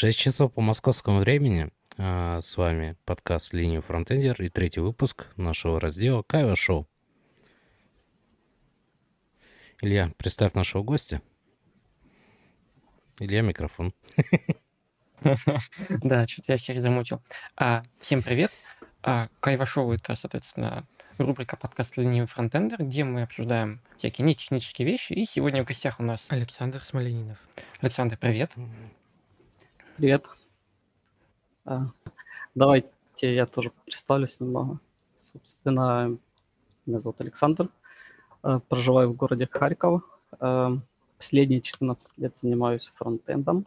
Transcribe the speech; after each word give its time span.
6 0.00 0.18
часов 0.18 0.54
по 0.54 0.62
московскому 0.62 1.18
времени. 1.18 1.68
А, 1.98 2.40
с 2.40 2.56
вами 2.56 2.96
подкаст 3.04 3.52
«Линию 3.52 3.82
Фронтендер» 3.82 4.42
и 4.42 4.48
третий 4.48 4.80
выпуск 4.80 5.26
нашего 5.36 5.78
раздела 5.78 6.22
«Кайва 6.22 6.56
Шоу». 6.56 6.88
Илья, 9.82 10.10
представь 10.16 10.54
нашего 10.54 10.82
гостя. 10.82 11.20
Илья, 13.18 13.42
микрофон. 13.42 13.92
Да, 15.22 16.26
что-то 16.26 16.52
я 16.52 16.56
себя 16.56 16.80
замутил. 16.80 17.22
А, 17.54 17.82
всем 18.00 18.22
привет. 18.22 18.50
А, 19.02 19.28
Кайва 19.40 19.66
Шоу— 19.66 19.92
это, 19.92 20.14
соответственно, 20.14 20.86
рубрика 21.18 21.58
подкаст 21.58 21.98
«Ленивый 21.98 22.26
фронтендер», 22.26 22.78
где 22.84 23.04
мы 23.04 23.20
обсуждаем 23.20 23.82
всякие 23.98 24.26
нетехнические 24.26 24.88
вещи. 24.88 25.12
И 25.12 25.26
сегодня 25.26 25.62
в 25.62 25.66
гостях 25.66 26.00
у 26.00 26.02
нас 26.02 26.28
Александр 26.30 26.82
Смоленинов. 26.82 27.46
Александр, 27.82 28.16
привет. 28.16 28.54
Привет. 30.00 30.24
А, 31.66 31.88
давайте 32.54 32.88
я 33.20 33.44
тоже 33.44 33.70
представлюсь 33.84 34.40
немного. 34.40 34.80
Собственно, 35.18 36.16
меня 36.86 36.98
зовут 37.00 37.20
Александр. 37.20 37.68
А, 38.40 38.60
проживаю 38.60 39.10
в 39.10 39.16
городе 39.16 39.46
Харьков. 39.50 40.02
А, 40.38 40.78
последние 41.18 41.60
14 41.60 42.16
лет 42.16 42.34
занимаюсь 42.34 42.90
фронтендом. 42.94 43.66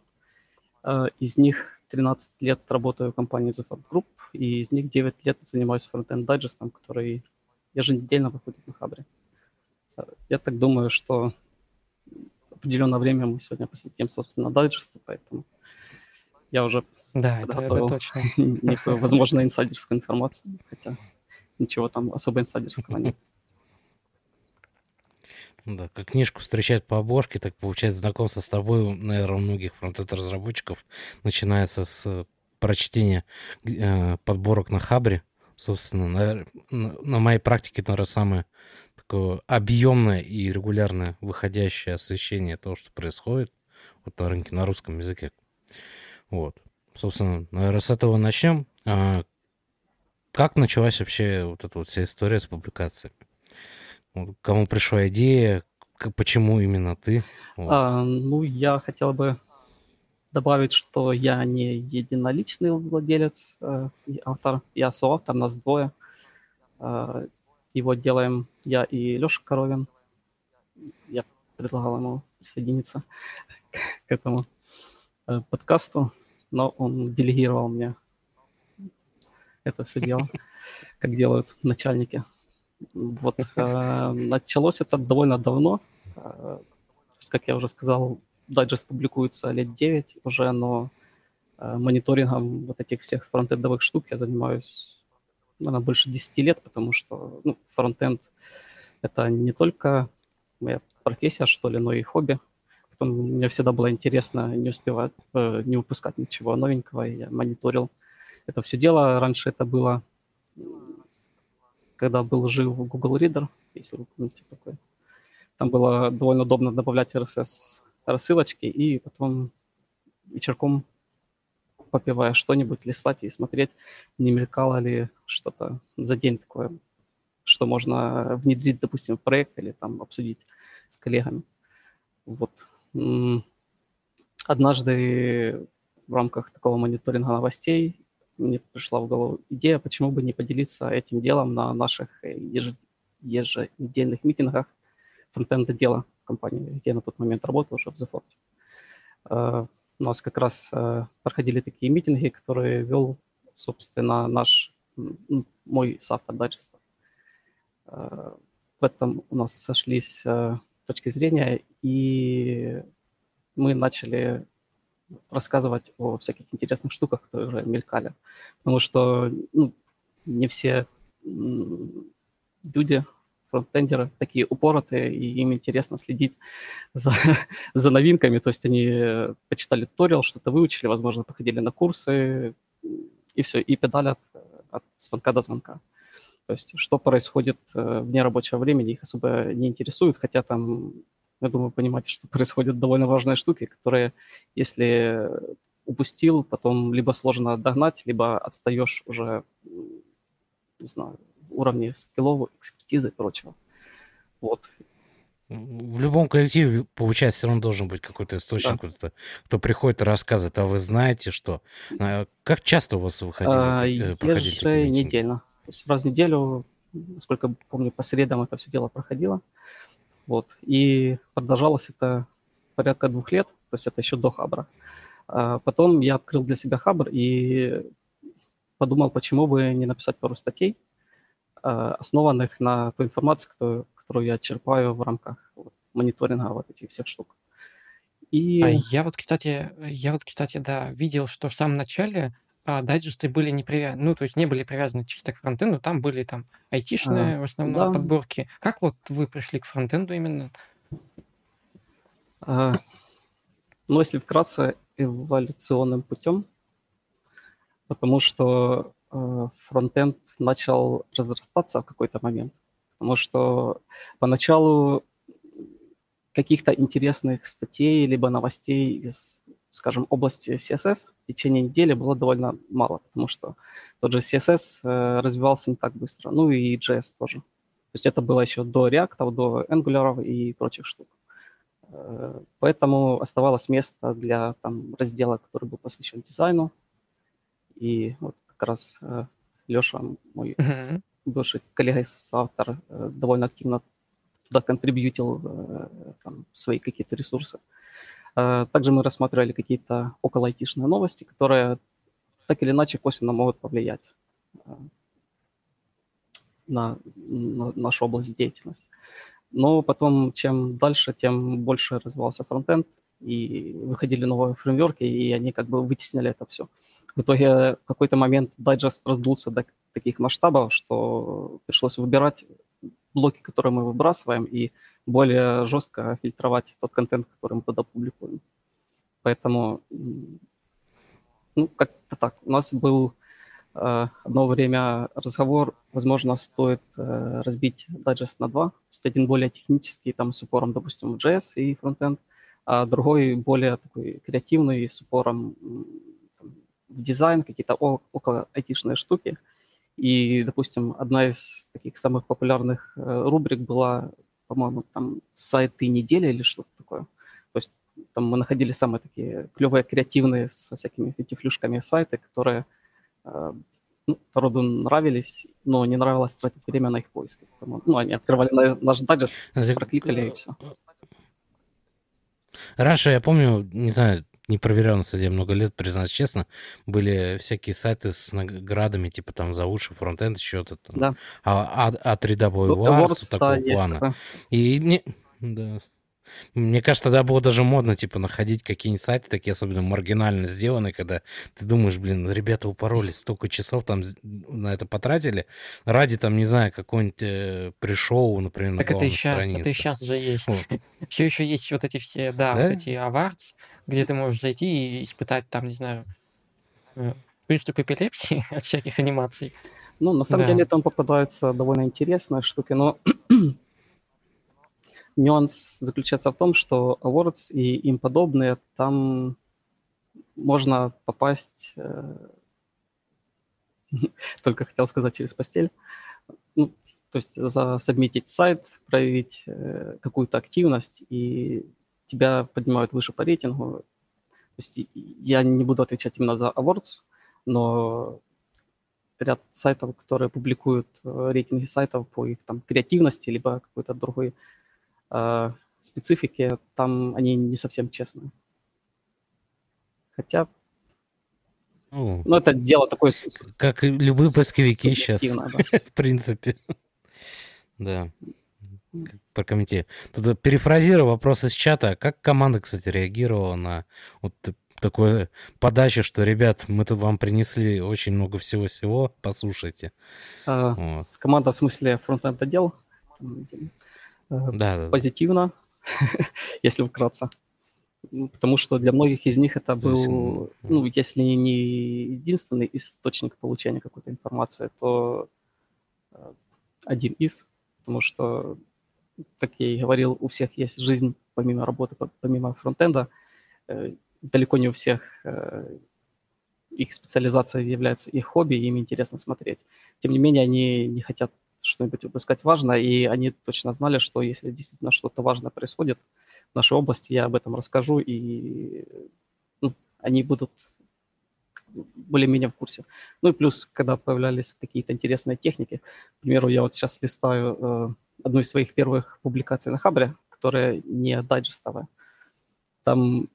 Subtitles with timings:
[1.20, 5.38] Из них 13 лет работаю в компании The Fab Group, и из них 9 лет
[5.44, 7.23] занимаюсь фронтенд дайджестом, который
[7.75, 9.05] еженедельно выходит на Хабре.
[10.30, 11.31] Я так думаю, что
[12.50, 15.45] определенное время мы сегодня посвятим, собственно, дайджесту, поэтому
[16.53, 16.84] я уже
[17.16, 18.21] да, это, это точно.
[18.38, 20.95] некую, возможно, инсайдерскую информацию, хотя
[21.58, 23.16] ничего там особо инсайдерского нет.
[25.66, 30.86] Да, как книжку встречать по обложке, так получается знакомство с тобой, наверное, у многих фронтенд-разработчиков
[31.23, 32.28] начинается с
[32.59, 33.23] прочтения
[33.66, 35.23] э, подборок на Хабре.
[35.56, 38.45] Собственно, на, на, на моей практике, наверное, самое
[38.95, 43.52] такое объемное и регулярное выходящее освещение того, что происходит
[44.06, 45.31] вот на рынке на русском языке.
[46.29, 46.55] Вот.
[46.95, 48.66] Собственно, наверное, с этого начнем.
[48.85, 49.23] А,
[50.31, 53.16] как началась вообще вот эта вот вся история с публикациями?
[54.41, 55.63] Кому пришла идея?
[56.16, 57.23] Почему именно ты?
[57.55, 57.71] Вот.
[57.71, 59.38] А, ну, я хотел бы
[60.31, 64.61] добавить, что я не единоличный владелец э, и автор.
[64.73, 65.91] Я соавтор, нас двое.
[66.79, 67.27] Э,
[67.73, 69.88] его делаем я и Леша Коровин.
[71.07, 71.23] Я
[71.55, 73.03] предлагал ему присоединиться
[73.71, 74.44] к этому э,
[75.25, 76.11] подкасту
[76.53, 77.95] но он делегировал мне
[79.63, 80.27] это все дело,
[80.99, 82.23] как делают начальники.
[82.93, 85.79] Вот э, началось это довольно давно.
[86.16, 86.59] Э,
[87.29, 90.89] как я уже сказал, дайджест публикуется лет 9 уже, но
[91.57, 95.01] э, мониторингом вот этих всех фронтендовых штук я занимаюсь,
[95.59, 98.22] наверное, больше 10 лет, потому что ну, фронтенд—
[99.01, 100.09] это не только
[100.59, 102.38] моя профессия, что ли, но и хобби.
[103.00, 107.90] Мне всегда было интересно не успевать, э, не выпускать ничего новенького, и я мониторил
[108.48, 109.20] это все дело.
[109.20, 110.04] Раньше это было,
[111.96, 114.76] когда был жив Google Reader, если вы помните такой.
[115.58, 119.52] Там было довольно удобно добавлять RSS рассылочки и потом
[120.25, 120.84] вечерком,
[121.92, 123.70] попивая что-нибудь, листать и смотреть,
[124.18, 126.72] не мелькало ли что-то за день такое,
[127.44, 130.40] что можно внедрить, допустим, в проект или там обсудить
[130.90, 131.44] с коллегами.
[132.25, 132.52] Вот
[134.46, 135.68] Однажды
[136.08, 138.00] в рамках такого мониторинга новостей
[138.38, 142.76] мне пришла в голову идея, почему бы не поделиться этим делом на наших еж...
[143.22, 144.68] еженедельных митингах
[145.31, 148.24] фронтенда дела компании, где я на тот момент работал уже в The Fort.
[149.25, 149.68] Uh,
[150.00, 153.18] у нас как раз uh, проходили такие митинги, которые вел,
[153.56, 154.74] собственно, наш,
[155.66, 156.78] мой соавтор дайджеста.
[157.88, 158.38] Uh,
[158.80, 160.25] в этом у нас сошлись
[160.85, 162.81] точки зрения, и
[163.55, 164.45] мы начали
[165.29, 168.13] рассказывать о всяких интересных штуках, которые мелькали.
[168.59, 169.73] Потому что ну,
[170.25, 170.88] не все
[172.63, 173.03] люди,
[173.49, 176.33] фронтендеры, такие упоротые, и им интересно следить
[176.94, 177.13] за,
[177.75, 178.39] за новинками.
[178.39, 182.55] То есть они почитали туториал, что-то выучили, возможно, походили на курсы,
[183.35, 184.19] и все, и педалят
[184.71, 185.79] от звонка до звонка.
[186.46, 190.94] То есть что происходит э, вне рабочего времени, их особо не интересует, хотя там,
[191.42, 194.14] я думаю, понимаете, что происходят довольно важные штуки, которые,
[194.56, 195.30] если
[195.86, 203.12] упустил, потом либо сложно догнать, либо отстаешь уже, не знаю, в уровне скиллов, экспертизы и
[203.12, 203.56] прочего.
[204.42, 204.70] Вот.
[205.50, 208.90] В любом коллективе, получается, все равно должен быть какой-то источник, да.
[208.90, 209.12] кто,
[209.46, 211.62] кто приходит и рассказывает, а вы знаете что?
[212.00, 213.56] А как часто у вас выходили?
[213.56, 215.36] А, э, еженедельно.
[215.38, 215.52] То есть
[215.88, 219.42] раз в неделю, насколько помню, по средам это все дело проходило.
[220.27, 220.56] Вот.
[220.62, 222.27] И продолжалось это
[222.75, 224.68] порядка двух лет, то есть это еще до Хабра.
[225.27, 227.83] А потом я открыл для себя Хабр и
[228.77, 230.77] подумал, почему бы не написать пару статей,
[231.62, 236.89] а, основанных на той информации, которую, которую я черпаю в рамках вот, мониторинга вот этих
[236.89, 237.36] всех штук.
[238.31, 238.62] И...
[238.62, 243.27] А я вот, кстати, я вот, кстати, да, видел, что в самом начале а, дайджесты
[243.27, 246.45] были не привязаны, ну, то есть не были привязаны чисто к фронтенду, там были там
[246.69, 248.00] айтишные а, в основном да.
[248.00, 248.48] подборки.
[248.60, 250.51] Как вот вы пришли к фронтенду именно?
[252.42, 252.75] А,
[253.88, 256.45] ну, если вкратце, эволюционным путем,
[257.88, 262.54] потому что э, фронтенд начал разрастаться в какой-то момент.
[262.98, 263.81] Потому что
[264.19, 265.04] поначалу
[266.33, 269.43] каких-то интересных статей либо новостей из,
[269.74, 273.56] скажем, области CSS в течение недели было довольно мало, потому что
[274.00, 277.40] тот же CSS э, развивался не так быстро, ну и JS тоже.
[277.40, 281.08] То есть это было еще до React, до Angular и прочих штук.
[281.90, 286.72] Э, поэтому оставалось место для там, раздела, который был посвящен дизайну.
[287.75, 289.25] И вот как раз э,
[289.68, 290.02] Леша,
[290.36, 291.02] мой mm-hmm.
[291.25, 293.81] бывший коллега и автор, э, довольно активно
[294.50, 295.42] туда контрибьютил
[296.24, 297.58] там, свои какие-то ресурсы.
[298.33, 301.77] Также мы рассматривали какие-то около айтишные новости, которые
[302.47, 304.13] так или иначе косвенно могут повлиять
[306.68, 308.85] на, на нашу область деятельности.
[309.51, 312.88] Но потом, чем дальше, тем больше развивался фронтенд,
[313.21, 316.68] и выходили новые фреймворки, и они как бы вытеснили это все.
[317.15, 322.45] В итоге в какой-то момент дайджест раздулся до таких масштабов, что пришлось выбирать
[323.13, 324.71] блоки, которые мы выбрасываем, и
[325.06, 328.39] более жестко фильтровать тот контент, который мы туда публикуем.
[329.21, 329.81] Поэтому,
[331.56, 332.36] ну, как-то так.
[332.44, 333.13] У нас был
[333.75, 338.69] Э, одно время разговор, возможно, стоит э, разбить Digest на два.
[338.69, 342.19] То есть один более технический, там, с упором, допустим, в JS и фронтенд,
[342.65, 345.56] а другой более такой креативный, с упором
[346.89, 349.38] в дизайн, какие-то около айтишные штуки.
[349.98, 354.12] И, допустим, одна из таких самых популярных э, рубрик была,
[354.48, 357.01] по-моему, там сайты недели или что-то такое.
[357.51, 357.72] То есть
[358.13, 362.66] там мы находили самые такие клевые, креативные, со всякими фитифлюшками сайты, которые
[363.25, 363.54] Э,
[364.06, 367.46] ну, народу нравились, но не нравилось тратить время на их поиски.
[367.54, 368.50] Потому, ну, они открывали
[368.81, 369.38] наш дайджест,
[369.75, 370.56] прокликали и все.
[372.75, 376.48] Раньше, я помню, не знаю, не проверял на стадии много лет, признаться честно,
[376.86, 381.00] были всякие сайты с наградами, типа там за лучший фронтенд, что-то там.
[381.00, 381.13] Да.
[381.44, 384.16] А, а, а 3W Awards, такого плана.
[384.50, 385.04] И не...
[385.40, 385.80] Да.
[386.54, 391.22] Мне кажется, тогда было даже модно, типа, находить какие-нибудь сайты, такие особенно маргинально сделанные, когда
[391.56, 395.46] ты думаешь, блин, ребята упоролись, столько часов там на это потратили,
[395.86, 399.60] ради, там, не знаю, какой-нибудь э, пришоу, например, так на это и сейчас, странице.
[399.60, 400.48] это и сейчас же есть.
[401.10, 403.54] Все еще есть вот эти все, да, вот эти awards,
[403.88, 406.06] где ты можешь зайти и испытать там, не знаю,
[406.95, 407.13] э,
[407.47, 409.53] приступ эпилепсии от всяких анимаций.
[410.00, 410.53] Ну, на самом да.
[410.53, 412.97] деле там попадаются довольно интересные штуки, но
[415.15, 419.38] Нюанс заключается в том, что Awards и им подобные, там
[420.36, 422.15] можно попасть, э,
[424.44, 425.69] только хотел сказать, через постель.
[426.56, 426.74] Ну,
[427.12, 431.65] то есть засобмитить сайт, проявить э, какую-то активность, и
[432.05, 433.85] тебя поднимают выше по рейтингу.
[434.55, 437.01] То есть я не буду отвечать именно за Awards,
[437.45, 438.19] но
[439.19, 444.33] ряд сайтов, которые публикуют э, рейтинги сайтов по их там креативности, либо какой-то другой
[445.09, 445.51] э,
[445.81, 448.31] специфики, там они не совсем честные.
[450.15, 450.47] Хотя,
[451.91, 453.13] ну, ну это дело такое...
[453.57, 455.47] Как и любые поисковики сейчас, да.
[455.85, 456.55] в принципе.
[457.77, 458.11] Да.
[459.34, 459.88] Прокомментирую.
[460.13, 461.95] Тут перефразирую вопрос из чата.
[461.95, 463.86] Как команда, кстати, реагировала на
[464.22, 464.34] вот
[464.80, 465.30] такое
[465.60, 469.91] подачу, что, ребят, мы тут вам принесли очень много всего-всего, послушайте.
[470.46, 471.08] А, вот.
[471.17, 472.75] Команда в смысле фронтенд отдел?
[474.29, 475.51] Э, да, да, позитивно,
[476.63, 477.29] если вкратце.
[478.34, 484.12] Потому что для многих из них это был, ну, если не единственный источник получения какой-то
[484.12, 485.29] информации, то
[486.12, 486.34] э,
[486.86, 487.46] один из,
[487.79, 488.58] потому что,
[489.39, 493.10] как я и говорил, у всех есть жизнь помимо работы, помимо фронтенда.
[493.67, 495.01] Э, далеко не у всех
[496.77, 499.60] их специализация является их хобби, им интересно смотреть.
[500.00, 504.51] Тем не менее, они не хотят что-нибудь выпускать важно, и они точно знали, что если
[504.51, 505.98] действительно что-то важное происходит
[506.51, 508.84] в нашей области, я об этом расскажу, и
[509.62, 510.51] ну, они будут
[511.67, 512.86] более-менее в курсе.
[513.22, 515.82] Ну и плюс, когда появлялись какие-то интересные техники,
[516.17, 517.89] к примеру, я вот сейчас листаю э,
[518.24, 521.88] одну из своих первых публикаций на Хабре, которая не дайджестовая.
[522.84, 523.29] Там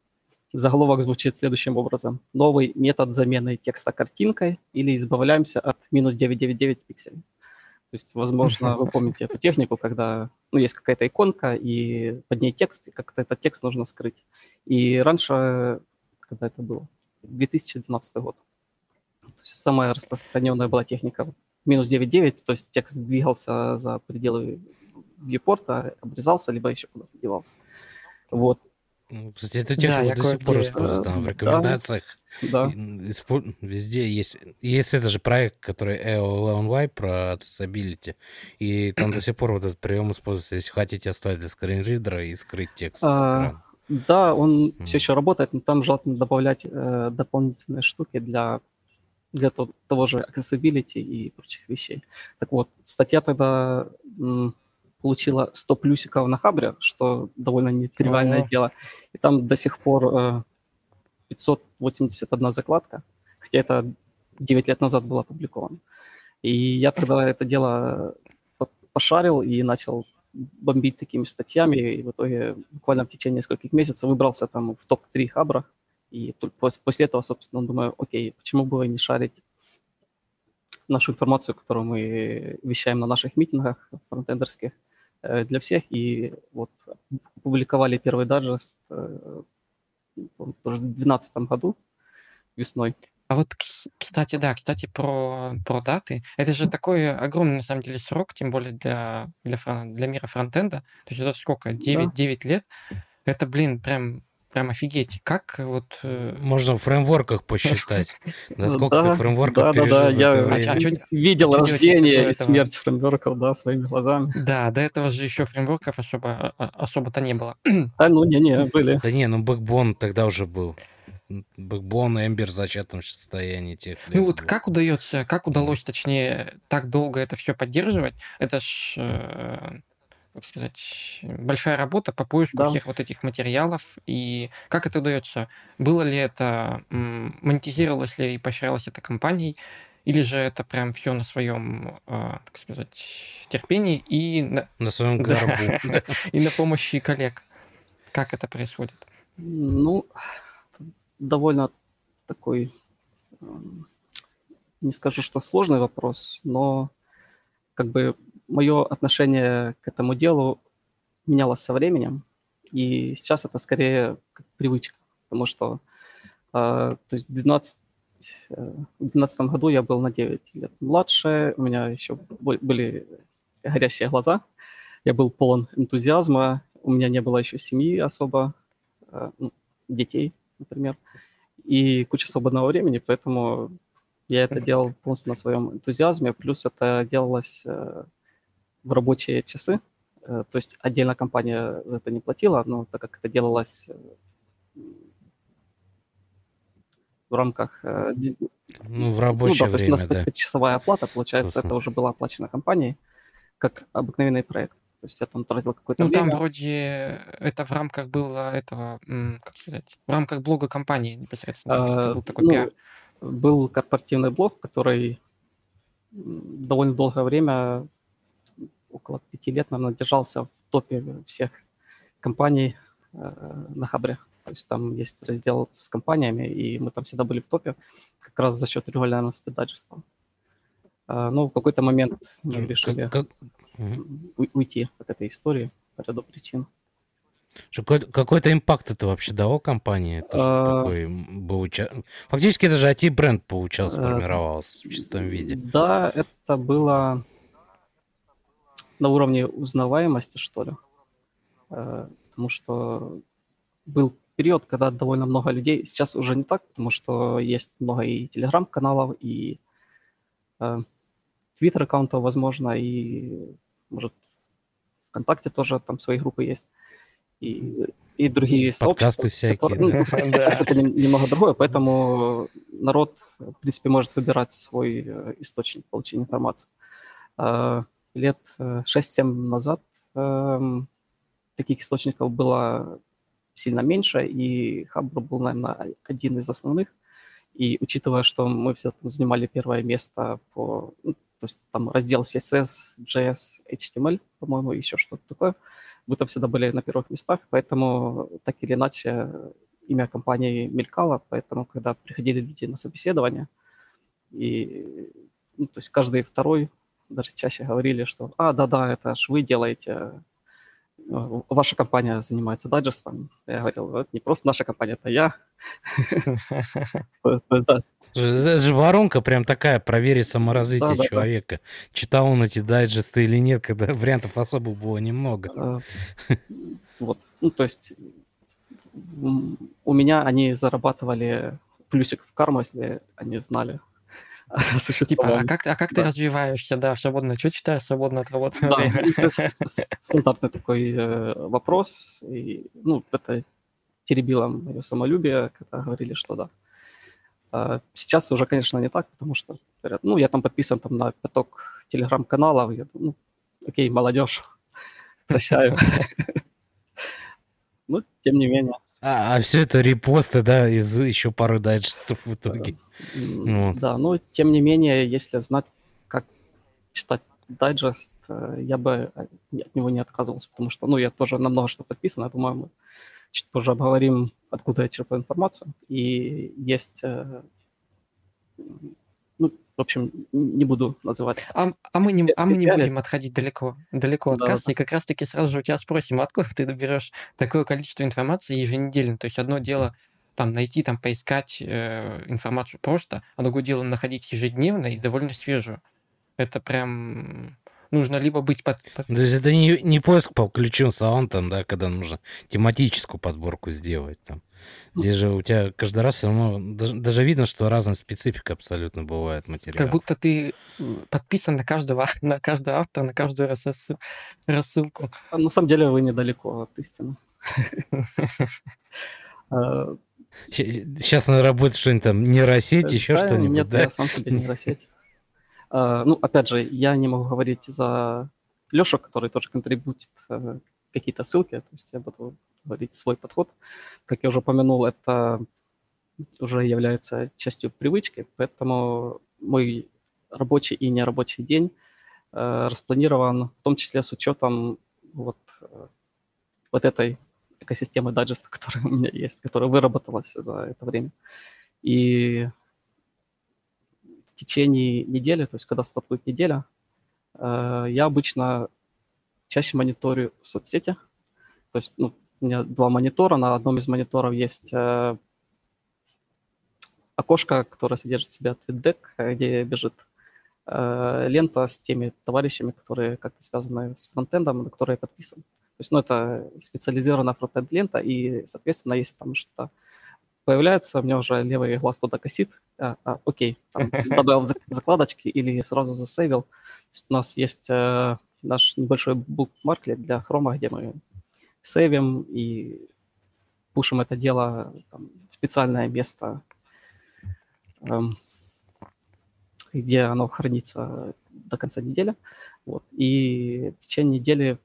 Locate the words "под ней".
12.29-12.53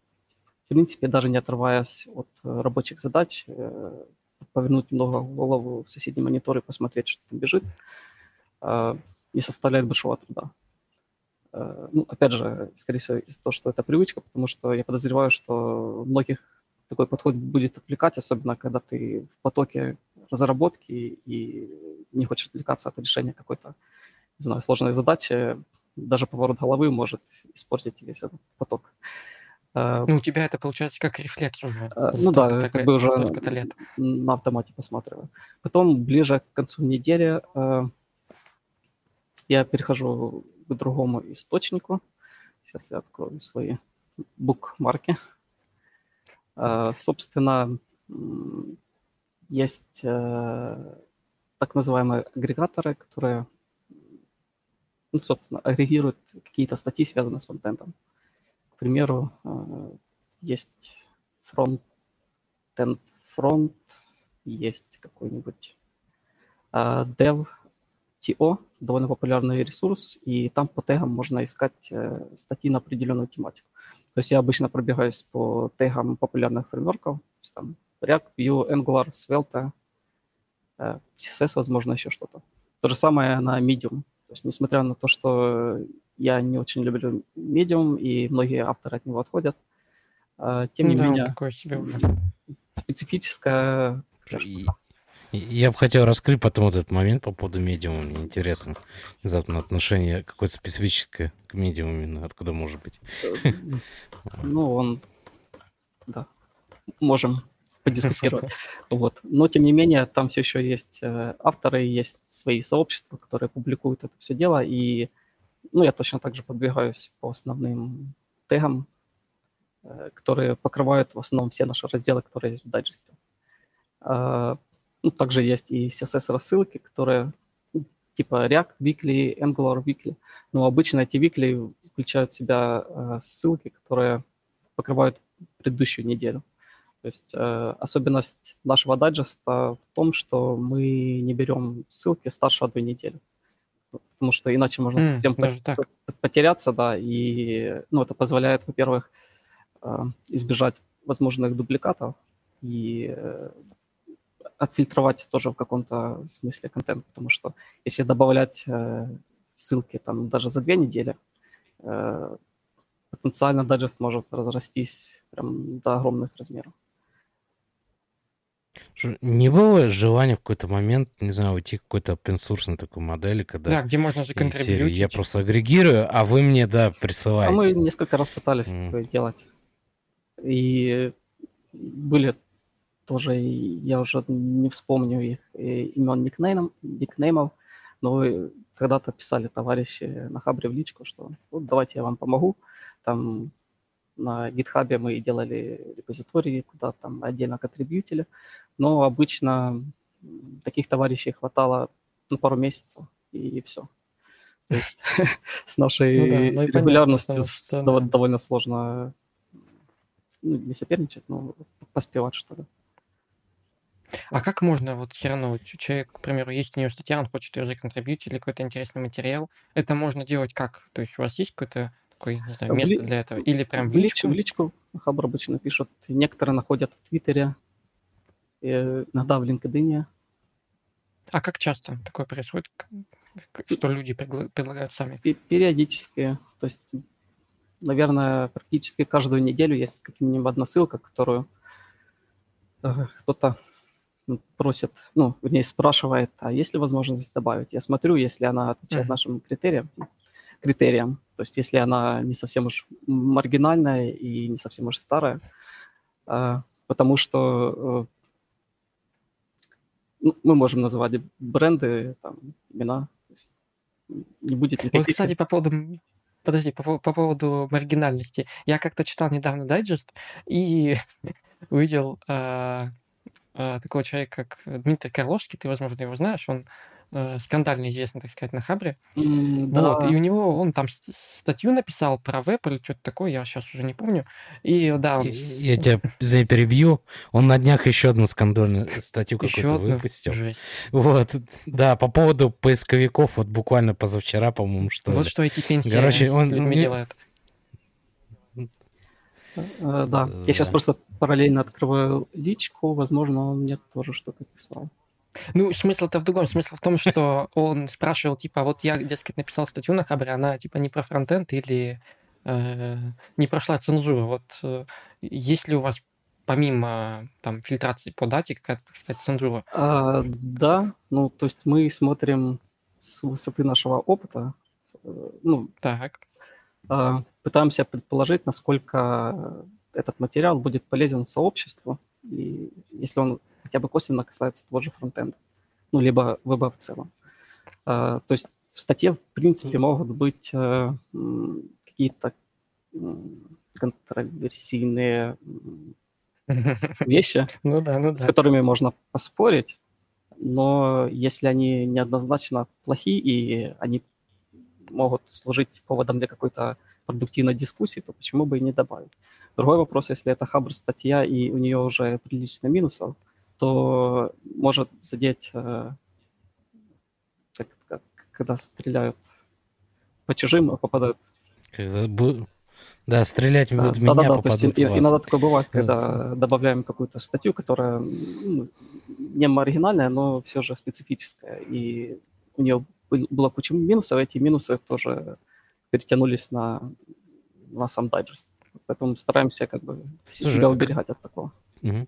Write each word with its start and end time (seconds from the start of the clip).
в 0.64 0.68
принципе, 0.70 1.10
даже 1.10 1.28
не 1.28 1.36
отрываясь 1.36 2.08
от 2.16 2.30
рабочих 2.44 3.02
задач, 3.02 3.44
э, 3.48 4.06
повернуть 4.54 4.92
немного 4.92 5.22
голову 5.22 5.84
в 5.84 5.90
соседний 5.90 6.24
монитор 6.24 6.58
и 6.58 6.62
посмотреть, 6.62 7.08
что 7.08 7.22
там 7.30 7.40
бежит, 7.40 7.64
э, 8.62 8.96
не 9.34 9.42
составляет 9.42 9.88
большого 9.88 10.18
труда. 10.18 10.52
Э, 11.54 11.88
ну, 11.92 12.06
опять 12.10 12.32
же, 12.32 12.72
скорее 12.76 13.00
всего, 13.00 13.18
из-за 13.18 13.42
того, 13.42 13.52
что 13.52 13.70
это 13.70 13.84
привычка, 13.84 14.22
потому 14.22 14.48
что 14.48 14.74
я 14.74 14.84
подозреваю, 14.84 15.32
что 15.32 16.04
многих 16.06 16.40
такой 16.90 17.08
подход 17.08 17.36
будет 17.36 17.78
отвлекать, 17.78 18.18
особенно 18.18 18.56
когда 18.56 18.80
ты 18.80 19.28
в 19.32 19.42
потоке 19.42 19.98
разработки 20.30 21.20
и 21.26 21.70
не 22.12 22.26
хочешь 22.26 22.48
отвлекаться 22.48 22.90
от 22.90 23.00
решения 23.00 23.34
какой-то, 23.34 23.76
не 24.40 24.44
знаю, 24.44 24.62
сложной 24.62 24.94
задачи. 24.94 25.58
Даже 25.96 26.26
поворот 26.26 26.60
головы 26.60 26.92
может 26.92 27.22
испортить 27.54 28.02
весь 28.02 28.24
этот 28.24 28.42
поток. 28.58 28.92
Э, 28.92 29.33
ну, 29.74 30.16
у 30.18 30.20
тебя 30.20 30.46
это 30.46 30.58
получается 30.58 31.00
как 31.00 31.20
рефлекс 31.20 31.64
уже. 31.64 31.90
Э, 31.96 32.12
ну 32.16 32.32
да, 32.32 32.70
как 32.70 32.86
бы 32.86 32.94
уже 32.94 33.08
лет. 33.50 33.72
на 33.98 34.34
автомате 34.34 34.74
посматриваю. 34.74 35.30
Потом, 35.62 36.04
ближе 36.04 36.40
к 36.40 36.54
концу 36.54 36.84
недели, 36.84 37.42
я 39.48 39.66
перехожу 39.66 40.46
к 40.68 40.74
другому 40.74 41.22
источнику. 41.32 42.02
Сейчас 42.66 42.90
я 42.92 43.00
открою 43.00 43.40
свои 43.42 43.78
букмарки. 44.38 45.18
Собственно, 46.96 47.80
есть 49.50 50.02
э, 50.04 50.96
так 51.60 51.76
называемые 51.76 52.24
агрегаторы, 52.36 52.96
которые, 52.96 53.46
ну, 55.12 55.20
собственно, 55.20 55.60
агрегируют 55.60 56.18
какие-то 56.44 56.76
статьи, 56.76 57.06
связанные 57.06 57.40
с 57.40 57.46
фронтендом. 57.46 57.94
К 57.94 58.13
примеру, 58.84 59.32
э, 59.44 59.92
есть 60.42 61.04
фронтенд 61.42 63.00
фронт, 63.30 63.74
есть 64.46 64.98
какой-нибудь 64.98 65.78
э, 66.74 67.06
dev 67.18 67.48
TO, 68.22 68.58
довольно 68.80 69.08
популярный 69.08 69.64
ресурс, 69.64 70.18
и 70.26 70.50
там 70.50 70.68
по 70.68 70.82
тегам 70.82 71.10
можно 71.10 71.44
искать 71.44 71.92
статьи 72.36 72.70
на 72.70 72.78
определенную 72.78 73.28
тематику. 73.28 73.68
То 74.14 74.20
есть 74.20 74.32
я 74.32 74.40
обычно 74.40 74.70
пробегаюсь 74.70 75.24
по 75.24 75.72
тегам 75.78 76.18
популярных 76.18 76.70
фреймворков, 76.70 77.20
там 77.54 77.76
React, 78.02 78.24
Vue, 78.38 78.70
Angular, 78.70 79.12
Svelte, 79.12 79.72
э, 80.78 81.00
CSS, 81.18 81.54
возможно, 81.56 81.94
еще 81.94 82.10
что-то. 82.10 82.42
То 82.82 82.90
же 82.90 82.96
самое 82.96 83.40
на 83.40 83.60
Medium. 83.62 84.04
То 84.28 84.34
есть 84.34 84.44
несмотря 84.44 84.84
на 84.84 84.96
то, 84.96 85.08
что 85.08 85.80
я 86.18 86.42
не 86.42 86.58
очень 86.58 86.84
люблю 86.84 87.24
Medium, 87.36 88.00
и 88.00 88.30
многие 88.30 88.66
авторы 88.66 88.98
от 88.98 89.06
него 89.06 89.20
отходят, 89.20 89.56
э, 90.38 90.68
тем 90.74 90.90
не 90.90 90.96
да, 90.96 91.06
менее, 91.06 91.26
такое 91.26 91.52
себе 91.52 91.82
специфическая 92.74 94.04
я 95.34 95.72
бы 95.72 95.78
хотел 95.78 96.06
раскрыть 96.06 96.40
потом 96.40 96.66
вот 96.66 96.76
этот 96.76 96.92
момент 96.92 97.24
по 97.24 97.32
поводу 97.32 97.60
медиума. 97.60 98.04
Мне 98.04 98.22
интересно. 98.22 98.76
Внезапно 99.24 99.58
отношение 99.58 100.24
какое-то 100.24 100.54
специфическое 100.54 101.34
к 101.48 101.56
медиуму 101.56 102.04
именно. 102.04 102.26
Откуда 102.26 102.54
может 102.54 102.84
быть? 102.84 103.02
Ну, 104.44 104.76
он... 104.76 105.02
Да. 106.06 106.28
Можем 107.00 107.42
подискутировать. 107.84 108.52
Вот. 108.92 109.20
Но, 109.24 109.48
тем 109.48 109.64
не 109.64 109.72
менее, 109.72 110.06
там 110.06 110.30
все 110.30 110.42
еще 110.42 110.64
есть 110.64 111.00
э, 111.02 111.34
авторы, 111.40 111.82
есть 111.82 112.32
свои 112.32 112.62
сообщества, 112.62 113.18
которые 113.18 113.50
публикуют 113.50 114.04
это 114.04 114.14
все 114.20 114.36
дело. 114.36 114.64
И 114.64 115.10
ну, 115.72 115.84
я 115.84 115.92
точно 115.92 116.20
так 116.20 116.36
же 116.36 116.44
подвигаюсь 116.44 117.12
по 117.20 117.30
основным 117.30 118.14
тегам, 118.48 118.88
э, 119.84 120.10
которые 120.14 120.56
покрывают 120.56 121.16
в 121.16 121.20
основном 121.20 121.50
все 121.50 121.66
наши 121.66 121.88
разделы, 121.88 122.22
которые 122.22 122.52
есть 122.52 122.66
в 122.66 122.70
дайджесте. 122.70 123.14
А, 124.02 124.58
ну, 125.02 125.12
также 125.12 125.44
есть 125.44 125.72
и 125.72 125.88
CSS-рассылки, 125.88 126.78
которые 126.78 127.34
ну, 127.74 127.86
типа 128.14 128.48
React 128.48 128.72
Weekly, 128.80 129.38
Angular 129.40 129.84
Weekly. 129.84 130.16
Но 130.52 130.66
обычно 130.66 131.02
эти 131.02 131.18
Weekly 131.18 131.74
включают 131.92 132.32
в 132.32 132.36
себя 132.36 132.86
э, 132.88 133.20
ссылки, 133.22 133.70
которые 133.70 134.24
покрывают 134.76 135.20
предыдущую 135.58 136.06
неделю. 136.06 136.44
То 137.02 137.08
есть 137.08 137.34
э, 137.34 137.76
особенность 137.80 138.58
нашего 138.64 138.96
дайджеста 138.96 139.76
в 139.76 139.80
том, 139.94 140.14
что 140.14 140.56
мы 140.56 141.20
не 141.22 141.34
берем 141.34 141.86
ссылки 141.90 142.30
старше 142.30 142.64
одной 142.64 142.82
недели. 142.82 143.20
Потому 144.24 144.32
что 144.32 144.56
иначе 144.56 144.82
можно 144.82 145.00
mm, 145.00 145.14
совсем 145.16 145.36
по- 145.36 146.14
потеряться, 146.22 146.72
да, 146.72 146.96
и 146.98 147.82
ну, 147.92 148.04
это 148.04 148.14
позволяет, 148.14 148.62
во-первых, 148.66 149.12
э, 149.82 149.98
избежать 150.30 150.82
возможных 151.06 151.58
дубликатов 151.58 152.16
и 152.62 153.14
э, 153.14 153.50
отфильтровать 154.58 155.28
тоже 155.30 155.50
в 155.50 155.56
каком-то 155.56 156.24
смысле 156.30 156.70
контент, 156.70 157.06
потому 157.08 157.30
что 157.30 157.54
если 157.84 158.04
добавлять 158.04 158.64
э, 158.66 159.08
ссылки 159.56 160.00
там 160.06 160.30
даже 160.30 160.50
за 160.50 160.62
две 160.62 160.78
недели, 160.78 161.18
потенциально 163.10 163.66
дайджест 163.66 164.00
может 164.00 164.26
разрастись 164.32 165.26
прям 165.32 165.80
до 165.80 165.96
огромных 165.96 166.30
размеров. 166.38 166.72
Не 169.22 169.50
было 169.50 169.90
желания 169.90 170.36
в 170.36 170.40
какой-то 170.40 170.68
момент, 170.68 171.10
не 171.20 171.32
знаю, 171.32 171.54
уйти 171.54 171.78
к 171.78 171.84
какой-то 171.84 172.14
open 172.14 172.78
такой 172.78 173.04
модели, 173.04 173.44
когда... 173.44 173.70
Да, 173.70 173.82
где 173.84 173.98
можно 173.98 174.24
законтрибьютить. 174.24 174.98
Я 174.98 175.10
просто 175.10 175.40
агрегирую, 175.40 176.08
а 176.10 176.24
вы 176.26 176.42
мне, 176.42 176.68
да, 176.68 176.92
присылаете. 177.00 177.54
А 177.54 177.56
мы 177.56 177.72
несколько 177.72 178.18
раз 178.18 178.30
пытались 178.30 178.68
mm. 178.68 178.86
такое 178.86 179.04
делать. 179.04 179.36
И 180.44 181.14
были 181.72 182.36
тоже, 183.06 183.36
я 183.36 184.00
уже 184.00 184.24
не 184.28 184.70
вспомню 184.70 185.22
их 185.22 185.40
э, 185.54 185.84
имен 185.96 186.24
никнеймов, 186.24 186.72
никнеймов 186.82 187.52
но 188.04 188.50
когда-то 188.76 189.14
писали 189.14 189.48
товарищи 189.48 190.04
на 190.30 190.42
Хабре 190.42 190.70
в 190.70 190.74
личку, 190.74 191.06
что 191.06 191.32
вот 191.52 191.66
давайте 191.66 192.00
я 192.00 192.04
вам 192.04 192.18
помогу, 192.18 192.58
там 193.06 193.52
на 194.18 194.50
GitHub 194.52 194.98
мы 194.98 195.20
делали 195.22 195.94
репозитории, 195.98 196.62
куда 196.62 196.92
там 196.92 197.24
отдельно 197.24 197.58
контрибьютили, 197.58 198.26
но 198.78 199.04
обычно 199.04 199.84
таких 200.64 200.88
товарищей 200.88 201.32
хватало 201.32 201.90
на 202.30 202.38
пару 202.38 202.56
месяцев, 202.56 203.06
и 203.32 203.62
все. 203.62 203.90
С 205.66 205.78
нашей 205.78 206.52
ну 206.52 206.62
ну 206.62 206.68
регулярностью 206.68 207.46
довольно 207.84 208.38
сложно 208.38 209.14
ну, 210.42 210.58
не 210.58 210.74
соперничать, 210.74 211.24
но 211.28 211.56
поспевать 211.94 212.36
что-то. 212.36 212.66
А 214.30 214.42
как 214.42 214.62
можно 214.62 214.96
вот 214.96 215.14
все 215.14 215.30
равно, 215.30 215.50
вот 215.50 215.64
человек, 215.64 216.12
к 216.12 216.20
примеру, 216.20 216.52
есть 216.52 216.78
у 216.78 216.80
него 216.80 216.90
статья, 216.90 217.20
он 217.20 217.26
хочет 217.26 217.56
ее 217.56 217.66
законтрибьютить 217.66 218.28
или 218.28 218.38
какой-то 218.38 218.62
интересный 218.62 219.02
материал, 219.02 219.50
это 219.74 219.96
можно 219.96 220.26
делать 220.26 220.54
как? 220.54 220.88
То 220.94 221.02
есть 221.02 221.18
у 221.18 221.24
вас 221.24 221.38
есть 221.40 221.52
какое-то 221.56 221.94
такое, 222.10 222.40
не 222.46 222.54
знаю, 222.54 222.74
место 222.74 223.02
для 223.02 223.22
этого? 223.22 223.40
Или 223.40 223.64
прям 223.64 223.90
в 223.90 223.96
личку? 223.96 224.28
В 224.28 224.34
личку 224.34 224.74
Хабр 224.98 225.26
обычно 225.26 225.60
пишут. 225.60 225.90
Некоторые 226.08 226.56
находят 226.56 226.94
в 226.94 227.10
Твиттере, 227.10 227.56
иногда 228.64 229.40
в 229.40 229.44
LinkedIn. 229.44 230.06
А 231.32 231.42
как 231.42 231.58
часто 231.58 231.98
такое 232.06 232.26
происходит? 232.26 232.68
Что 233.66 233.90
люди 233.90 234.14
предлагают 234.14 234.92
сами? 234.92 235.18
Периодически. 235.18 236.38
То 236.60 236.68
есть, 236.68 236.82
наверное, 237.82 238.48
практически 238.50 239.04
каждую 239.04 239.44
неделю 239.44 239.76
есть 239.76 240.02
какая-нибудь 240.02 240.48
одна 240.48 240.66
ссылка, 240.66 240.98
которую 240.98 241.48
э, 242.84 243.08
кто-то 243.20 243.58
просит, 244.58 244.94
ну, 245.16 245.36
вернее, 245.42 245.64
спрашивает, 245.64 246.32
а 246.38 246.52
есть 246.52 246.74
ли 246.74 246.80
возможность 246.80 247.34
добавить? 247.34 247.74
Я 247.74 247.82
смотрю, 247.82 248.16
если 248.16 248.46
она 248.46 248.72
отвечает 248.72 249.06
mm-hmm. 249.06 249.10
нашим 249.10 249.40
критериям, 249.42 249.90
критериям, 250.62 251.20
то 251.36 251.42
есть 251.42 251.58
если 251.58 251.78
она 251.78 252.22
не 252.22 252.34
совсем 252.34 252.68
уж 252.68 252.88
маргинальная 253.06 254.12
и 254.12 254.48
не 254.48 254.58
совсем 254.58 254.88
уж 254.88 254.98
старая, 254.98 255.42
а, 256.26 256.64
потому 256.88 257.18
что 257.18 258.08
э, 258.08 258.13
ну, 260.24 260.36
мы 260.42 260.56
можем 260.56 260.82
называть 260.82 261.22
бренды, 261.38 262.16
там, 262.22 262.40
имена, 262.74 263.10
не 264.42 264.56
будет 264.56 264.84
никаких... 264.84 265.02
Вот, 265.02 265.08
кстати, 265.08 265.36
по 265.36 265.46
поводу 265.46 266.00
Подожди, 266.44 266.74
по, 266.74 267.00
по 267.00 267.14
поводу 267.14 267.70
маргинальности. 267.72 268.48
Я 268.66 268.78
как-то 268.78 269.06
читал 269.06 269.30
недавно 269.30 269.66
дайджест 269.66 270.14
и 270.46 270.98
увидел 271.70 272.20
э, 272.28 272.88
э, 273.54 273.80
такого 273.82 274.04
человека, 274.04 274.46
как 274.46 274.82
Дмитрий 274.84 275.10
Карловский, 275.10 275.58
ты, 275.58 275.70
возможно, 275.70 276.02
его 276.02 276.16
знаешь, 276.16 276.50
он 276.50 276.68
скандально 277.40 277.90
известный, 277.90 278.22
так 278.22 278.32
сказать, 278.32 278.54
на 278.54 278.62
Хабре. 278.62 278.98
Mm, 279.16 279.68
вот, 279.68 280.02
да. 280.02 280.08
и 280.10 280.16
у 280.16 280.18
него, 280.18 280.60
он 280.60 280.74
там 280.74 280.88
статью 280.90 281.72
написал 281.72 282.18
про 282.18 282.42
веб 282.42 282.66
или 282.68 282.80
что-то 282.82 283.00
такое, 283.04 283.32
я 283.32 283.46
сейчас 283.46 283.74
уже 283.74 283.84
не 283.84 283.94
помню. 283.94 284.26
И 284.64 284.94
да, 284.98 285.20
он... 285.20 285.28
Я, 285.28 285.74
я 285.74 285.78
тебя 285.78 286.02
за 286.20 286.46
перебью. 286.46 287.02
Он 287.32 287.48
на 287.48 287.58
днях 287.58 287.86
еще 287.88 288.10
одну 288.10 288.28
скандальную 288.28 288.88
статью 289.00 289.38
какую-то 289.38 289.78
выпустил. 289.78 290.34
Жесть. 290.34 290.62
Вот, 290.92 291.36
да, 291.66 291.96
по 291.96 292.08
поводу 292.08 292.50
поисковиков, 292.50 293.38
вот 293.38 293.48
буквально 293.48 293.94
позавчера, 293.94 294.52
по-моему, 294.52 294.90
что 294.90 295.12
Вот 295.12 295.26
ли. 295.26 295.30
что 295.30 295.44
эти 295.44 295.62
пенсии 295.62 295.92
Короче, 295.92 296.32
он, 296.32 296.48
с 296.48 296.50
людьми 296.50 296.76
делают. 296.76 297.16
Uh, 299.56 300.08
да, 300.08 300.28
я 300.48 300.54
сейчас 300.54 300.68
просто 300.68 300.98
параллельно 301.20 301.62
открываю 301.62 302.28
личку, 302.34 302.96
возможно, 302.96 303.52
он 303.52 303.60
мне 303.60 303.78
тоже 303.94 304.12
что-то 304.12 304.46
писал. 304.46 304.90
Ну, 305.54 305.72
смысл-то 305.72 306.20
в 306.20 306.24
другом. 306.24 306.48
Смысл 306.48 306.76
в 306.76 306.82
том, 306.82 306.98
что 306.98 307.50
он 307.54 307.88
спрашивал, 307.88 308.36
типа, 308.36 308.64
вот 308.64 308.84
я, 308.84 308.98
дескать, 308.98 309.38
написал 309.38 309.68
статью 309.68 309.94
на 309.94 310.04
Хабре, 310.04 310.32
она, 310.32 310.58
типа, 310.58 310.78
не 310.78 310.90
про 310.90 311.02
фронтенд 311.02 311.54
или 311.54 312.02
э, 312.46 312.98
не 313.38 313.48
прошла 313.48 313.78
цензуру. 313.78 314.28
Вот 314.28 314.60
э, 314.64 314.86
есть 315.22 315.68
ли 315.68 315.76
у 315.76 315.82
вас 315.82 316.02
помимо 316.46 317.30
там 317.42 317.62
фильтрации 317.62 318.12
по 318.12 318.28
дате 318.28 318.56
какая-то, 318.56 318.84
так 318.86 318.96
сказать, 318.96 319.22
цензура? 319.22 319.64
А, 319.74 320.24
да, 320.26 320.94
ну, 321.10 321.30
то 321.30 321.46
есть 321.46 321.66
мы 321.66 321.90
смотрим 321.90 322.60
с 323.00 323.24
высоты 323.24 323.64
нашего 323.64 324.00
опыта, 324.00 324.54
э, 325.04 325.30
ну, 325.44 325.70
так. 325.80 326.20
А, 326.90 327.24
пытаемся 327.44 327.86
предположить, 327.86 328.46
насколько 328.46 329.66
этот 329.94 330.20
материал 330.20 330.60
будет 330.60 330.84
полезен 330.84 331.26
сообществу, 331.26 332.00
и 332.24 332.72
если 332.92 333.20
он 333.20 333.40
хотя 333.64 333.80
бы 333.80 333.90
косвенно 333.90 334.24
касается 334.24 334.66
того 334.68 334.82
же 334.82 334.92
фронтенда, 334.92 335.36
ну, 335.92 336.00
либо 336.00 336.40
веба 336.46 336.70
в 336.70 336.78
целом. 336.78 337.12
А, 337.86 338.20
то 338.22 338.34
есть 338.34 338.48
в 338.72 338.80
статье, 338.80 339.14
в 339.14 339.20
принципе, 339.34 339.78
могут 339.80 340.10
быть 340.10 340.52
а, 340.54 340.96
какие-то 341.86 342.34
контроверсийные 343.74 345.38
вещи, 347.00 347.48
ну 347.64 347.82
да, 347.82 348.00
ну 348.00 348.12
да. 348.12 348.18
с 348.18 348.26
которыми 348.26 348.62
можно 348.62 348.94
поспорить, 349.12 349.80
но 350.38 351.08
если 351.10 351.48
они 351.48 351.86
неоднозначно 351.86 352.68
плохие 352.84 353.20
и 353.20 353.76
они 353.80 354.04
могут 354.90 355.24
служить 355.28 355.82
поводом 355.88 356.20
для 356.20 356.28
какой-то 356.28 356.78
продуктивной 357.06 357.56
дискуссии, 357.56 358.02
то 358.02 358.14
почему 358.14 358.46
бы 358.46 358.58
и 358.58 358.62
не 358.62 358.72
добавить? 358.72 359.12
Другой 359.56 359.78
вопрос, 359.78 360.10
если 360.10 360.32
это 360.32 360.46
хабр 360.46 360.74
статья 360.74 361.24
и 361.24 361.50
у 361.50 361.58
нее 361.58 361.78
уже 361.78 362.20
прилично 362.20 362.68
минусов, 362.68 363.16
то 363.64 364.36
может 364.44 364.90
задеть, 365.00 365.52
э, 365.54 365.92
как, 367.56 367.68
как, 367.88 368.02
когда 368.34 368.58
стреляют 368.58 369.16
по 370.26 370.36
чужим, 370.36 370.72
а 370.72 370.76
попадают. 370.76 371.18
Да, 373.08 373.24
стрелять 373.24 373.70
да, 373.70 373.78
будут 373.78 373.94
да, 373.94 374.00
меня, 374.02 374.14
да, 374.16 374.22
да, 374.24 374.28
попадут 374.36 374.44
то 374.44 374.82
есть, 374.82 374.90
вас. 374.90 375.00
Иногда 375.00 375.20
такое 375.20 375.40
бывает, 375.40 375.68
когда 375.72 375.96
да, 375.96 376.36
добавляем 376.36 376.84
какую-то 376.84 377.20
статью, 377.20 377.54
которая 377.54 378.00
ну, 378.00 378.68
не 379.08 379.48
маргинальная, 379.48 380.10
но 380.10 380.42
все 380.42 380.62
же 380.62 380.76
специфическая, 380.76 381.60
и 381.60 382.20
у 382.58 382.64
нее 382.64 382.84
было 383.10 383.50
куча 383.50 383.74
минусов, 383.74 384.20
эти 384.20 384.40
минусы 384.40 384.78
тоже 384.78 385.38
перетянулись 385.90 386.52
на, 386.52 386.92
на 387.72 387.88
сам 387.88 388.10
дайджест. 388.10 388.50
Поэтому 388.88 389.16
стараемся 389.16 389.68
как 389.68 389.82
бы 389.84 390.04
Слушай, 390.28 390.56
себя 390.56 390.70
уберегать 390.70 391.10
от 391.10 391.22
такого. 391.22 391.54
Угу. 391.82 392.08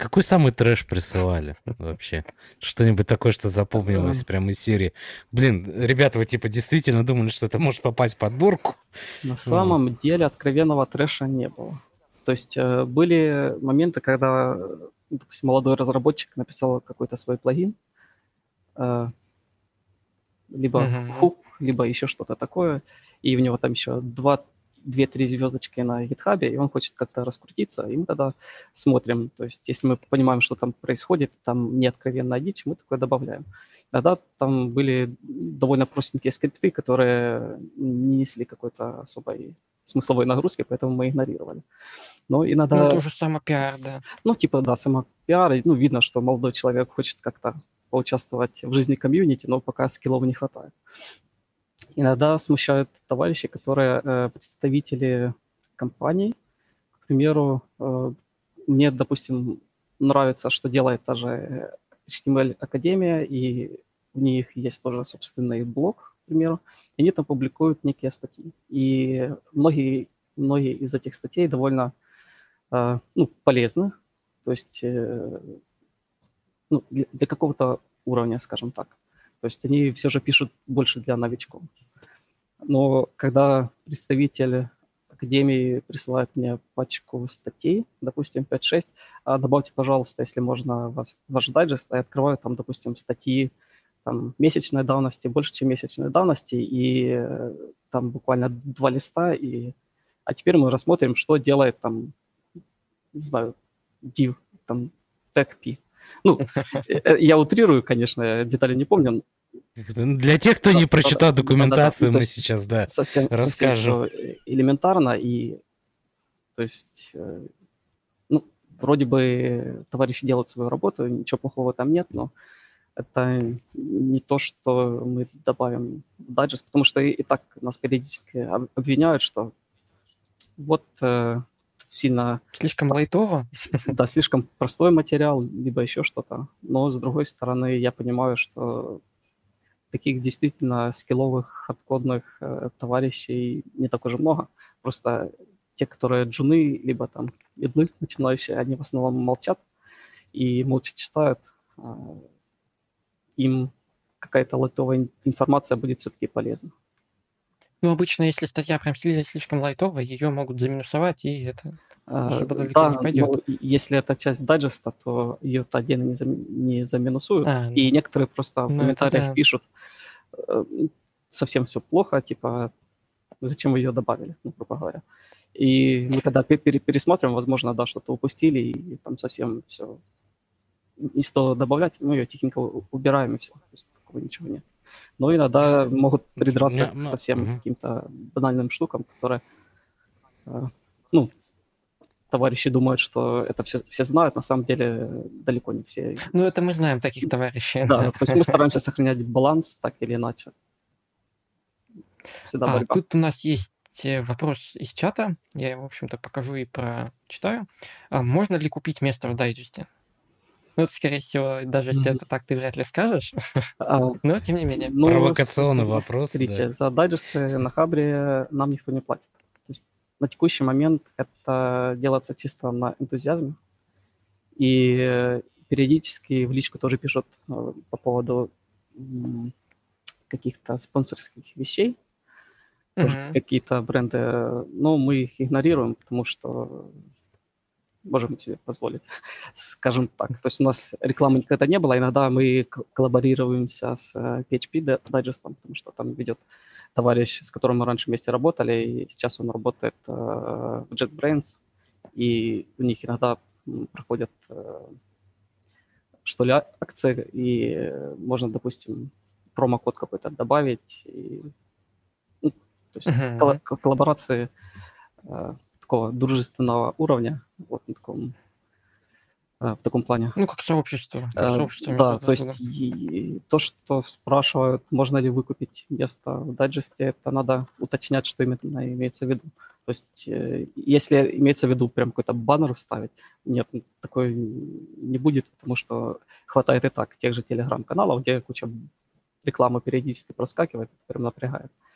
Какой 0.00 0.24
самый 0.24 0.50
трэш 0.50 0.86
присылали 0.86 1.56
вообще? 1.66 2.24
Что-нибудь 2.58 3.06
такое, 3.06 3.32
что 3.32 3.50
запомнилось 3.50 4.24
прямо 4.24 4.50
из 4.52 4.58
серии. 4.58 4.94
Блин, 5.30 5.70
ребята, 5.76 6.18
вы 6.18 6.24
типа 6.24 6.48
действительно 6.48 7.04
думали, 7.04 7.28
что 7.28 7.44
это 7.44 7.58
может 7.58 7.82
попасть 7.82 8.14
в 8.14 8.18
подборку? 8.18 8.76
На 9.22 9.36
самом 9.36 9.88
mm. 9.88 9.98
деле 10.02 10.24
откровенного 10.24 10.86
трэша 10.86 11.26
не 11.26 11.50
было. 11.50 11.82
То 12.24 12.32
есть 12.32 12.56
э, 12.56 12.86
были 12.86 13.54
моменты, 13.60 14.00
когда, 14.00 14.56
допустим, 15.10 15.48
молодой 15.48 15.74
разработчик 15.74 16.34
написал 16.34 16.80
какой-то 16.80 17.16
свой 17.16 17.36
плагин, 17.36 17.74
э, 18.76 19.08
либо 20.48 20.80
mm-hmm. 20.82 21.12
хук, 21.12 21.44
либо 21.58 21.84
еще 21.84 22.06
что-то 22.06 22.36
такое, 22.36 22.82
и 23.20 23.36
у 23.36 23.40
него 23.40 23.58
там 23.58 23.72
еще 23.72 24.00
два 24.00 24.44
2-3 24.86 25.26
звездочки 25.26 25.80
на 25.80 26.06
GitHub, 26.06 26.46
и 26.46 26.56
он 26.56 26.68
хочет 26.68 26.94
как-то 26.96 27.24
раскрутиться, 27.24 27.86
и 27.86 27.96
мы 27.96 28.06
тогда 28.06 28.32
смотрим. 28.72 29.30
То 29.36 29.44
есть 29.44 29.62
если 29.66 29.88
мы 29.88 29.96
понимаем, 29.96 30.40
что 30.40 30.54
там 30.54 30.72
происходит, 30.72 31.30
там 31.44 31.78
не 31.78 31.86
откровенная 31.86 32.40
дичь, 32.40 32.66
мы 32.66 32.74
такое 32.74 32.98
добавляем. 32.98 33.44
Тогда 33.90 34.18
там 34.38 34.70
были 34.70 35.16
довольно 35.22 35.86
простенькие 35.86 36.30
скрипты, 36.30 36.70
которые 36.70 37.58
не 37.76 38.16
несли 38.16 38.44
какой-то 38.44 39.00
особой 39.00 39.54
смысловой 39.84 40.26
нагрузки, 40.26 40.64
поэтому 40.68 40.94
мы 40.94 41.08
игнорировали. 41.08 41.62
Но 42.28 42.44
иногда... 42.46 42.76
Ну, 42.76 42.86
это 42.86 42.96
уже 42.96 43.10
самопиар, 43.10 43.78
да. 43.78 44.00
Ну, 44.24 44.34
типа, 44.36 44.62
да, 44.62 44.76
самопиар. 44.76 45.60
Ну, 45.64 45.74
видно, 45.74 46.00
что 46.00 46.20
молодой 46.20 46.52
человек 46.52 46.90
хочет 46.90 47.18
как-то 47.20 47.54
поучаствовать 47.90 48.62
в 48.62 48.72
жизни 48.72 48.94
комьюнити, 48.94 49.46
но 49.48 49.60
пока 49.60 49.88
скиллов 49.88 50.24
не 50.24 50.34
хватает. 50.34 50.72
Иногда 51.96 52.38
смущают 52.38 52.88
товарищи, 53.06 53.48
которые 53.48 54.00
э, 54.04 54.28
представители 54.32 55.34
компаний. 55.76 56.34
К 57.00 57.06
примеру, 57.06 57.62
э, 57.78 58.12
мне, 58.66 58.90
допустим, 58.90 59.60
нравится, 59.98 60.50
что 60.50 60.68
делает 60.68 61.02
та 61.04 61.14
же 61.14 61.72
HTML 62.08 62.56
Академия, 62.60 63.24
и 63.24 63.80
у 64.14 64.20
них 64.20 64.56
есть 64.56 64.82
тоже 64.82 65.04
собственный 65.04 65.64
блог, 65.64 66.16
к 66.24 66.28
примеру, 66.28 66.60
и 66.96 67.02
они 67.02 67.10
там 67.12 67.24
публикуют 67.24 67.84
некие 67.84 68.10
статьи. 68.10 68.52
И 68.68 69.30
многие, 69.52 70.08
многие 70.36 70.72
из 70.72 70.94
этих 70.94 71.14
статей 71.14 71.48
довольно 71.48 71.92
э, 72.70 72.98
ну, 73.14 73.26
полезны, 73.44 73.92
то 74.44 74.50
есть 74.50 74.80
э, 74.82 75.40
ну, 76.70 76.84
для, 76.90 77.06
для 77.12 77.26
какого-то 77.26 77.80
уровня, 78.04 78.38
скажем 78.38 78.70
так. 78.72 78.96
То 79.40 79.46
есть 79.46 79.64
они 79.64 79.92
все 79.92 80.10
же 80.10 80.20
пишут 80.20 80.52
больше 80.66 81.00
для 81.00 81.16
новичков. 81.16 81.62
Но 82.62 83.08
когда 83.16 83.70
представитель 83.84 84.68
академии 85.08 85.80
присылает 85.80 86.30
мне 86.34 86.58
пачку 86.74 87.26
статей, 87.28 87.86
допустим, 88.00 88.46
5-6, 88.48 88.88
а 89.24 89.38
добавьте, 89.38 89.72
пожалуйста, 89.74 90.22
если 90.22 90.40
можно, 90.40 90.90
вас, 90.90 91.16
ваш 91.28 91.48
дайджест, 91.48 91.88
я 91.90 92.00
открываю 92.00 92.38
там, 92.38 92.54
допустим, 92.54 92.96
статьи 92.96 93.50
там, 94.02 94.34
месячной 94.38 94.84
давности, 94.84 95.28
больше, 95.28 95.52
чем 95.52 95.68
месячной 95.68 96.10
давности, 96.10 96.54
и 96.54 97.10
э, 97.12 97.54
там 97.90 98.10
буквально 98.10 98.48
два 98.48 98.90
листа, 98.90 99.34
и... 99.34 99.72
а 100.24 100.32
теперь 100.32 100.56
мы 100.56 100.70
рассмотрим, 100.70 101.14
что 101.14 101.36
делает 101.36 101.78
там, 101.80 102.12
не 103.12 103.22
знаю, 103.22 103.54
div, 104.02 104.36
там, 104.66 104.90
tag 105.34 105.78
Ну, 106.24 106.38
э, 106.88 107.00
э, 107.04 107.16
я 107.20 107.38
утрирую, 107.38 107.82
конечно, 107.82 108.44
детали 108.44 108.74
не 108.74 108.84
помню, 108.84 109.22
для 109.74 110.38
тех, 110.38 110.58
кто 110.58 110.72
не 110.72 110.86
прочитал 110.86 111.32
документацию, 111.32 112.12
мы 112.12 112.22
сейчас, 112.22 112.66
да, 112.66 112.82
расскажем. 112.82 114.08
Совсем 114.08 114.36
элементарно, 114.46 115.10
и 115.10 115.58
то 116.54 116.62
есть, 116.62 117.14
ну, 118.28 118.44
вроде 118.78 119.06
бы 119.06 119.84
товарищи 119.90 120.26
делают 120.26 120.50
свою 120.50 120.68
работу, 120.68 121.06
ничего 121.06 121.38
плохого 121.38 121.72
там 121.72 121.92
нет, 121.92 122.06
но 122.10 122.30
это 122.94 123.56
не 123.74 124.20
то, 124.20 124.38
что 124.38 125.02
мы 125.04 125.26
добавим 125.44 126.02
в 126.18 126.32
дайджест, 126.32 126.64
потому 126.66 126.84
что 126.84 127.00
и, 127.00 127.10
и 127.10 127.22
так 127.22 127.42
нас 127.60 127.78
периодически 127.78 128.48
обвиняют, 128.74 129.22
что 129.22 129.52
вот 130.56 130.84
э, 131.00 131.40
сильно... 131.90 132.40
Слишком 132.52 132.90
лайтово? 132.90 133.46
Да, 133.86 134.06
слишком 134.06 134.48
простой 134.58 134.90
материал, 134.90 135.42
либо 135.42 135.82
еще 135.82 136.02
что-то. 136.04 136.46
Но, 136.62 136.90
с 136.90 136.98
другой 136.98 137.26
стороны, 137.26 137.76
я 137.78 137.92
понимаю, 137.92 138.36
что 138.36 139.00
таких 139.90 140.22
действительно 140.22 140.92
скилловых, 140.92 141.68
откодных 141.68 142.38
э, 142.40 142.70
товарищей 142.78 143.64
не 143.74 143.88
так 143.88 144.06
уже 144.06 144.18
много. 144.18 144.48
Просто 144.82 145.32
те, 145.74 145.84
которые 145.84 146.24
джуны, 146.24 146.80
либо 146.84 147.08
там 147.08 147.32
медлы 147.56 147.90
начинающие, 148.00 148.56
они 148.56 148.76
в 148.76 148.80
основном 148.80 149.14
молчат 149.14 149.58
и 150.32 150.62
молча 150.62 150.92
читают. 150.94 151.40
А, 151.76 152.16
им 153.36 153.72
какая-то 154.20 154.56
лайтовая 154.58 155.08
информация 155.24 155.76
будет 155.76 156.00
все-таки 156.00 156.28
полезна. 156.28 156.70
Ну, 157.82 157.90
обычно, 157.90 158.24
если 158.24 158.46
статья 158.46 158.78
прям 158.78 158.94
слишком 158.94 159.60
лайтовая, 159.60 160.02
ее 160.02 160.30
могут 160.30 160.60
заминусовать, 160.60 161.24
и 161.24 161.44
это 161.44 161.78
особо 162.04 162.54
далеко 162.54 162.80
да, 162.80 162.90
не 162.90 162.98
пойдет. 162.98 163.28
Но 163.46 163.54
если 163.60 163.98
это 163.98 164.16
часть 164.16 164.44
дайджеста, 164.44 164.92
то 165.04 165.38
ее 165.40 165.62
-то 165.62 165.78
отдельно 165.78 166.04
не, 166.04 166.14
зам, 166.14 166.64
не 166.66 166.84
заминусуют. 166.84 167.46
А, 167.46 167.70
и 167.72 167.88
ну, 167.88 167.94
некоторые 167.94 168.26
просто 168.28 168.66
в 168.66 168.70
ну, 168.70 168.80
комментариях 168.80 169.28
да. 169.28 169.32
пишут, 169.32 169.62
э, 170.48 170.64
совсем 171.30 171.64
все 171.64 171.80
плохо, 171.80 172.20
типа, 172.20 172.72
зачем 173.40 173.72
вы 173.72 173.78
ее 173.78 173.92
добавили, 173.92 174.36
ну, 174.44 174.52
грубо 174.56 174.76
говоря. 174.76 175.02
И 175.54 176.10
мы 176.12 176.20
тогда 176.20 176.42
пересмотрим, 176.42 177.32
возможно, 177.32 177.74
да, 177.74 177.86
что-то 177.86 178.12
упустили, 178.12 178.58
и 178.58 178.96
там 178.98 179.16
совсем 179.18 179.62
все 179.66 179.98
не 180.96 181.22
стоило 181.22 181.56
добавлять, 181.56 182.00
мы 182.00 182.16
ее 182.16 182.26
тихенько 182.26 182.58
убираем, 182.58 183.34
и 183.34 183.38
все. 183.38 183.54
Такого 183.94 184.18
ничего 184.22 184.48
нет. 184.48 184.64
Но 185.18 185.34
иногда 185.34 185.86
могут 185.86 186.26
придраться 186.34 186.86
к 186.86 187.02
совсем 187.02 187.42
угу. 187.42 187.56
каким-то 187.56 188.06
банальным 188.08 188.70
штукам, 188.70 189.04
которые, 189.04 189.42
э, 190.46 190.66
ну, 191.12 191.30
товарищи 192.30 192.70
думают, 192.70 193.00
что 193.00 193.44
это 193.44 193.62
все, 193.64 193.80
все 193.88 194.04
знают, 194.04 194.36
на 194.36 194.42
самом 194.42 194.64
деле 194.64 195.08
далеко 195.44 195.72
не 195.72 195.82
все. 195.82 196.14
Ну, 196.32 196.44
это 196.44 196.62
мы 196.62 196.72
знаем 196.72 197.00
таких 197.00 197.28
товарищей. 197.28 197.84
Да, 197.86 198.10
то 198.10 198.18
есть 198.20 198.34
мы 198.34 198.44
стараемся 198.44 198.80
сохранять 198.80 199.26
баланс 199.26 199.76
так 199.80 199.94
или 200.00 200.14
иначе. 200.14 200.52
Всегда 202.44 202.74
а, 202.74 202.84
тут 202.84 203.14
у 203.14 203.18
нас 203.18 203.44
есть 203.44 203.72
э, 204.04 204.22
вопрос 204.22 204.76
из 204.76 204.92
чата. 204.92 205.34
Я 205.54 205.70
его, 205.70 205.82
в 205.82 205.86
общем-то, 205.86 206.18
покажу 206.18 206.54
и 206.54 206.64
прочитаю. 206.64 207.66
А 208.10 208.22
можно 208.22 208.56
ли 208.56 208.68
купить 208.68 209.00
место 209.00 209.28
в 209.28 209.34
дайджесте? 209.34 209.86
Ну, 210.80 210.86
скорее 210.86 211.20
всего, 211.20 211.60
даже 211.64 211.90
если 211.90 212.10
mm-hmm. 212.10 212.16
это 212.16 212.26
так, 212.26 212.44
ты 212.44 212.56
вряд 212.56 212.76
ли 212.76 212.84
скажешь. 212.84 213.34
А, 213.78 214.00
Но, 214.22 214.40
тем 214.40 214.56
не 214.56 214.64
менее. 214.64 214.88
Ну, 214.90 215.08
Провокационный 215.08 215.84
вопрос. 215.84 216.30
Смотрите, 216.30 216.66
да. 216.66 216.72
за 216.72 216.90
дайджесты 216.90 217.58
на 217.58 217.70
Хабре 217.70 218.46
нам 218.50 218.70
никто 218.70 218.92
не 218.92 219.00
платит. 219.00 219.28
То 219.66 219.68
есть 219.68 219.84
на 220.20 220.28
текущий 220.28 220.64
момент 220.64 221.02
это 221.16 221.94
делается 221.98 222.34
чисто 222.34 222.70
на 222.70 222.94
энтузиазме. 222.98 223.54
И 224.56 225.40
периодически 225.68 226.44
в 226.44 226.52
личку 226.52 226.78
тоже 226.78 226.98
пишут 226.98 227.26
э, 227.48 227.72
по 227.90 227.96
поводу 227.96 228.50
каких-то 230.28 230.78
спонсорских 230.78 231.44
вещей. 231.56 231.96
Mm-hmm. 232.96 233.32
какие-то 233.32 233.80
бренды, 233.82 234.18
но 234.18 234.98
мы 234.98 235.22
их 235.22 235.40
игнорируем, 235.40 235.94
потому 235.94 236.24
что 236.24 236.90
можем 238.04 238.38
себе 238.38 238.58
позволить, 238.64 239.02
скажем 239.54 240.08
так. 240.08 240.28
То 240.40 240.46
есть 240.46 240.60
у 240.60 240.64
нас 240.64 240.94
рекламы 241.00 241.38
никогда 241.38 241.66
не 241.66 241.78
было, 241.78 241.98
иногда 241.98 242.30
мы 242.30 242.66
коллаборируемся 242.92 243.94
с 243.94 244.16
PHP 244.16 244.84
э, 244.86 244.98
Digest, 245.10 245.42
потому 245.42 245.74
что 245.74 245.90
там 245.90 246.12
ведет 246.12 246.38
товарищ, 246.94 247.40
с 247.42 247.50
которым 247.50 247.78
мы 247.78 247.86
раньше 247.86 248.06
вместе 248.06 248.30
работали, 248.30 248.82
и 248.82 249.08
сейчас 249.10 249.40
он 249.40 249.50
работает 249.50 249.94
э, 250.06 250.12
в 250.12 250.92
JetBrains, 250.92 251.58
и 252.14 252.66
у 252.78 252.82
них 252.82 253.04
иногда 253.04 253.38
проходят 253.92 254.30
э, 254.48 254.80
что 256.24 256.44
ли 256.44 256.52
акции, 256.52 257.28
и 257.32 257.92
можно, 258.18 258.50
допустим, 258.50 259.10
промокод 259.54 259.96
какой-то 259.96 260.30
добавить, 260.30 261.02
и, 261.06 261.42
ну, 262.42 262.50
то 262.50 262.96
есть 262.96 263.08
uh-huh. 263.08 263.58
коллаборации 263.60 264.48
такого 265.90 266.12
дружественного 266.12 266.94
уровня, 266.98 267.42
вот 267.68 267.82
на 267.88 267.94
таком, 267.94 268.34
э, 269.60 269.74
в 269.74 269.82
таком 269.82 270.02
плане. 270.04 270.32
Ну, 270.36 270.46
как 270.46 270.60
сообщество. 270.60 271.30
Как 271.34 271.50
э, 271.50 271.56
сообщество 271.56 271.96
да, 271.96 272.18
то 272.18 272.30
есть 272.30 272.60
и, 272.60 273.40
то, 273.48 273.58
что 273.58 274.02
спрашивают, 274.02 274.82
можно 274.92 275.18
ли 275.18 275.30
выкупить 275.30 275.86
место 275.88 276.30
в 276.30 276.54
дайджесте, 276.54 277.04
это 277.04 277.32
надо 277.32 277.66
уточнять, 277.80 278.26
что 278.26 278.44
именно 278.44 278.92
имеется 278.94 279.26
в 279.26 279.30
виду. 279.30 279.42
То 279.84 279.90
есть 279.92 280.28
э, 280.28 280.66
если 280.76 281.16
имеется 281.38 281.66
в 281.66 281.70
виду 281.70 281.88
прям 281.88 282.10
какой-то 282.10 282.34
баннер 282.34 282.72
вставить, 282.74 283.10
нет, 283.44 283.66
такой 284.00 284.32
не 284.34 285.18
будет, 285.18 285.46
потому 285.46 285.74
что 285.74 286.20
хватает 286.46 286.84
и 286.84 286.88
так 286.88 287.16
тех 287.16 287.34
же 287.34 287.42
телеграм-каналов, 287.42 288.20
где 288.20 288.40
куча 288.40 288.68
рекламы 289.44 289.80
периодически 289.80 290.32
проскакивает, 290.32 290.88
прям 291.08 291.22
напрягает. 291.24 291.72
Э, 291.72 291.89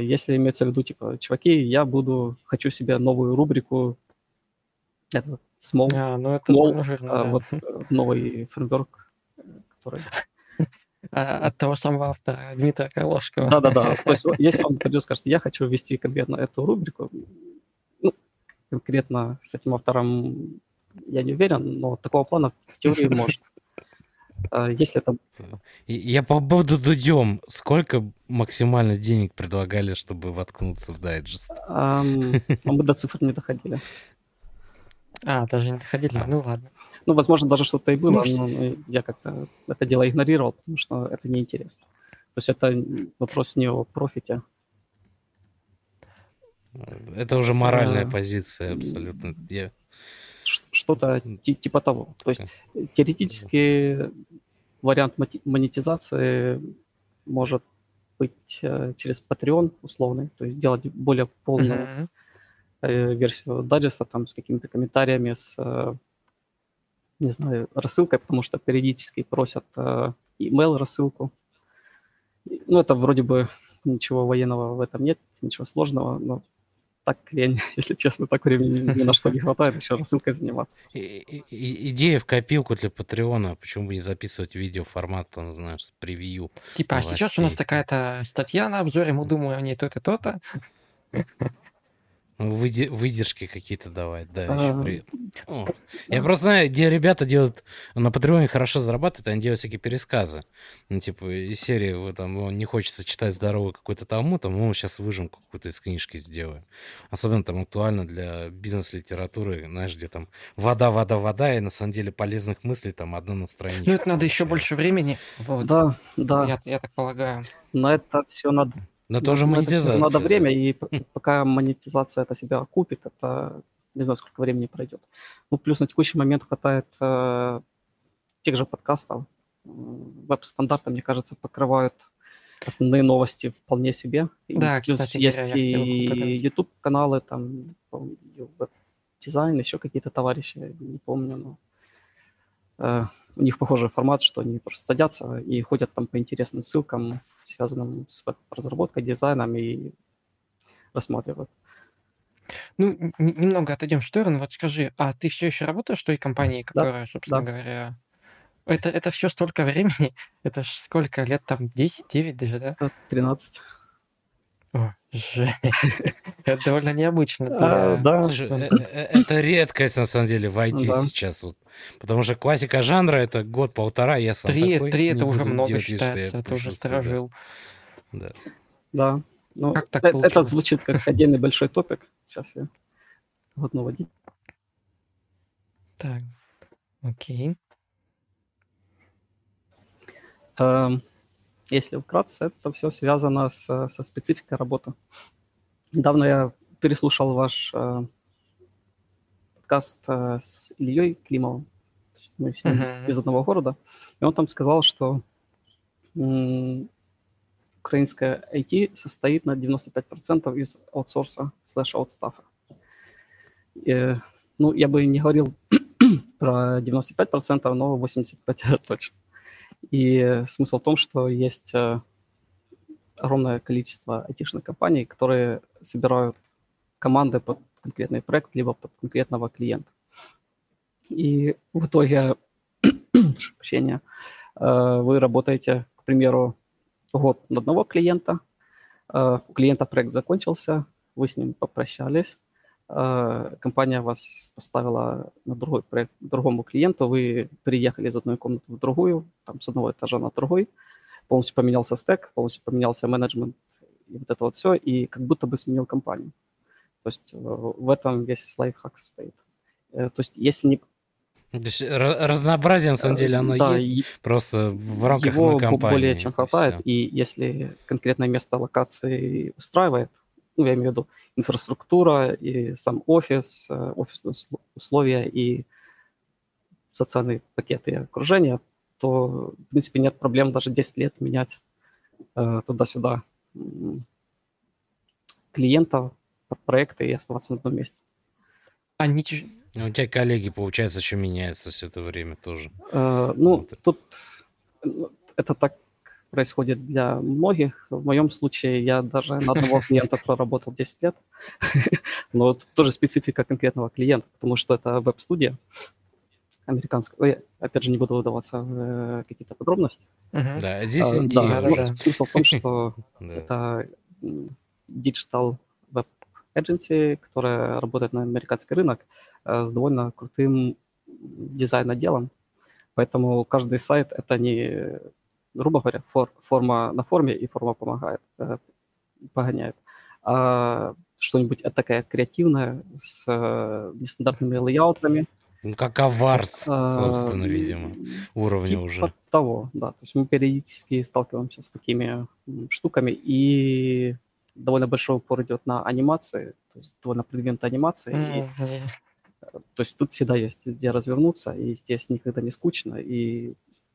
если 0.00 0.36
имеется 0.36 0.64
в 0.64 0.68
виду, 0.68 0.82
типа, 0.82 1.18
чуваки, 1.18 1.54
я 1.62 1.84
буду, 1.84 2.36
хочу 2.44 2.70
себе 2.70 2.98
новую 2.98 3.34
рубрику, 3.34 3.96
это 5.12 5.38
Small, 5.64 5.88
а, 5.94 6.18
ну 6.18 6.34
это 6.34 6.52
small 6.52 6.82
жирно, 6.82 7.20
а, 7.20 7.24
да. 7.24 7.30
вот 7.30 7.42
э, 7.50 7.58
новый 7.88 8.46
фреймворк, 8.46 9.10
который... 9.70 10.02
А, 11.10 11.46
от 11.46 11.56
того 11.56 11.74
самого 11.74 12.06
автора 12.08 12.52
Дмитрия 12.54 12.90
Карлошкова. 12.92 13.48
Да-да-да. 13.48 13.94
То 13.94 14.10
есть 14.10 14.26
если 14.38 14.64
он 14.64 14.76
придет 14.76 15.00
и 15.00 15.02
скажет, 15.02 15.24
я 15.24 15.38
хочу 15.38 15.66
ввести 15.66 15.96
конкретно 15.96 16.36
эту 16.36 16.66
рубрику, 16.66 17.10
ну, 18.02 18.12
конкретно 18.70 19.38
с 19.42 19.54
этим 19.54 19.74
автором 19.74 20.60
я 21.06 21.22
не 21.22 21.32
уверен, 21.32 21.80
но 21.80 21.96
такого 21.96 22.24
плана 22.24 22.52
в 22.66 22.78
теории 22.78 23.08
можно. 23.14 23.42
А, 24.50 24.70
если 24.70 25.00
это... 25.00 25.16
Я 25.86 26.22
по 26.22 26.40
поводу 26.40 26.78
Дудем. 26.78 27.40
Сколько 27.48 28.04
максимально 28.28 28.96
денег 28.96 29.34
предлагали, 29.34 29.94
чтобы 29.94 30.32
воткнуться 30.32 30.92
в 30.92 31.00
дайджест? 31.00 31.52
Мы 32.64 32.82
до 32.82 32.94
цифр 32.94 33.18
не 33.20 33.32
доходили. 33.32 33.80
А, 35.24 35.46
даже 35.46 35.70
не 35.70 35.78
доходили? 35.78 36.16
А. 36.16 36.26
Ну 36.26 36.42
ладно. 36.44 36.70
Ну, 37.06 37.14
возможно, 37.14 37.48
даже 37.48 37.64
что-то 37.64 37.92
и 37.92 37.96
было, 37.96 38.22
ну, 38.24 38.48
но 38.48 38.76
я 38.88 39.02
как-то 39.02 39.46
это 39.68 39.84
дело 39.84 40.08
игнорировал, 40.08 40.52
потому 40.52 40.78
что 40.78 41.06
это 41.06 41.28
неинтересно. 41.28 41.84
То 42.10 42.38
есть 42.38 42.48
это 42.48 42.74
вопрос 43.18 43.56
не 43.56 43.68
о 43.68 43.84
профите. 43.84 44.42
Это 47.14 47.36
уже 47.36 47.54
моральная 47.54 48.06
а, 48.06 48.10
позиция 48.10 48.74
абсолютно. 48.74 49.34
Что-то 50.84 51.20
типа 51.20 51.80
того. 51.80 52.08
То 52.22 52.28
есть 52.30 52.42
теоретически 52.92 54.10
вариант 54.82 55.14
монетизации 55.46 56.60
может 57.24 57.62
быть 58.18 58.58
э, 58.60 58.92
через 58.98 59.22
Patreon 59.26 59.72
условный, 59.80 60.28
то 60.36 60.44
есть 60.44 60.58
делать 60.58 60.82
более 60.84 61.26
полную 61.44 62.10
uh-huh. 62.82 63.14
версию 63.14 63.62
дайджеста 63.62 64.04
там 64.04 64.26
с 64.26 64.34
какими-то 64.34 64.68
комментариями, 64.68 65.32
с, 65.32 65.56
э, 65.58 65.94
не 67.18 67.30
знаю, 67.30 67.70
рассылкой, 67.74 68.18
потому 68.18 68.42
что 68.42 68.58
периодически 68.58 69.22
просят 69.22 69.64
email 70.38 70.76
рассылку. 70.76 71.32
Ну, 72.44 72.78
это 72.78 72.94
вроде 72.94 73.22
бы 73.22 73.48
ничего 73.86 74.26
военного 74.26 74.74
в 74.74 74.82
этом 74.82 75.02
нет, 75.02 75.18
ничего 75.40 75.64
сложного, 75.64 76.18
но 76.18 76.42
так 77.04 77.18
лень, 77.30 77.60
если 77.76 77.94
честно, 77.94 78.26
так 78.26 78.44
времени 78.44 78.80
ни 78.80 79.02
на 79.02 79.12
что 79.12 79.30
не 79.30 79.38
хватает, 79.40 79.76
еще 79.80 79.96
рассылкой 79.96 80.32
заниматься. 80.32 80.80
И, 80.92 81.44
и, 81.50 81.90
идея 81.90 82.18
в 82.18 82.24
копилку 82.24 82.74
для 82.74 82.90
Патреона, 82.90 83.56
почему 83.56 83.86
бы 83.86 83.94
не 83.94 84.00
записывать 84.00 84.54
видео 84.54 84.84
формат, 84.84 85.30
там, 85.30 85.54
знаешь, 85.54 85.84
с 85.84 85.90
превью. 85.92 86.50
Типа, 86.74 86.96
а 86.96 87.02
сейчас 87.02 87.38
у 87.38 87.42
нас 87.42 87.54
такая-то 87.54 88.22
статья 88.24 88.68
на 88.68 88.80
обзоре, 88.80 89.12
мы 89.12 89.24
думаем 89.26 89.58
о 89.58 89.60
ней 89.60 89.76
то-то, 89.76 90.00
то-то. 90.00 90.40
Ну, 92.36 92.52
выдержки 92.56 93.46
какие-то 93.46 93.90
давать, 93.90 94.32
да, 94.32 94.46
еще 94.46 94.82
при... 94.82 95.04
О, 95.46 95.66
я 96.08 96.20
просто 96.20 96.42
знаю, 96.42 96.68
где 96.68 96.90
ребята 96.90 97.24
делают, 97.24 97.62
на 97.94 98.10
Патреоне 98.10 98.48
хорошо 98.48 98.80
зарабатывают, 98.80 99.28
они 99.28 99.40
делают 99.40 99.60
всякие 99.60 99.78
пересказы. 99.78 100.42
Ну, 100.88 100.98
типа, 100.98 101.26
из 101.26 101.60
серии, 101.60 101.92
вы, 101.92 102.12
там, 102.12 102.50
не 102.58 102.64
хочется 102.64 103.04
читать 103.04 103.34
здоровый 103.34 103.72
какой-то 103.72 104.04
тому, 104.04 104.40
там, 104.40 104.54
мы 104.54 104.74
сейчас 104.74 104.98
выжимку 104.98 105.42
какую-то 105.42 105.68
из 105.68 105.80
книжки 105.80 106.16
сделаем. 106.16 106.64
Особенно 107.10 107.44
там 107.44 107.62
актуально 107.62 108.04
для 108.04 108.48
бизнес-литературы, 108.50 109.66
знаешь, 109.68 109.94
где 109.94 110.08
там 110.08 110.28
вода, 110.56 110.90
вода, 110.90 111.18
вода, 111.18 111.54
и 111.54 111.60
на 111.60 111.70
самом 111.70 111.92
деле 111.92 112.10
полезных 112.10 112.64
мыслей 112.64 112.90
там 112.90 113.14
одна 113.14 113.34
на 113.34 113.46
странице. 113.46 113.84
Ну, 113.86 113.94
это 113.94 114.08
надо 114.08 114.24
еще 114.24 114.44
больше 114.44 114.74
времени. 114.74 115.18
Вот. 115.38 115.66
Да, 115.66 115.96
да. 116.16 116.46
Я, 116.46 116.58
я 116.64 116.80
так 116.80 116.90
полагаю. 116.94 117.44
На 117.72 117.94
это 117.94 118.24
все 118.28 118.50
надо 118.50 118.72
но 119.14 119.20
тоже 119.20 119.46
монетизация. 119.46 119.98
Надо 119.98 120.18
время, 120.18 120.52
и 120.52 120.72
пока 121.12 121.44
монетизация 121.44 122.22
это 122.22 122.34
себя 122.34 122.58
окупит, 122.58 123.00
это 123.04 123.62
не 123.94 124.04
знаю, 124.04 124.16
сколько 124.16 124.40
времени 124.40 124.66
пройдет. 124.66 125.00
Ну, 125.50 125.58
плюс 125.58 125.80
на 125.80 125.86
текущий 125.86 126.18
момент 126.18 126.42
хватает 126.42 126.86
э, 127.00 127.60
тех 128.42 128.56
же 128.56 128.66
подкастов. 128.66 129.24
Веб-стандарты, 129.64 130.90
мне 130.90 131.00
кажется, 131.00 131.36
покрывают 131.36 131.94
основные 132.66 133.02
новости 133.02 133.50
вполне 133.50 133.92
себе. 133.92 134.28
Да, 134.48 134.80
плюс 134.84 134.98
кстати, 134.98 135.22
есть 135.22 135.54
и 135.54 136.36
YouTube-каналы, 136.36 137.20
там, 137.20 137.74
веб-дизайн, 137.90 139.58
еще 139.58 139.78
какие-то 139.78 140.10
товарищи, 140.10 140.74
не 140.80 140.98
помню, 140.98 141.36
но 141.36 141.58
э, 142.78 143.04
у 143.36 143.42
них 143.42 143.58
похожий 143.58 143.88
формат, 143.88 144.22
что 144.22 144.40
они 144.40 144.58
просто 144.58 144.84
садятся 144.84 145.38
и 145.38 145.60
ходят 145.62 145.92
там 145.94 146.06
по 146.06 146.18
интересным 146.18 146.64
ссылкам, 146.64 147.20
связанным 147.44 148.06
с 148.08 148.24
разработкой, 148.50 149.02
дизайном 149.02 149.54
и 149.56 149.92
рассматривают. 150.92 151.50
Ну, 152.76 153.12
немного 153.18 153.72
отойдем 153.72 154.00
в 154.00 154.06
сторону. 154.06 154.38
Вот 154.38 154.52
скажи, 154.52 154.92
а 154.96 155.12
ты 155.12 155.28
все 155.28 155.46
еще 155.46 155.64
работаешь 155.64 156.00
в 156.00 156.04
той 156.04 156.16
компании, 156.16 156.62
которая, 156.62 157.04
да, 157.04 157.06
собственно 157.06 157.42
да. 157.42 157.52
говоря... 157.52 157.98
Это, 158.66 158.88
это 158.88 159.10
все 159.10 159.28
столько 159.28 159.64
времени? 159.64 160.14
Это 160.42 160.62
ж 160.62 160.68
сколько 160.68 161.22
лет 161.24 161.42
там? 161.44 161.68
10, 161.68 162.06
9 162.08 162.36
даже, 162.36 162.60
да? 162.60 162.76
13. 163.10 163.60
О, 164.74 164.92
жесть. 165.12 165.54
Это 166.44 166.64
довольно 166.64 166.92
необычно. 166.92 167.46
А, 167.60 167.96
да. 167.96 168.24
Слушай, 168.24 168.48
э, 168.48 168.68
э, 168.70 169.20
это 169.20 169.40
редкость, 169.40 169.96
на 169.96 170.04
самом 170.04 170.26
деле, 170.26 170.48
в 170.48 170.58
IT 170.58 170.78
сейчас. 171.06 171.44
Вот. 171.44 171.56
Потому 172.00 172.24
что 172.24 172.34
классика 172.34 172.82
жанра— 172.82 173.16
это 173.18 173.44
год-полтора, 173.44 174.16
я 174.16 174.34
сам 174.34 174.50
три, 174.50 174.74
такой. 174.74 174.90
Три— 174.90 175.06
это 175.14 175.26
уже 175.26 175.44
много 175.44 175.78
считается, 175.78 176.38
это 176.38 176.54
уже 176.54 176.72
сторожил. 176.72 177.30
Да. 178.12 178.32
Да. 178.92 179.20
Ну, 179.54 179.72
как 179.72 179.88
так 179.88 180.04
это, 180.04 180.18
это 180.18 180.42
звучит 180.42 180.82
как 180.82 181.00
отдельный 181.06 181.38
большой 181.38 181.68
топик. 181.68 182.00
Сейчас 182.24 182.56
я 182.56 182.66
одну 183.56 183.84
водить. 183.84 184.08
Так, 185.98 186.20
окей. 187.02 187.56
Um, 190.56 191.02
если 191.70 191.96
вкратце, 191.96 192.46
это 192.46 192.72
все 192.72 192.90
связано 192.90 193.48
с, 193.48 193.88
со 193.88 194.02
спецификой 194.02 194.58
работы. 194.58 194.92
Недавно 195.92 196.24
я 196.24 196.52
переслушал 196.80 197.34
ваш 197.34 197.72
э, 197.74 198.04
подкаст 199.54 199.98
э, 200.08 200.38
с 200.42 200.72
Ильей 200.78 201.14
Климовым, 201.14 201.66
мы 202.38 202.52
с 202.52 202.64
ним 202.64 202.82
uh-huh. 202.82 203.06
из 203.08 203.18
одного 203.18 203.44
города, 203.44 203.76
и 204.20 204.24
он 204.24 204.34
там 204.34 204.48
сказал, 204.48 204.82
что 204.82 205.22
м- 206.14 206.88
украинская 207.80 208.42
IT 208.52 208.96
состоит 208.96 209.44
на 209.44 209.52
95% 209.52 210.58
из 210.58 210.76
аутсорса 210.92 211.52
слэш 211.64 211.94
аутстафа. 211.94 212.42
Ну, 214.56 214.72
я 214.72 214.88
бы 214.88 215.04
не 215.04 215.18
говорил 215.18 215.54
про 216.38 216.80
95%, 216.80 217.72
но 217.74 217.96
85% 217.98 218.80
точно. 218.86 219.16
И 219.90 220.42
смысл 220.46 220.78
в 220.78 220.82
том, 220.82 220.96
что 220.96 221.28
есть 221.28 221.74
э, 221.74 222.00
огромное 223.18 223.60
количество 223.60 224.24
айтишных 224.24 224.64
компаний, 224.64 225.04
которые 225.04 225.60
собирают 225.80 226.36
команды 226.98 227.40
под 227.40 227.58
конкретный 227.82 228.22
проект, 228.22 228.54
либо 228.54 228.72
под 228.72 228.90
конкретного 229.00 229.48
клиента. 229.48 229.90
И 231.08 231.56
в 231.72 231.86
итоге, 231.86 232.36
прощения, 233.58 234.00
э, 234.56 235.00
вы 235.02 235.20
работаете, 235.20 235.86
к 235.96 236.04
примеру, 236.04 236.56
год 237.12 237.44
на 237.50 237.60
одного 237.60 237.84
клиента, 237.84 238.40
э, 239.12 239.38
у 239.46 239.52
клиента 239.52 239.86
проект 239.86 240.12
закончился, 240.12 240.86
вы 241.14 241.28
с 241.28 241.36
ним 241.36 241.54
попрощались, 241.54 242.38
компания 242.86 244.02
вас 244.02 244.52
поставила 244.54 245.32
на 245.44 245.54
другой 245.54 245.82
проект 245.82 246.12
другому 246.20 246.62
клиенту, 246.62 247.08
вы 247.08 247.48
переехали 247.62 248.08
из 248.08 248.16
одной 248.16 248.36
комнаты 248.36 248.64
в 248.68 248.78
другую, 248.78 249.26
там 249.44 249.60
с 249.60 249.68
одного 249.68 249.90
этажа 249.90 250.18
на 250.18 250.30
другой, 250.30 250.68
полностью 251.28 251.54
поменялся 251.54 251.96
стек, 251.96 252.30
полностью 252.34 252.62
поменялся 252.62 253.08
менеджмент 253.08 253.56
и 254.08 254.18
вот 254.18 254.30
это 254.30 254.44
вот 254.44 254.54
все, 254.54 254.74
и 254.74 255.06
как 255.06 255.22
будто 255.22 255.46
бы 255.46 255.58
сменил 255.58 255.86
компанию. 255.86 256.32
То 257.02 257.08
есть 257.08 257.32
э, 257.32 257.38
в 257.38 257.90
этом 257.90 258.24
весь 258.24 258.54
лайфхак 258.58 258.96
состоит. 258.96 259.34
Э, 259.92 260.10
то 260.10 260.20
есть 260.20 260.32
если 260.36 260.68
не... 260.68 260.76
То 261.50 261.58
есть 261.58 261.82
разнообразие, 261.82 262.92
на 262.92 262.96
самом 262.96 263.16
деле, 263.16 263.36
оно 263.36 263.56
да, 263.56 263.76
есть, 263.76 264.20
просто 264.22 264.70
в 264.70 265.04
рамках 265.04 265.34
его 265.34 265.56
компании. 265.58 265.94
более 265.94 266.16
чем 266.16 266.32
хватает, 266.32 266.80
и 266.84 267.08
если 267.12 267.76
конкретное 267.86 268.26
место 268.26 268.56
локации 268.56 269.52
устраивает, 269.56 270.10
ну, 270.56 270.66
я 270.66 270.74
имею 270.74 270.90
в 270.90 270.92
виду 270.92 271.08
инфраструктура 271.36 272.32
и 272.32 272.74
сам 272.74 273.02
офис, 273.06 273.66
э, 273.70 273.92
офисные 273.96 274.34
условия 274.74 275.28
и 275.28 275.64
социальные 276.90 277.42
пакеты 277.54 277.90
и 277.90 277.94
окружение, 277.94 278.60
то, 278.98 279.52
в 279.58 279.70
принципе, 279.70 280.00
нет 280.00 280.18
проблем 280.18 280.52
даже 280.52 280.70
10 280.70 280.96
лет 280.96 281.20
менять 281.20 281.60
э, 282.36 282.62
туда-сюда 282.66 283.22
клиентов, 285.52 286.12
проекты 286.64 287.06
и 287.06 287.12
оставаться 287.12 287.52
на 287.52 287.58
одном 287.58 287.76
месте. 287.76 287.96
А 288.96 289.06
не... 289.06 289.22
У 289.76 289.90
тебя 289.90 290.06
коллеги, 290.06 290.50
получается, 290.50 290.98
еще 290.98 291.16
меняются 291.16 291.70
все 291.70 291.88
это 291.88 292.00
время 292.00 292.36
тоже. 292.36 292.70
Э, 292.92 293.32
ну, 293.36 293.56
вот. 293.56 293.72
тут 293.82 294.00
ну, 294.84 295.10
это 295.36 295.54
так 295.54 295.76
происходит 296.34 296.86
для 296.86 297.16
многих. 297.16 297.86
В 297.90 298.04
моем 298.04 298.30
случае 298.30 298.84
я 298.84 299.02
даже 299.02 299.34
на 299.34 299.52
одного 299.52 299.80
клиента 299.86 300.16
проработал 300.16 300.72
10 300.72 301.02
лет, 301.02 301.16
но 302.32 302.50
это 302.50 302.64
тоже 302.74 302.92
специфика 302.92 303.44
конкретного 303.44 303.88
клиента, 303.88 304.26
потому 304.34 304.56
что 304.56 304.74
это 304.74 305.00
веб-студия 305.00 305.56
американская. 306.66 307.28
Я, 307.28 307.38
опять 307.60 307.84
же, 307.84 307.90
не 307.90 307.98
буду 307.98 308.14
выдаваться 308.14 308.60
в 308.60 308.78
э, 308.78 309.24
какие-то 309.28 309.54
подробности. 309.54 310.06
Да, 310.32 310.84
здесь 310.84 311.10
да, 311.10 311.60
ну, 311.60 311.82
смысл 311.82 312.24
в 312.24 312.32
том, 312.32 312.44
что 312.44 312.94
это 313.20 313.88
digital 314.88 315.56
web 315.92 316.06
agency, 316.54 317.16
которая 317.16 317.80
работает 317.80 318.12
на 318.12 318.22
американский 318.22 318.74
рынок 318.74 319.00
э, 319.44 319.64
с 319.64 319.70
довольно 319.70 320.10
крутым 320.12 320.76
дизайн-отделом. 321.06 322.30
Поэтому 322.94 323.44
каждый 323.44 323.78
сайт— 323.78 324.12
это 324.16 324.38
не, 324.38 325.00
грубо 325.54 325.80
говоря, 325.80 326.02
фор, 326.06 326.30
форма 326.42 326.92
на 326.92 327.02
форме 327.02 327.34
и 327.34 327.46
форма 327.46 327.74
помогает, 327.74 328.20
э, 328.38 328.58
погоняет, 329.32 329.76
а 330.22 330.94
что-нибудь 331.18 331.62
такое 331.74 332.02
креативное 332.02 332.82
с 332.98 333.24
э, 333.26 333.92
нестандартными 333.94 334.56
лейаутами. 334.56 335.26
Ну, 335.62 335.72
как 335.74 335.98
аварс, 335.98 336.64
а, 336.68 336.84
собственно, 336.84 337.44
видимо, 337.44 337.94
уровня 338.34 338.68
типа 338.68 338.80
уже. 338.80 339.12
того, 339.30 339.70
да. 339.72 339.92
То 339.92 339.98
есть 340.02 340.14
мы 340.14 340.26
периодически 340.26 341.02
сталкиваемся 341.02 341.62
с 341.62 341.70
такими 341.70 342.26
штуками, 342.68 343.12
и 343.12 344.16
довольно 344.54 344.86
большой 344.86 345.16
упор 345.16 345.42
идет 345.42 345.62
на 345.64 345.82
анимации, 345.82 346.54
то 346.72 346.78
есть 346.80 346.94
довольно 347.02 347.22
продвинутая 347.22 347.70
анимация. 347.70 348.14
Mm-hmm. 348.14 348.76
И, 348.76 348.82
то 349.74 349.80
есть 349.80 349.96
тут 349.96 350.12
всегда 350.12 350.36
есть 350.36 350.60
где 350.66 350.90
развернуться, 350.90 351.52
и 351.52 351.74
здесь 351.74 352.10
никогда 352.10 352.42
не 352.42 352.50
скучно, 352.50 352.96
и 352.96 353.54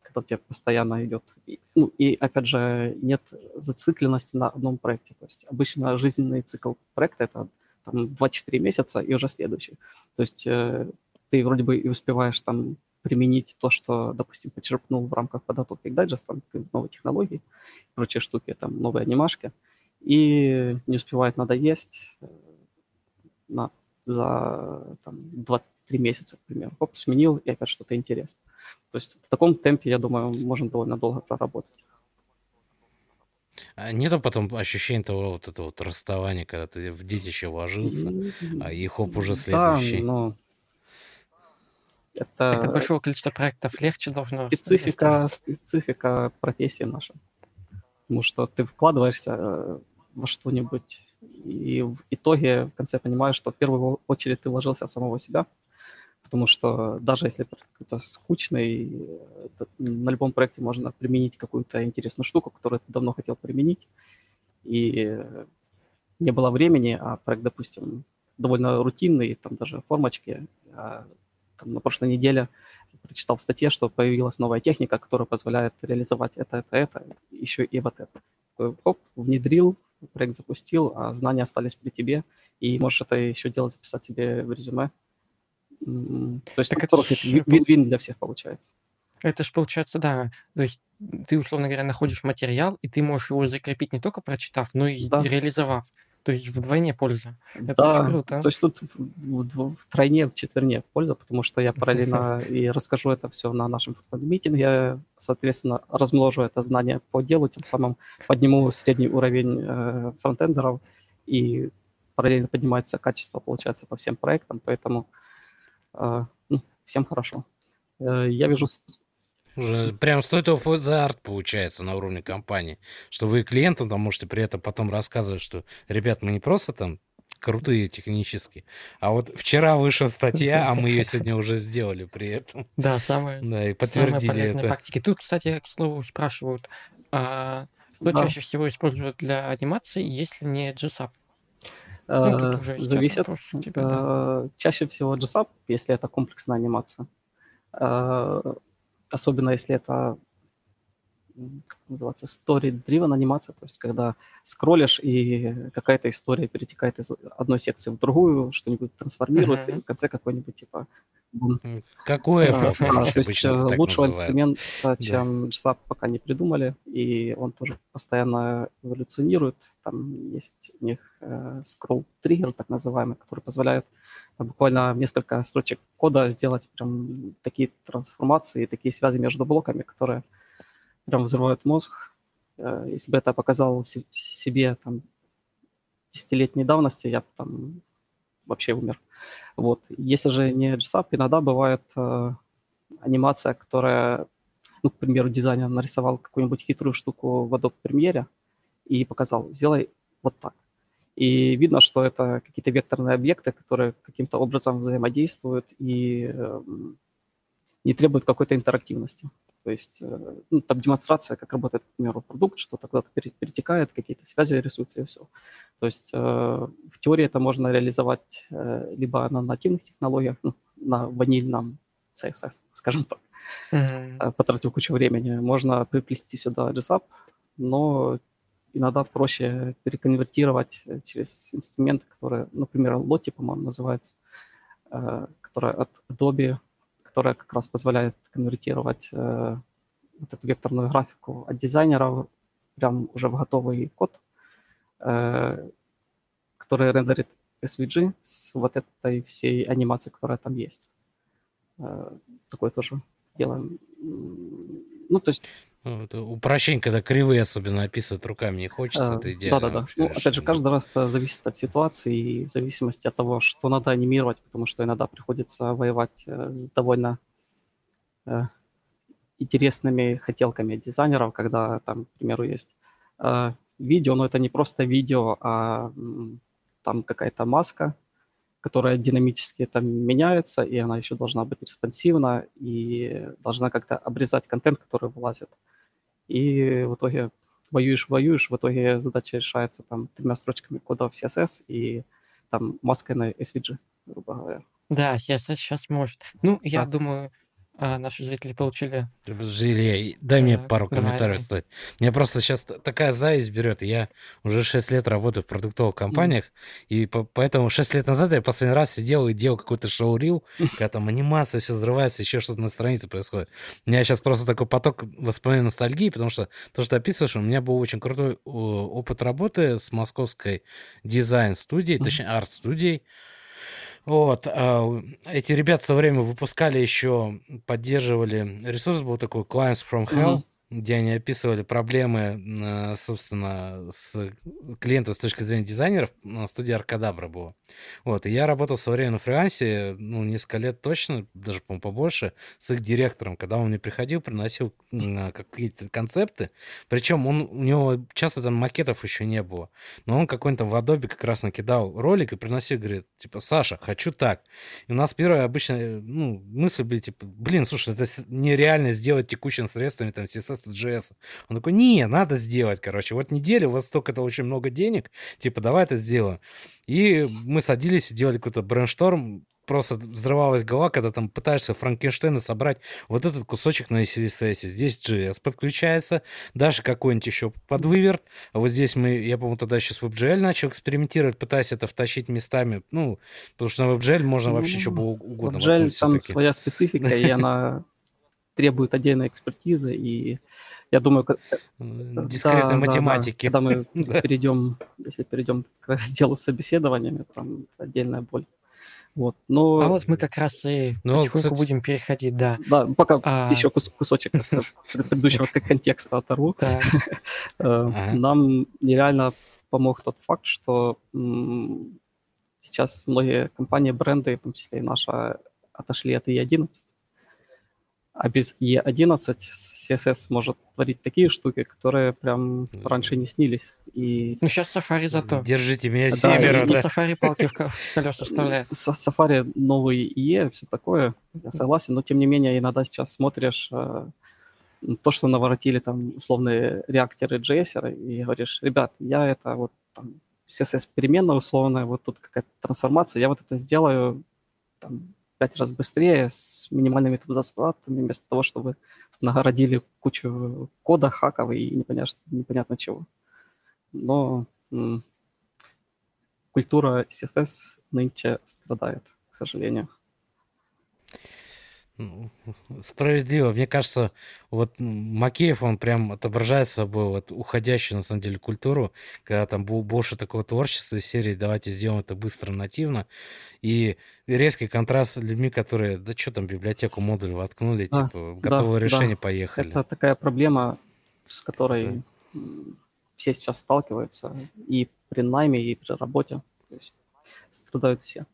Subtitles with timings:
[0.09, 1.23] когда у тебя постоянно идет...
[1.45, 3.21] И, ну, и, опять же, нет
[3.55, 5.13] зацикленности на одном проекте.
[5.19, 7.47] То есть обычно жизненный цикл проекта— это
[7.85, 9.73] там 2-4 месяца и уже следующий.
[10.15, 10.89] То есть э,
[11.29, 15.93] ты вроде бы и успеваешь там применить то, что, допустим, почерпнул в рамках подготовки к
[15.93, 16.41] дайджестам,
[16.73, 17.41] новые технологии,
[17.95, 19.51] прочие штуки, там, новые анимашки,
[20.01, 22.27] и не успевает надоесть э,
[23.47, 23.69] на,
[24.05, 25.17] за там,
[25.89, 26.71] 2-3 месяца, к примеру.
[26.79, 28.39] Хоп, сменил, и опять что-то интересное.
[28.91, 31.71] То есть в таком темпе, я думаю, можно довольно долго проработать.
[33.75, 38.11] А нету потом ощущения того вот этого вот расставания, когда ты в детище вложился,
[38.61, 39.97] а и хоп, уже следующий.
[39.97, 40.35] Да, но
[42.13, 47.13] это, это большого количества проектов легче должно специфика, специфика профессии наша.
[48.07, 49.79] Потому что ты вкладываешься э,
[50.15, 51.01] во что-нибудь,
[51.45, 55.45] и в итоге в конце понимаешь, что в первую очередь ты вложился в самого себя,
[56.29, 59.09] потому что даже если какой-то скучный,
[59.79, 63.87] на любом проекте можно применить какую-то интересную штуку, которую ты давно хотел применить,
[64.63, 65.19] и
[66.19, 68.03] не было времени, а проект, допустим,
[68.37, 71.07] довольно рутинный, там даже формочки, а
[71.57, 72.47] там, на прошлой неделе
[73.01, 77.79] прочитал в статье, что появилась новая техника, которая позволяет реализовать это, это, это, еще и
[77.79, 78.21] вот это.
[78.55, 79.77] Такой, оп, внедрил,
[80.13, 82.23] проект запустил, а знания остались при тебе,
[82.59, 84.91] и можешь это еще делать, записать себе в резюме.
[85.85, 88.71] То есть так это вин-вин для всех получается.
[89.21, 90.81] Это же получается, да, то есть
[91.27, 95.07] ты, условно говоря, находишь материал, и ты можешь его закрепить не только прочитав, но и
[95.07, 95.21] да.
[95.21, 95.85] реализовав.
[96.23, 97.37] То есть вдвойне польза.
[97.55, 98.41] Это да, очень круто.
[98.41, 102.69] То есть тут в, в, в тройне, в четверне польза, потому что я параллельно и
[102.69, 108.69] расскажу это все на нашем митинге, соответственно, размножу это знание по делу, тем самым подниму
[108.71, 110.81] средний уровень э, фронтендеров,
[111.25, 111.69] и
[112.15, 115.07] параллельно поднимается качество, получается, по всем проектам, поэтому
[116.85, 117.45] всем хорошо.
[117.99, 118.65] Э, я вижу
[119.55, 122.79] уже прям стоит его за арт получается на уровне компании,
[123.09, 126.99] что вы клиентам там можете при этом потом рассказывать, что, ребят, мы не просто там
[127.39, 128.65] крутые технически.
[128.99, 132.67] А вот вчера вышла статья, а мы ее сегодня уже сделали при этом.
[132.77, 134.67] Да, самые, да, и подтвердили самые полезные это.
[134.67, 134.99] практики.
[134.99, 136.69] Тут, кстати, к слову, спрашивают,
[137.11, 138.23] а что да.
[138.23, 141.09] чаще всего используют для анимации, если не GSAP?
[142.09, 143.25] Ну, тут уже Зависит.
[143.61, 144.49] Типа, да.
[144.57, 147.07] Чаще всего GSAP, если это комплексная анимация
[149.11, 150.17] особенно если это
[151.67, 157.91] как называется, story-driven анимация, то есть когда скроллишь, и какая-то история перетекает из одной секции
[157.91, 159.77] в другую, что-нибудь трансформируется, uh-huh.
[159.77, 160.87] и в конце какой-нибудь типа...
[162.05, 167.51] Какое а, а, То есть э, лучшего инструмента, чем JSAP, пока не придумали, и он
[167.51, 169.55] тоже постоянно эволюционирует.
[169.83, 173.85] Там есть у них э, scroll trigger, так называемый, который позволяет
[174.39, 180.23] буквально несколько строчек кода сделать прям такие трансформации, такие связи между блоками, которые
[181.09, 181.91] прям взрывают мозг.
[182.57, 185.01] Э, если бы это показал себе там
[186.11, 187.81] десятилетней давности, я бы там
[188.45, 188.99] вообще умер.
[189.57, 189.81] Вот.
[189.89, 192.31] Если же не JSAP, иногда бывает э,
[193.01, 194.27] анимация, которая,
[194.83, 198.25] ну, к примеру, дизайнер нарисовал какую-нибудь хитрую штуку в Adobe Premiere
[198.85, 199.89] и показал, сделай
[200.23, 200.53] вот так.
[201.15, 206.61] И видно, что это какие-то векторные объекты, которые каким-то образом взаимодействуют и э,
[207.83, 209.29] не требуют какой-то интерактивности.
[209.63, 214.25] То есть э, ну, там демонстрация, как работает, к примеру, продукт, что-то куда-то перетекает, какие-то
[214.25, 215.27] связи рисуются и все.
[215.79, 221.07] То есть э, в теории это можно реализовать э, либо на нативных технологиях, ну, на
[221.07, 221.77] ванильном
[222.15, 223.19] CSS, скажем так,
[223.71, 224.31] mm-hmm.
[224.31, 225.37] потратив кучу времени.
[225.39, 227.01] Можно приплести сюда JSAP,
[227.57, 228.19] но
[228.73, 234.15] иногда проще переконвертировать через инструменты, которые, например, Lottie, по-моему, называется,
[235.41, 236.57] которая от Adobe,
[237.19, 239.57] которая как раз позволяет конвертировать э,
[240.19, 242.27] вот эту векторную графику от дизайнеров
[242.75, 244.21] прям уже в готовый код,
[244.99, 247.27] который рендерит
[247.61, 250.89] SVG с вот этой всей анимацией, которая там есть.
[252.49, 253.01] Такое тоже
[253.37, 253.79] делаем.
[255.09, 255.43] Ну, то есть
[255.85, 259.59] ну, это упрощение, когда кривые особенно описывать руками не хочется, а, это идеально.
[259.61, 259.87] Да-да-да.
[259.95, 263.69] Ну, опять же, каждый раз это зависит от ситуации и в зависимости от того, что
[263.69, 267.17] надо анимировать, потому что иногда приходится воевать э, с довольно
[268.25, 268.41] э,
[269.37, 272.69] интересными хотелками дизайнеров, когда там, к примеру, есть
[273.19, 275.93] э, видео, но это не просто видео, а
[276.83, 277.95] там какая-то маска,
[278.61, 284.79] которая динамически там меняется, и она еще должна быть респонсивна, и должна как-то обрезать контент,
[284.79, 285.49] который вылазит.
[286.27, 287.31] И в итоге
[287.71, 292.03] воюешь, воюешь, в итоге задача решается там тремя строчками кода в CSS и
[292.49, 294.61] там маской на SVG, грубо говоря.
[294.89, 296.21] Да, CSS сейчас может.
[296.41, 296.91] Ну, я да.
[296.91, 297.31] думаю,
[297.81, 299.07] а, наши зрители получили...
[299.25, 301.63] Илья, дай мне пару комментариев давай.
[302.01, 303.81] Меня просто сейчас такая зависть берет.
[303.81, 304.09] Я
[304.43, 306.49] уже 6 лет работаю в продуктовых компаниях, mm.
[306.89, 310.89] и по поэтому 6 лет назад я последний раз сидел и делал какой-то шоу-рил, когда
[310.89, 313.49] там анимация все взрывается, еще что-то на странице происходит.
[313.85, 317.41] У меня сейчас просто такой поток воспоминаний ностальгии, потому что то, что ты описываешь, у
[317.41, 320.63] меня был очень крутой опыт работы с московской
[321.05, 322.03] дизайн-студией, mm.
[322.03, 323.03] точнее, арт-студией.
[324.09, 324.47] Вот.
[324.47, 330.37] А эти ребята в свое время выпускали еще, поддерживали, ресурс был такой Clients from Hell,
[330.37, 334.31] mm-hmm где они описывали проблемы, э, собственно, с
[334.79, 337.55] клиентов с точки зрения дизайнеров, на студии Аркадабра было.
[338.05, 341.81] Вот, и я работал в свое время на фрилансе, ну, несколько лет точно, даже, по-моему,
[341.81, 346.51] побольше, с их директором, когда он мне приходил, приносил какие-то концепты,
[346.87, 349.69] причем он, у него часто там макетов еще не было,
[350.05, 353.79] но он какой-нибудь там в Adobe как раз накидал ролик и приносил, говорит, типа, Саша,
[353.81, 354.43] хочу так.
[354.87, 359.65] И у нас первая обычно, ну, мысль были, типа, блин, слушай, это нереально сделать текущими
[359.65, 361.11] средствами, там, CSS JS.
[361.49, 363.15] Он такой, не, надо сделать, короче.
[363.15, 366.39] Вот неделю, у вас столько-то очень много денег, типа, давай это сделаем.
[366.87, 372.79] И мы садились и делали какой-то брейншторм, просто взрывалась голова, когда там пытаешься Франкенштейна собрать
[373.07, 374.67] вот этот кусочек на CSS.
[374.67, 376.23] Здесь JS подключается,
[376.55, 378.23] даже какой-нибудь еще подвыверт.
[378.51, 382.29] А вот здесь мы, я, по-моему, тогда еще с WebGL начал экспериментировать, пытаясь это втащить
[382.29, 382.81] местами.
[382.89, 383.19] Ну,
[383.51, 385.57] потому что на WebGL можно вообще ну, что угодно.
[385.59, 387.85] WebGL там своя специфика, и она
[388.59, 390.37] требует отдельной экспертизы, и
[390.91, 391.23] я думаю...
[391.23, 391.37] Как...
[391.49, 393.47] Э, Дискретной да, математики.
[393.47, 393.69] Да, да.
[393.69, 398.45] Когда мы перейдем, если перейдем к разделу с собеседованиями, там отдельная боль.
[399.15, 399.37] Вот.
[399.47, 399.79] Но...
[399.79, 401.53] А вот мы как раз и ну, потихоньку кстати...
[401.53, 402.57] будем переходить, да.
[402.69, 403.49] Да, пока а...
[403.49, 404.33] еще кус кусочек
[404.91, 406.57] предыдущего контекста оторву.
[407.59, 409.33] Э, нам нереально
[409.69, 410.97] помог тот факт, что
[412.59, 415.39] сейчас многие компании, бренды, в том числе и наша,
[415.71, 416.67] отошли от E11
[418.19, 423.75] а без E11 CSS может творить такие штуки, которые прям раньше не снились.
[423.93, 424.37] И...
[424.41, 425.41] Ну, сейчас Safari зато.
[425.41, 426.35] Держите меня да.
[426.35, 427.53] И Safari палки в
[427.95, 428.67] колеса вставляет.
[428.73, 434.07] Safari новый IE, все такое, я согласен, но тем не менее иногда сейчас смотришь э,
[435.01, 440.89] то, что наворотили там условные реакторы JS, и говоришь, ребят, я это вот там, CSS
[440.93, 444.23] переменная условная, вот тут какая-то трансформация, я вот это сделаю
[444.79, 448.77] там, пять раз быстрее с минимальными трудозатратами, вместо того, чтобы
[449.21, 453.05] нагородили кучу кода, хаков и непонятно, непонятно чего.
[453.93, 455.03] Но м-
[456.51, 459.87] культура CSS нынче страдает, к сожалению.
[462.81, 463.51] Справедливо.
[463.51, 464.11] Мне кажется,
[464.51, 468.93] вот Макеев, он прям отображает собой вот уходящую, на самом деле, культуру,
[469.23, 473.05] когда там было больше такого творчества из серии «давайте сделаем это быстро, нативно».
[473.61, 473.97] И
[474.27, 478.85] резкий контраст с людьми, которые, да что там, библиотеку модуль воткнули, а, типа, готовое да,
[478.85, 479.21] решение, да.
[479.21, 479.69] поехали.
[479.69, 480.77] Это такая проблема,
[481.27, 482.41] с которой да.
[483.17, 484.35] все сейчас сталкиваются
[484.67, 486.41] и при найме, и при работе.
[486.69, 486.93] То есть
[487.51, 488.25] страдают все.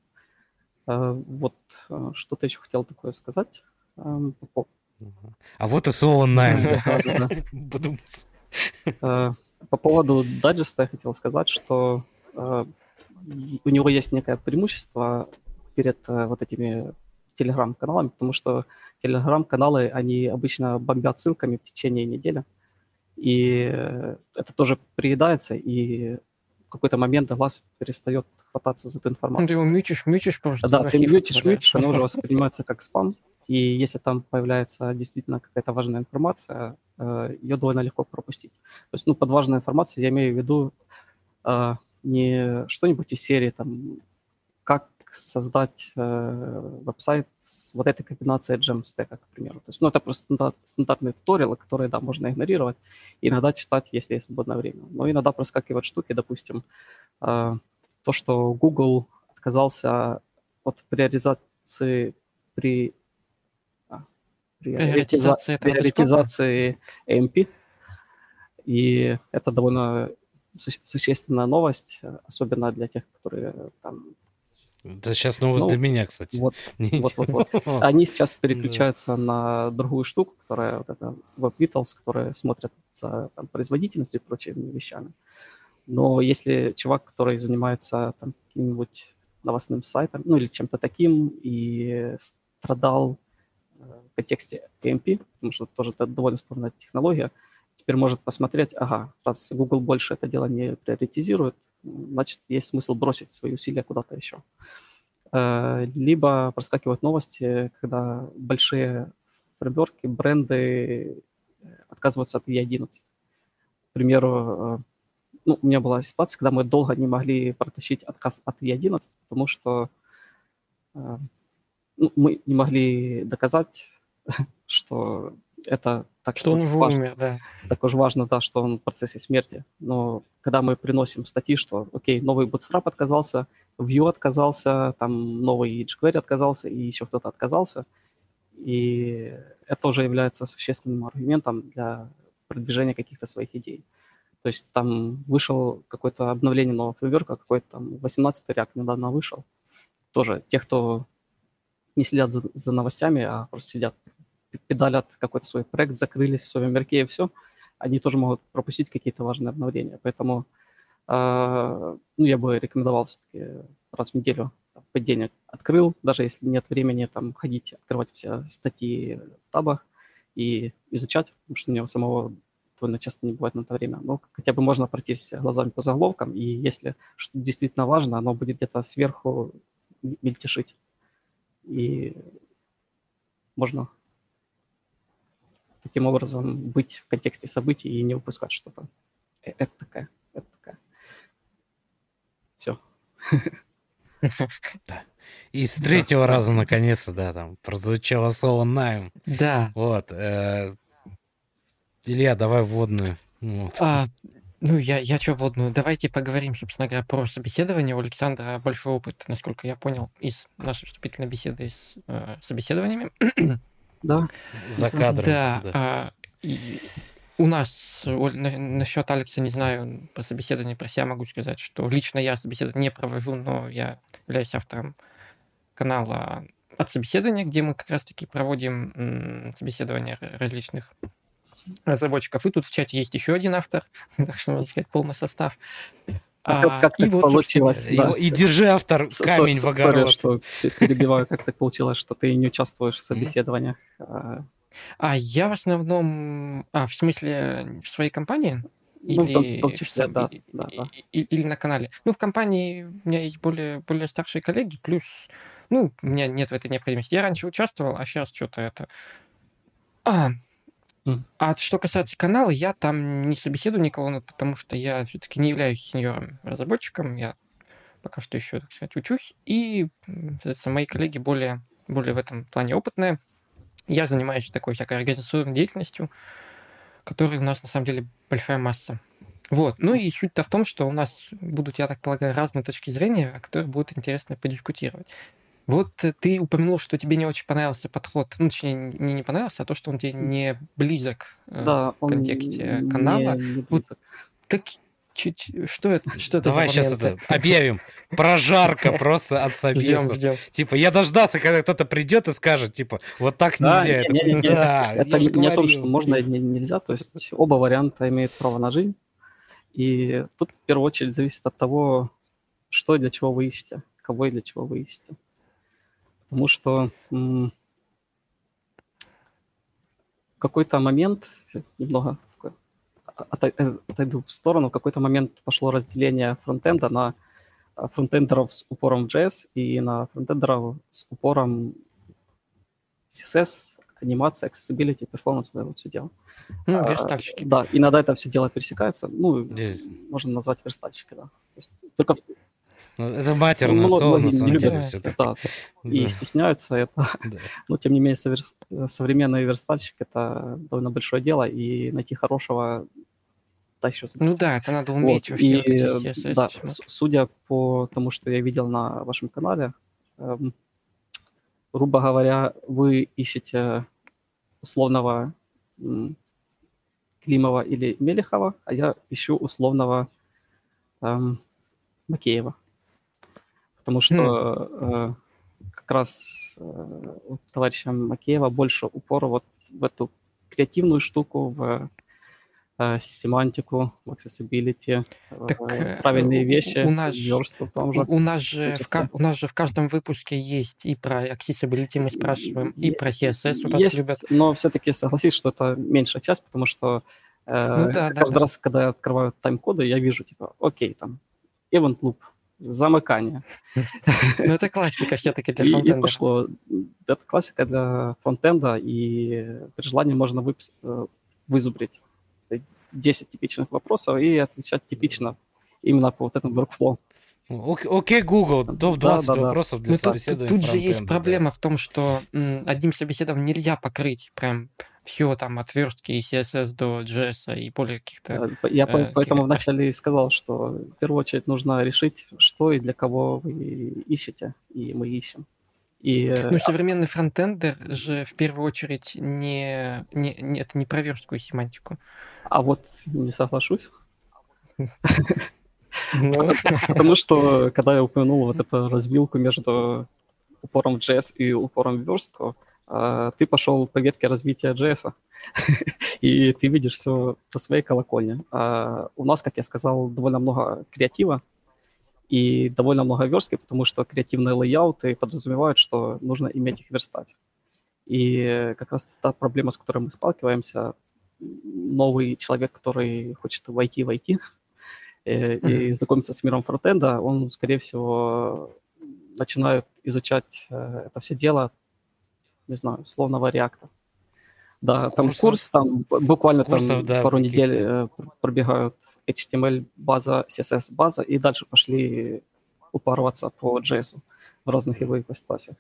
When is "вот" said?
1.28-1.56, 5.68-5.88, 16.08-16.42, 47.74-47.88, 76.40-76.54, 76.78-77.14, 77.18-77.30, 77.30-77.50, 80.78-80.90, 199.76-200.12, 203.42-203.76, 237.10-237.22, 279.52-279.76, 285.68-285.90, 293.70-293.86, 303.18-303.38, 335.54-335.78, 355.30-355.40, 355.84-356.06, 379.28-379.46, 416.26-416.36, 442.64-442.88, 448.46-448.60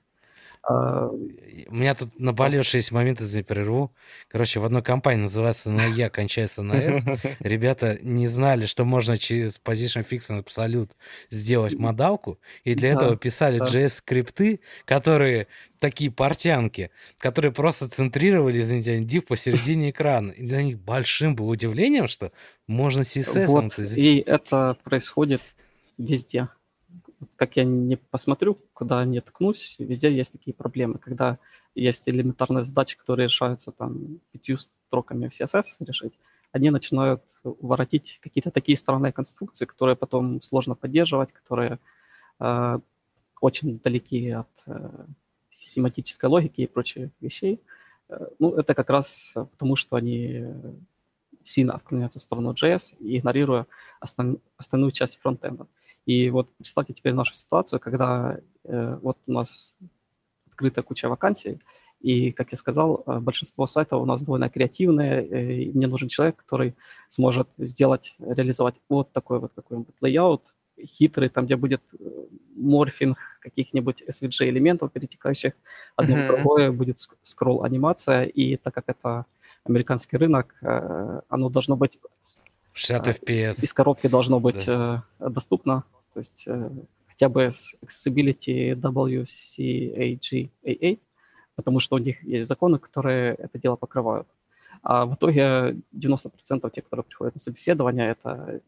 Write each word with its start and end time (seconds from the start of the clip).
А, 0.67 1.09
У 1.09 1.75
меня 1.75 1.93
тут 1.93 2.19
наболевшие 2.19 2.79
есть 2.79 2.91
моменты, 2.91 3.23
за 3.23 3.43
прерву. 3.43 3.93
Короче, 4.29 4.59
в 4.59 4.65
одной 4.65 4.81
компании 4.81 5.21
называется 5.21 5.69
на 5.69 5.85
Я, 5.85 6.09
кончается 6.09 6.63
на 6.63 6.73
С. 6.73 7.05
Ребята 7.39 7.99
не 8.01 8.27
знали, 8.27 8.65
что 8.65 8.83
можно 8.83 9.17
через 9.17 9.59
Position 9.63 10.05
Fix 10.07 10.43
Absolute 10.43 10.89
сделать 11.29 11.75
модалку, 11.75 12.39
и 12.63 12.73
для 12.73 12.93
Да, 12.93 13.01
этого 13.01 13.17
писали 13.17 13.59
да. 13.59 13.65
JS-скрипты, 13.65 14.59
которые 14.85 15.47
такие 15.79 16.09
портянки, 16.09 16.89
которые 17.19 17.51
просто 17.51 17.87
центрировали, 17.87 18.59
извините, 18.59 18.99
div 19.01 19.21
посередине 19.27 19.91
экрана. 19.91 20.31
И 20.31 20.47
для 20.47 20.63
них 20.63 20.79
большим 20.79 21.35
было 21.35 21.51
удивлением, 21.51 22.07
что 22.07 22.31
можно 22.65 23.01
CSS 23.01 23.45
Вот, 23.45 23.77
и 23.77 24.23
это 24.25 24.77
происходит 24.83 25.41
везде. 25.99 26.47
Как 27.35 27.55
я 27.57 27.63
не 27.63 27.97
посмотрю, 27.97 28.57
куда 28.73 29.03
не 29.05 29.21
ткнусь, 29.21 29.75
везде 29.79 30.15
есть 30.15 30.31
такие 30.31 30.53
проблемы, 30.53 30.97
когда 30.97 31.37
есть 31.75 32.07
элементарные 32.09 32.63
задачи, 32.63 32.97
которые 32.97 33.27
решаются 33.27 33.71
там 33.71 34.19
пятью 34.31 34.57
строками 34.57 35.27
в 35.27 35.31
CSS 35.31 35.63
решить, 35.79 36.13
они 36.51 36.69
начинают 36.69 37.21
воротить 37.43 38.19
какие-то 38.21 38.49
такие 38.49 38.77
странные 38.77 39.11
конструкции, 39.11 39.65
которые 39.65 39.95
потом 39.95 40.41
сложно 40.41 40.75
поддерживать, 40.75 41.33
которые 41.33 41.79
э, 42.39 42.79
очень 43.41 43.79
далеки 43.79 44.29
от 44.29 44.47
э, 44.65 45.05
семантической 45.51 46.29
логики 46.29 46.61
и 46.61 46.67
прочих 46.67 47.09
вещей. 47.19 47.61
Э, 48.07 48.27
ну, 48.39 48.55
это 48.55 48.73
как 48.73 48.89
раз 48.89 49.33
потому, 49.51 49.75
что 49.75 49.97
они 49.97 50.45
э, 50.45 50.73
сильно 51.43 51.73
отклоняются 51.73 52.19
в 52.19 52.23
сторону 52.23 52.53
JS, 52.53 52.95
игнорируя 52.99 53.67
остан- 53.99 54.39
остальную 54.57 54.91
часть 54.91 55.19
фронтенда. 55.19 55.67
И 56.05 56.29
вот 56.29 56.53
представьте 56.57 56.93
теперь 56.93 57.13
нашу 57.13 57.33
ситуацию, 57.33 57.79
когда 57.79 58.39
э, 58.63 58.97
вот 59.01 59.17
у 59.27 59.31
нас 59.31 59.75
открытая 60.47 60.83
куча 60.83 61.09
вакансий, 61.09 61.59
и, 62.05 62.31
как 62.31 62.51
я 62.51 62.57
сказал, 62.57 63.03
э, 63.07 63.19
большинство 63.19 63.65
сайтов 63.67 64.01
у 64.01 64.05
нас 64.05 64.21
довольно 64.21 64.49
креативные, 64.49 65.27
э, 65.27 65.53
и 65.63 65.71
мне 65.71 65.87
нужен 65.87 66.07
человек, 66.07 66.35
который 66.35 66.75
сможет 67.09 67.47
сделать, 67.57 68.15
реализовать 68.19 68.75
вот 68.89 69.11
такой 69.11 69.39
вот 69.39 69.53
какой-нибудь 69.55 69.95
layout, 70.01 70.43
хитрый, 70.79 71.29
там, 71.29 71.45
где 71.45 71.55
будет 71.55 71.81
э, 71.99 72.05
морфинг 72.55 73.17
каких-нибудь 73.41 74.03
SVG-элементов, 74.03 74.91
перетекающих 74.91 75.53
одно 75.95 76.15
в 76.15 76.27
другое, 76.27 76.71
будет 76.71 76.97
ск- 76.97 77.17
скролл-анимация, 77.23 78.25
и 78.25 78.57
так 78.57 78.75
как 78.75 78.83
это 78.87 79.25
американский 79.63 80.17
рынок, 80.17 80.53
оно 81.27 81.49
должно 81.49 81.75
быть 81.75 81.97
60 82.75 83.07
а, 83.07 83.11
FPS. 83.11 83.63
из 83.63 83.73
коробки 83.73 84.07
должно 84.07 84.41
быть 84.41 84.67
э, 84.67 85.01
доступно, 85.19 85.83
то 86.13 86.19
есть 86.19 86.43
э, 86.45 86.69
хотя 87.07 87.29
бы 87.29 87.43
с 87.43 87.73
Accessibility 87.81 88.75
WCAG-AA, 88.75 90.99
потому 91.55 91.79
что 91.79 91.95
у 91.95 91.99
них 91.99 92.21
есть 92.23 92.47
законы, 92.47 92.77
которые 92.77 93.35
это 93.35 93.57
дело 93.57 93.77
покрывают. 93.77 94.27
А 94.83 95.05
в 95.05 95.15
итоге 95.15 95.77
90% 95.93 96.69
тех, 96.71 96.83
которые 96.83 97.05
приходят 97.05 97.35
на 97.35 97.39
собеседование, 97.39 98.09
это 98.09 98.59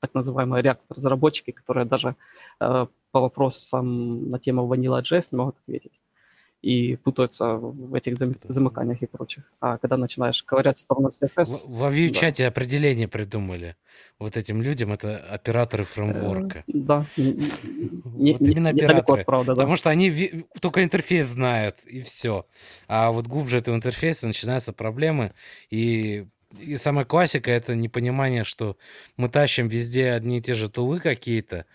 так 0.00 0.14
называемые 0.14 0.64
React-разработчики, 0.64 1.52
которые 1.52 1.86
даже 1.86 2.16
э, 2.60 2.86
по 3.12 3.20
вопросам 3.20 4.28
на 4.28 4.40
тему 4.40 4.66
Vanilla.js 4.66 5.28
не 5.30 5.38
могут 5.38 5.56
ответить 5.60 5.97
и 6.60 6.96
путаются 6.96 7.54
в 7.54 7.94
этих 7.94 8.16
зам- 8.16 8.34
замыканиях 8.48 9.02
и 9.02 9.06
прочих. 9.06 9.44
А 9.60 9.78
когда 9.78 9.96
начинаешь 9.96 10.42
ковырять 10.42 10.76
в 10.76 10.80
сторону 10.80 11.08
CSS... 11.08 11.44
В- 11.68 11.78
Во 11.78 11.90
Vue-чате 11.92 12.46
определение 12.46 13.06
придумали 13.06 13.76
вот 14.18 14.36
этим 14.36 14.60
людям, 14.62 14.92
это 14.92 15.18
операторы 15.18 15.84
фреймворка. 15.84 16.64
Э, 16.66 16.72
Да, 16.74 17.06
не- 17.16 17.50
Вот 18.34 18.40
именно 18.40 18.70
операторы. 18.70 19.20
от 19.20 19.26
правды, 19.26 19.46
да. 19.48 19.54
Потому 19.54 19.76
что 19.76 19.90
они 19.90 20.44
только 20.60 20.82
интерфейс 20.82 21.26
знают, 21.28 21.84
и 21.86 22.00
все. 22.02 22.44
А 22.88 23.10
вот 23.12 23.26
глубже 23.28 23.58
этого 23.58 23.76
интерфейса 23.76 24.26
начинаются 24.26 24.72
проблемы. 24.72 25.32
И, 25.70 26.26
и 26.58 26.76
самая 26.76 27.04
классика— 27.04 27.50
это 27.52 27.76
непонимание, 27.76 28.42
что 28.42 28.76
мы 29.16 29.28
тащим 29.28 29.68
везде 29.68 30.10
одни 30.10 30.38
и 30.38 30.42
те 30.42 30.54
же 30.54 30.68
тулы 30.68 30.98
какие-то, 30.98 31.66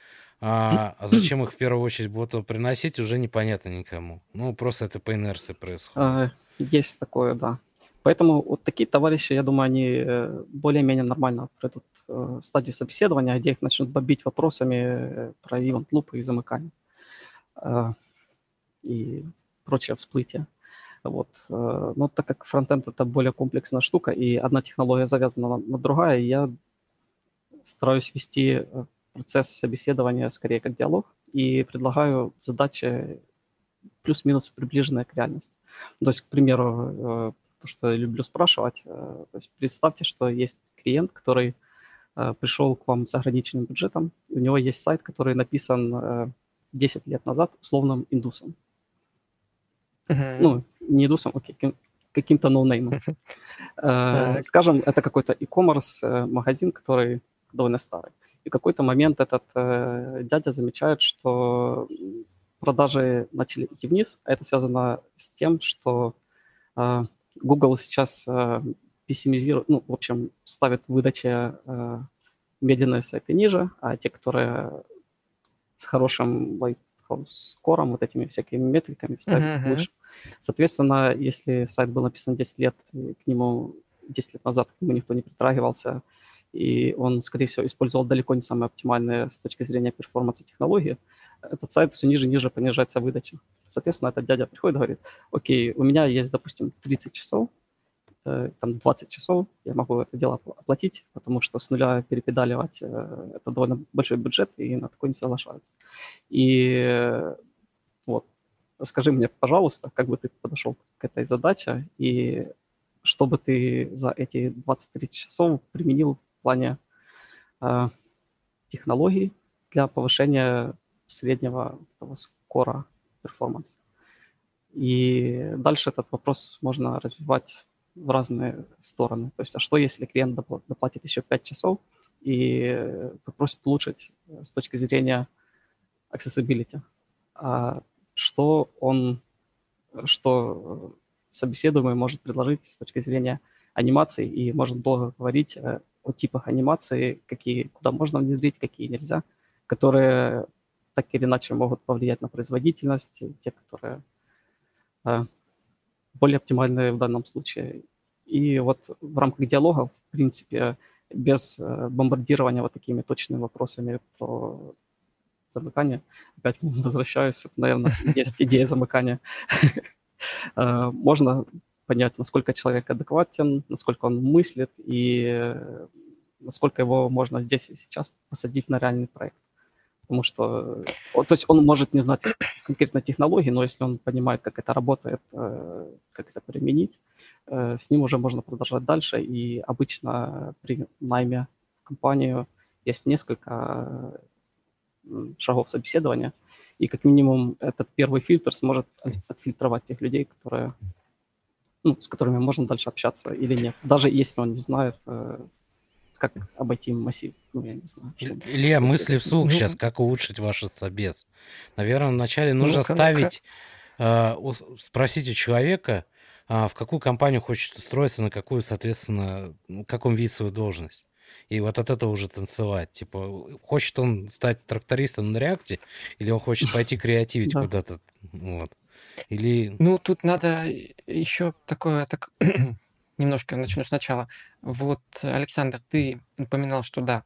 а, 0.45 0.95
а 0.99 1.07
зачем 1.07 1.41
их 1.41 1.53
в 1.53 1.55
первую 1.55 1.81
очередь 1.81 2.11
будут 2.11 2.45
приносить, 2.45 2.99
уже 2.99 3.17
непонятно 3.17 3.69
никому. 3.69 4.21
Ну, 4.33 4.53
просто 4.53 4.85
это 4.85 4.99
по 4.99 5.13
инерции 5.13 5.53
происходит. 5.53 5.95
А, 5.95 6.31
Есть 6.59 6.99
такое, 6.99 7.33
да. 7.33 7.59
Поэтому 8.03 8.41
вот 8.41 8.61
такие 8.61 8.85
товарищи, 8.85 9.31
я 9.31 9.41
думаю, 9.41 9.67
они 9.67 10.03
э, 10.05 10.43
более-менее 10.49 11.05
нормально 11.05 11.47
пройдут 11.61 11.85
э, 12.09 12.39
стадию 12.43 12.73
собеседования, 12.73 13.39
где 13.39 13.51
их 13.51 13.61
начнут 13.61 13.87
бомбить 13.87 14.25
вопросами 14.25 14.75
э, 14.75 15.31
про 15.41 15.61
event 15.61 15.87
лупы 15.91 16.19
и 16.19 16.23
замыкание 16.23 16.71
и 18.83 19.23
прочее 19.63 19.95
всплытие. 19.95 20.45
Вот. 21.03 21.29
Но 21.47 22.09
так 22.13 22.25
как 22.25 22.43
фронтенд 22.43 22.87
это 22.87 23.05
более 23.05 23.31
комплексная 23.31 23.81
штука, 23.81 24.11
и 24.11 24.35
одна 24.35 24.61
технология 24.61 25.05
завязана 25.05 25.47
на, 25.47 25.57
на 25.57 25.77
другая, 25.77 26.19
я 26.19 26.49
стараюсь 27.63 28.11
вести 28.13 28.65
процесс 29.13 29.49
собеседования 29.49 30.29
скорее 30.29 30.59
как 30.59 30.75
диалог 30.75 31.05
и 31.31 31.63
предлагаю 31.63 32.33
задачи 32.39 33.19
плюс-минус 34.01 34.49
приближенные 34.49 35.05
к 35.05 35.13
реальности. 35.13 35.57
То 36.03 36.09
есть, 36.09 36.21
к 36.21 36.25
примеру, 36.25 37.29
э, 37.29 37.31
то, 37.63 37.67
что 37.67 37.91
я 37.91 37.97
люблю 37.97 38.23
спрашивать, 38.23 38.81
э, 38.85 39.25
то 39.31 39.37
есть 39.37 39.49
представьте, 39.57 40.03
что 40.03 40.27
есть 40.27 40.57
клиент, 40.75 41.11
который 41.11 41.55
э, 42.15 42.33
пришел 42.39 42.75
к 42.75 42.87
вам 42.87 43.07
с 43.07 43.15
ограниченным 43.15 43.65
бюджетом, 43.65 44.11
у 44.29 44.39
него 44.39 44.57
есть 44.57 44.81
сайт, 44.81 45.01
который 45.01 45.33
написан 45.33 45.95
э, 45.95 46.27
10 46.73 47.07
лет 47.07 47.25
назад 47.25 47.51
условным 47.61 48.05
индусом. 48.11 48.55
Uh-huh. 50.09 50.37
Ну, 50.41 50.63
не 50.81 51.05
индусом, 51.05 51.31
окей, 51.35 51.55
каким-то 52.11 52.49
ноунеймом. 52.49 52.99
Uh, 53.77 54.41
скажем, 54.41 54.83
это 54.85 55.01
какой-то 55.01 55.33
e-commerce 55.33 56.27
магазин, 56.27 56.71
который 56.71 57.21
довольно 57.53 57.77
старый. 57.77 58.11
И 58.43 58.49
в 58.49 58.51
какой-то 58.51 58.83
момент 58.83 59.19
этот 59.19 59.43
э, 59.55 60.21
дядя 60.23 60.51
замечает, 60.51 61.01
что 61.01 61.87
продажи 62.59 63.27
начали 63.31 63.65
идти 63.65 63.87
вниз, 63.87 64.19
а 64.23 64.33
это 64.33 64.43
связано 64.43 64.99
с 65.15 65.29
тем, 65.29 65.59
что 65.61 66.15
э, 66.75 67.03
Google 67.41 67.77
сейчас 67.77 68.25
э, 68.27 68.61
пессимизирует, 69.05 69.69
ну, 69.69 69.83
в 69.87 69.93
общем, 69.93 70.31
ставит 70.43 70.81
в 70.87 70.93
выдаче 70.93 71.55
э, 71.65 71.99
медленные 72.61 73.01
сайты 73.01 73.33
ниже, 73.33 73.69
а 73.81 73.97
те, 73.97 74.09
которые 74.09 74.83
с 75.75 75.85
хорошим 75.85 76.59
скором, 77.27 77.91
вот 77.91 78.01
этими 78.01 78.25
всякими 78.25 78.61
метриками 78.61 79.17
ставят 79.19 79.43
uh-huh. 79.43 79.69
выше. 79.69 79.89
Соответственно, 80.39 81.13
если 81.13 81.65
сайт 81.65 81.89
был 81.89 82.03
написан 82.03 82.35
10 82.35 82.59
лет, 82.59 82.75
к 82.91 83.27
нему 83.27 83.75
10 84.07 84.35
лет 84.35 84.45
назад 84.45 84.69
к 84.69 84.81
нему 84.81 84.93
никто 84.93 85.13
не 85.13 85.21
притрагивался, 85.21 86.01
и 86.53 86.93
он, 86.93 87.21
скорее 87.21 87.47
всего, 87.47 87.65
использовал 87.65 88.05
далеко 88.05 88.35
не 88.35 88.41
самые 88.41 88.67
оптимальные 88.67 89.29
с 89.29 89.39
точки 89.39 89.63
зрения 89.63 89.91
перформанса 89.91 90.43
технологии, 90.43 90.97
этот 91.41 91.71
сайт 91.71 91.93
все 91.93 92.07
ниже 92.07 92.25
и 92.25 92.29
ниже 92.29 92.49
понижается 92.49 92.99
выдача. 92.99 93.37
Соответственно, 93.67 94.09
этот 94.09 94.25
дядя 94.25 94.45
приходит 94.45 94.75
и 94.75 94.77
говорит, 94.77 94.99
окей, 95.31 95.73
у 95.73 95.83
меня 95.83 96.05
есть, 96.05 96.31
допустим, 96.31 96.71
30 96.81 97.11
часов, 97.11 97.49
э, 98.25 98.51
там 98.59 98.77
20 98.77 99.09
часов, 99.09 99.47
я 99.65 99.73
могу 99.73 99.99
это 99.99 100.15
дело 100.15 100.35
оплатить, 100.35 101.05
потому 101.13 101.41
что 101.41 101.59
с 101.59 101.69
нуля 101.71 102.03
перепедаливать 102.03 102.81
э, 102.81 103.31
это 103.35 103.51
довольно 103.51 103.83
большой 103.91 104.17
бюджет, 104.17 104.51
и 104.57 104.75
на 104.75 104.89
такой 104.89 105.09
не 105.09 105.15
соглашаются. 105.15 105.73
И 106.29 106.77
э, 106.77 107.35
вот, 108.05 108.25
расскажи 108.77 109.11
мне, 109.11 109.27
пожалуйста, 109.27 109.89
как 109.93 110.07
бы 110.07 110.17
ты 110.17 110.29
подошел 110.41 110.77
к 110.99 111.05
этой 111.05 111.25
задаче, 111.25 111.89
и 111.97 112.47
что 113.01 113.25
бы 113.25 113.37
ты 113.37 113.89
за 113.91 114.13
эти 114.15 114.49
23 114.49 115.09
часов 115.09 115.59
применил 115.71 116.19
плане 116.43 116.77
э, 117.61 117.89
технологий 118.69 119.31
для 119.71 119.87
повышения 119.87 120.73
среднего 121.07 121.79
этого 121.95 122.15
скора 122.15 122.85
перформанс. 123.21 123.77
И 124.73 125.53
дальше 125.57 125.89
этот 125.89 126.07
вопрос 126.11 126.57
можно 126.61 126.99
развивать 126.99 127.65
в 127.95 128.09
разные 128.09 128.65
стороны. 128.79 129.31
То 129.35 129.41
есть, 129.41 129.55
а 129.55 129.59
что 129.59 129.77
если 129.77 130.05
клиент 130.05 130.35
доплатит 130.35 131.03
еще 131.03 131.21
5 131.21 131.43
часов 131.43 131.79
и 132.21 133.11
попросит 133.23 133.59
улучшить 133.65 134.11
с 134.27 134.51
точки 134.51 134.77
зрения 134.77 135.27
accessibility? 136.11 136.81
А 137.35 137.83
что 138.15 138.71
он, 138.79 139.21
что 140.05 140.95
собеседуемый 141.29 141.95
может 141.95 142.21
предложить 142.21 142.65
с 142.65 142.77
точки 142.77 142.99
зрения 143.01 143.39
анимации 143.73 144.27
и 144.27 144.53
может 144.53 144.81
долго 144.81 145.13
говорить 145.17 145.57
э, 145.57 145.81
о 146.03 146.11
типах 146.11 146.47
анимации, 146.47 147.21
какие, 147.25 147.67
куда 147.67 147.91
можно 147.91 148.19
внедрить, 148.19 148.59
какие 148.59 148.87
нельзя, 148.87 149.23
которые 149.67 150.45
так 150.93 151.07
или 151.11 151.25
иначе 151.25 151.53
могут 151.55 151.81
повлиять 151.81 152.21
на 152.21 152.27
производительность, 152.27 153.23
те, 153.41 153.51
которые 153.51 154.01
э, 155.05 155.25
более 156.13 156.37
оптимальные 156.37 156.91
в 156.91 156.97
данном 156.97 157.25
случае. 157.25 157.83
И 158.25 158.59
вот 158.59 158.89
в 159.01 159.17
рамках 159.17 159.47
диалога, 159.47 159.87
в 159.87 160.11
принципе, 160.11 160.77
без 161.09 161.57
э, 161.59 161.87
бомбардирования 161.89 162.61
вот 162.61 162.73
такими 162.73 163.01
точными 163.01 163.41
вопросами 163.41 163.99
про 164.17 164.75
замыкание, 165.51 166.01
опять 166.37 166.57
возвращаюсь, 166.61 167.45
наверное, 167.57 167.93
есть 168.15 168.41
идея 168.41 168.65
замыкания, 168.65 169.19
э, 170.55 170.91
можно 170.91 171.45
понять, 171.93 172.17
насколько 172.17 172.53
человек 172.53 172.89
адекватен, 172.89 173.63
насколько 173.69 174.05
он 174.07 174.23
мыслит 174.23 174.71
и 174.77 175.55
насколько 176.39 176.81
его 176.81 177.09
можно 177.09 177.41
здесь 177.41 177.69
и 177.69 177.75
сейчас 177.75 178.11
посадить 178.29 178.69
на 178.69 178.79
реальный 178.79 179.07
проект. 179.07 179.37
Потому 180.01 180.23
что, 180.23 180.83
то 181.13 181.33
есть 181.33 181.45
он 181.47 181.65
может 181.65 181.93
не 181.93 182.01
знать 182.01 182.23
конкретно 182.65 183.01
технологии, 183.01 183.51
но 183.51 183.63
если 183.63 183.85
он 183.85 183.97
понимает, 183.97 184.41
как 184.41 184.59
это 184.59 184.73
работает, 184.73 185.21
э, 185.31 185.87
как 186.11 186.29
это 186.29 186.41
применить, 186.41 186.99
э, 187.47 187.77
с 187.79 187.91
ним 187.91 188.01
уже 188.01 188.17
можно 188.17 188.41
продолжать 188.41 188.83
дальше, 188.83 189.21
и 189.21 189.59
обычно 189.59 190.53
при 190.61 190.87
найме 190.99 191.47
в 191.83 191.87
компанию 191.87 192.47
есть 192.85 193.05
несколько 193.05 194.19
шагов 195.37 195.69
собеседования, 195.69 196.33
и 196.79 196.87
как 196.87 197.05
минимум 197.05 197.55
этот 197.59 197.87
первый 197.95 198.21
фильтр 198.21 198.53
сможет 198.53 198.87
отфильтровать 199.27 199.83
тех 199.85 200.01
людей, 200.01 200.25
которые, 200.25 200.73
ну, 201.83 201.97
с 201.99 202.07
которыми 202.07 202.37
можно 202.37 202.65
дальше 202.65 202.89
общаться 202.89 203.31
или 203.31 203.55
нет, 203.55 203.75
даже 203.83 204.09
если 204.09 204.41
он 204.41 204.53
не 204.53 204.59
знает 204.59 204.95
э, 205.05 205.39
как 206.17 206.31
обойти 206.55 206.93
массив. 206.93 207.33
Ну, 207.51 207.65
я 207.65 207.73
не 207.73 207.81
знаю. 207.85 208.13
Илья, 208.45 208.79
мысли 208.79 209.17
вслух 209.17 209.45
ну, 209.45 209.51
сейчас, 209.51 209.75
как 209.75 209.99
улучшить 209.99 210.39
ваш 210.39 210.63
собес. 210.71 211.27
Наверное, 211.75 212.11
вначале 212.11 212.53
нужно 212.53 212.77
ну, 212.77 212.83
ставить, 212.83 213.43
э, 213.97 214.35
спросить 214.79 215.27
у 215.27 215.33
человека, 215.33 216.05
э, 216.47 216.67
в 216.69 216.73
какую 216.75 217.01
компанию 217.01 217.41
хочет 217.41 217.75
устроиться, 217.75 218.21
на 218.21 218.29
какую, 218.29 218.61
соответственно, 218.61 219.53
ну, 219.67 219.83
как 219.83 220.05
он 220.05 220.15
видит 220.15 220.31
свою 220.31 220.51
должность. 220.51 221.07
И 221.49 221.59
вот 221.59 221.77
от 221.77 221.89
этого 221.89 222.09
уже 222.09 222.29
танцевать. 222.29 222.91
Типа, 222.91 223.59
хочет 223.61 223.99
он 223.99 224.29
стать 224.29 224.65
трактористом 224.65 225.33
на 225.33 225.37
реакте, 225.39 225.79
или 226.19 226.31
он 226.31 226.39
хочет 226.39 226.71
пойти 226.71 226.95
креативить 227.03 227.53
куда-то. 227.53 227.99
Вот. 228.31 228.71
Или... 229.29 229.75
Ну, 229.79 229.97
тут 229.97 230.23
надо 230.23 230.65
еще 231.07 231.53
такое, 231.65 232.05
так, 232.05 232.29
немножко 233.17 233.55
начну 233.55 233.83
сначала. 233.83 234.27
Вот, 234.61 235.01
Александр, 235.23 235.81
ты 235.89 236.19
упоминал, 236.37 236.83
что 236.83 237.01
да, 237.01 237.23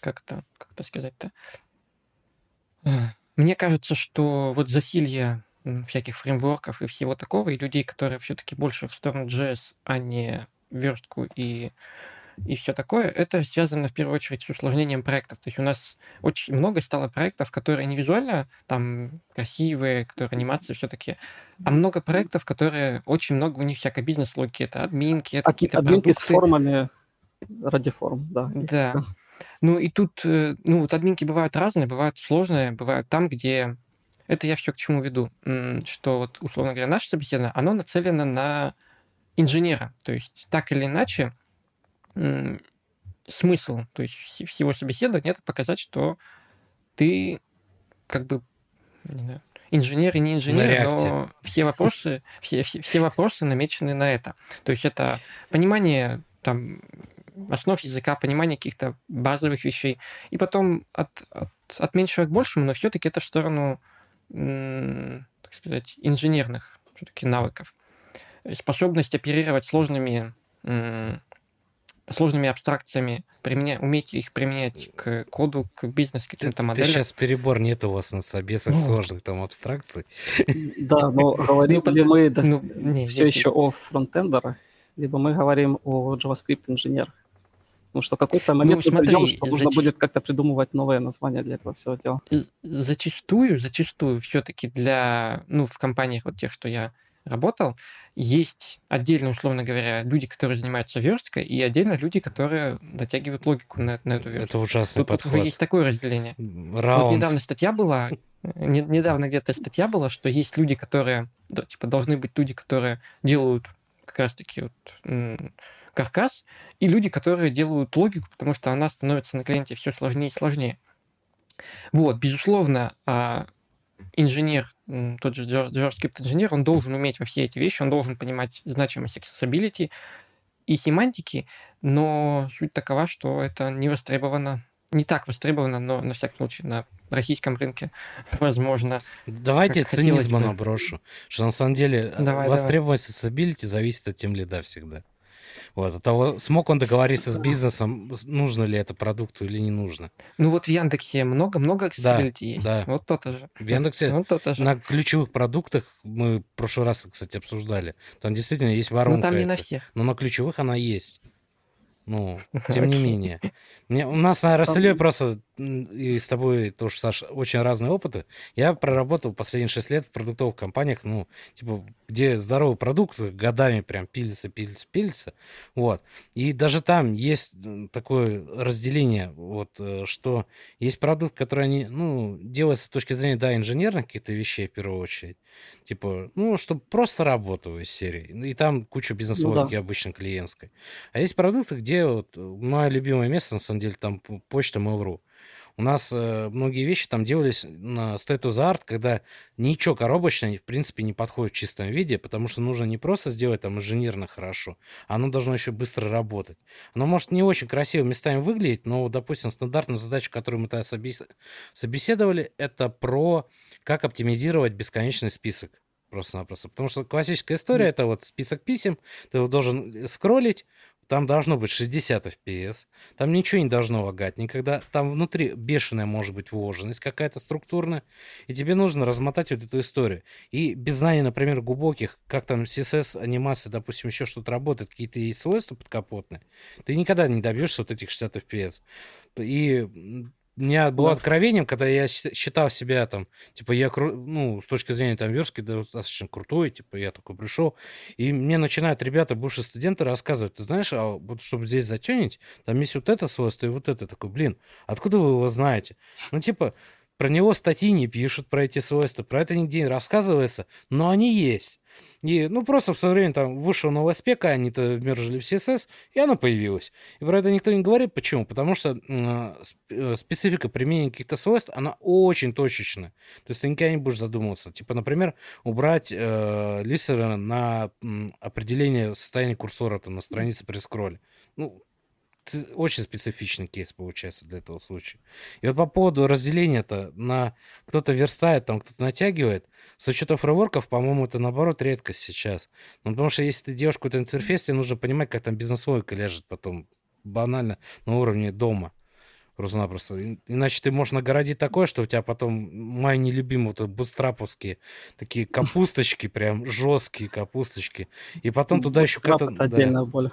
как 0.00 0.22
это, 0.22 0.44
как 0.58 0.72
это 0.72 0.82
сказать-то? 0.82 1.32
Мне 3.36 3.54
кажется, 3.56 3.94
что 3.94 4.52
вот 4.52 4.68
засилье 4.68 5.42
всяких 5.86 6.16
фреймворков 6.16 6.82
и 6.82 6.86
всего 6.86 7.14
такого, 7.14 7.48
и 7.48 7.56
людей, 7.56 7.84
которые 7.84 8.18
все-таки 8.18 8.54
больше 8.54 8.86
в 8.86 8.94
сторону 8.94 9.26
JS, 9.26 9.74
а 9.84 9.98
не 9.98 10.46
верстку 10.70 11.26
и 11.34 11.72
и 12.46 12.54
все 12.56 12.72
такое, 12.72 13.04
это 13.04 13.42
связано 13.44 13.88
в 13.88 13.94
первую 13.94 14.16
очередь 14.16 14.42
с 14.42 14.50
усложнением 14.50 15.02
проектов. 15.02 15.38
То 15.38 15.48
есть 15.48 15.58
у 15.58 15.62
нас 15.62 15.96
очень 16.22 16.54
много 16.54 16.80
стало 16.80 17.08
проектов, 17.08 17.50
которые 17.50 17.86
не 17.86 17.96
визуально 17.96 18.48
там 18.66 19.20
красивые, 19.34 20.06
которые 20.06 20.36
анимации 20.36 20.74
все-таки, 20.74 21.16
а 21.64 21.70
много 21.70 22.00
проектов, 22.00 22.44
которые 22.44 23.02
очень 23.06 23.36
много 23.36 23.60
у 23.60 23.62
них 23.62 23.78
всякой 23.78 24.02
бизнес-логики. 24.02 24.64
Это 24.64 24.82
админки, 24.82 25.36
это 25.36 25.50
какие-то 25.50 25.78
Админки 25.78 26.12
продукты. 26.12 26.22
с 26.22 26.26
формами 26.26 26.88
ради 27.62 27.90
форм, 27.90 28.26
да. 28.30 28.50
Да. 28.54 28.94
Ну 29.60 29.78
и 29.78 29.88
тут, 29.88 30.24
э, 30.24 30.56
ну 30.64 30.80
вот 30.80 30.94
админки 30.94 31.24
бывают 31.24 31.56
разные, 31.56 31.86
бывают 31.86 32.18
сложные, 32.18 32.72
бывают 32.72 33.08
там, 33.08 33.28
где 33.28 33.76
это 34.26 34.46
я 34.46 34.56
все 34.56 34.72
к 34.72 34.76
чему 34.76 35.02
веду, 35.02 35.30
что 35.84 36.18
вот, 36.18 36.38
условно 36.40 36.72
говоря, 36.72 36.86
наше 36.86 37.08
собеседование, 37.08 37.52
оно 37.54 37.74
нацелено 37.74 38.24
на 38.24 38.74
инженера. 39.36 39.92
То 40.04 40.12
есть 40.12 40.46
так 40.50 40.72
или 40.72 40.86
иначе, 40.86 41.32
смысл 43.26 43.80
то 43.92 44.02
есть 44.02 44.14
всего 44.14 44.72
собеседования 44.72 45.32
это 45.32 45.42
показать, 45.42 45.78
что 45.78 46.18
ты 46.94 47.40
как 48.06 48.26
бы 48.26 48.42
не 49.04 49.20
знаю, 49.20 49.42
инженер 49.70 50.14
и 50.16 50.20
не 50.20 50.34
инженер, 50.34 50.84
но 50.90 51.30
все 51.42 51.64
вопросы, 51.64 52.22
все, 52.40 52.62
все, 52.62 52.80
все 52.80 53.00
вопросы 53.00 53.44
намечены 53.44 53.94
на 53.94 54.12
это. 54.12 54.34
То 54.62 54.70
есть 54.70 54.84
это 54.84 55.20
понимание 55.50 56.22
там 56.42 56.80
основ 57.50 57.80
языка, 57.80 58.14
понимание 58.14 58.56
каких-то 58.56 58.96
базовых 59.08 59.64
вещей. 59.64 59.98
И 60.30 60.38
потом 60.38 60.86
от, 60.92 61.24
от, 61.30 61.50
от 61.78 61.94
меньшего 61.94 62.26
к 62.26 62.30
большему, 62.30 62.66
но 62.66 62.72
все-таки 62.74 63.08
это 63.08 63.20
в 63.20 63.24
сторону, 63.24 63.80
так 64.28 65.52
сказать, 65.52 65.98
инженерных 66.02 66.78
все-таки 66.94 67.26
навыков. 67.26 67.74
Способность 68.52 69.14
оперировать 69.14 69.64
сложными 69.64 70.34
сложными 72.10 72.48
абстракциями, 72.48 73.24
применя... 73.42 73.78
уметь 73.80 74.14
их 74.14 74.32
применять 74.32 74.90
к 74.94 75.24
коду, 75.30 75.66
к 75.74 75.86
бизнесу, 75.86 76.28
каким-то 76.30 76.62
моделям. 76.62 76.88
Ты 76.88 76.92
сейчас 76.92 77.12
перебор 77.12 77.60
нет 77.60 77.84
у 77.84 77.90
вас 77.90 78.12
на 78.12 78.20
собесах 78.20 78.74
ну, 78.74 78.78
сложных 78.78 79.22
там 79.22 79.42
абстракций. 79.42 80.04
Да, 80.78 81.10
но 81.10 81.34
говорим 81.34 81.82
ну, 81.84 81.92
ли 81.92 82.04
мы 82.04 82.30
ну, 82.30 83.06
все 83.06 83.24
еще 83.24 83.50
о 83.50 83.70
фронтендерах, 83.70 84.56
либо 84.96 85.18
мы 85.18 85.34
говорим 85.34 85.78
о 85.84 86.16
JavaScript-инженерах. 86.16 87.14
Потому 87.88 88.02
что 88.02 88.16
какой-то 88.16 88.54
момент 88.54 88.84
ну, 88.84 88.90
смотри, 88.90 89.06
придем, 89.06 89.26
что 89.28 89.46
нужно 89.46 89.70
будет 89.70 89.96
как-то 89.96 90.20
придумывать 90.20 90.74
новое 90.74 90.98
название 90.98 91.44
для 91.44 91.54
этого 91.54 91.74
всего 91.74 91.94
дела. 91.94 92.20
Зачастую, 92.64 93.56
зачастую 93.56 94.20
все-таки 94.20 94.66
для, 94.66 95.44
ну, 95.46 95.64
в 95.64 95.78
компаниях 95.78 96.24
вот 96.24 96.36
тех, 96.36 96.52
что 96.52 96.68
я 96.68 96.92
работал, 97.24 97.76
есть 98.14 98.80
отдельно, 98.88 99.30
условно 99.30 99.64
говоря, 99.64 100.02
люди, 100.02 100.26
которые 100.26 100.56
занимаются 100.56 101.00
версткой, 101.00 101.44
и 101.44 101.60
отдельно 101.62 101.94
люди, 101.94 102.20
которые 102.20 102.78
дотягивают 102.82 103.46
логику 103.46 103.80
на, 103.80 104.00
на 104.04 104.14
эту 104.14 104.28
верстку. 104.30 104.58
Это 104.58 104.58
ужасный 104.58 105.00
вот 105.00 105.08
подход. 105.08 105.32
Тут 105.32 105.38
уже 105.38 105.44
есть 105.44 105.58
такое 105.58 105.86
разделение. 105.86 106.34
Раунд. 106.38 107.04
Вот 107.04 107.16
недавно 107.16 107.38
статья 107.38 107.72
была, 107.72 108.10
недавно 108.42 109.28
где-то 109.28 109.52
статья 109.52 109.88
была, 109.88 110.10
что 110.10 110.28
есть 110.28 110.56
люди, 110.56 110.74
которые, 110.74 111.28
да, 111.48 111.64
типа, 111.64 111.86
должны 111.86 112.16
быть 112.16 112.32
люди, 112.36 112.54
которые 112.54 113.00
делают 113.22 113.66
как 114.04 114.18
раз-таки 114.18 114.62
вот, 114.62 115.42
каркас, 115.94 116.44
и 116.80 116.88
люди, 116.88 117.08
которые 117.08 117.50
делают 117.50 117.96
логику, 117.96 118.28
потому 118.30 118.52
что 118.52 118.70
она 118.70 118.88
становится 118.88 119.36
на 119.36 119.44
клиенте 119.44 119.74
все 119.74 119.92
сложнее 119.92 120.28
и 120.28 120.30
сложнее. 120.30 120.78
Вот, 121.92 122.16
безусловно, 122.16 122.94
а, 123.06 123.46
инженер, 124.16 124.68
тот 125.20 125.34
же 125.34 125.44
JavaScript 125.44 126.20
инженер, 126.20 126.52
он 126.52 126.64
должен 126.64 126.94
уметь 126.94 127.18
во 127.20 127.26
все 127.26 127.44
эти 127.44 127.58
вещи, 127.58 127.82
он 127.82 127.90
должен 127.90 128.16
понимать 128.16 128.62
значимость 128.64 129.18
accessibility 129.18 129.90
и 130.66 130.76
семантики, 130.76 131.46
но 131.82 132.48
суть 132.52 132.72
такова, 132.72 133.06
что 133.06 133.42
это 133.42 133.70
не 133.70 133.88
востребовано, 133.88 134.64
не 134.92 135.04
так 135.04 135.26
востребовано, 135.26 135.78
но 135.78 136.00
на 136.00 136.14
всякий 136.14 136.36
случай 136.36 136.62
на 136.62 136.86
российском 137.10 137.56
рынке, 137.56 137.90
возможно. 138.40 139.02
Давайте 139.26 139.84
цинизма 139.84 140.38
наброшу, 140.38 141.00
что 141.28 141.44
на 141.44 141.50
самом 141.50 141.74
деле 141.74 142.14
давай, 142.18 142.48
востребованность 142.48 143.22
давай. 143.22 143.34
accessibility 143.34 143.66
зависит 143.66 144.08
от 144.08 144.16
тем 144.16 144.34
лида 144.34 144.62
всегда. 144.62 145.02
Вот, 145.74 145.94
от 145.94 146.02
того, 146.02 146.38
смог 146.38 146.70
он 146.70 146.78
договориться 146.78 147.32
с 147.32 147.38
бизнесом, 147.38 148.12
нужно 148.26 148.64
ли 148.64 148.78
это 148.78 148.94
продукту 148.94 149.44
или 149.44 149.58
не 149.58 149.70
нужно. 149.70 150.10
Ну 150.38 150.50
вот 150.50 150.66
в 150.66 150.68
Яндексе 150.68 151.24
много-много 151.24 151.86
accessibility 151.86 152.40
да, 152.40 152.46
есть. 152.46 152.64
Да. 152.64 152.84
Вот 152.86 153.06
то-то 153.06 153.32
же. 153.32 153.48
В 153.58 153.66
Яндексе 153.66 154.10
вот 154.10 154.28
то-то 154.28 154.54
же. 154.54 154.62
на 154.62 154.76
ключевых 154.76 155.32
продуктах, 155.32 155.84
мы 156.04 156.40
в 156.40 156.44
прошлый 156.54 156.86
раз, 156.86 157.06
кстати, 157.10 157.36
обсуждали, 157.36 157.96
там 158.20 158.34
действительно 158.34 158.70
есть 158.70 158.92
воронка. 158.92 159.16
Ну 159.16 159.22
там 159.22 159.36
не 159.36 159.46
на 159.46 159.56
всех. 159.56 159.90
Но 159.94 160.04
на 160.04 160.14
ключевых 160.14 160.60
она 160.60 160.76
есть. 160.76 161.20
Ну, 162.06 162.38
тем 162.68 162.88
не 162.88 162.98
менее. 163.02 163.40
Мне, 163.88 164.06
у 164.06 164.14
нас 164.14 164.42
на 164.42 164.56
Расселе 164.56 164.94
просто 164.94 165.40
и 165.56 166.18
с 166.18 166.28
тобой 166.28 166.70
тоже, 166.70 166.98
Саша, 166.98 167.26
очень 167.26 167.60
разные 167.62 167.90
опыты. 167.90 168.24
Я 168.56 168.74
проработал 168.74 169.32
последние 169.32 169.68
6 169.68 169.90
лет 169.90 170.06
в 170.06 170.10
продуктовых 170.10 170.56
компаниях, 170.56 171.04
ну, 171.04 171.28
типа, 171.54 171.84
где 172.08 172.38
здоровый 172.38 172.76
продукт 172.76 173.20
годами 173.20 173.80
прям 173.80 174.06
пилится, 174.06 174.48
пилится, 174.48 174.86
пилится. 174.90 175.34
Вот. 175.74 176.02
И 176.34 176.52
даже 176.52 176.82
там 176.82 177.14
есть 177.14 177.54
такое 177.92 178.44
разделение, 178.56 179.30
вот, 179.30 179.70
э, 179.78 180.04
что 180.06 180.46
есть 180.80 180.98
продукт, 180.98 181.36
который 181.36 181.66
они, 181.66 181.86
ну, 181.86 182.38
делается 182.40 182.86
с 182.86 182.90
точки 182.90 183.12
зрения, 183.12 183.36
да, 183.36 183.54
инженерных 183.54 184.06
каких-то 184.06 184.32
вещей 184.32 184.66
в 184.68 184.72
первую 184.72 185.00
очередь. 185.00 185.36
Типа, 185.84 186.30
ну, 186.34 186.56
чтобы 186.56 186.80
просто 186.80 187.24
работал 187.24 187.78
из 187.78 187.90
серии. 187.90 188.48
И 188.48 188.54
там 188.54 188.84
куча 188.84 189.14
бизнес-логики 189.14 189.60
ну, 189.60 189.70
да. 189.70 189.78
обычно 189.78 190.12
клиентской. 190.12 190.72
А 191.12 191.20
есть 191.20 191.36
продукты, 191.36 191.76
где 191.76 192.06
вот 192.06 192.36
мое 192.36 192.88
любимое 192.88 193.28
место, 193.28 193.54
на 193.54 193.60
самом 193.60 193.80
деле, 193.80 193.94
там 193.98 194.20
почта 194.48 194.80
Mail.ru. 194.80 195.20
У 195.76 195.82
нас 195.82 196.12
э, 196.12 196.48
многие 196.50 196.84
вещи 196.84 197.08
там 197.08 197.24
делались 197.24 197.64
на 197.68 198.14
State 198.14 198.42
of 198.42 198.50
the 198.50 198.72
Art, 198.72 198.82
когда 198.84 199.22
ничего 199.56 199.96
коробочное, 199.96 200.58
в 200.58 200.62
принципе, 200.62 201.02
не 201.02 201.12
подходит 201.12 201.52
в 201.52 201.56
чистом 201.56 201.88
виде, 201.88 202.16
потому 202.16 202.46
что 202.46 202.60
нужно 202.60 202.84
не 202.84 202.96
просто 202.96 203.30
сделать 203.30 203.62
там 203.62 203.78
инженерно 203.78 204.28
хорошо, 204.28 204.78
а 205.08 205.16
оно 205.16 205.28
должно 205.28 205.52
еще 205.52 205.72
быстро 205.72 206.08
работать. 206.08 206.58
Оно 206.94 207.06
может 207.06 207.32
не 207.32 207.42
очень 207.42 207.66
красиво 207.66 208.04
местами 208.04 208.40
выглядеть, 208.40 208.86
но, 208.86 209.08
допустим, 209.08 209.50
стандартная 209.50 209.96
задача, 209.96 210.30
которую 210.30 210.60
мы 210.60 210.68
тогда 210.68 210.84
собеседовали, 211.72 212.52
это 212.56 212.88
про 212.88 213.48
как 213.82 214.04
оптимизировать 214.04 214.74
бесконечный 214.74 215.30
список 215.30 215.72
просто-напросто. 216.14 216.68
Потому 216.68 216.88
что 216.88 217.04
классическая 217.04 217.56
история 217.56 217.86
это 217.86 218.06
вот 218.06 218.22
список 218.22 218.62
писем, 218.62 218.98
ты 219.32 219.38
его 219.38 219.48
должен 219.48 219.90
э, 219.92 220.06
скроллить, 220.06 220.64
там 221.08 221.26
должно 221.26 221.56
быть 221.56 221.70
60 221.70 222.26
FPS, 222.26 222.86
там 223.16 223.32
ничего 223.32 223.62
не 223.62 223.68
должно 223.68 224.04
лагать 224.04 224.36
никогда, 224.36 224.82
там 224.92 225.10
внутри 225.10 225.52
бешеная 225.54 226.06
может 226.06 226.34
быть 226.34 226.52
вложенность 226.52 227.00
какая-то 227.00 227.38
структурная, 227.38 228.02
и 228.46 228.54
тебе 228.54 228.74
нужно 228.74 229.04
размотать 229.04 229.50
вот 229.50 229.62
эту 229.62 229.80
историю. 229.80 230.22
И 230.50 230.74
без 230.74 230.96
знания, 230.96 231.22
например, 231.22 231.60
глубоких, 231.60 232.18
как 232.26 232.46
там 232.46 232.64
CSS, 232.64 233.20
анимация, 233.20 233.70
допустим, 233.70 234.08
еще 234.08 234.26
что-то 234.26 234.50
работает, 234.52 234.90
какие-то 234.90 235.18
есть 235.18 235.40
свойства 235.40 235.74
подкапотные, 235.74 236.42
ты 236.84 236.96
никогда 236.96 237.28
не 237.28 237.40
добьешься 237.40 237.82
вот 237.82 237.90
этих 237.90 238.10
60 238.10 238.36
FPS. 238.36 238.80
И 239.36 239.88
у 240.56 240.62
меня 240.62 240.90
было 240.90 241.12
откровением, 241.12 241.66
когда 241.66 241.86
я 241.86 242.06
считал 242.06 242.70
себя 242.70 243.06
там, 243.06 243.26
типа, 243.54 243.72
я, 243.72 243.90
ну, 243.96 244.62
с 244.62 244.66
точки 244.66 244.92
зрения 244.92 245.16
там 245.16 245.32
верстки 245.32 245.60
достаточно 245.60 246.28
крутой, 246.28 246.70
типа, 246.70 246.96
я 246.96 247.10
такой 247.10 247.36
пришел, 247.36 247.76
и 248.16 248.32
мне 248.32 248.58
начинают 248.58 249.02
ребята, 249.02 249.34
бывшие 249.34 249.64
студенты, 249.64 250.04
рассказывать, 250.04 250.54
ты 250.54 250.62
знаешь, 250.62 250.92
а 250.92 251.04
вот 251.12 251.40
чтобы 251.42 251.66
здесь 251.66 251.86
затюнить, 251.86 252.38
там 252.64 252.78
есть 252.80 252.94
вот 252.94 253.08
это 253.08 253.26
свойство 253.28 253.66
и 253.66 253.70
вот 253.70 253.88
это. 253.88 254.06
Такой, 254.06 254.30
блин, 254.30 254.58
откуда 254.86 255.18
вы 255.18 255.30
его 255.30 255.48
знаете? 255.50 255.96
Ну, 256.30 256.40
типа, 256.40 256.74
про 257.24 257.30
него 257.30 257.54
статьи 257.54 257.90
не 257.90 258.06
пишут, 258.06 258.48
про 258.48 258.64
эти 258.64 258.80
свойства, 258.80 259.22
про 259.22 259.40
это 259.40 259.56
нигде 259.56 259.78
не 259.78 259.88
рассказывается, 259.88 260.66
но 260.90 261.08
они 261.08 261.34
есть. 261.34 261.80
И, 262.20 262.48
ну, 262.48 262.66
просто 262.66 262.92
в 262.92 262.98
свое 262.98 263.14
время 263.14 263.32
там 263.32 263.60
вышел 263.60 263.90
новая 263.90 264.12
спека, 264.12 264.48
они 264.48 264.70
то 264.70 264.92
вмержили 264.92 265.38
в 265.38 265.42
CSS, 265.42 265.88
и 266.12 266.20
она 266.20 266.34
появилась. 266.34 266.92
И 267.20 267.24
про 267.24 267.38
это 267.38 267.50
никто 267.50 267.72
не 267.72 267.80
говорит. 267.80 268.12
Почему? 268.12 268.44
Потому 268.44 268.74
что 268.74 269.00
э, 269.08 270.14
специфика 270.16 270.68
применения 270.68 271.10
каких-то 271.10 271.36
свойств, 271.36 271.70
она 271.72 271.96
очень 272.00 272.52
точечная. 272.52 273.14
То 273.44 273.52
есть 273.52 273.62
ты 273.62 273.68
никогда 273.68 273.92
не 273.92 273.96
будешь 273.96 274.18
задумываться. 274.18 274.70
Типа, 274.70 274.92
например, 274.92 275.32
убрать 275.62 276.12
э, 276.14 276.82
листера 276.84 277.36
на 277.36 277.90
э, 278.02 278.06
определение 278.40 279.14
состояния 279.14 279.56
курсора 279.56 279.98
там, 279.98 280.16
на 280.16 280.20
странице 280.20 280.66
при 280.66 280.78
скролле. 280.78 281.20
Ну, 281.56 281.83
очень 282.74 283.02
специфичный 283.02 283.66
кейс 283.66 283.92
получается 283.92 284.46
для 284.46 284.58
этого 284.58 284.78
случая. 284.78 285.18
И 285.60 285.66
вот 285.66 285.76
по 285.76 285.86
поводу 285.86 286.26
разделения-то 286.26 287.12
на 287.14 287.54
кто-то 287.86 288.12
верстает, 288.12 288.66
там 288.66 288.80
кто-то 288.80 289.02
натягивает, 289.02 289.66
с 289.96 290.08
учетом 290.08 290.36
фрейворков, 290.36 290.88
по-моему, 290.88 291.24
это 291.24 291.38
наоборот 291.38 291.82
редкость 291.82 292.20
сейчас. 292.20 292.68
Ну, 293.04 293.12
потому 293.12 293.30
что 293.30 293.42
если 293.42 293.64
ты 293.64 293.74
делаешь 293.74 293.96
какой-то 293.96 294.18
интерфейс, 294.18 294.64
тебе 294.64 294.74
нужно 294.74 294.96
понимать, 294.96 295.30
как 295.30 295.42
там 295.42 295.56
бизнес-логика 295.56 296.14
лежит 296.14 296.44
потом 296.46 296.88
банально 297.24 297.78
на 298.06 298.18
уровне 298.18 298.52
дома. 298.52 298.92
Просто-напросто. 299.56 300.36
Иначе 300.46 300.80
ты 300.82 300.90
можешь 300.90 301.12
нагородить 301.12 301.58
такое, 301.58 301.86
что 301.86 302.02
у 302.02 302.06
тебя 302.06 302.22
потом 302.22 302.70
мои 302.72 303.16
нелюбимые 303.18 303.74
вот 303.78 303.88
бустраповские 303.88 304.78
такие 305.16 305.46
капусточки, 305.46 306.26
прям 306.26 306.66
жесткие 306.66 307.30
капусточки. 307.30 308.08
И 308.42 308.50
потом 308.50 308.82
туда 308.82 309.02
еще 309.02 309.20
как-то... 309.20 309.46
да. 309.68 310.32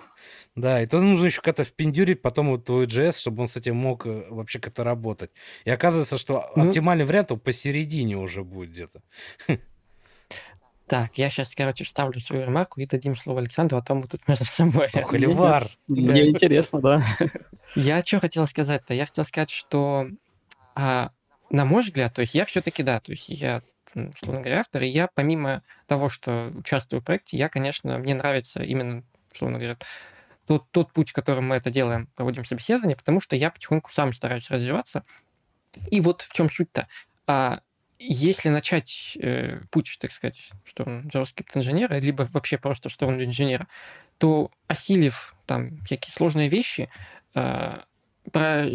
Да, 0.56 0.82
и 0.82 0.86
то 0.86 1.00
нужно 1.00 1.28
еще 1.28 1.42
как-то 1.42 1.64
впендюрить 1.64 2.22
потом 2.22 2.50
вот 2.50 2.66
твой 2.66 2.86
JS, 2.86 3.20
чтобы 3.20 3.42
он 3.42 3.48
с 3.48 3.56
этим 3.56 3.76
мог 3.76 4.06
э, 4.06 4.26
вообще 4.30 4.60
как-то 4.60 4.84
работать. 4.84 5.32
И 5.64 5.70
оказывается, 5.70 6.18
что 6.18 6.52
ну... 6.56 6.70
оптимальный 6.70 7.06
вариант 7.06 7.32
он 7.32 7.40
посередине 7.40 8.18
уже 8.18 8.44
будет 8.44 8.72
где-то. 8.72 9.02
Так, 10.92 11.18
я 11.18 11.30
сейчас, 11.30 11.56
короче, 11.56 11.86
вставлю 11.86 12.20
свою 12.20 12.44
ремарку 12.44 12.82
и 12.82 12.86
дадим 12.86 13.16
слово 13.16 13.40
Александру, 13.40 13.78
а 13.78 13.82
то 13.82 13.96
мы 13.96 14.10
тут 14.10 14.28
между 14.28 14.44
собой. 14.44 14.90
Холивар. 14.90 15.72
Мне 15.88 16.28
интересно, 16.28 16.82
да. 16.82 17.02
Я 17.76 18.04
что 18.04 18.20
хотел 18.20 18.46
сказать-то? 18.46 18.94
Я 18.94 19.06
хотел 19.06 19.24
сказать, 19.24 19.52
что, 19.52 20.10
а, 20.76 21.12
на 21.50 21.64
мой 21.64 21.84
взгляд, 21.84 22.14
то 22.14 22.20
есть 22.20 22.36
я 22.36 22.44
все-таки, 22.44 22.84
да, 22.84 23.00
то 23.00 23.14
есть 23.14 23.30
я 23.30 23.62
условно 23.96 24.42
говоря, 24.42 24.60
автор, 24.60 24.82
и 24.82 24.88
я 24.88 25.08
помимо 25.08 25.64
того, 25.88 26.10
что 26.10 26.52
участвую 26.56 27.00
в 27.00 27.06
проекте, 27.06 27.38
я, 27.38 27.48
конечно, 27.48 27.98
мне 27.98 28.14
нравится 28.14 28.62
именно, 28.62 29.06
условно 29.32 29.60
говоря, 29.60 29.78
тот, 30.46 30.70
тот 30.72 30.92
путь, 30.92 31.14
которым 31.14 31.48
мы 31.48 31.56
это 31.56 31.70
делаем, 31.70 32.08
проводим 32.16 32.44
собеседование, 32.44 32.98
потому 32.98 33.22
что 33.22 33.38
я 33.38 33.50
потихоньку 33.50 33.90
сам 33.92 34.12
стараюсь 34.12 34.50
развиваться. 34.50 35.06
И 35.90 36.02
вот 36.02 36.22
в 36.22 36.34
чем 36.34 36.50
суть-то. 36.50 36.90
А, 37.28 37.62
если 38.04 38.50
начать 38.50 39.18
э, 39.22 39.60
путь, 39.70 39.98
так 40.00 40.12
сказать, 40.12 40.50
в 40.66 40.70
сторону 40.70 41.08
JavaScript 41.08 41.52
инженера, 41.56 41.96
либо 41.96 42.28
вообще 42.32 42.58
просто 42.58 42.90
в 42.90 42.94
сторону 42.94 43.24
инженера, 43.24 43.68
то 44.18 44.52
осилив 44.68 45.36
там 45.46 45.78
всякие 45.84 46.12
сложные 46.12 46.50
вещи, 46.50 46.90
э, 47.36 47.80
про, 48.32 48.66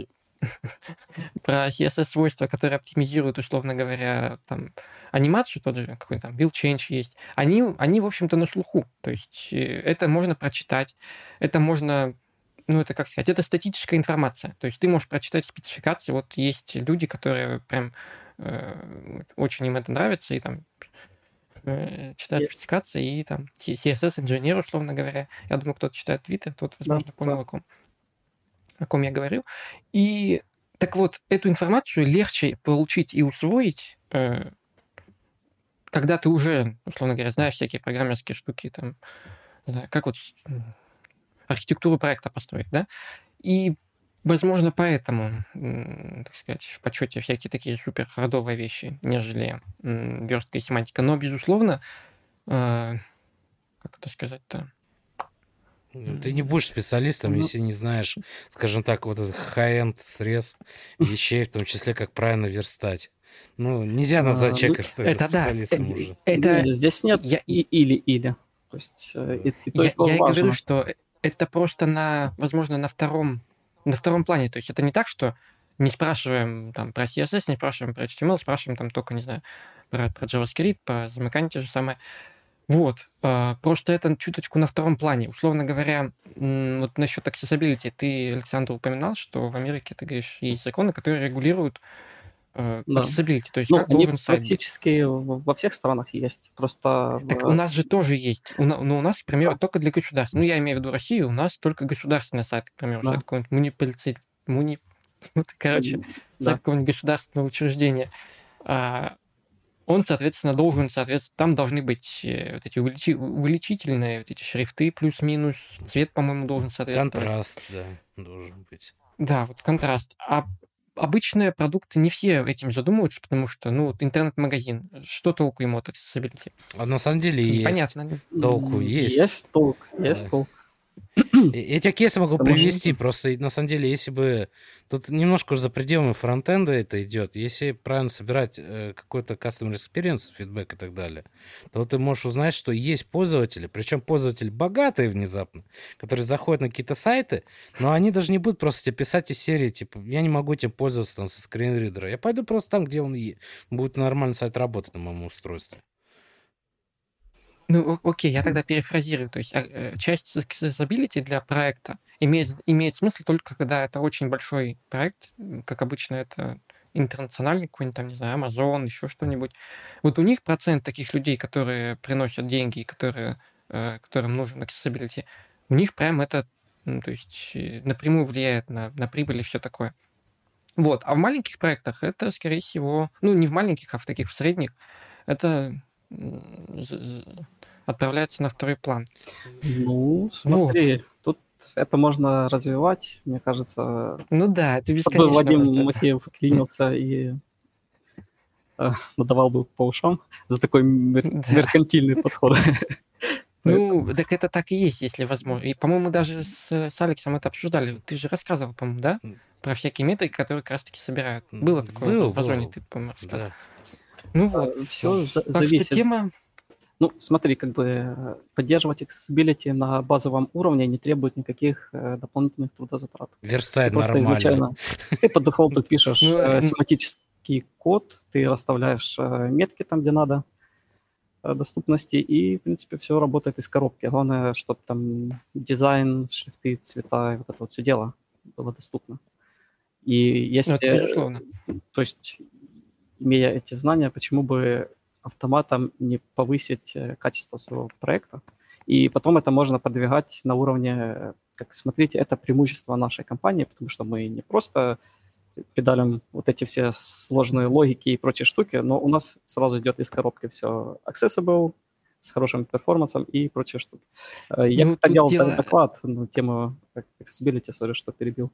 про 1.42 1.68
CSS-свойства, 1.68 2.46
которые 2.46 2.76
оптимизируют, 2.76 3.38
условно 3.38 3.74
говоря, 3.74 4.38
там, 4.46 4.72
анимацию, 5.10 5.62
тот 5.62 5.76
же 5.76 5.86
какой 5.86 6.20
там 6.20 6.36
build 6.36 6.52
change 6.52 6.86
есть, 6.90 7.16
они, 7.34 7.64
они, 7.78 8.00
в 8.00 8.06
общем-то, 8.06 8.36
на 8.36 8.46
слуху. 8.46 8.86
То 9.00 9.10
есть 9.10 9.48
э, 9.52 9.80
это 9.80 10.08
можно 10.08 10.36
прочитать, 10.36 10.96
это 11.40 11.58
можно 11.58 12.14
ну, 12.68 12.80
это 12.80 12.94
как 12.94 13.06
сказать, 13.08 13.28
это 13.28 13.42
статическая 13.42 13.96
информация. 13.96 14.56
То 14.58 14.66
есть 14.66 14.80
ты 14.80 14.88
можешь 14.88 15.08
прочитать 15.08 15.46
спецификации. 15.46 16.10
Вот 16.10 16.32
есть 16.34 16.74
люди, 16.74 17.06
которые 17.06 17.60
прям 17.60 17.92
очень 18.38 19.66
им 19.66 19.76
это 19.76 19.92
нравится, 19.92 20.34
и 20.34 20.40
там 20.40 20.64
э, 21.64 22.14
читают 22.16 22.46
спецификации, 22.46 23.20
и 23.20 23.24
там 23.24 23.46
CSS-инженер, 23.58 24.58
условно 24.58 24.92
говоря. 24.92 25.28
Я 25.48 25.56
думаю, 25.56 25.74
кто-то 25.74 25.94
читает 25.94 26.22
Twitter, 26.28 26.52
тот, 26.52 26.74
возможно, 26.78 27.06
да, 27.08 27.12
понял, 27.12 27.36
да. 27.36 27.42
о 27.42 27.44
ком, 27.44 27.64
о 28.78 28.86
ком 28.86 29.02
я 29.02 29.10
говорю. 29.10 29.44
И 29.92 30.42
так 30.78 30.96
вот, 30.96 31.20
эту 31.28 31.48
информацию 31.48 32.06
легче 32.06 32.58
получить 32.62 33.14
и 33.14 33.22
усвоить, 33.22 33.98
э, 34.10 34.50
когда 35.86 36.18
ты 36.18 36.28
уже, 36.28 36.76
условно 36.84 37.14
говоря, 37.14 37.30
знаешь 37.30 37.54
всякие 37.54 37.80
программерские 37.80 38.36
штуки, 38.36 38.70
там, 38.70 38.96
знаю, 39.66 39.88
как 39.90 40.06
вот 40.06 40.16
архитектуру 41.46 41.98
проекта 41.98 42.28
построить, 42.28 42.68
да, 42.70 42.86
и 43.42 43.74
Возможно, 44.26 44.72
поэтому, 44.72 45.44
так 45.54 46.34
сказать, 46.34 46.64
в 46.64 46.80
почете 46.80 47.20
всякие 47.20 47.48
такие 47.48 47.76
супер 47.76 48.06
хардовые 48.06 48.56
вещи, 48.56 48.98
нежели 49.02 49.60
верстка 49.82 50.58
и 50.58 50.60
семантика. 50.60 51.00
Но, 51.02 51.16
безусловно, 51.16 51.80
э, 52.48 52.96
как 53.78 53.98
это 53.98 54.08
сказать-то? 54.08 54.72
Ну, 55.92 56.20
ты 56.20 56.32
не 56.32 56.42
будешь 56.42 56.66
специалистом, 56.66 57.34
ну, 57.34 57.38
если 57.38 57.58
не 57.58 57.72
знаешь, 57.72 58.18
скажем 58.48 58.82
так, 58.82 59.06
вот 59.06 59.20
этот 59.20 59.36
high-end 59.54 59.94
срез 60.00 60.56
вещей, 60.98 61.44
в 61.44 61.52
том 61.52 61.64
числе, 61.64 61.94
как 61.94 62.10
правильно 62.10 62.46
верстать. 62.46 63.12
Ну, 63.56 63.84
нельзя 63.84 64.24
назвать 64.24 64.54
а, 64.54 64.56
человека 64.56 64.82
ну, 64.98 65.04
это 65.04 65.24
специалистом 65.24 65.84
да, 65.86 65.94
уже. 65.94 66.16
Это, 66.24 66.72
здесь 66.72 67.04
нет 67.04 67.20
я, 67.22 67.40
и 67.46 67.60
или-или. 67.60 68.34
То 68.72 68.76
есть, 68.76 69.12
э, 69.14 69.38
и, 69.44 69.48
и 69.50 69.70
я, 69.72 69.94
я 69.96 70.14
и 70.16 70.18
говорю, 70.18 70.52
что 70.52 70.84
это 71.22 71.46
просто 71.46 71.86
на, 71.86 72.34
возможно, 72.38 72.76
на 72.76 72.88
втором 72.88 73.40
на 73.86 73.96
втором 73.96 74.24
плане. 74.24 74.50
То 74.50 74.58
есть 74.58 74.68
это 74.68 74.82
не 74.82 74.92
так, 74.92 75.08
что 75.08 75.34
не 75.78 75.88
спрашиваем 75.88 76.72
там 76.72 76.92
про 76.92 77.04
CSS, 77.04 77.44
не 77.48 77.56
спрашиваем 77.56 77.94
про 77.94 78.04
HTML, 78.04 78.38
спрашиваем 78.38 78.76
там 78.76 78.90
только, 78.90 79.14
не 79.14 79.20
знаю, 79.20 79.42
про, 79.90 80.10
про 80.10 80.26
JavaScript, 80.26 80.78
по 80.84 81.08
замыканию 81.08 81.50
те 81.50 81.60
же 81.60 81.68
самое. 81.68 81.98
Вот. 82.68 83.08
А, 83.22 83.56
просто 83.62 83.92
это 83.92 84.16
чуточку 84.16 84.58
на 84.58 84.66
втором 84.66 84.96
плане. 84.96 85.28
Условно 85.28 85.64
говоря, 85.64 86.10
вот 86.34 86.98
насчет 86.98 87.26
accessibility, 87.26 87.92
ты, 87.96 88.32
Александр, 88.32 88.72
упоминал, 88.72 89.14
что 89.14 89.48
в 89.48 89.56
Америке, 89.56 89.94
ты 89.94 90.04
говоришь, 90.04 90.38
есть 90.40 90.64
законы, 90.64 90.92
которые 90.92 91.28
регулируют 91.28 91.80
да. 92.56 93.00
accessibility, 93.00 93.50
то 93.52 93.60
есть 93.60 93.70
ну, 93.70 93.78
как 93.78 93.90
они 93.90 93.98
должен 93.98 94.18
сайт 94.18 94.40
практически 94.40 95.04
быть. 95.04 95.44
во 95.44 95.54
всех 95.54 95.74
странах 95.74 96.14
есть, 96.14 96.52
просто... 96.56 97.22
Так 97.28 97.44
у 97.44 97.52
нас 97.52 97.72
же 97.72 97.84
тоже 97.84 98.14
есть, 98.14 98.52
у, 98.58 98.64
но 98.64 98.82
ну, 98.82 98.98
у 98.98 99.00
нас, 99.00 99.22
к 99.22 99.26
примеру, 99.26 99.52
да. 99.52 99.58
только 99.58 99.78
для 99.78 99.90
государств. 99.90 100.34
Ну, 100.34 100.42
я 100.42 100.58
имею 100.58 100.78
в 100.78 100.80
виду 100.80 100.90
Россию, 100.90 101.28
у 101.28 101.32
нас 101.32 101.58
только 101.58 101.84
государственный 101.84 102.44
сайт, 102.44 102.70
к 102.70 102.74
примеру, 102.74 103.02
да. 103.02 103.10
сайт 103.10 103.20
какой-нибудь 103.20 103.50
муниципалитет, 103.50 104.16
муни... 104.46 104.78
короче, 105.58 105.98
да. 105.98 106.04
сайт 106.38 106.58
какого-нибудь 106.58 106.88
государственного 106.88 107.46
учреждения. 107.46 108.10
А, 108.64 109.16
он, 109.86 110.04
соответственно, 110.04 110.54
должен, 110.54 110.90
соответственно, 110.90 111.36
там 111.36 111.54
должны 111.54 111.80
быть 111.80 112.22
э, 112.24 112.54
вот 112.54 112.66
эти 112.66 112.78
увеличи... 112.80 113.12
увеличительные 113.12 114.18
вот 114.18 114.30
эти 114.30 114.42
шрифты 114.42 114.90
плюс-минус, 114.90 115.78
цвет, 115.84 116.12
по-моему, 116.12 116.46
должен 116.46 116.70
соответствовать. 116.70 117.12
Контраст, 117.12 117.62
да, 117.70 117.84
должен 118.16 118.66
быть. 118.68 118.94
Да, 119.18 119.46
вот 119.46 119.62
контраст. 119.62 120.16
А 120.18 120.46
обычные 120.96 121.52
продукты 121.52 121.98
не 121.98 122.10
все 122.10 122.44
этим 122.44 122.72
задумываются, 122.72 123.20
потому 123.20 123.46
что, 123.46 123.70
ну, 123.70 123.86
вот 123.86 124.02
интернет-магазин, 124.02 124.90
что 125.04 125.32
толку 125.32 125.62
ему 125.62 125.78
от 125.78 125.88
accessibility? 125.88 126.52
А 126.76 126.86
на 126.86 126.98
самом 126.98 127.20
деле 127.20 127.46
есть. 127.46 127.64
Понятно. 127.64 128.20
Толку 128.40 128.80
есть. 128.80 129.16
Есть 129.16 129.46
толк, 129.50 129.76
есть 129.98 130.28
толк. 130.28 130.48
Эти 131.52 131.90
кейсы 131.90 132.20
могу 132.20 132.38
привести, 132.38 132.92
просто 132.92 133.36
на 133.38 133.48
самом 133.48 133.68
деле, 133.68 133.88
если 133.90 134.10
бы... 134.10 134.48
Тут 134.88 135.08
немножко 135.08 135.54
уже 135.54 135.62
за 135.62 135.70
пределами 135.70 136.12
фронтенда 136.12 136.72
это 136.72 137.02
идет. 137.02 137.34
Если 137.34 137.72
правильно 137.72 138.08
собирать 138.08 138.58
э, 138.58 138.92
какой-то 138.94 139.34
customer 139.34 139.74
experience, 139.74 140.32
фидбэк 140.36 140.74
и 140.74 140.76
так 140.76 140.94
далее, 140.94 141.24
то 141.72 141.84
ты 141.84 141.98
можешь 141.98 142.26
узнать, 142.26 142.54
что 142.54 142.70
есть 142.70 143.06
пользователи, 143.06 143.66
причем 143.66 144.00
пользователи 144.00 144.48
богатые 144.48 145.08
внезапно, 145.08 145.64
которые 145.96 146.24
заходят 146.24 146.60
на 146.60 146.68
какие-то 146.68 146.94
сайты, 146.94 147.42
но 147.80 147.92
они 147.92 148.12
даже 148.12 148.30
не 148.30 148.38
будут 148.38 148.60
просто 148.60 148.84
тебе 148.84 148.96
писать 148.96 149.30
из 149.30 149.38
серии, 149.38 149.68
типа, 149.68 149.98
я 150.06 150.22
не 150.22 150.28
могу 150.28 150.52
этим 150.52 150.70
пользоваться 150.70 151.16
там, 151.16 151.28
со 151.28 151.40
скринридера. 151.40 152.08
Я 152.08 152.18
пойду 152.18 152.44
просто 152.44 152.70
там, 152.70 152.84
где 152.84 153.02
он 153.02 153.16
будет 153.70 153.96
нормальный 153.96 154.34
сайт 154.34 154.56
работать 154.56 154.94
на 154.94 155.00
моем 155.00 155.26
устройстве. 155.26 155.80
Ну, 157.68 157.98
окей, 158.04 158.30
я 158.30 158.42
тогда 158.42 158.62
перефразирую. 158.62 159.28
То 159.28 159.38
есть 159.38 159.54
а, 159.54 159.60
э, 159.60 159.96
часть 159.98 160.36
accessibility 160.36 161.20
для 161.20 161.40
проекта 161.40 161.98
имеет, 162.20 162.54
имеет 162.66 162.94
смысл 162.94 163.24
только 163.24 163.56
когда 163.56 163.84
это 163.84 164.00
очень 164.00 164.28
большой 164.28 164.78
проект, 164.88 165.30
как 165.64 165.82
обычно 165.82 166.14
это 166.16 166.60
интернациональный 166.94 167.66
какой-нибудь 167.66 167.96
там, 167.96 168.08
не 168.08 168.14
знаю, 168.14 168.38
Amazon, 168.38 168.84
еще 168.84 169.08
что-нибудь. 169.08 169.52
Вот 170.02 170.18
у 170.18 170.22
них 170.22 170.42
процент 170.42 170.84
таких 170.84 171.12
людей, 171.12 171.36
которые 171.36 171.96
приносят 171.96 172.46
деньги, 172.46 172.84
которые, 172.84 173.40
э, 173.68 173.98
которым 174.00 174.36
нужен 174.36 174.62
accessibility, 174.62 175.24
у 175.68 175.74
них 175.74 175.94
прям 175.94 176.20
это, 176.20 176.46
ну, 176.84 177.00
то 177.00 177.10
есть 177.10 177.52
э, 177.54 177.82
напрямую 177.84 178.24
влияет 178.24 178.70
на, 178.70 178.90
на 178.90 179.08
прибыль 179.08 179.40
и 179.40 179.42
все 179.42 179.58
такое. 179.58 179.94
Вот. 180.76 181.02
А 181.04 181.14
в 181.14 181.18
маленьких 181.18 181.58
проектах 181.58 182.04
это, 182.04 182.30
скорее 182.30 182.60
всего, 182.60 183.10
ну, 183.20 183.34
не 183.34 183.46
в 183.46 183.50
маленьких, 183.52 183.94
а 183.94 183.98
в 183.98 184.06
таких 184.06 184.30
в 184.30 184.34
средних, 184.34 184.72
это 185.26 185.74
отправляется 187.86 188.42
на 188.42 188.48
второй 188.48 188.76
план. 188.76 189.06
Ну, 189.62 190.28
смотри, 190.32 190.96
вот. 190.96 191.04
тут 191.36 191.38
это 191.74 191.96
можно 191.96 192.48
развивать, 192.48 193.20
мне 193.24 193.40
кажется. 193.40 194.18
Ну 194.28 194.52
да, 194.52 194.78
это 194.78 194.92
бесконечно. 194.92 195.32
Вадим 195.32 195.84
Макеев 195.84 196.28
клинился 196.38 196.92
и 196.92 197.34
э, 198.78 198.90
надавал 199.16 199.50
бы 199.50 199.64
по 199.64 199.86
ушам 199.86 200.20
за 200.48 200.58
такой 200.58 200.82
мер- 200.82 201.30
да. 201.30 201.54
меркантильный 201.54 202.16
подход. 202.16 202.58
Ну, 203.68 204.14
так 204.14 204.32
это 204.32 204.48
так 204.48 204.70
и 204.70 204.76
есть, 204.76 205.02
если 205.02 205.24
возможно. 205.24 205.66
И, 205.66 205.74
по-моему, 205.74 206.10
даже 206.10 206.44
с, 206.44 206.70
с 206.70 207.00
Алексом 207.00 207.34
это 207.34 207.48
обсуждали. 207.48 208.00
Ты 208.06 208.16
же 208.16 208.28
рассказывал, 208.28 208.74
по-моему, 208.74 209.00
да? 209.00 209.18
Про 209.60 209.74
всякие 209.74 210.06
метрики, 210.06 210.30
которые 210.30 210.62
как 210.62 210.70
раз-таки 210.70 211.00
собирают. 211.00 211.44
Было 211.50 211.84
такое 211.84 212.08
Был, 212.10 212.30
в 212.30 212.38
Озоне, 212.38 212.68
ты, 212.68 212.80
по-моему, 212.82 213.14
рассказывал. 213.14 213.50
Да. 213.50 214.28
Ну 214.34 214.48
вот. 214.50 214.88
Все 214.88 215.26
так 215.26 215.52
зависит. 215.52 215.86
Что 215.86 215.94
тема 215.96 216.30
ну, 216.98 217.12
смотри, 217.18 217.56
как 217.56 217.72
бы 217.72 217.84
э, 217.84 218.34
поддерживать 218.54 219.02
accessibility 219.02 219.72
на 219.72 220.00
базовом 220.00 220.48
уровне 220.54 220.86
не 220.86 220.96
требует 220.96 221.36
никаких 221.36 221.90
э, 221.92 222.16
дополнительных 222.16 222.72
трудозатрат. 222.72 223.30
Просто 223.92 224.14
нормально. 224.14 224.24
изначально 224.24 224.74
ты 225.20 225.28
по 225.28 225.40
дефолту 225.40 225.82
пишешь 225.82 226.22
ну, 226.22 226.38
э, 226.38 226.62
семантический 226.62 227.66
код, 227.76 228.22
ты 228.32 228.48
расставляешь 228.48 229.16
э, 229.18 229.48
метки 229.50 229.82
там, 229.82 230.00
где 230.00 230.10
надо, 230.10 230.44
э, 231.42 231.54
доступности, 231.54 232.16
и, 232.16 232.56
в 232.56 232.62
принципе, 232.62 232.96
все 232.96 233.20
работает 233.20 233.58
из 233.58 233.68
коробки. 233.68 234.06
Главное, 234.06 234.54
чтобы 234.54 234.80
там 234.86 235.40
дизайн, 235.52 236.28
шрифты, 236.30 236.76
цвета, 236.76 237.36
вот 237.36 237.50
это 237.50 237.56
вот 237.58 237.72
все 237.72 237.82
дело 237.82 238.14
было 238.56 238.72
доступно. 238.72 239.18
И 240.02 240.14
если... 240.14 240.70
Ну, 240.70 240.76
это 240.80 240.92
безусловно. 240.92 241.42
То 241.92 242.00
есть, 242.00 242.38
имея 243.18 243.50
эти 243.50 243.74
знания, 243.74 244.08
почему 244.08 244.42
бы 244.42 244.88
автоматом 245.26 245.92
не 245.98 246.18
повысить 246.34 246.96
э, 246.96 247.16
качество 247.16 247.56
своего 247.58 247.90
проекта. 248.00 248.40
И 248.86 249.08
потом 249.08 249.36
это 249.36 249.50
можно 249.50 249.78
продвигать 249.80 250.40
на 250.44 250.54
уровне, 250.54 251.34
как 251.56 251.74
смотрите, 251.74 252.18
это 252.18 252.36
преимущество 252.36 252.96
нашей 252.96 253.24
компании, 253.24 253.64
потому 253.64 253.88
что 253.88 254.04
мы 254.04 254.28
не 254.28 254.42
просто 254.42 254.98
педалим 255.74 256.22
вот 256.32 256.48
эти 256.48 256.64
все 256.64 256.92
сложные 256.92 257.66
логики 257.66 258.10
и 258.10 258.16
прочие 258.16 258.46
штуки, 258.46 258.76
но 258.76 259.00
у 259.00 259.08
нас 259.08 259.38
сразу 259.44 259.78
идет 259.78 259.98
из 259.98 260.10
коробки 260.10 260.46
все 260.48 260.98
accessible, 261.04 261.72
с 262.20 262.30
хорошим 262.30 262.64
перформансом 262.64 263.24
и 263.24 263.48
прочие 263.48 263.80
штуки. 263.80 264.04
Э, 264.50 264.70
я 264.70 264.86
ну, 264.86 264.96
делал 265.08 265.28
дело... 265.28 265.56
доклад 265.56 265.98
на 266.04 266.26
тему 266.28 266.76
accessibility, 266.94 267.72
сори, 267.72 267.94
что 267.94 268.12
перебил, 268.12 268.52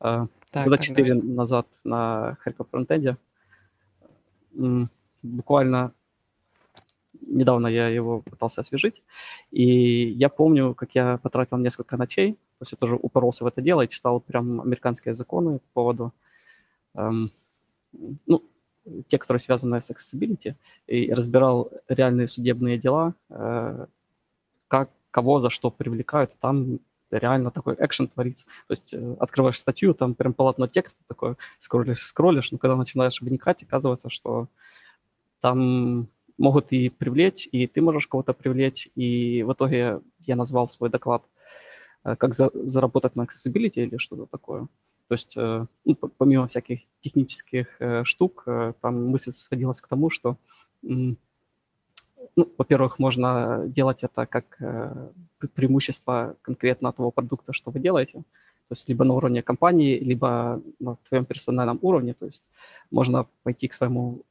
э, 0.00 0.26
так, 0.52 0.64
года 0.64 0.78
четыре 0.78 1.14
назад 1.14 1.66
на 1.82 2.36
Харьков 2.40 2.68
фронтенде. 2.70 3.16
Буквально 5.22 5.92
недавно 7.26 7.66
я 7.66 7.88
его 7.88 8.20
пытался 8.20 8.60
освежить, 8.60 9.02
и 9.50 10.08
я 10.10 10.28
помню, 10.28 10.74
как 10.74 10.94
я 10.94 11.18
потратил 11.18 11.58
несколько 11.58 11.96
ночей, 11.96 12.32
то 12.32 12.62
есть 12.62 12.72
я 12.72 12.78
тоже 12.78 12.96
упоролся 13.00 13.44
в 13.44 13.46
это 13.46 13.60
дело 13.60 13.82
и 13.82 13.88
читал 13.88 14.20
прям 14.20 14.60
американские 14.60 15.14
законы 15.14 15.58
по 15.58 15.64
поводу, 15.74 16.12
эм, 16.94 17.30
ну, 18.26 18.42
те, 19.08 19.18
которые 19.18 19.40
связаны 19.40 19.80
с 19.80 19.90
accessibility, 19.90 20.54
и 20.86 21.12
разбирал 21.12 21.70
реальные 21.88 22.28
судебные 22.28 22.78
дела, 22.78 23.14
э, 23.30 23.86
как, 24.68 24.90
кого 25.10 25.38
за 25.40 25.50
что 25.50 25.70
привлекают, 25.70 26.32
там 26.40 26.80
реально 27.10 27.50
такой 27.50 27.76
экшен 27.78 28.08
творится. 28.08 28.46
То 28.66 28.72
есть 28.72 28.94
э, 28.94 29.16
открываешь 29.20 29.58
статью, 29.58 29.94
там 29.94 30.14
прям 30.14 30.32
полотно 30.34 30.66
текста 30.66 31.00
такое, 31.06 31.36
скроллишь, 31.58 32.04
скроллишь, 32.06 32.50
но 32.52 32.58
когда 32.58 32.76
начинаешь 32.76 33.20
вникать, 33.20 33.62
оказывается, 33.62 34.10
что 34.10 34.48
там 35.40 36.08
могут 36.38 36.72
и 36.72 36.88
привлечь, 36.88 37.48
и 37.52 37.66
ты 37.66 37.80
можешь 37.80 38.06
кого-то 38.06 38.32
привлечь. 38.32 38.88
И 38.94 39.42
в 39.42 39.52
итоге 39.52 40.00
я 40.20 40.36
назвал 40.36 40.68
свой 40.68 40.90
доклад 40.90 41.22
э, 42.04 42.16
как 42.16 42.34
за, 42.34 42.50
заработать 42.54 43.16
на 43.16 43.22
accessibility 43.22 43.84
или 43.84 43.96
что-то 43.98 44.26
такое. 44.26 44.68
То 45.08 45.14
есть, 45.14 45.36
э, 45.36 45.66
ну, 45.84 45.94
помимо 45.94 46.46
всяких 46.46 46.80
технических 47.00 47.76
э, 47.80 48.04
штук, 48.04 48.44
там 48.80 49.06
мысль 49.06 49.32
сходилась 49.32 49.80
к 49.80 49.88
тому, 49.88 50.10
что, 50.10 50.36
ну, 50.82 51.16
во-первых, 52.58 52.98
можно 52.98 53.64
делать 53.66 54.04
это 54.04 54.26
как 54.26 54.58
преимущество 55.54 56.36
конкретно 56.42 56.92
того 56.92 57.10
продукта, 57.10 57.52
что 57.52 57.70
вы 57.70 57.80
делаете. 57.80 58.22
То 58.68 58.74
есть 58.74 58.88
либо 58.88 59.04
на 59.04 59.14
уровне 59.14 59.42
компании, 59.42 59.98
либо 59.98 60.62
на 60.80 60.96
твоем 61.08 61.26
персональном 61.26 61.78
уровне. 61.82 62.14
То 62.14 62.26
есть 62.26 62.42
можно 62.90 63.26
пойти 63.42 63.68
к 63.68 63.74
своему 63.74 64.22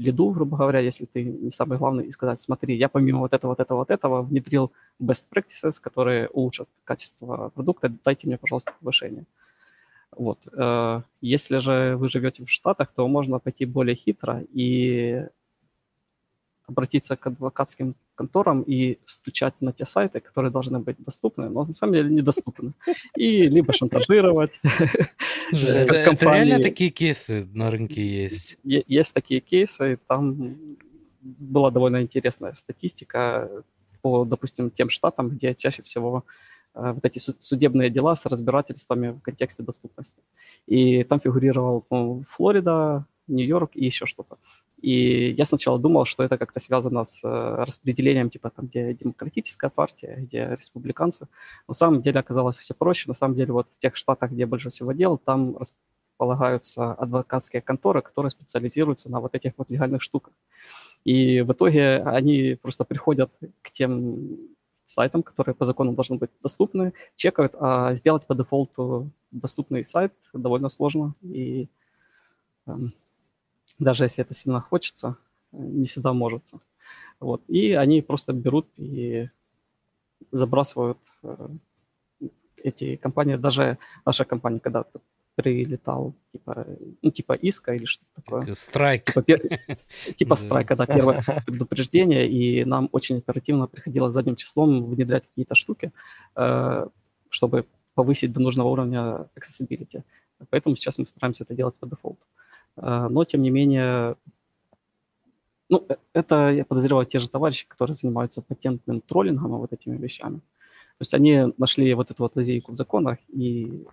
лиду, 0.00 0.30
грубо 0.30 0.56
говоря, 0.56 0.80
если 0.80 1.04
ты 1.04 1.24
не 1.24 1.50
самый 1.50 1.78
главный, 1.78 2.06
и 2.06 2.10
сказать, 2.10 2.40
смотри, 2.40 2.76
я 2.76 2.88
помимо 2.88 3.20
вот 3.20 3.32
этого, 3.32 3.50
вот 3.50 3.60
этого, 3.60 3.78
вот 3.78 3.90
этого 3.90 4.22
внедрил 4.22 4.72
best 5.00 5.26
practices, 5.30 5.80
которые 5.80 6.28
улучшат 6.28 6.68
качество 6.84 7.50
продукта, 7.54 7.92
дайте 8.04 8.26
мне, 8.26 8.38
пожалуйста, 8.38 8.72
повышение. 8.80 9.24
Вот. 10.12 10.38
Э, 10.52 11.02
если 11.20 11.58
же 11.58 11.96
вы 11.96 12.08
живете 12.08 12.44
в 12.44 12.50
Штатах, 12.50 12.92
то 12.94 13.06
можно 13.08 13.38
пойти 13.38 13.66
более 13.66 13.94
хитро 13.94 14.42
и 14.52 15.26
обратиться 16.66 17.16
к 17.16 17.26
адвокатским 17.26 17.94
конторам 18.20 18.62
и 18.62 18.98
стучать 19.04 19.62
на 19.62 19.72
те 19.72 19.86
сайты, 19.86 20.20
которые 20.20 20.50
должны 20.50 20.78
быть 20.78 20.96
доступны, 20.98 21.48
но 21.48 21.64
на 21.64 21.74
самом 21.74 21.94
деле 21.94 22.10
недоступны. 22.10 22.72
И 23.16 23.48
либо 23.48 23.72
шантажировать. 23.72 24.60
Это 25.52 26.16
реально 26.20 26.58
такие 26.58 26.90
кейсы 26.90 27.46
на 27.54 27.70
рынке 27.70 28.02
есть? 28.24 28.58
Есть 28.64 29.14
такие 29.14 29.40
кейсы, 29.40 29.98
там 30.06 30.76
была 31.22 31.70
довольно 31.70 32.02
интересная 32.02 32.52
статистика 32.54 33.48
по, 34.02 34.24
допустим, 34.24 34.70
тем 34.70 34.90
штатам, 34.90 35.28
где 35.28 35.54
чаще 35.54 35.82
всего 35.82 36.24
э, 36.74 36.92
вот 36.92 37.04
эти 37.04 37.18
судебные 37.18 37.90
дела 37.90 38.14
с 38.16 38.26
разбирательствами 38.26 39.10
в 39.10 39.20
контексте 39.20 39.62
доступности. 39.62 40.22
И 40.68 41.04
там 41.04 41.20
фигурировал 41.20 41.84
ну, 41.90 42.22
Флорида, 42.28 43.04
Нью-Йорк 43.30 43.70
и 43.74 43.84
еще 43.84 44.06
что-то. 44.06 44.38
И 44.80 45.30
я 45.32 45.44
сначала 45.44 45.78
думал, 45.78 46.04
что 46.04 46.22
это 46.22 46.38
как-то 46.38 46.60
связано 46.60 47.04
с 47.04 47.22
э, 47.24 47.28
распределением, 47.64 48.30
типа 48.30 48.50
там, 48.50 48.66
где 48.66 48.94
демократическая 48.94 49.70
партия, 49.70 50.16
где 50.18 50.48
республиканцы. 50.52 51.28
На 51.68 51.74
самом 51.74 52.02
деле 52.02 52.20
оказалось 52.20 52.56
все 52.56 52.74
проще. 52.74 53.08
На 53.08 53.14
самом 53.14 53.36
деле 53.36 53.52
вот 53.52 53.68
в 53.76 53.78
тех 53.78 53.96
штатах, 53.96 54.30
где 54.30 54.46
больше 54.46 54.70
всего 54.70 54.92
дел, 54.92 55.18
там 55.18 55.56
располагаются 55.56 56.92
адвокатские 56.92 57.62
конторы, 57.62 58.02
которые 58.02 58.30
специализируются 58.30 59.10
на 59.10 59.20
вот 59.20 59.34
этих 59.34 59.52
вот 59.56 59.70
легальных 59.70 60.02
штуках. 60.02 60.32
И 61.04 61.40
в 61.40 61.52
итоге 61.52 62.02
они 62.02 62.58
просто 62.60 62.84
приходят 62.84 63.30
к 63.62 63.70
тем 63.70 64.38
сайтам, 64.90 65.22
которые 65.22 65.54
по 65.54 65.64
закону 65.64 65.92
должны 65.92 66.16
быть 66.16 66.30
доступны, 66.42 66.92
чекают, 67.16 67.54
а 67.58 67.94
сделать 67.94 68.26
по 68.26 68.34
дефолту 68.34 69.10
доступный 69.30 69.84
сайт 69.84 70.12
довольно 70.32 70.68
сложно. 70.68 71.14
И 71.22 71.68
эм, 72.66 72.92
даже 73.78 74.04
если 74.04 74.24
это 74.24 74.34
сильно 74.34 74.60
хочется, 74.60 75.16
не 75.52 75.86
всегда 75.86 76.12
может. 76.12 76.42
Вот. 77.20 77.42
И 77.48 77.72
они 77.72 78.02
просто 78.02 78.32
берут 78.32 78.66
и 78.76 79.28
забрасывают 80.32 80.98
э, 81.22 81.48
эти 82.62 82.96
компании. 82.96 83.36
Даже 83.36 83.78
наша 84.06 84.24
компания 84.24 84.60
когда-то 84.60 85.00
прилетал, 85.34 86.14
типа, 86.32 86.66
ну, 87.02 87.10
типа 87.10 87.32
иска 87.32 87.74
или 87.74 87.84
что-то 87.84 88.22
такое. 88.22 88.54
Страйк. 88.54 89.04
Типа, 89.04 89.22
пер... 89.22 89.40
типа 90.16 90.36
страйка, 90.36 90.76
да, 90.76 90.86
первое 90.86 91.22
предупреждение, 91.46 92.28
и 92.28 92.64
нам 92.64 92.88
очень 92.92 93.18
оперативно 93.18 93.66
приходилось 93.66 94.12
задним 94.12 94.36
числом 94.36 94.84
внедрять 94.84 95.26
какие-то 95.26 95.54
штуки, 95.54 95.92
э, 96.36 96.86
чтобы 97.30 97.64
повысить 97.94 98.32
до 98.32 98.40
нужного 98.40 98.68
уровня 98.68 99.28
accessibility. 99.36 100.02
Поэтому 100.50 100.76
сейчас 100.76 100.98
мы 100.98 101.06
стараемся 101.06 101.44
это 101.44 101.54
делать 101.54 101.74
по 101.74 101.86
дефолту. 101.86 102.24
Но, 102.80 103.24
тем 103.24 103.42
не 103.42 103.50
менее, 103.50 104.16
ну, 105.70 105.84
э, 105.88 105.96
это, 106.12 106.50
я 106.50 106.64
подозреваю, 106.64 107.06
те 107.06 107.18
же 107.18 107.30
товарищи, 107.30 107.66
которые 107.68 107.94
занимаются 107.94 108.42
патентным 108.42 109.00
троллингом 109.00 109.54
и 109.54 109.58
вот 109.58 109.72
этими 109.72 109.96
вещами. 109.96 110.38
То 110.38 111.02
есть 111.02 111.14
они 111.14 111.54
нашли 111.56 111.94
вот 111.94 112.10
эту 112.10 112.22
вот 112.22 112.36
лазейку 112.36 112.72
в 112.72 112.76
законах, 112.76 113.18
и, 113.28 113.86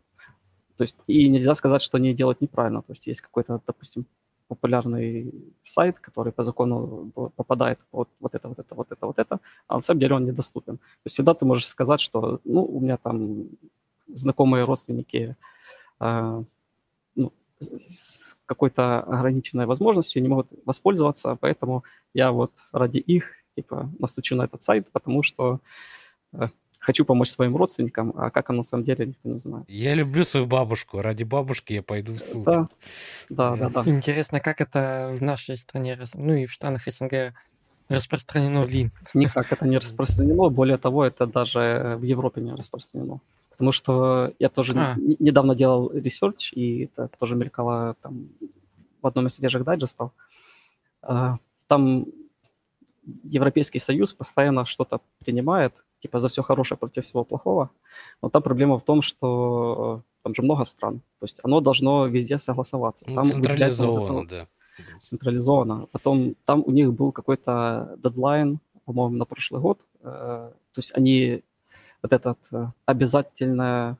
то 0.75 0.83
есть, 0.83 0.97
и 1.07 1.29
нельзя 1.29 1.53
сказать, 1.53 1.81
что 1.81 1.97
они 1.97 2.13
делают 2.13 2.41
неправильно. 2.41 2.81
То 2.81 2.93
есть 2.93 3.07
есть 3.07 3.21
какой-то, 3.21 3.61
допустим, 3.65 4.05
популярный 4.47 5.33
сайт, 5.61 5.99
который 5.99 6.31
по 6.31 6.43
закону 6.43 7.11
попадает 7.35 7.79
под 7.91 8.09
вот 8.19 8.35
это, 8.35 8.47
вот 8.47 8.59
это, 8.59 8.75
вот 8.75 8.91
это, 8.91 9.05
вот 9.05 9.19
это, 9.19 9.39
а 9.67 9.75
на 9.75 9.81
самом 9.81 9.99
деле 9.99 10.15
он 10.15 10.25
недоступен. 10.25 10.77
То 10.77 11.05
есть 11.05 11.13
всегда 11.15 11.33
ты 11.33 11.45
можешь 11.45 11.67
сказать, 11.67 11.99
что, 12.01 12.39
ну, 12.43 12.63
у 12.63 12.79
меня 12.79 12.97
там 12.97 13.47
знакомые 14.07 14.65
родственники 14.65 15.35
а, 15.99 16.43
с 17.59 18.37
какой-то 18.45 19.01
ограниченной 19.01 19.65
возможностью 19.65 20.21
не 20.21 20.27
могут 20.27 20.47
воспользоваться, 20.65 21.37
поэтому 21.39 21.83
я 22.13 22.31
вот 22.31 22.51
ради 22.71 22.99
их 22.99 23.31
типа 23.55 23.89
настучу 23.99 24.35
на 24.35 24.43
этот 24.43 24.61
сайт, 24.61 24.87
потому 24.91 25.23
что 25.23 25.59
э, 26.33 26.49
хочу 26.79 27.05
помочь 27.05 27.29
своим 27.29 27.55
родственникам, 27.55 28.13
а 28.15 28.29
как 28.29 28.49
оно 28.49 28.57
на 28.57 28.63
самом 28.63 28.83
деле, 28.83 29.07
никто 29.07 29.29
не 29.29 29.39
знает. 29.39 29.65
Я 29.67 29.95
люблю 29.95 30.23
свою 30.23 30.45
бабушку, 30.45 31.01
ради 31.01 31.23
бабушки 31.23 31.73
я 31.73 31.83
пойду 31.83 32.13
в 32.13 32.23
суд. 32.23 32.45
Да, 32.45 32.67
да, 33.29 33.55
да. 33.55 33.69
да. 33.69 33.83
Интересно, 33.85 34.39
как 34.39 34.61
это 34.61 35.15
в 35.17 35.21
нашей 35.21 35.57
стране, 35.57 35.99
ну 36.13 36.33
и 36.33 36.45
в 36.45 36.53
странах 36.53 36.83
СНГ 36.85 37.33
распространено 37.89 38.63
ли? 38.65 38.91
Никак 39.13 39.51
это 39.51 39.67
не 39.67 39.77
распространено, 39.83 40.49
более 40.49 40.77
того, 40.77 41.05
это 41.05 41.25
даже 41.25 41.97
в 41.99 42.03
Европе 42.03 42.41
не 42.41 42.53
распространено. 42.53 43.19
Потому 43.57 43.71
что 43.71 44.33
я 44.37 44.49
тоже 44.49 44.73
а. 44.77 44.95
недавно 44.97 45.55
делал 45.55 45.91
research, 45.91 46.53
и 46.53 46.83
это 46.83 47.09
тоже 47.17 47.35
мелькало 47.35 47.95
там 48.03 48.29
в 49.01 49.07
одном 49.07 49.25
из 49.25 49.33
свежих 49.33 49.63
дайджестов. 49.63 50.11
А, 51.01 51.37
там 51.67 52.05
Европейский 53.23 53.79
Союз 53.79 54.13
постоянно 54.13 54.65
что-то 54.65 55.01
принимает, 55.19 55.73
типа 56.01 56.19
за 56.19 56.27
все 56.27 56.43
хорошее 56.43 56.77
против 56.77 57.03
всего 57.03 57.23
плохого. 57.23 57.71
Но 58.21 58.29
там 58.29 58.43
проблема 58.43 58.77
в 58.77 58.83
том, 58.83 59.01
что 59.01 60.03
там 60.21 60.35
же 60.35 60.43
много 60.43 60.65
стран. 60.65 60.99
То 61.19 61.23
есть 61.23 61.39
оно 61.43 61.59
должно 61.59 62.05
везде 62.05 62.37
согласоваться. 62.37 63.05
Ну, 63.07 63.15
там 63.15 63.25
централизовано, 63.25 64.27
да. 64.27 64.47
Централизовано. 65.01 65.87
Потом 65.91 66.35
там 66.45 66.63
у 66.63 66.71
них 66.71 66.93
был 66.93 67.11
какой-то 67.11 67.95
дедлайн, 68.03 68.59
по-моему, 68.85 69.17
на 69.17 69.25
прошлый 69.25 69.61
год. 69.61 69.79
Э, 70.01 70.51
то 70.73 70.79
есть 70.79 70.91
они 70.93 71.43
вот 72.01 72.13
это 72.13 72.35
э, 72.51 72.67
обязательное 72.85 73.97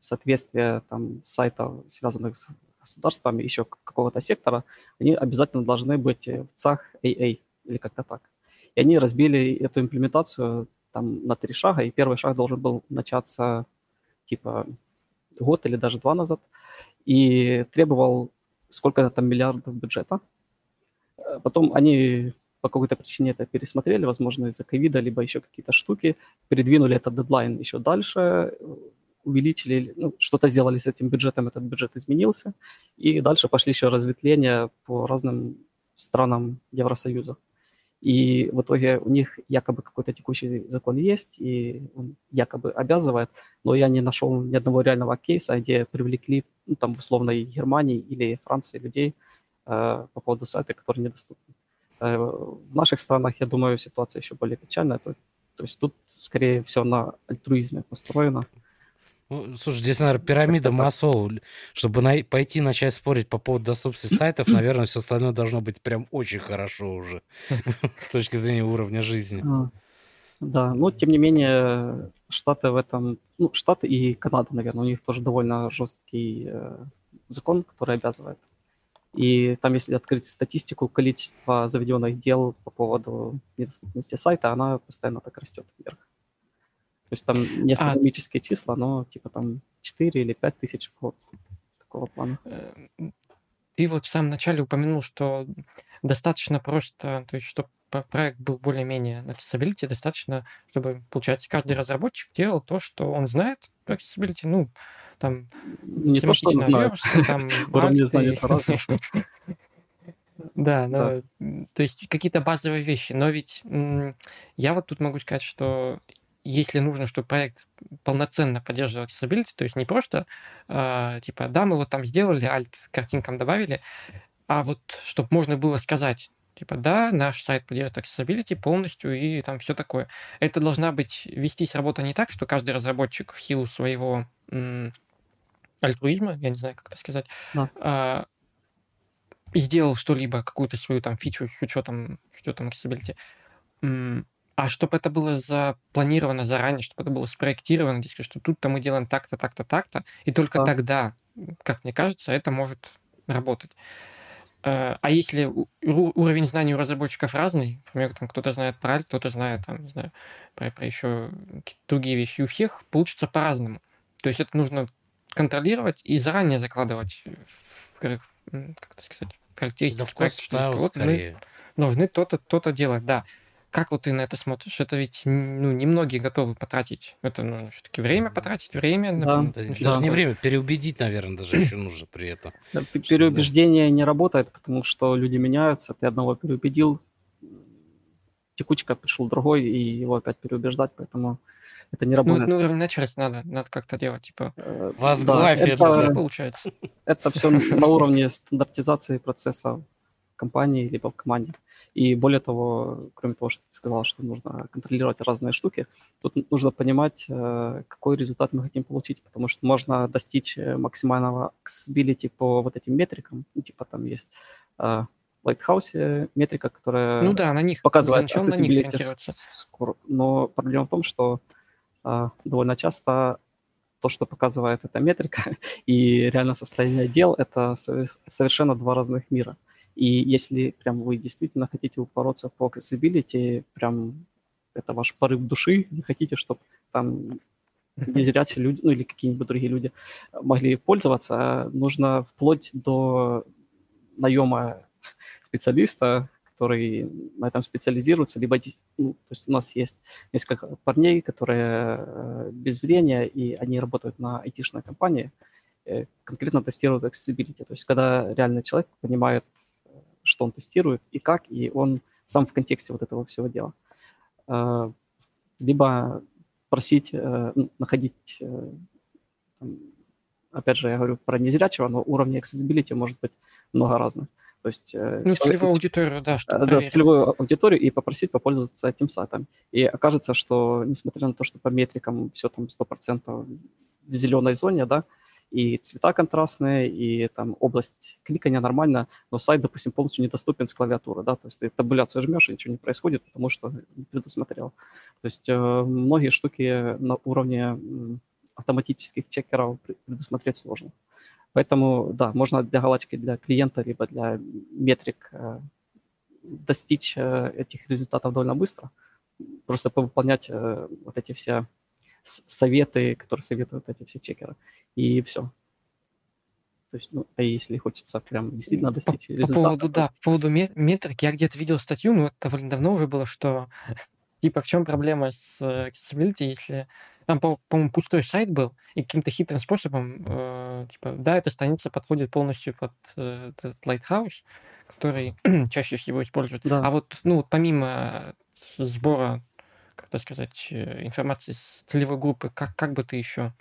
соответствие 0.00 0.82
там, 0.88 1.20
сайтов, 1.24 1.84
связанных 1.88 2.36
с 2.36 2.48
государствами, 2.80 3.42
еще 3.42 3.64
какого-то 3.64 4.20
сектора, 4.20 4.64
они 5.00 5.14
обязательно 5.14 5.64
должны 5.64 5.98
быть 5.98 6.26
в 6.26 6.48
ЦАХ 6.56 6.96
AA 7.02 7.40
или 7.64 7.76
как-то 7.78 8.02
так. 8.02 8.22
И 8.74 8.80
они 8.80 8.98
разбили 8.98 9.54
эту 9.54 9.80
имплементацию 9.80 10.68
там 10.92 11.26
на 11.26 11.36
три 11.36 11.54
шага, 11.54 11.82
и 11.82 11.90
первый 11.90 12.16
шаг 12.16 12.36
должен 12.36 12.60
был 12.60 12.84
начаться 12.88 13.66
типа 14.26 14.66
год 15.38 15.66
или 15.66 15.76
даже 15.76 15.98
два 15.98 16.14
назад, 16.14 16.40
и 17.04 17.64
требовал 17.72 18.30
сколько-то 18.68 19.10
там 19.10 19.26
миллиардов 19.26 19.74
бюджета. 19.74 20.20
Э, 21.18 21.40
потом 21.42 21.72
они 21.74 22.32
по 22.62 22.68
какой-то 22.68 22.96
причине 22.96 23.32
это 23.32 23.44
пересмотрели, 23.44 24.06
возможно, 24.06 24.46
из-за 24.46 24.64
ковида, 24.64 25.00
либо 25.00 25.22
еще 25.22 25.40
какие-то 25.40 25.72
штуки, 25.72 26.16
передвинули 26.48 26.96
этот 26.96 27.14
дедлайн 27.14 27.58
еще 27.58 27.78
дальше, 27.78 28.52
увеличили, 29.24 29.92
ну, 29.96 30.14
что-то 30.18 30.48
сделали 30.48 30.78
с 30.78 30.86
этим 30.86 31.08
бюджетом, 31.08 31.48
этот 31.48 31.62
бюджет 31.64 31.90
изменился, 31.96 32.54
и 32.96 33.20
дальше 33.20 33.48
пошли 33.48 33.72
еще 33.72 33.88
разветвления 33.88 34.70
по 34.86 35.06
разным 35.06 35.56
странам 35.96 36.60
Евросоюза. 36.72 37.36
И 38.00 38.50
в 38.52 38.60
итоге 38.60 38.98
у 38.98 39.08
них 39.08 39.38
якобы 39.48 39.82
какой-то 39.82 40.12
текущий 40.12 40.64
закон 40.68 40.96
есть, 40.96 41.36
и 41.38 41.82
он 41.94 42.16
якобы 42.32 42.70
обязывает, 42.70 43.30
но 43.64 43.74
я 43.74 43.88
не 43.88 44.00
нашел 44.00 44.42
ни 44.42 44.56
одного 44.56 44.82
реального 44.82 45.16
кейса, 45.16 45.58
где 45.58 45.84
привлекли, 45.84 46.44
ну, 46.66 46.74
там, 46.76 46.94
в 46.94 46.98
условной 46.98 47.44
Германии 47.44 47.98
или 47.98 48.40
Франции 48.44 48.80
людей 48.80 49.14
э, 49.66 50.06
по 50.12 50.20
поводу 50.20 50.46
сайта, 50.46 50.74
который 50.74 51.00
недоступен. 51.00 51.54
Э, 52.02 52.16
в 52.16 52.74
наших 52.74 52.98
странах, 52.98 53.34
я 53.38 53.46
думаю, 53.46 53.78
ситуация 53.78 54.20
еще 54.20 54.34
более 54.34 54.56
печальная. 54.56 54.98
То, 54.98 55.14
то 55.56 55.62
есть 55.62 55.78
тут 55.78 55.94
скорее 56.18 56.62
все 56.64 56.82
на 56.82 57.14
альтруизме 57.28 57.82
построено. 57.88 58.46
Ну, 59.30 59.54
слушай, 59.56 59.78
здесь, 59.78 60.00
наверное, 60.00 60.26
пирамида 60.26 60.72
массов. 60.72 61.30
Чтобы 61.72 62.02
на... 62.02 62.24
пойти 62.24 62.60
начать 62.60 62.92
спорить 62.92 63.28
по 63.28 63.38
поводу 63.38 63.66
доступности 63.66 64.12
сайтов, 64.12 64.48
наверное, 64.48 64.86
все 64.86 64.98
остальное 64.98 65.30
должно 65.32 65.60
быть 65.60 65.80
прям 65.80 66.08
очень 66.10 66.40
хорошо 66.40 66.92
уже 66.92 67.22
с 67.98 68.08
точки 68.08 68.34
зрения 68.34 68.64
уровня 68.64 69.00
жизни. 69.00 69.44
А, 69.46 69.70
да, 70.40 70.74
но 70.74 70.90
тем 70.90 71.10
не 71.10 71.18
менее, 71.18 72.10
Штаты 72.28 72.70
в 72.70 72.76
этом... 72.76 73.18
Ну, 73.38 73.50
Штаты 73.52 73.86
и 73.86 74.14
Канада, 74.14 74.48
наверное, 74.50 74.82
у 74.82 74.88
них 74.88 75.00
тоже 75.00 75.20
довольно 75.20 75.70
жесткий 75.70 76.48
э, 76.48 76.84
закон, 77.28 77.62
который 77.62 77.94
обязывает 77.94 78.38
и 79.14 79.56
там, 79.56 79.74
если 79.74 79.94
открыть 79.94 80.26
статистику, 80.26 80.88
количество 80.88 81.68
заведенных 81.68 82.18
дел 82.18 82.54
по 82.64 82.70
поводу 82.70 83.40
недоступности 83.56 84.14
сайта, 84.14 84.52
она 84.52 84.78
постоянно 84.78 85.20
так 85.20 85.36
растет 85.38 85.66
вверх. 85.78 85.98
То 85.98 87.14
есть 87.14 87.26
там 87.26 87.36
не 87.64 87.74
а 87.74 87.76
астрономические 87.76 88.40
а... 88.40 88.42
числа, 88.42 88.76
но 88.76 89.04
типа 89.04 89.28
там 89.28 89.60
4 89.82 90.20
или 90.20 90.32
5 90.32 90.58
тысяч 90.58 90.90
в 90.90 91.00
год 91.00 91.14
такого 91.78 92.06
плана. 92.06 92.38
Э, 92.44 92.88
ты 93.74 93.88
вот 93.88 94.06
в 94.06 94.08
самом 94.08 94.28
начале 94.28 94.62
упомянул, 94.62 95.02
что 95.02 95.46
достаточно 96.02 96.58
просто, 96.58 97.26
то 97.28 97.34
есть 97.34 97.46
чтобы 97.46 97.68
проект 97.90 98.40
был 98.40 98.56
более-менее 98.56 99.22
accessibility, 99.24 99.86
достаточно, 99.86 100.46
чтобы, 100.66 101.02
получается, 101.10 101.50
каждый 101.50 101.76
разработчик 101.76 102.32
делал 102.32 102.62
то, 102.62 102.80
что 102.80 103.12
он 103.12 103.28
знает 103.28 103.70
про 103.84 103.96
accessibility, 103.96 104.44
ну, 104.44 104.70
там 105.18 105.48
не 105.82 106.20
то, 106.20 106.34
что 106.34 106.50
знаю. 106.50 106.90
Верстка, 106.90 107.24
там 107.24 107.48
Уровни 107.72 108.02
знания 108.04 108.36
по 108.36 108.60
Да, 110.54 110.88
но, 110.88 111.22
да. 111.38 111.66
то 111.72 111.82
есть 111.82 112.08
какие-то 112.08 112.40
базовые 112.40 112.82
вещи. 112.82 113.12
Но 113.12 113.28
ведь 113.30 113.62
я 114.56 114.74
вот 114.74 114.86
тут 114.86 114.98
могу 114.98 115.18
сказать, 115.18 115.42
что 115.42 116.00
если 116.44 116.80
нужно, 116.80 117.06
чтобы 117.06 117.28
проект 117.28 117.68
полноценно 118.02 118.60
поддерживал 118.60 119.06
accessibility, 119.06 119.54
то 119.56 119.64
есть 119.64 119.76
не 119.76 119.84
просто 119.84 120.26
э, 120.68 121.20
типа, 121.22 121.48
да, 121.48 121.66
мы 121.66 121.76
вот 121.76 121.90
там 121.90 122.04
сделали, 122.04 122.44
альт 122.46 122.74
картинкам 122.90 123.38
добавили, 123.38 123.80
а 124.48 124.64
вот 124.64 124.80
чтобы 125.04 125.28
можно 125.30 125.56
было 125.56 125.78
сказать, 125.78 126.30
типа, 126.54 126.76
да, 126.76 127.10
наш 127.12 127.42
сайт 127.42 127.66
поддерживает 127.66 128.04
accessibility 128.04 128.56
полностью 128.56 129.18
и 129.18 129.40
там 129.42 129.58
все 129.58 129.74
такое. 129.74 130.08
Это 130.40 130.60
должна 130.60 130.92
быть, 130.92 131.26
вестись 131.26 131.74
работа 131.74 132.02
не 132.02 132.14
так, 132.14 132.30
что 132.30 132.46
каждый 132.46 132.74
разработчик 132.74 133.32
в 133.32 133.40
силу 133.40 133.66
своего 133.66 134.26
альтруизма, 135.80 136.36
я 136.40 136.50
не 136.50 136.56
знаю, 136.56 136.74
как 136.76 136.88
это 136.88 136.96
сказать, 136.96 137.26
да. 137.54 137.70
а, 137.76 138.26
сделал 139.54 139.94
что-либо, 139.96 140.42
какую-то 140.42 140.76
свою 140.76 141.00
там 141.00 141.16
фичу 141.16 141.48
с 141.48 141.60
учетом, 141.62 142.18
с 142.30 142.40
учетом 142.40 142.68
accessibility, 142.68 143.16
а 144.54 144.68
чтобы 144.68 144.96
это 144.96 145.10
было 145.10 145.38
запланировано 145.38 146.44
заранее, 146.44 146.82
чтобы 146.82 147.02
это 147.02 147.10
было 147.10 147.26
спроектировано, 147.26 148.02
здесь, 148.02 148.14
что 148.24 148.38
тут-то 148.38 148.68
мы 148.68 148.80
делаем 148.80 149.06
так-то, 149.06 149.36
так-то, 149.36 149.64
так-то, 149.64 150.04
и 150.24 150.32
только 150.32 150.58
да. 150.58 150.64
тогда, 150.64 151.14
как 151.62 151.82
мне 151.84 151.92
кажется, 151.92 152.32
это 152.32 152.50
может 152.50 152.92
работать. 153.26 153.70
Э, 154.62 154.96
а 155.00 155.10
если 155.10 155.50
уровень 155.82 156.44
знаний 156.44 156.74
у 156.74 156.78
разработчиков 156.78 157.34
разный, 157.34 157.80
например, 157.86 158.14
там 158.14 158.28
кто-то 158.28 158.52
знает 158.52 158.76
про 158.76 158.96
Alt, 158.96 159.04
кто-то 159.04 159.30
знает 159.30 159.66
там, 159.66 159.82
не 159.82 159.88
знаю, 159.88 160.12
про, 160.54 160.70
про 160.70 160.86
еще 160.86 161.30
другие 161.88 162.16
вещи, 162.16 162.42
у 162.42 162.46
всех 162.46 162.84
получится 162.90 163.26
по-разному. 163.26 163.80
То 164.22 164.28
есть 164.28 164.40
это 164.40 164.56
нужно 164.56 164.86
контролировать 165.30 166.00
и 166.04 166.16
заранее 166.16 166.58
закладывать 166.58 167.24
в, 167.46 167.98
как 167.98 168.20
это 168.50 169.02
сказать, 169.02 169.34
характеристики 169.54 170.06
да 170.06 170.14
проекта, 170.14 170.42
что 170.42 170.72
вот 170.72 170.96
мы 170.96 171.36
должны 171.76 172.08
то-то, 172.08 172.38
то-то 172.38 172.72
делать, 172.72 173.04
да. 173.04 173.24
Как 173.70 173.90
вот 173.90 174.02
ты 174.02 174.12
на 174.12 174.20
это 174.20 174.36
смотришь? 174.36 174.80
Это 174.80 174.96
ведь 174.96 175.22
ну, 175.24 175.72
немногие 175.72 176.20
готовы 176.20 176.54
потратить. 176.54 177.16
Это 177.22 177.42
нужно 177.42 177.70
все-таки 177.70 178.02
время 178.02 178.30
потратить, 178.30 178.74
время. 178.74 179.12
Да, 179.18 179.40
на... 179.40 179.52
да, 179.52 179.62
даже 179.80 180.02
не 180.02 180.10
время, 180.10 180.34
переубедить, 180.34 181.00
наверное, 181.00 181.38
даже 181.38 181.56
еще 181.56 181.76
нужно 181.76 182.06
при 182.06 182.28
этом. 182.28 182.52
Да, 182.74 182.82
переубеждение 182.82 183.90
не 183.90 184.04
работает, 184.04 184.52
потому 184.52 184.84
что 184.84 185.16
люди 185.16 185.38
меняются. 185.38 185.94
Ты 185.94 186.06
одного 186.06 186.34
переубедил, 186.34 187.00
текучка 188.54 188.94
пришел 188.94 189.26
другой, 189.28 189.64
и 189.64 189.78
его 189.78 190.16
опять 190.16 190.36
переубеждать, 190.36 190.92
поэтому 190.94 191.40
это 191.92 192.06
не 192.06 192.16
ну, 192.16 192.16
работает. 192.16 192.48
Ну, 192.48 192.60
ну 192.60 192.74
начать 192.74 193.16
надо, 193.16 193.42
надо 193.44 193.70
как-то 193.70 193.98
делать, 193.98 194.22
типа... 194.22 194.54
Э, 194.56 194.92
Возглавь 194.98 195.58
да, 195.58 195.66
это, 195.66 195.84
это 195.84 196.14
получается. 196.14 196.72
Это 197.04 197.30
все 197.30 197.50
на 197.76 197.86
уровне 197.86 198.28
стандартизации 198.30 199.18
процесса 199.18 199.82
компании 200.36 200.88
либо 200.88 201.10
в 201.10 201.14
команде. 201.14 201.52
И 201.94 202.14
более 202.14 202.40
того, 202.40 203.10
кроме 203.14 203.34
того, 203.34 203.50
что 203.50 203.62
ты 203.70 203.76
сказал, 203.76 204.04
что 204.04 204.24
нужно 204.24 204.66
контролировать 204.72 205.20
разные 205.20 205.52
штуки, 205.52 205.86
тут 206.22 206.50
нужно 206.50 206.70
понимать, 206.70 207.26
э, 207.28 207.82
какой 207.86 208.16
результат 208.16 208.54
мы 208.54 208.62
хотим 208.62 208.84
получить, 208.84 209.22
потому 209.22 209.48
что 209.48 209.66
можно 209.66 210.08
достичь 210.08 210.56
э, 210.56 210.78
максимального 210.78 211.52
accessibility 211.62 212.30
по 212.30 212.62
вот 212.62 212.76
этим 212.76 212.96
метрикам, 212.96 213.44
ну, 213.54 213.62
типа 213.62 213.84
там 213.84 214.06
есть 214.06 214.28
в 214.78 215.08
Lighthouse 215.44 216.30
метрика, 216.34 216.70
которая 216.70 217.22
ну 217.22 217.34
да, 217.34 217.52
на 217.52 217.62
них, 217.62 217.82
показывает 217.82 218.34
accessibility 218.34 218.98
скоро. 219.28 219.94
Но 220.08 220.48
проблема 220.48 220.86
в 220.86 220.88
том, 220.88 221.02
что 221.02 221.40
довольно 222.44 222.76
часто 222.76 223.38
то, 224.00 224.08
что 224.08 224.26
показывает 224.26 224.80
эта 224.84 225.00
метрика, 225.00 225.56
и 225.86 226.28
реально 226.30 226.54
состояние 226.54 227.08
дел, 227.08 227.34
это 227.34 227.74
совершенно 228.26 228.74
два 228.74 228.94
разных 228.94 229.30
мира. 229.30 229.56
И 229.94 230.06
если 230.06 230.70
прям 230.70 231.02
вы 231.02 231.16
действительно 231.16 231.68
хотите 231.70 232.00
упороться 232.00 232.48
по 232.48 232.68
accessibility, 232.68 233.64
прям 233.74 234.26
это 234.74 234.92
ваш 234.92 235.14
порыв 235.14 235.40
души, 235.40 235.86
не 235.90 236.02
хотите, 236.02 236.36
чтобы 236.36 236.60
там 236.92 237.40
не 237.96 238.22
зря 238.22 238.44
люди, 238.56 238.80
ну 238.82 238.90
или 238.90 239.02
какие-нибудь 239.02 239.46
другие 239.46 239.68
люди 239.68 239.92
могли 240.42 240.76
пользоваться, 240.76 241.34
а 241.38 241.70
нужно 241.72 242.24
вплоть 242.24 242.70
до 242.72 243.44
наема 244.16 244.78
специалиста, 245.44 246.30
который 246.62 247.10
на 247.38 247.48
этом 247.48 247.62
специализируется, 247.62 248.38
либо 248.38 248.56
ну, 248.98 249.14
то 249.14 249.30
есть 249.30 249.48
у 249.48 249.52
нас 249.52 249.76
есть 249.76 249.96
несколько 250.32 250.76
парней, 250.84 251.20
которые 251.20 251.98
э, 251.98 252.50
без 252.52 252.80
зрения, 252.80 253.26
и 253.26 253.54
они 253.54 253.80
работают 253.80 254.20
на 254.20 254.38
айтишной 254.40 254.82
компании, 254.82 255.32
э, 255.86 256.06
конкретно 256.22 256.62
тестируют 256.62 257.02
accessibility. 257.02 257.64
То 257.64 257.72
есть 257.72 257.84
когда 257.84 258.32
реальный 258.34 258.62
человек 258.62 258.86
понимает 259.00 259.44
что 260.24 260.44
он 260.44 260.52
тестирует 260.52 261.02
и 261.10 261.18
как, 261.18 261.42
и 261.50 261.68
он 261.74 262.00
сам 262.26 262.46
в 262.46 262.52
контексте 262.52 262.92
вот 262.92 263.02
этого 263.02 263.24
всего 263.24 263.48
дела. 263.48 263.72
Либо 265.58 266.22
просить, 266.68 267.10
э, 267.12 267.52
находить, 267.80 268.38
э, 268.40 268.72
опять 270.52 270.76
же, 270.76 270.88
я 270.90 270.96
говорю 270.96 271.16
про 271.16 271.38
незрячего, 271.38 271.88
но 271.88 272.02
уровни 272.06 272.40
accessibility 272.40 272.94
может 272.94 273.18
быть 273.20 273.32
много 273.72 273.98
разных. 273.98 274.28
То 274.62 274.68
есть, 274.68 274.94
э, 274.94 275.22
ну, 275.24 275.34
целевую 275.34 275.70
аудиторию, 275.70 276.22
да, 276.22 276.38
что 276.38 276.58
Да, 276.58 276.80
целевую 276.82 277.34
аудиторию 277.40 277.80
и 277.80 277.90
попросить 277.90 278.30
попользоваться 278.30 278.88
этим 278.88 279.08
сайтом. 279.08 279.46
И 279.72 279.82
окажется, 279.84 280.34
что 280.34 280.84
несмотря 280.86 281.28
на 281.28 281.34
то, 281.34 281.42
что 281.42 281.58
по 281.58 281.68
метрикам 281.68 282.30
все 282.30 282.48
там 282.48 282.68
100% 282.68 283.46
в 284.06 284.14
зеленой 284.14 284.54
зоне, 284.54 284.86
да, 284.86 285.04
и 285.50 285.76
цвета 285.78 286.12
контрастные, 286.12 286.88
и 286.88 287.28
там 287.28 287.56
область 287.60 288.18
кликания 288.22 288.60
нормально, 288.60 289.08
но 289.30 289.38
сайт, 289.38 289.60
допустим, 289.60 289.92
полностью 289.92 290.24
недоступен 290.24 290.66
с 290.66 290.74
клавиатуры, 290.74 291.22
да, 291.24 291.36
то 291.36 291.48
есть 291.48 291.58
ты 291.58 291.68
табуляцию 291.68 292.22
жмешь, 292.22 292.48
и 292.48 292.52
ничего 292.52 292.72
не 292.72 292.78
происходит, 292.78 293.22
потому 293.24 293.50
что 293.50 293.72
не 293.96 294.04
предусмотрел. 294.04 294.72
То 295.20 295.26
есть 295.26 295.48
э, 295.48 295.58
многие 295.58 296.30
штуки 296.30 296.96
на 296.98 297.18
уровне 297.24 297.78
автоматических 298.54 299.28
чекеров 299.28 299.78
предусмотреть 300.06 300.56
сложно. 300.56 300.90
Поэтому, 301.52 302.12
да, 302.12 302.32
можно 302.32 302.62
для 302.62 302.80
галочки 302.80 303.16
для 303.16 303.36
клиента, 303.36 303.82
либо 303.82 304.06
для 304.06 304.38
метрик 304.70 305.28
э, 305.32 305.60
достичь 306.42 307.14
э, 307.16 307.52
этих 307.56 307.88
результатов 307.90 308.32
довольно 308.32 308.54
быстро, 308.54 308.90
просто 309.66 309.90
повыполнять 309.90 310.48
э, 310.48 310.88
вот 311.04 311.18
эти 311.18 311.32
все 311.32 311.66
советы, 312.22 313.16
которые 313.16 313.42
советуют 313.42 313.88
эти 313.88 314.04
все 314.04 314.20
чекеры 314.20 314.56
и 314.94 315.20
все. 315.22 315.50
То 316.90 316.98
есть, 316.98 317.08
ну, 317.10 317.26
а 317.36 317.42
если 317.42 317.76
хочется 317.78 318.20
прям 318.20 318.50
действительно 318.54 318.90
достичь 318.90 319.26
по, 319.26 319.32
результата... 319.32 319.54
По 319.54 319.62
поводу, 319.62 319.88
да, 319.88 320.08
по 320.08 320.22
поводу 320.22 320.48
метрик, 320.50 321.22
я 321.22 321.32
где-то 321.32 321.58
видел 321.58 321.78
статью, 321.78 322.12
ну, 322.12 322.26
это 322.26 322.34
довольно 322.40 322.70
давно 322.70 322.92
уже 322.94 323.06
было, 323.06 323.26
что, 323.26 323.68
типа, 324.40 324.60
в 324.60 324.66
чем 324.66 324.84
проблема 324.84 325.30
с 325.30 325.60
accessibility, 325.62 326.44
если 326.44 326.88
там, 327.26 327.40
по- 327.40 327.60
моему 327.70 327.90
пустой 327.90 328.22
сайт 328.24 328.50
был, 328.50 328.74
и 328.94 329.02
каким-то 329.02 329.30
хитрым 329.30 329.58
способом, 329.58 330.24
э, 330.26 330.86
типа, 330.90 331.12
да, 331.12 331.36
эта 331.36 331.50
страница 331.50 331.90
подходит 331.90 332.30
полностью 332.30 332.74
под 332.74 332.92
э, 333.16 333.50
этот 333.56 333.76
Lighthouse, 333.86 334.44
который 334.86 335.34
чаще 335.70 335.96
всего 335.96 336.22
используют. 336.22 336.62
Да. 336.64 336.82
А 336.84 336.90
вот, 336.90 337.20
ну, 337.24 337.44
помимо 337.48 338.34
сбора, 338.78 339.42
как 339.94 340.08
это 340.08 340.18
сказать, 340.18 340.68
э, 340.70 341.04
информации 341.04 341.52
с 341.52 341.84
целевой 341.86 342.18
группы, 342.18 342.50
как, 342.52 342.74
как 342.76 342.92
бы 342.92 343.04
ты 343.04 343.16
еще 343.16 343.52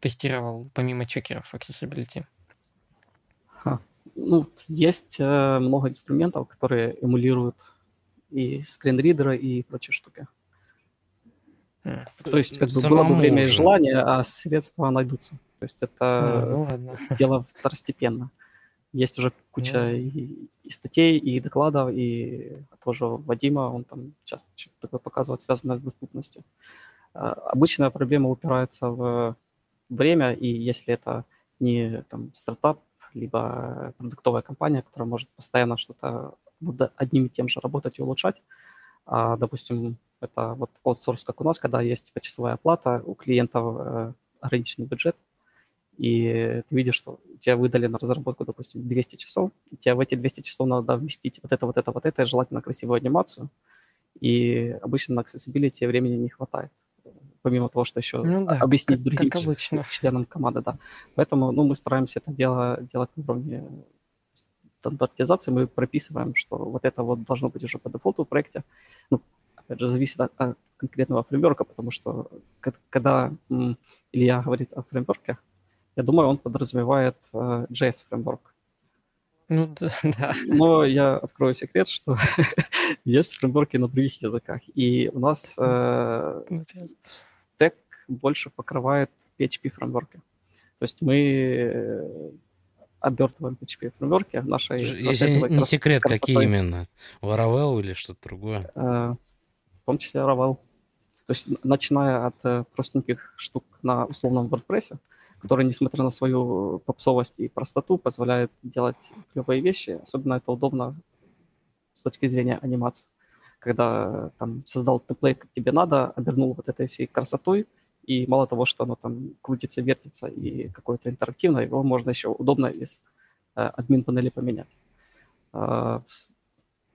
тестировал 0.00 0.68
помимо 0.74 1.04
чекеров 1.04 1.54
accessibility? 1.54 2.24
Ха. 3.46 3.80
Ну, 4.16 4.48
есть 4.68 5.16
э, 5.18 5.58
много 5.58 5.88
инструментов, 5.88 6.48
которые 6.48 6.96
эмулируют 7.00 7.56
и 8.30 8.60
скринридеры, 8.60 9.36
и 9.36 9.62
прочие 9.62 9.92
штуки. 9.92 10.26
Mm. 11.84 12.06
То 12.22 12.36
есть, 12.36 12.58
как 12.58 12.68
бы 12.68 12.80
Самому 12.80 13.04
было 13.04 13.14
бы 13.14 13.20
время 13.20 13.44
и 13.44 13.46
желание, 13.46 13.98
а 13.98 14.22
средства 14.24 14.90
найдутся. 14.90 15.32
То 15.58 15.64
есть 15.64 15.82
это 15.82 15.90
а, 16.00 16.76
ну, 16.76 16.96
дело 17.18 17.44
второстепенно. 17.48 18.30
Есть 18.92 19.18
уже 19.18 19.32
куча 19.50 19.78
mm. 19.78 19.98
и, 19.98 20.48
и 20.64 20.70
статей, 20.70 21.18
и 21.18 21.40
докладов, 21.40 21.90
и 21.92 22.56
тоже 22.84 23.06
Вадима, 23.06 23.60
он 23.60 23.84
там 23.84 24.14
часто 24.24 24.48
что-то 24.54 24.76
такое 24.82 25.00
показывает, 25.00 25.40
связанное 25.40 25.76
с 25.76 25.80
доступностью. 25.80 26.42
А, 27.14 27.32
обычная 27.32 27.90
проблема 27.90 28.28
упирается 28.28 28.88
в 28.88 29.36
время, 29.88 30.32
и 30.32 30.46
если 30.46 30.94
это 30.94 31.24
не 31.60 32.02
там, 32.08 32.30
стартап, 32.34 32.80
либо 33.14 33.92
продуктовая 33.98 34.42
компания, 34.42 34.82
которая 34.82 35.08
может 35.08 35.28
постоянно 35.30 35.76
что-то 35.76 36.34
одним 36.96 37.26
и 37.26 37.28
тем 37.28 37.48
же 37.48 37.60
работать 37.60 37.98
и 37.98 38.02
улучшать, 38.02 38.42
а, 39.04 39.36
допустим, 39.36 39.96
это 40.22 40.54
вот 40.54 40.70
аутсорс, 40.84 41.24
как 41.24 41.40
у 41.40 41.44
нас, 41.44 41.58
когда 41.58 41.80
есть 41.80 42.12
почасовая 42.12 42.54
оплата, 42.54 43.02
у 43.04 43.14
клиентов 43.14 43.76
э, 43.78 44.12
ограниченный 44.40 44.86
бюджет, 44.86 45.16
и 45.98 46.62
ты 46.68 46.74
видишь, 46.74 46.96
что 46.96 47.20
тебе 47.40 47.56
выдали 47.56 47.86
на 47.86 47.98
разработку, 47.98 48.44
допустим, 48.44 48.86
200 48.86 49.16
часов, 49.16 49.50
и 49.70 49.76
тебе 49.76 49.94
в 49.94 50.00
эти 50.00 50.14
200 50.14 50.40
часов 50.42 50.66
надо 50.66 50.96
вместить 50.96 51.40
вот 51.42 51.52
это, 51.52 51.66
вот 51.66 51.76
это, 51.76 51.92
вот 51.92 52.06
это, 52.06 52.26
желательно 52.26 52.62
красивую 52.62 52.96
анимацию, 52.96 53.48
и 54.20 54.76
обычно 54.82 55.14
на 55.16 55.20
accessibility 55.20 55.86
времени 55.86 56.16
не 56.16 56.28
хватает 56.28 56.70
помимо 57.42 57.68
того, 57.68 57.84
что 57.84 57.98
еще 57.98 58.22
ну, 58.22 58.46
да, 58.46 58.58
объяснить 58.60 58.98
как, 58.98 59.04
другим 59.04 59.30
как 59.30 59.88
членам 59.88 60.24
команды, 60.24 60.62
да. 60.62 60.78
Поэтому, 61.16 61.50
ну, 61.50 61.64
мы 61.64 61.74
стараемся 61.74 62.20
это 62.20 62.32
дело 62.32 62.78
делать 62.92 63.10
на 63.16 63.24
уровне 63.24 63.64
стандартизации 64.82 65.52
мы 65.52 65.66
прописываем, 65.66 66.34
что 66.34 66.56
вот 66.56 66.84
это 66.84 67.02
вот 67.02 67.22
должно 67.22 67.48
быть 67.48 67.64
уже 67.64 67.78
по 67.78 67.88
дефолту 67.90 68.24
в 68.24 68.28
проекте. 68.28 68.64
Ну, 69.10 69.20
опять 69.72 69.80
же, 69.80 69.88
зависит 69.88 70.20
от, 70.20 70.32
от 70.36 70.58
конкретного 70.76 71.22
фреймворка, 71.24 71.64
потому 71.64 71.90
что 71.90 72.30
когда 72.90 73.32
Илья 74.12 74.42
говорит 74.42 74.72
о 74.74 74.82
фреймворке, 74.82 75.38
я 75.96 76.02
думаю, 76.02 76.28
он 76.28 76.38
подразумевает 76.38 77.16
uh, 77.32 77.68
JS-фреймворк. 77.68 78.54
Ну 79.48 79.74
да. 80.18 80.32
Но 80.46 80.84
я 80.84 81.16
открою 81.16 81.54
секрет, 81.54 81.88
что 81.88 82.16
есть 83.04 83.34
фреймворки 83.36 83.76
на 83.76 83.88
других 83.88 84.22
языках. 84.22 84.62
И 84.74 85.10
у 85.12 85.18
нас 85.18 85.56
э, 85.58 86.42
стек 87.04 87.74
больше 88.08 88.50
покрывает 88.50 89.10
PHP-фреймворки. 89.38 90.16
То 90.78 90.84
есть 90.84 91.02
мы 91.02 91.16
э, 91.16 92.30
обертываем 93.00 93.58
PHP-фреймворки 93.60 94.40
в 94.40 94.48
нашей... 94.48 94.80
Если 94.80 95.30
не 95.30 95.62
секрет, 95.62 96.02
красотой. 96.02 96.34
какие 96.34 96.42
именно? 96.44 96.88
Laravel 97.20 97.80
или 97.80 97.92
что-то 97.92 98.20
другое? 98.22 98.70
Э, 98.74 99.14
в 99.82 99.86
том 99.86 99.98
числе 99.98 100.20
Laravel. 100.20 100.56
То 101.26 101.30
есть 101.30 101.48
начиная 101.64 102.26
от 102.26 102.34
э, 102.44 102.64
простеньких 102.74 103.34
штук 103.36 103.64
на 103.82 104.06
условном 104.06 104.46
WordPress, 104.46 104.96
который, 105.40 105.64
несмотря 105.64 106.04
на 106.04 106.10
свою 106.10 106.80
попсовость 106.86 107.34
и 107.38 107.48
простоту, 107.48 107.98
позволяет 107.98 108.50
делать 108.62 109.12
клевые 109.32 109.60
вещи. 109.60 110.00
Особенно 110.02 110.34
это 110.34 110.52
удобно 110.52 110.94
с 111.94 112.02
точки 112.02 112.26
зрения 112.26 112.58
анимации. 112.62 113.06
Когда 113.58 114.30
там 114.38 114.64
создал 114.66 115.00
темплейт, 115.00 115.38
как 115.38 115.50
тебе 115.52 115.72
надо, 115.72 116.10
обернул 116.10 116.54
вот 116.54 116.68
этой 116.68 116.88
всей 116.88 117.06
красотой, 117.06 117.66
и 118.04 118.26
мало 118.26 118.46
того, 118.46 118.66
что 118.66 118.84
оно 118.84 118.96
там 118.96 119.34
крутится, 119.40 119.80
вертится 119.80 120.26
и 120.26 120.68
какое-то 120.68 121.08
интерактивное, 121.08 121.64
его 121.64 121.82
можно 121.84 122.10
еще 122.10 122.28
удобно 122.28 122.66
из 122.66 123.02
э, 123.54 123.62
админ 123.62 124.02
панели 124.02 124.30
поменять. 124.30 124.68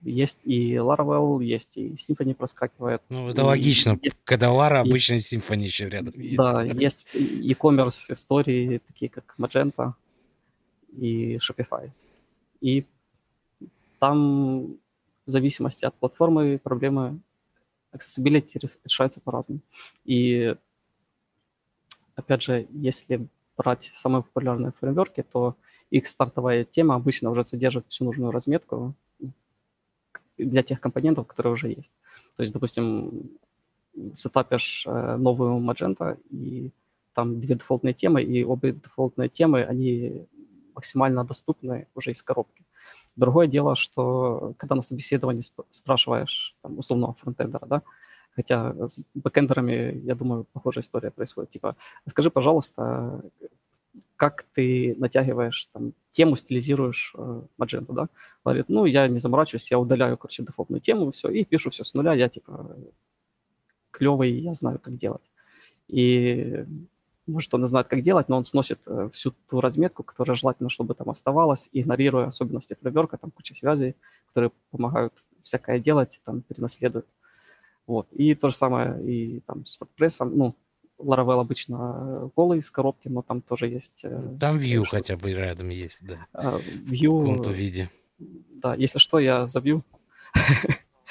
Есть 0.02 0.38
и 0.44 0.74
Laravel, 0.74 1.42
есть 1.42 1.76
и 1.76 1.94
Symfony 1.94 2.34
проскакивает. 2.34 3.02
Ну, 3.08 3.28
это 3.28 3.42
и, 3.42 3.44
логично, 3.44 3.98
есть, 4.00 4.16
когда 4.24 4.46
Lara, 4.48 4.84
и, 4.84 4.88
обычно 4.88 5.14
Symfony 5.14 5.64
еще 5.64 5.88
рядом 5.88 6.14
есть. 6.20 6.36
Да, 6.36 6.62
есть 6.62 7.06
e-commerce 7.14 8.12
истории, 8.12 8.80
такие 8.86 9.08
как 9.08 9.34
Magento 9.38 9.94
и 10.96 11.38
Shopify. 11.38 11.90
И 12.60 12.84
там 13.98 14.78
в 15.26 15.30
зависимости 15.30 15.84
от 15.84 15.94
платформы 15.94 16.58
проблемы 16.58 17.20
accessibility 17.92 18.60
решаются 18.84 19.20
по-разному. 19.20 19.60
И 20.04 20.54
опять 22.14 22.42
же, 22.42 22.66
если 22.70 23.26
брать 23.56 23.90
самые 23.94 24.22
популярные 24.22 24.72
фреймворки, 24.78 25.22
то 25.22 25.56
их 25.90 26.06
стартовая 26.06 26.64
тема 26.64 26.94
обычно 26.94 27.30
уже 27.30 27.44
содержит 27.44 27.86
всю 27.88 28.04
нужную 28.04 28.30
разметку, 28.30 28.94
для 30.38 30.62
тех 30.62 30.80
компонентов, 30.80 31.26
которые 31.26 31.52
уже 31.52 31.68
есть. 31.68 31.92
То 32.36 32.42
есть, 32.42 32.52
допустим, 32.52 33.30
сетапишь 34.14 34.84
э, 34.86 35.16
новую 35.16 35.58
Magento, 35.58 36.18
и 36.30 36.70
там 37.14 37.40
две 37.40 37.54
дефолтные 37.56 37.94
темы, 37.94 38.22
и 38.22 38.44
обе 38.44 38.72
дефолтные 38.72 39.28
темы, 39.28 39.64
они 39.64 40.26
максимально 40.74 41.24
доступны 41.24 41.86
уже 41.94 42.12
из 42.12 42.22
коробки. 42.22 42.64
Другое 43.16 43.48
дело, 43.48 43.74
что 43.74 44.54
когда 44.58 44.76
на 44.76 44.82
собеседовании 44.82 45.42
спрашиваешь 45.70 46.54
там, 46.62 46.78
условного 46.78 47.14
фронтендера, 47.14 47.66
да, 47.66 47.82
хотя 48.30 48.72
с 48.86 49.00
бэкендерами, 49.14 50.00
я 50.04 50.14
думаю, 50.14 50.46
похожая 50.52 50.84
история 50.84 51.10
происходит. 51.10 51.50
Типа, 51.50 51.74
скажи, 52.06 52.30
пожалуйста, 52.30 53.22
как 54.16 54.44
ты 54.54 54.94
натягиваешь 54.98 55.68
там 55.72 55.92
тему, 56.12 56.36
стилизируешь 56.36 57.14
э, 57.16 57.42
Magento, 57.58 57.92
да? 57.92 58.08
Говорит, 58.44 58.66
ну, 58.68 58.84
я 58.84 59.06
не 59.08 59.18
заморачиваюсь, 59.18 59.70
я 59.70 59.78
удаляю, 59.78 60.18
короче, 60.18 60.42
дефолтную 60.42 60.80
тему, 60.80 61.10
все, 61.12 61.28
и 61.28 61.44
пишу 61.44 61.70
все 61.70 61.84
с 61.84 61.94
нуля, 61.94 62.14
я, 62.14 62.28
типа, 62.28 62.76
клевый, 63.92 64.32
я 64.32 64.54
знаю, 64.54 64.80
как 64.80 64.96
делать. 64.96 65.30
И, 65.86 66.64
может, 67.26 67.54
он 67.54 67.64
и 67.64 67.66
знает, 67.66 67.86
как 67.86 68.02
делать, 68.02 68.28
но 68.28 68.36
он 68.36 68.44
сносит 68.44 68.80
э, 68.86 69.08
всю 69.12 69.32
ту 69.48 69.60
разметку, 69.60 70.02
которая 70.02 70.36
желательно, 70.36 70.70
чтобы 70.70 70.94
там 70.94 71.08
оставалась, 71.10 71.68
игнорируя 71.72 72.26
особенности 72.26 72.76
фреймворка, 72.80 73.16
там 73.16 73.30
куча 73.30 73.54
связей, 73.54 73.94
которые 74.28 74.50
помогают 74.70 75.12
всякое 75.42 75.78
делать, 75.78 76.20
там, 76.24 76.42
перенаследуют. 76.42 77.06
Вот. 77.86 78.06
И 78.12 78.34
то 78.34 78.48
же 78.48 78.56
самое 78.56 79.02
и 79.04 79.40
там 79.40 79.64
с 79.64 79.80
WordPress, 79.80 80.24
ну, 80.24 80.54
Laravel 80.98 81.40
обычно 81.40 82.30
голый 82.36 82.58
из 82.58 82.70
коробки, 82.70 83.08
но 83.08 83.22
там 83.22 83.40
тоже 83.40 83.68
есть... 83.68 84.00
Э, 84.04 84.36
там 84.40 84.56
Vue 84.56 84.84
хотя 84.84 85.16
бы 85.16 85.32
рядом 85.32 85.68
есть, 85.68 86.04
да. 86.04 86.26
Uh, 86.32 86.62
Vue... 86.84 87.08
В 87.08 87.20
каком-то 87.20 87.50
виде. 87.50 87.90
Да, 88.18 88.74
если 88.74 88.98
что, 88.98 89.18
я 89.18 89.46
за 89.46 89.60
Vue. 89.60 89.82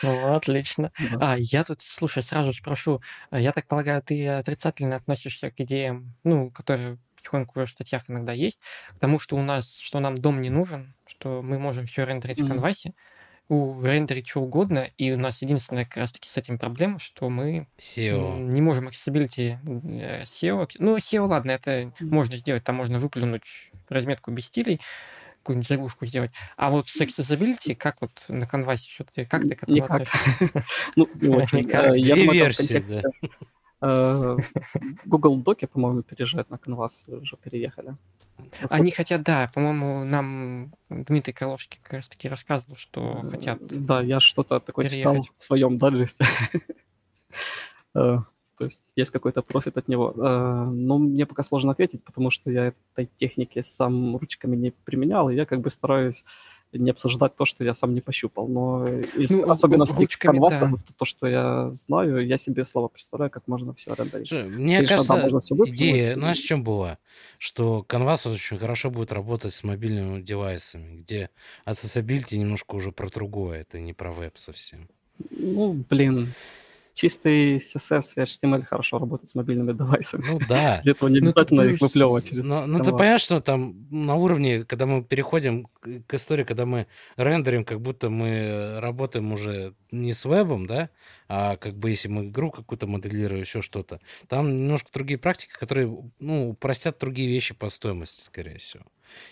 Ну, 0.03 0.35
отлично. 0.35 0.91
Да. 1.11 1.33
А, 1.33 1.37
я 1.39 1.63
тут, 1.63 1.81
слушай, 1.81 2.21
сразу 2.21 2.53
спрошу. 2.53 3.01
А, 3.31 3.39
я 3.39 3.51
так 3.51 3.65
полагаю, 3.65 4.03
ты 4.03 4.27
отрицательно 4.27 4.95
относишься 4.95 5.49
к 5.49 5.59
идеям, 5.59 6.13
ну, 6.23 6.51
которые 6.51 6.99
потихоньку 7.15 7.59
уже 7.59 7.65
в 7.65 7.71
статьях 7.71 8.03
иногда 8.07 8.31
есть, 8.31 8.59
к 8.89 8.99
тому, 8.99 9.19
что 9.19 9.35
у 9.35 9.41
нас, 9.41 9.79
что 9.79 9.99
нам 9.99 10.15
дом 10.15 10.41
не 10.41 10.49
нужен, 10.49 10.93
что 11.07 11.41
мы 11.41 11.57
можем 11.57 11.85
все 11.85 12.05
рендерить 12.05 12.39
mm-hmm. 12.39 12.45
в 12.45 12.47
канвасе, 12.47 12.89
у 12.89 12.93
рендерить 13.49 14.27
что 14.27 14.41
угодно, 14.41 14.89
и 14.97 15.11
у 15.11 15.17
нас 15.17 15.41
единственная 15.41 15.85
как 15.85 15.97
раз-таки 15.97 16.27
с 16.27 16.37
этим 16.37 16.57
проблема, 16.57 16.99
что 16.99 17.29
мы 17.29 17.67
SEO. 17.77 18.39
не 18.39 18.61
можем 18.61 18.87
accessibility 18.87 19.57
э, 20.01 20.23
SEO. 20.23 20.69
Ну, 20.79 20.97
SEO, 20.97 21.27
ладно, 21.27 21.51
это 21.51 21.91
можно 21.99 22.35
сделать, 22.37 22.63
там 22.63 22.75
можно 22.75 22.99
выплюнуть 22.99 23.71
разметку 23.89 24.31
без 24.31 24.45
стилей, 24.45 24.81
какую-нибудь 25.39 25.67
заглушку 25.67 26.05
сделать. 26.05 26.31
А 26.57 26.69
вот 26.69 26.89
с 26.89 26.99
accessibility, 26.99 27.73
как 27.73 28.01
вот 28.01 28.11
на 28.27 28.45
канвасе 28.45 28.89
все-таки, 28.89 29.25
как 29.25 29.43
ты 29.43 29.55
к 29.55 29.63
этому 29.63 29.83
относишься? 29.85 30.63
Ну, 30.95 31.07
э, 31.21 31.97
я 31.97 32.15
думаю, 32.15 32.33
версии, 32.33 32.79
да. 32.79 33.01
Э, 33.81 34.37
Google 35.05 35.37
Доки, 35.37 35.65
по-моему, 35.65 36.03
переезжают 36.03 36.49
на 36.49 36.55
Canvas, 36.55 37.09
уже 37.09 37.37
переехали. 37.37 37.95
Они 38.69 38.91
хотят, 38.91 39.23
да, 39.23 39.49
по-моему, 39.53 40.03
нам 40.03 40.73
Дмитрий 40.89 41.33
Крыловский 41.33 41.79
как 41.81 41.93
раз 41.93 42.09
таки 42.09 42.27
рассказывал, 42.27 42.75
что 42.75 43.21
хотят 43.29 43.59
Да, 43.61 44.01
я 44.01 44.19
что-то 44.19 44.59
такое 44.59 44.89
переехать. 44.89 45.23
читал 45.23 45.35
в 45.37 45.43
своем 45.43 45.77
дайджесте. 45.77 46.25
Э, 47.95 48.19
то 48.59 48.65
есть 48.65 48.81
есть 48.95 49.09
какой-то 49.09 49.41
профит 49.41 49.77
от 49.77 49.87
него. 49.87 50.13
Э, 50.15 50.65
но 50.69 50.99
мне 50.99 51.25
пока 51.25 51.41
сложно 51.41 51.71
ответить, 51.71 52.03
потому 52.03 52.29
что 52.29 52.51
я 52.51 52.73
этой 52.93 53.09
техники 53.17 53.61
сам 53.61 54.15
ручками 54.17 54.55
не 54.55 54.71
применял, 54.71 55.29
и 55.29 55.35
я 55.35 55.45
как 55.47 55.61
бы 55.61 55.71
стараюсь 55.71 56.23
не 56.73 56.91
обсуждать 56.91 57.35
то, 57.35 57.45
что 57.45 57.63
я 57.63 57.73
сам 57.73 57.93
не 57.93 58.01
пощупал. 58.01 58.47
Но 58.47 58.87
из 58.87 59.31
ну, 59.31 59.49
особенностей 59.49 60.05
канваса, 60.07 60.67
да. 60.71 60.77
то, 60.97 61.05
что 61.05 61.27
я 61.27 61.69
знаю, 61.71 62.25
я 62.25 62.37
себе 62.37 62.65
слова 62.65 62.87
представляю, 62.87 63.31
как 63.31 63.47
можно 63.47 63.73
все 63.73 63.93
рендерить. 63.93 64.31
Мне 64.31 64.77
Конечно, 64.77 64.95
кажется, 64.95 65.13
да, 65.13 65.21
можно 65.21 65.39
все 65.39 65.55
идея, 65.55 66.15
знаешь, 66.15 66.39
в 66.39 66.45
чем 66.45 66.63
была? 66.63 66.97
Что 67.37 67.83
канвас 67.83 68.25
очень 68.25 68.57
хорошо 68.57 68.89
будет 68.89 69.11
работать 69.11 69.53
с 69.53 69.63
мобильными 69.63 70.21
девайсами, 70.21 71.01
где 71.01 71.29
accessibility 71.65 72.37
немножко 72.37 72.75
уже 72.75 72.91
про 72.91 73.09
другое, 73.09 73.61
это 73.61 73.79
не 73.79 73.93
про 73.93 74.11
веб 74.11 74.37
совсем. 74.37 74.87
Ну, 75.31 75.83
блин, 75.89 76.33
чистый 76.97 77.57
CSS 77.57 78.13
и 78.15 78.21
HTML 78.21 78.63
хорошо 78.63 78.97
работает 78.97 79.29
с 79.29 79.35
мобильными 79.35 79.71
девайсами. 79.71 80.25
Ну 80.27 80.39
да. 80.49 80.81
Для 80.83 80.93
этого 80.93 81.09
не 81.09 81.19
ну, 81.19 81.27
обязательно 81.27 81.63
ну, 81.63 81.69
их 81.69 81.79
выплевывать 81.79 82.29
через 82.29 82.47
Ну, 82.47 82.65
ну 82.65 82.79
ты 82.79 82.91
понимаешь, 82.91 83.21
что 83.21 83.39
там 83.39 83.87
на 83.91 84.15
уровне, 84.15 84.63
когда 84.65 84.87
мы 84.87 85.03
переходим 85.03 85.67
к 86.07 86.13
истории, 86.15 86.43
когда 86.43 86.65
мы 86.65 86.87
рендерим, 87.15 87.65
как 87.65 87.81
будто 87.81 88.09
мы 88.09 88.79
работаем 88.79 89.31
уже 89.31 89.75
не 89.91 90.13
с 90.13 90.25
вебом, 90.25 90.65
да, 90.65 90.89
а 91.29 91.55
как 91.55 91.75
бы 91.75 91.91
если 91.91 92.09
мы 92.09 92.25
игру 92.25 92.49
какую-то 92.49 92.87
моделируем, 92.87 93.41
еще 93.41 93.61
что-то, 93.61 93.99
там 94.27 94.49
немножко 94.49 94.89
другие 94.91 95.19
практики, 95.19 95.51
которые, 95.57 95.95
ну, 96.19 96.49
упростят 96.49 96.97
другие 96.99 97.29
вещи 97.29 97.53
по 97.53 97.69
стоимости, 97.69 98.23
скорее 98.23 98.57
всего. 98.57 98.83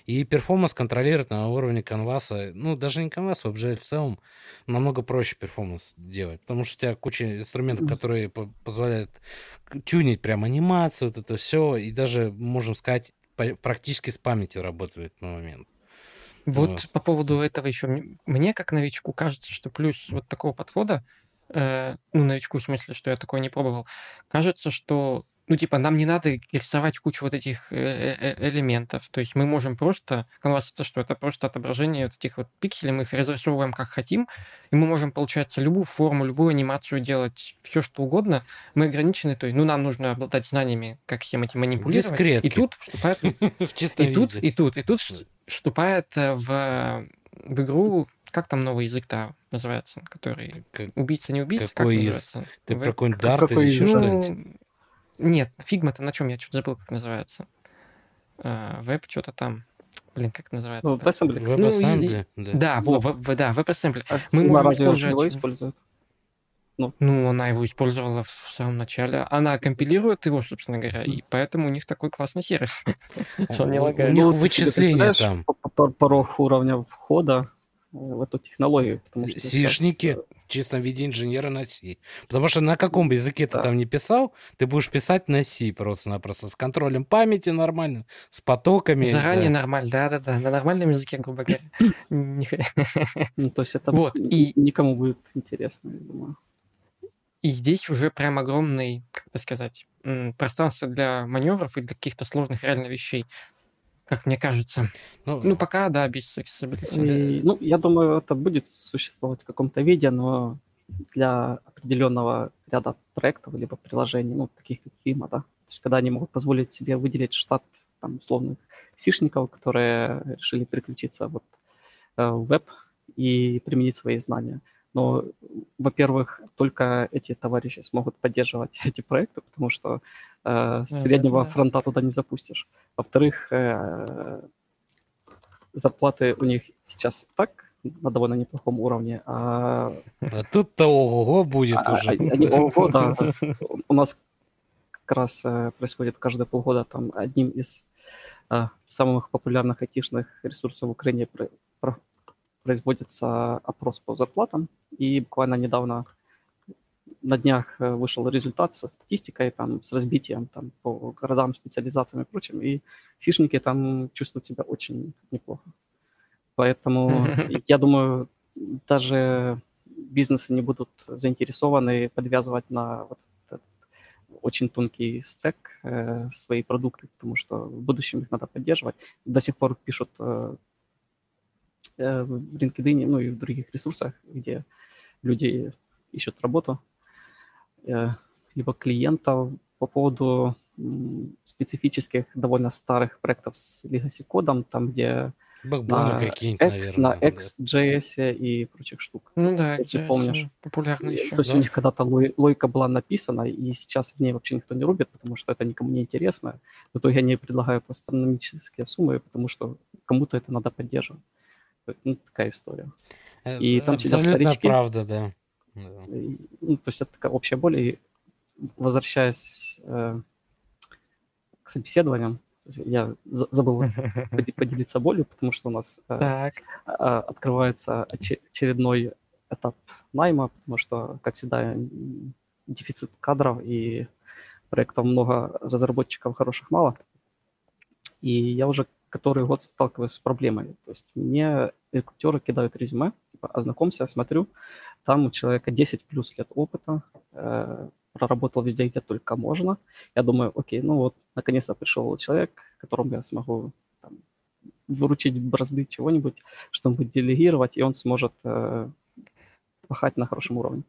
И 0.05 0.23
performance 0.23 0.73
контролировать 0.73 1.29
на 1.29 1.47
уровне 1.49 1.83
канваса, 1.83 2.51
ну, 2.53 2.75
даже 2.75 3.03
не 3.03 3.09
канваса, 3.09 3.49
WebGL 3.49 3.77
в 3.77 3.81
целом 3.81 4.19
намного 4.67 5.01
проще 5.01 5.35
performance 5.35 5.93
делать, 5.97 6.41
потому 6.41 6.63
что 6.63 6.75
у 6.75 6.79
тебя 6.79 6.95
куча 6.95 7.37
инструментов, 7.39 7.87
которые 7.87 8.29
по 8.29 8.47
позволяют 8.63 9.11
тюнить 9.85 10.21
прям 10.21 10.43
анимацию, 10.43 11.09
вот 11.09 11.17
это 11.17 11.37
все, 11.37 11.77
и 11.77 11.91
даже, 11.91 12.31
можем 12.31 12.75
сказать, 12.75 13.13
практически 13.61 14.09
с 14.09 14.17
памятью 14.17 14.61
работает 14.61 15.13
на 15.21 15.33
момент. 15.33 15.67
Вот, 16.45 16.69
вот. 16.69 16.89
по 16.91 16.99
поводу 16.99 17.39
этого 17.39 17.67
еще, 17.67 17.87
мне 18.25 18.53
как 18.53 18.71
новичку 18.71 19.13
кажется, 19.13 19.51
что 19.51 19.69
плюс 19.69 20.09
вот 20.09 20.27
такого 20.27 20.53
подхода, 20.53 21.03
э, 21.49 21.95
ну, 22.13 22.23
новичку 22.23 22.59
в 22.59 22.63
смысле, 22.63 22.93
что 22.93 23.09
я 23.09 23.17
такое 23.17 23.39
не 23.39 23.49
пробовал, 23.49 23.87
кажется, 24.27 24.69
что 24.69 25.25
ну, 25.47 25.55
типа, 25.55 25.77
нам 25.77 25.97
не 25.97 26.05
надо 26.05 26.37
рисовать 26.51 26.97
кучу 26.99 27.23
вот 27.23 27.33
этих 27.33 27.71
э, 27.71 27.75
э, 27.75 28.35
э, 28.37 28.49
элементов. 28.49 29.07
То 29.09 29.19
есть 29.19 29.35
мы 29.35 29.45
можем 29.45 29.77
просто... 29.77 30.27
Canvas 30.43 30.71
это 30.73 30.83
что? 30.83 31.01
Это 31.01 31.15
просто 31.15 31.47
отображение 31.47 32.05
вот 32.05 32.15
этих 32.15 32.37
вот 32.37 32.47
пикселей, 32.59 32.91
мы 32.91 33.03
их 33.03 33.13
разрисовываем 33.13 33.71
как 33.71 33.89
хотим, 33.89 34.27
и 34.71 34.75
мы 34.75 34.87
можем, 34.87 35.11
получается, 35.11 35.61
любую 35.61 35.85
форму, 35.85 36.25
любую 36.25 36.49
анимацию 36.49 36.99
делать, 36.99 37.55
все 37.61 37.81
что 37.81 38.03
угодно. 38.03 38.45
Мы 38.73 38.85
ограничены, 38.85 39.35
то 39.35 39.45
есть, 39.45 39.55
ну, 39.55 39.65
нам 39.65 39.83
нужно 39.83 40.11
обладать 40.11 40.47
знаниями, 40.47 40.99
как 41.05 41.21
всем 41.21 41.43
этим 41.43 41.59
манипулировать. 41.59 42.09
Дискретки. 42.09 42.47
И 42.47 42.49
тут 42.49 42.73
вступает... 42.75 43.23
И 43.23 44.13
тут, 44.13 44.35
и 44.35 44.51
тут, 44.51 44.77
и 44.77 44.83
тут 44.83 44.99
вступает 45.45 46.07
в 46.15 47.07
в 47.45 47.61
игру, 47.61 48.07
как 48.31 48.47
там 48.47 48.61
новый 48.61 48.85
язык-то 48.85 49.35
называется, 49.51 50.01
который 50.09 50.65
как, 50.71 50.89
убийца 50.95 51.31
не 51.33 51.41
убийца, 51.41 51.71
как 51.73 51.87
из... 51.87 52.05
называется? 52.05 52.45
Ты 52.65 52.75
про 52.75 52.85
какой-нибудь 52.85 53.21
Дарт 53.21 53.51
или 53.51 53.65
еще 53.65 53.83
ну, 53.85 53.89
что-нибудь? 53.89 54.57
Нет, 55.17 55.51
фигма-то 55.59 56.03
на 56.03 56.11
чем? 56.11 56.27
Я 56.27 56.37
что-то 56.37 56.57
забыл, 56.57 56.75
как 56.75 56.91
называется. 56.91 57.47
А, 58.39 58.81
веб 58.81 59.03
что-то 59.07 59.31
там. 59.31 59.63
Блин, 60.15 60.31
как 60.31 60.47
это 60.47 60.55
называется? 60.55 60.89
Ну, 60.89 60.97
WebAssembly. 60.97 61.43
WebAssembly, 61.43 62.25
ну, 62.35 62.45
да. 62.45 62.51
Да, 62.53 62.81
во, 62.81 62.99
в, 62.99 63.13
в, 63.13 63.35
да, 63.35 63.51
WebAssembly. 63.51 64.03
А 64.09 64.19
Мы 64.31 64.43
можем 64.43 64.71
использовать... 64.71 65.11
его 65.11 65.27
используют? 65.27 65.75
Ну. 66.77 66.93
ну, 66.99 67.29
она 67.29 67.47
его 67.47 67.63
использовала 67.63 68.23
в 68.23 68.29
самом 68.29 68.77
начале. 68.77 69.25
Она 69.29 69.57
компилирует 69.57 70.25
его, 70.25 70.41
собственно 70.41 70.77
говоря, 70.77 71.03
и 71.03 71.21
поэтому 71.29 71.67
у 71.67 71.69
них 71.69 71.85
такой 71.85 72.09
классный 72.09 72.41
сервис. 72.41 72.83
Что 73.51 73.63
он 73.63 73.71
не 73.71 73.79
лагает. 73.79 74.11
У 74.11 74.13
них 74.13 74.25
вычисления 74.25 75.13
там. 75.13 75.45
Порог 75.97 76.37
уровня 76.37 76.83
входа 76.83 77.49
в 77.93 78.21
эту 78.21 78.39
технологию. 78.39 79.01
Потому 79.05 79.29
что 79.29 79.39
Сишники 79.39 80.13
сейчас... 80.13 80.25
в 80.45 80.51
чистом 80.51 80.81
виде 80.81 81.05
инженера 81.05 81.49
на 81.49 81.65
C. 81.65 81.97
Потому 82.27 82.47
что 82.47 82.61
на 82.61 82.77
каком 82.77 83.09
бы 83.09 83.15
языке 83.15 83.47
да. 83.47 83.57
ты 83.57 83.63
там 83.63 83.77
не 83.77 83.85
писал, 83.85 84.33
ты 84.57 84.67
будешь 84.67 84.89
писать 84.89 85.27
на 85.27 85.43
C 85.43 85.73
просто-напросто. 85.73 86.47
С 86.47 86.55
контролем 86.55 87.05
памяти 87.05 87.49
нормально, 87.49 88.05
с 88.29 88.41
потоками. 88.41 89.05
Заранее 89.05 89.49
да. 89.49 89.59
нормально, 89.59 89.89
да-да-да. 89.89 90.39
На 90.39 90.49
нормальном 90.49 90.89
языке, 90.89 91.17
грубо 91.17 91.43
говоря. 91.43 91.63
Ну, 92.09 93.49
то 93.55 93.61
есть 93.61 93.75
это 93.75 93.91
вот, 93.91 94.15
и... 94.15 94.53
никому 94.55 94.95
будет 94.95 95.19
интересно, 95.33 95.89
я 95.89 95.99
думаю. 95.99 96.37
И 97.41 97.49
здесь 97.49 97.89
уже 97.89 98.09
прям 98.09 98.39
огромный, 98.39 99.03
как 99.11 99.27
это 99.27 99.37
сказать, 99.37 99.85
пространство 100.37 100.87
для 100.87 101.27
маневров 101.27 101.77
и 101.77 101.81
для 101.81 101.95
каких-то 101.95 102.25
сложных 102.25 102.63
реально 102.63 102.87
вещей 102.87 103.25
как 104.05 104.25
мне 104.25 104.37
кажется. 104.37 104.91
Ну, 105.25 105.41
ну 105.43 105.55
пока, 105.55 105.89
да, 105.89 106.07
без 106.07 106.37
accessibility. 106.37 107.41
ну, 107.43 107.57
я 107.59 107.77
думаю, 107.77 108.17
это 108.17 108.35
будет 108.35 108.67
существовать 108.67 109.41
в 109.41 109.45
каком-то 109.45 109.81
виде, 109.81 110.11
но 110.11 110.57
для 111.13 111.59
определенного 111.65 112.51
ряда 112.71 112.95
проектов 113.13 113.53
либо 113.55 113.75
приложений, 113.75 114.35
ну, 114.35 114.47
таких 114.47 114.83
как 114.83 114.93
Vima, 115.03 115.27
да, 115.29 115.39
то 115.39 115.69
есть 115.69 115.79
когда 115.79 115.97
они 115.97 116.11
могут 116.11 116.29
позволить 116.29 116.73
себе 116.73 116.95
выделить 116.97 117.33
штат 117.33 117.63
там 117.99 118.17
условных 118.17 118.57
сишников, 118.95 119.49
которые 119.49 120.21
решили 120.37 120.63
переключиться 120.63 121.27
вот 121.27 121.43
э, 122.17 122.29
в 122.29 122.45
веб 122.45 122.69
и 123.15 123.61
применить 123.65 123.95
свои 123.95 124.19
знания. 124.19 124.61
Но, 124.95 125.25
во-первых, 125.77 126.41
только 126.55 127.09
эти 127.11 127.35
товарищи 127.35 127.81
смогут 127.81 128.15
поддерживать 128.15 128.79
эти 128.85 129.01
проекты, 129.01 129.41
потому 129.41 129.69
что 129.69 130.01
э, 130.45 130.85
среднего 130.87 131.43
да. 131.43 131.49
фронта 131.49 131.81
туда 131.81 132.01
не 132.01 132.11
запустишь. 132.11 132.67
Во-вторых, 132.97 133.51
э, 133.51 134.41
зарплаты 135.73 136.33
у 136.39 136.45
них 136.45 136.71
сейчас 136.87 137.27
так 137.35 137.65
на 137.83 138.09
довольно 138.09 138.35
неплохом 138.35 138.79
уровне. 138.79 139.21
А, 139.25 139.93
а 140.21 140.43
тут-то 140.51 140.85
ого 140.87 141.43
будет 141.43 141.79
а, 141.85 141.93
уже. 141.93 142.11
Они 142.11 142.47
ого, 142.47 142.87
да. 142.87 143.15
У 143.89 143.93
нас 143.93 144.17
как 144.91 145.17
раз 145.17 145.41
э, 145.45 145.71
происходит 145.77 146.17
каждые 146.17 146.47
полгода 146.47 146.85
там 146.85 147.11
одним 147.13 147.49
из 147.49 147.83
э, 148.49 148.67
самых 148.87 149.29
популярных 149.29 149.81
айтишных 149.81 150.27
ресурсов 150.43 150.87
в 150.87 150.91
Украине 150.91 151.27
производится 152.65 153.57
опрос 153.57 153.99
по 153.99 154.15
зарплатам, 154.15 154.67
и 154.97 155.19
буквально 155.19 155.55
недавно 155.55 156.05
на 157.21 157.37
днях 157.37 157.75
э, 157.79 157.95
вышел 157.95 158.27
результат 158.29 158.75
со 158.75 158.87
статистикой, 158.87 159.51
там, 159.51 159.83
с 159.83 159.93
разбитием 159.93 160.47
там, 160.47 160.71
по 160.81 161.11
городам, 161.21 161.53
специализациям 161.53 162.23
и 162.23 162.25
прочим, 162.25 162.61
и 162.61 162.81
фишники 163.19 163.59
там 163.59 164.09
чувствуют 164.13 164.45
себя 164.45 164.63
очень 164.63 165.13
неплохо. 165.31 165.63
Поэтому 166.55 167.27
я 167.67 167.77
думаю, 167.77 168.27
даже 168.87 169.59
бизнесы 169.85 170.53
не 170.53 170.61
будут 170.61 170.89
заинтересованы 171.07 172.09
подвязывать 172.09 172.69
на 172.69 173.03
вот 173.03 173.19
этот 173.47 173.61
очень 174.41 174.69
тонкий 174.69 175.21
стек 175.21 175.55
э, 175.83 176.29
свои 176.29 176.63
продукты, 176.63 177.07
потому 177.17 177.35
что 177.35 177.57
в 177.57 177.81
будущем 177.81 178.21
их 178.21 178.31
надо 178.31 178.47
поддерживать. 178.47 178.95
До 179.25 179.39
сих 179.39 179.55
пор 179.55 179.75
пишут 179.85 180.09
Э, 180.19 180.55
в 181.97 182.55
LinkedIn, 182.55 183.05
ну 183.05 183.19
и 183.19 183.29
в 183.29 183.37
других 183.37 183.73
ресурсах, 183.73 184.13
где 184.25 184.65
люди 185.23 185.73
ищут 186.11 186.35
работу, 186.41 186.79
э, 187.85 188.09
либо 188.55 188.73
клиентов 188.73 189.51
по 189.79 189.87
поводу 189.87 190.55
специфических, 191.45 192.25
довольно 192.35 192.69
старых 192.69 193.19
проектов 193.19 193.55
с 193.55 193.83
legacy 193.85 194.23
кодом, 194.27 194.63
там, 194.63 194.91
где 194.91 195.31
на, 195.63 196.19
X, 196.21 196.97
на 196.97 197.15
XJS 197.15 198.33
и 198.33 198.65
прочих 198.65 199.01
штук. 199.01 199.31
Ну 199.35 199.55
да, 199.55 199.75
если 199.75 200.01
XJS 200.01 200.07
помнишь. 200.07 200.47
популярно 200.61 201.09
еще. 201.09 201.35
То 201.35 201.41
есть 201.41 201.51
да. 201.51 201.57
у 201.57 201.59
них 201.59 201.71
когда-то 201.71 202.03
логика 202.03 202.67
была 202.67 202.87
написана, 202.87 203.43
и 203.43 203.73
сейчас 203.73 204.13
в 204.13 204.19
ней 204.19 204.33
вообще 204.33 204.55
никто 204.55 204.75
не 204.75 204.83
рубит, 204.83 205.09
потому 205.09 205.35
что 205.35 205.51
это 205.51 205.65
никому 205.65 205.89
не 205.89 206.01
интересно. 206.01 206.59
В 206.93 206.99
итоге 206.99 207.19
они 207.19 207.35
предлагают 207.37 207.85
астрономические 207.87 208.85
суммы, 208.85 209.19
потому 209.19 209.47
что 209.47 209.77
кому-то 210.05 210.37
это 210.37 210.51
надо 210.53 210.71
поддерживать. 210.71 211.23
Ну, 212.03 212.15
такая 212.15 212.49
история. 212.49 212.91
Э, 213.43 213.59
и 213.59 213.81
там 213.81 213.99
сидят 213.99 214.21
старички. 214.21 214.67
правда, 214.67 215.05
да. 215.05 215.31
Ну, 215.75 216.77
то 216.77 216.87
есть 216.87 217.01
это 217.01 217.11
такая 217.11 217.31
общая 217.31 217.57
боль. 217.57 217.79
И 217.79 217.99
возвращаясь 218.77 219.79
э, 219.83 220.21
к 221.63 221.69
собеседованиям, 221.69 222.39
я 222.65 223.15
забыл 223.25 223.83
поделиться 224.55 224.99
болью, 224.99 225.25
потому 225.25 225.51
что 225.51 225.69
у 225.69 225.71
нас 225.71 225.99
э, 226.09 226.51
а, 226.85 227.19
открывается 227.19 228.05
очередной 228.05 229.13
этап 229.51 229.75
найма, 230.13 230.47
потому 230.47 230.77
что, 230.77 231.19
как 231.21 231.35
всегда, 231.35 231.75
дефицит 232.65 233.11
кадров 233.19 233.61
и 233.63 234.07
проектов 234.69 235.05
много, 235.05 235.57
разработчиков 235.61 236.35
хороших 236.35 236.71
мало. 236.71 236.97
И 238.21 238.31
я 238.31 238.67
уже 238.67 238.87
который 239.15 239.45
год 239.45 239.61
сталкиваюсь 239.61 240.11
с 240.11 240.19
проблемой. 240.19 240.75
То 240.83 240.91
есть 240.91 241.05
мне 241.15 241.71
рекрутеры 241.93 242.41
кидают 242.41 242.75
резюме, 242.75 243.13
типа, 243.31 243.47
ознакомься, 243.47 244.07
смотрю, 244.07 244.47
там 245.05 245.25
у 245.25 245.31
человека 245.31 245.71
10 245.71 246.03
плюс 246.03 246.37
лет 246.37 246.47
опыта, 246.53 247.01
э, 247.31 247.89
проработал 248.11 248.61
везде, 248.61 248.87
где 248.87 248.99
только 248.99 249.37
можно. 249.37 249.77
Я 250.15 250.23
думаю, 250.23 250.51
окей, 250.53 250.81
ну 250.81 250.95
вот, 250.95 251.15
наконец-то 251.33 251.75
пришел 251.75 252.17
человек, 252.17 252.61
которому 252.77 253.11
я 253.13 253.23
смогу 253.23 253.71
там, 254.01 254.17
выручить 254.89 255.39
бразды 255.39 255.85
чего-нибудь, 255.85 256.35
что 256.71 256.89
он 256.89 256.95
будет 256.95 257.13
делегировать, 257.13 257.77
и 257.77 257.83
он 257.83 257.93
сможет 257.93 258.33
э, 258.43 258.89
пахать 259.87 260.17
на 260.17 260.25
хорошем 260.25 260.57
уровне. 260.57 260.83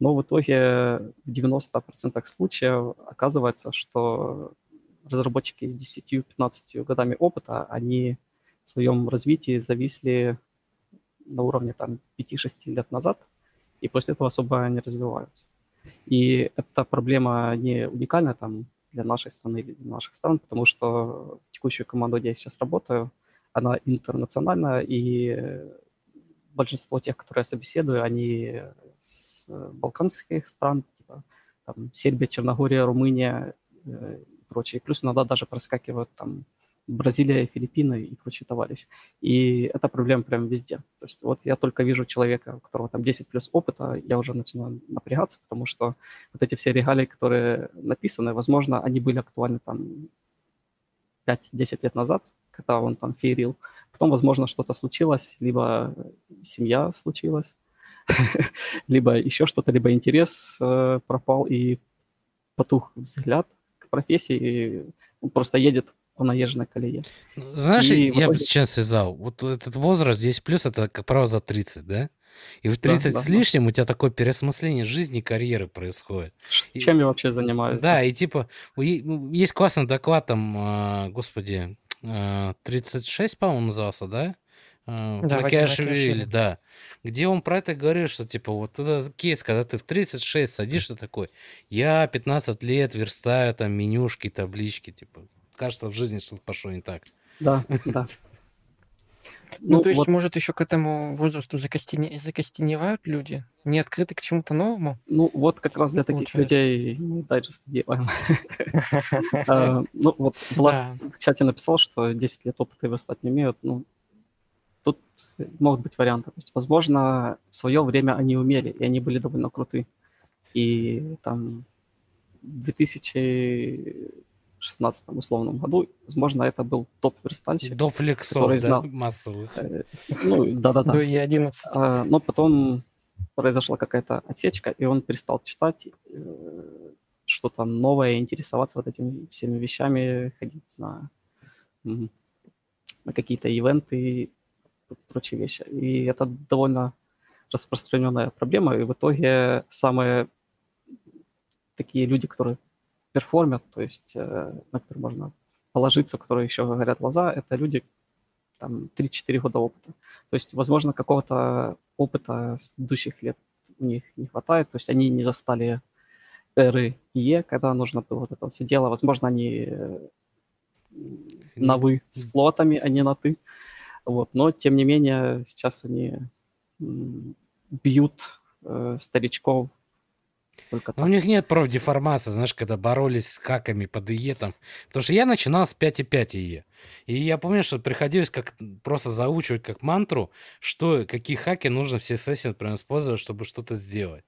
Но 0.00 0.16
в 0.16 0.22
итоге 0.22 1.12
в 1.24 1.30
90% 1.30 2.26
случаев 2.26 2.96
оказывается, 3.06 3.70
что 3.70 4.54
разработчики 5.08 5.68
с 5.68 5.98
10-15 5.98 6.84
годами 6.84 7.16
опыта, 7.18 7.64
они 7.64 8.16
в 8.64 8.70
своем 8.70 9.08
развитии 9.08 9.58
зависли 9.58 10.38
на 11.26 11.42
уровне 11.42 11.72
там 11.72 11.98
5-6 12.18 12.48
лет 12.66 12.90
назад, 12.90 13.18
и 13.80 13.88
после 13.88 14.12
этого 14.12 14.28
особо 14.28 14.68
не 14.68 14.80
развиваются. 14.80 15.46
И 16.06 16.50
эта 16.56 16.84
проблема 16.84 17.54
не 17.56 17.88
уникальна 17.88 18.34
там 18.34 18.66
для 18.92 19.04
нашей 19.04 19.30
страны 19.30 19.58
или 19.58 19.72
для 19.72 19.90
наших 19.90 20.14
стран, 20.14 20.38
потому 20.38 20.66
что 20.66 21.40
текущую 21.50 21.86
команду, 21.86 22.18
где 22.18 22.28
я 22.28 22.34
сейчас 22.34 22.58
работаю, 22.58 23.10
она 23.52 23.78
интернациональная, 23.84 24.80
и 24.80 25.60
большинство 26.54 27.00
тех, 27.00 27.16
которые 27.16 27.40
я 27.40 27.44
собеседую, 27.44 28.02
они 28.02 28.62
с 29.00 29.46
балканских 29.48 30.48
стран, 30.48 30.82
типа 30.98 31.22
там, 31.64 31.90
Сербия, 31.94 32.26
Черногория, 32.26 32.84
Румыния 32.84 33.54
э, 33.86 34.18
прочее. 34.50 34.80
Плюс 34.84 35.04
иногда 35.04 35.24
даже 35.24 35.46
проскакивают 35.46 36.10
там 36.16 36.44
Бразилия, 36.90 37.46
Филиппины 37.46 38.02
и 38.02 38.16
прочие 38.16 38.46
товарищи. 38.46 38.86
И 39.20 39.62
это 39.62 39.88
проблема 39.88 40.22
прямо 40.22 40.46
везде. 40.46 40.78
То 40.98 41.06
есть 41.06 41.22
вот 41.22 41.40
я 41.44 41.56
только 41.56 41.84
вижу 41.84 42.04
человека, 42.04 42.56
у 42.56 42.60
которого 42.60 42.88
там 42.88 43.02
10 43.02 43.28
плюс 43.28 43.48
опыта, 43.52 44.00
я 44.04 44.18
уже 44.18 44.34
начинаю 44.34 44.80
напрягаться, 44.88 45.38
потому 45.48 45.66
что 45.66 45.94
вот 46.32 46.42
эти 46.42 46.56
все 46.56 46.72
регалии, 46.72 47.04
которые 47.04 47.70
написаны, 47.74 48.34
возможно, 48.34 48.80
они 48.80 49.00
были 49.00 49.18
актуальны 49.18 49.60
там 49.64 50.08
5-10 51.26 51.78
лет 51.82 51.94
назад, 51.94 52.24
когда 52.50 52.80
он 52.80 52.96
там 52.96 53.14
феерил. 53.14 53.56
Потом, 53.92 54.10
возможно, 54.10 54.46
что-то 54.46 54.74
случилось, 54.74 55.36
либо 55.40 55.94
семья 56.42 56.90
случилась, 56.92 57.56
либо 58.88 59.16
еще 59.16 59.46
что-то, 59.46 59.70
либо 59.70 59.92
интерес 59.92 60.58
э, 60.60 61.00
пропал 61.06 61.44
и 61.44 61.78
потух 62.56 62.90
взгляд– 62.96 63.46
профессии, 63.90 64.36
и 64.36 64.84
он 65.20 65.30
просто 65.30 65.58
едет 65.58 65.92
по 66.14 66.24
наезженной 66.24 66.66
колее. 66.66 67.02
Знаешь, 67.36 67.90
и 67.90 68.08
я 68.08 68.28
бы 68.28 68.36
сейчас 68.36 68.72
связал, 68.72 69.14
вот 69.14 69.42
этот 69.42 69.74
возраст 69.76 70.20
10 70.20 70.44
плюс, 70.44 70.66
это, 70.66 70.88
как 70.88 71.06
правило, 71.06 71.26
за 71.26 71.40
30, 71.40 71.86
да? 71.86 72.10
И 72.62 72.68
в 72.68 72.78
30 72.78 73.04
да, 73.04 73.10
да, 73.12 73.20
с 73.20 73.28
лишним 73.28 73.64
да. 73.64 73.68
у 73.68 73.70
тебя 73.70 73.84
такое 73.86 74.10
переосмысление 74.10 74.84
жизни, 74.84 75.20
карьеры 75.20 75.66
происходит. 75.66 76.34
Чем 76.74 76.96
и, 76.96 77.00
я 77.00 77.06
вообще 77.06 77.32
занимаюсь? 77.32 77.80
Да, 77.80 77.94
да, 77.94 78.02
и 78.02 78.12
типа, 78.12 78.48
ну, 78.76 79.32
есть 79.32 79.52
классный 79.52 79.86
доклад 79.86 80.26
там, 80.26 80.54
а, 80.56 81.08
господи, 81.08 81.76
36, 82.00 83.38
по-моему, 83.38 83.66
назывался, 83.66 84.06
да? 84.06 84.36
Да, 84.96 85.40
Вадим 85.40 85.42
Лакиашвили, 85.42 86.24
да. 86.24 86.58
Где 87.02 87.26
он 87.26 87.42
про 87.42 87.58
это 87.58 87.74
говорит, 87.74 88.10
что 88.10 88.26
типа 88.26 88.52
вот 88.52 88.78
этот 88.78 89.14
кейс, 89.14 89.42
когда 89.42 89.64
ты 89.64 89.78
в 89.78 89.82
36 89.82 90.52
садишься 90.52 90.96
такой, 90.96 91.30
я 91.68 92.06
15 92.06 92.62
лет 92.62 92.94
верстаю 92.94 93.54
там 93.54 93.72
менюшки, 93.72 94.28
таблички, 94.28 94.90
типа, 94.90 95.22
кажется, 95.56 95.88
в 95.88 95.92
жизни 95.92 96.18
что-то 96.18 96.42
пошло 96.42 96.70
не 96.70 96.80
так. 96.80 97.04
Да, 97.38 97.64
да. 97.84 98.06
Ну, 99.58 99.76
ну, 99.76 99.82
то 99.82 99.88
есть, 99.88 99.98
вот, 99.98 100.08
может, 100.08 100.36
еще 100.36 100.52
к 100.52 100.60
этому 100.60 101.14
возрасту 101.16 101.58
закостене... 101.58 102.18
закостеневают 102.18 103.06
люди, 103.06 103.44
не 103.64 103.78
открыты 103.78 104.14
к 104.14 104.20
чему-то 104.20 104.54
новому? 104.54 104.98
Ну, 105.06 105.30
вот 105.34 105.60
как 105.60 105.76
раз 105.76 105.92
для 105.92 106.04
таких 106.04 106.34
людей 106.34 106.96
мы 106.98 107.22
дайджест 107.22 107.62
делаем. 107.66 108.08
А, 109.48 109.82
ну, 109.92 110.14
вот 110.18 110.36
Влад 110.52 110.96
в 111.14 111.18
чате 111.18 111.44
написал, 111.44 111.78
что 111.78 112.12
10 112.12 112.44
лет 112.44 112.54
опыта 112.58 112.86
верстать 112.86 113.22
не 113.22 113.30
имеют. 113.30 113.58
Ну, 113.62 113.84
тут 114.92 115.60
могут 115.60 115.80
быть 115.80 115.98
варианты. 115.98 116.30
То 116.30 116.38
есть, 116.38 116.50
возможно, 116.54 117.38
в 117.50 117.56
свое 117.56 117.82
время 117.82 118.16
они 118.16 118.36
умели, 118.36 118.70
и 118.70 118.84
они 118.84 119.00
были 119.00 119.18
довольно 119.18 119.50
крутые. 119.50 119.86
И 120.54 121.16
там 121.22 121.64
в 122.42 122.62
2000 122.62 124.20
16 124.60 125.08
условном 125.08 125.58
году, 125.58 125.88
возможно, 126.04 126.42
это 126.42 126.62
был 126.62 126.86
топ-верстальщик. 127.00 127.74
До 127.74 127.88
флексов, 127.88 128.48
да, 128.48 128.58
знал... 128.58 128.82
массовых. 128.84 129.56
Э, 129.56 129.84
ну, 130.22 130.44
да-да-да. 130.44 130.92
До 130.92 131.02
Е11. 131.02 131.52
А, 131.74 132.04
но 132.04 132.20
потом 132.20 132.84
произошла 133.34 133.76
какая-то 133.76 134.22
отсечка, 134.26 134.70
и 134.70 134.84
он 134.84 135.00
перестал 135.00 135.40
читать 135.42 135.88
э, 136.12 136.92
что-то 137.24 137.64
новое, 137.64 138.18
интересоваться 138.18 138.78
вот 138.78 138.86
этими 138.86 139.26
всеми 139.30 139.58
вещами, 139.58 140.32
ходить 140.38 140.64
на, 140.76 141.10
на 141.84 143.12
какие-то 143.14 143.48
ивенты 143.48 143.96
и 143.96 144.30
прочие 145.08 145.40
вещи. 145.40 145.62
И 145.62 146.04
это 146.04 146.26
довольно 146.26 146.92
распространенная 147.52 148.30
проблема, 148.30 148.76
и 148.76 148.84
в 148.84 148.92
итоге 148.92 149.64
самые 149.68 150.28
такие 151.76 152.06
люди, 152.06 152.26
которые 152.26 152.58
перформят, 153.12 153.62
то 153.74 153.80
есть 153.80 154.12
э, 154.14 154.52
на 154.72 154.80
которые 154.80 155.02
можно 155.02 155.32
положиться, 155.72 156.18
которые 156.18 156.44
еще 156.44 156.64
горят 156.76 156.98
глаза, 156.98 157.32
это 157.32 157.56
люди, 157.56 157.82
там, 158.58 158.90
3-4 158.96 159.38
года 159.40 159.58
опыта. 159.58 159.92
То 160.30 160.34
есть, 160.34 160.54
возможно, 160.54 160.92
какого-то 160.92 161.76
опыта 161.96 162.56
с 162.60 162.68
предыдущих 162.68 163.22
лет 163.22 163.36
у 163.78 163.84
них 163.84 164.02
не 164.16 164.26
хватает, 164.26 164.70
то 164.70 164.76
есть 164.76 164.90
они 164.90 165.08
не 165.08 165.22
застали 165.22 165.80
эры 166.56 166.96
ИЕ, 167.14 167.42
когда 167.42 167.74
нужно 167.74 168.02
было 168.02 168.20
вот 168.20 168.32
это 168.32 168.48
все 168.48 168.64
дело. 168.64 168.88
Возможно, 168.88 169.28
они 169.28 169.66
э, 169.68 170.08
на 171.56 171.76
«вы» 171.76 172.02
с 172.10 172.24
флотами, 172.30 172.78
а 172.78 172.88
не 172.88 173.02
на 173.02 173.14
«ты». 173.14 173.36
Вот. 174.04 174.30
Но, 174.34 174.50
тем 174.50 174.76
не 174.76 174.84
менее, 174.84 175.44
сейчас 175.46 175.84
они 175.84 176.18
бьют 176.78 178.40
э, 178.64 178.96
старичков 179.00 179.70
только 180.68 180.92
Но 180.96 181.04
у 181.04 181.08
них 181.08 181.24
нет 181.24 181.48
профдеформации, 181.48 182.30
знаешь, 182.30 182.54
когда 182.54 182.76
боролись 182.76 183.28
с 183.28 183.38
хаками 183.38 183.86
под 183.86 184.10
ИЕ 184.10 184.34
там. 184.34 184.54
Потому 184.88 185.02
что 185.02 185.12
я 185.12 185.26
начинал 185.26 185.66
с 185.66 185.74
5.5 185.74 186.36
ИЕ. 186.36 186.64
И 187.06 187.16
я 187.16 187.38
помню, 187.38 187.62
что 187.62 187.78
приходилось 187.78 188.30
как 188.30 188.54
просто 188.82 189.10
заучивать 189.10 189.62
как 189.62 189.82
мантру, 189.82 190.30
что, 190.60 191.04
какие 191.06 191.36
хаки 191.36 191.68
нужно 191.68 191.98
в 191.98 192.02
CSS, 192.02 192.48
например, 192.48 192.74
использовать, 192.74 193.20
чтобы 193.20 193.44
что-то 193.44 193.74
сделать. 193.74 194.24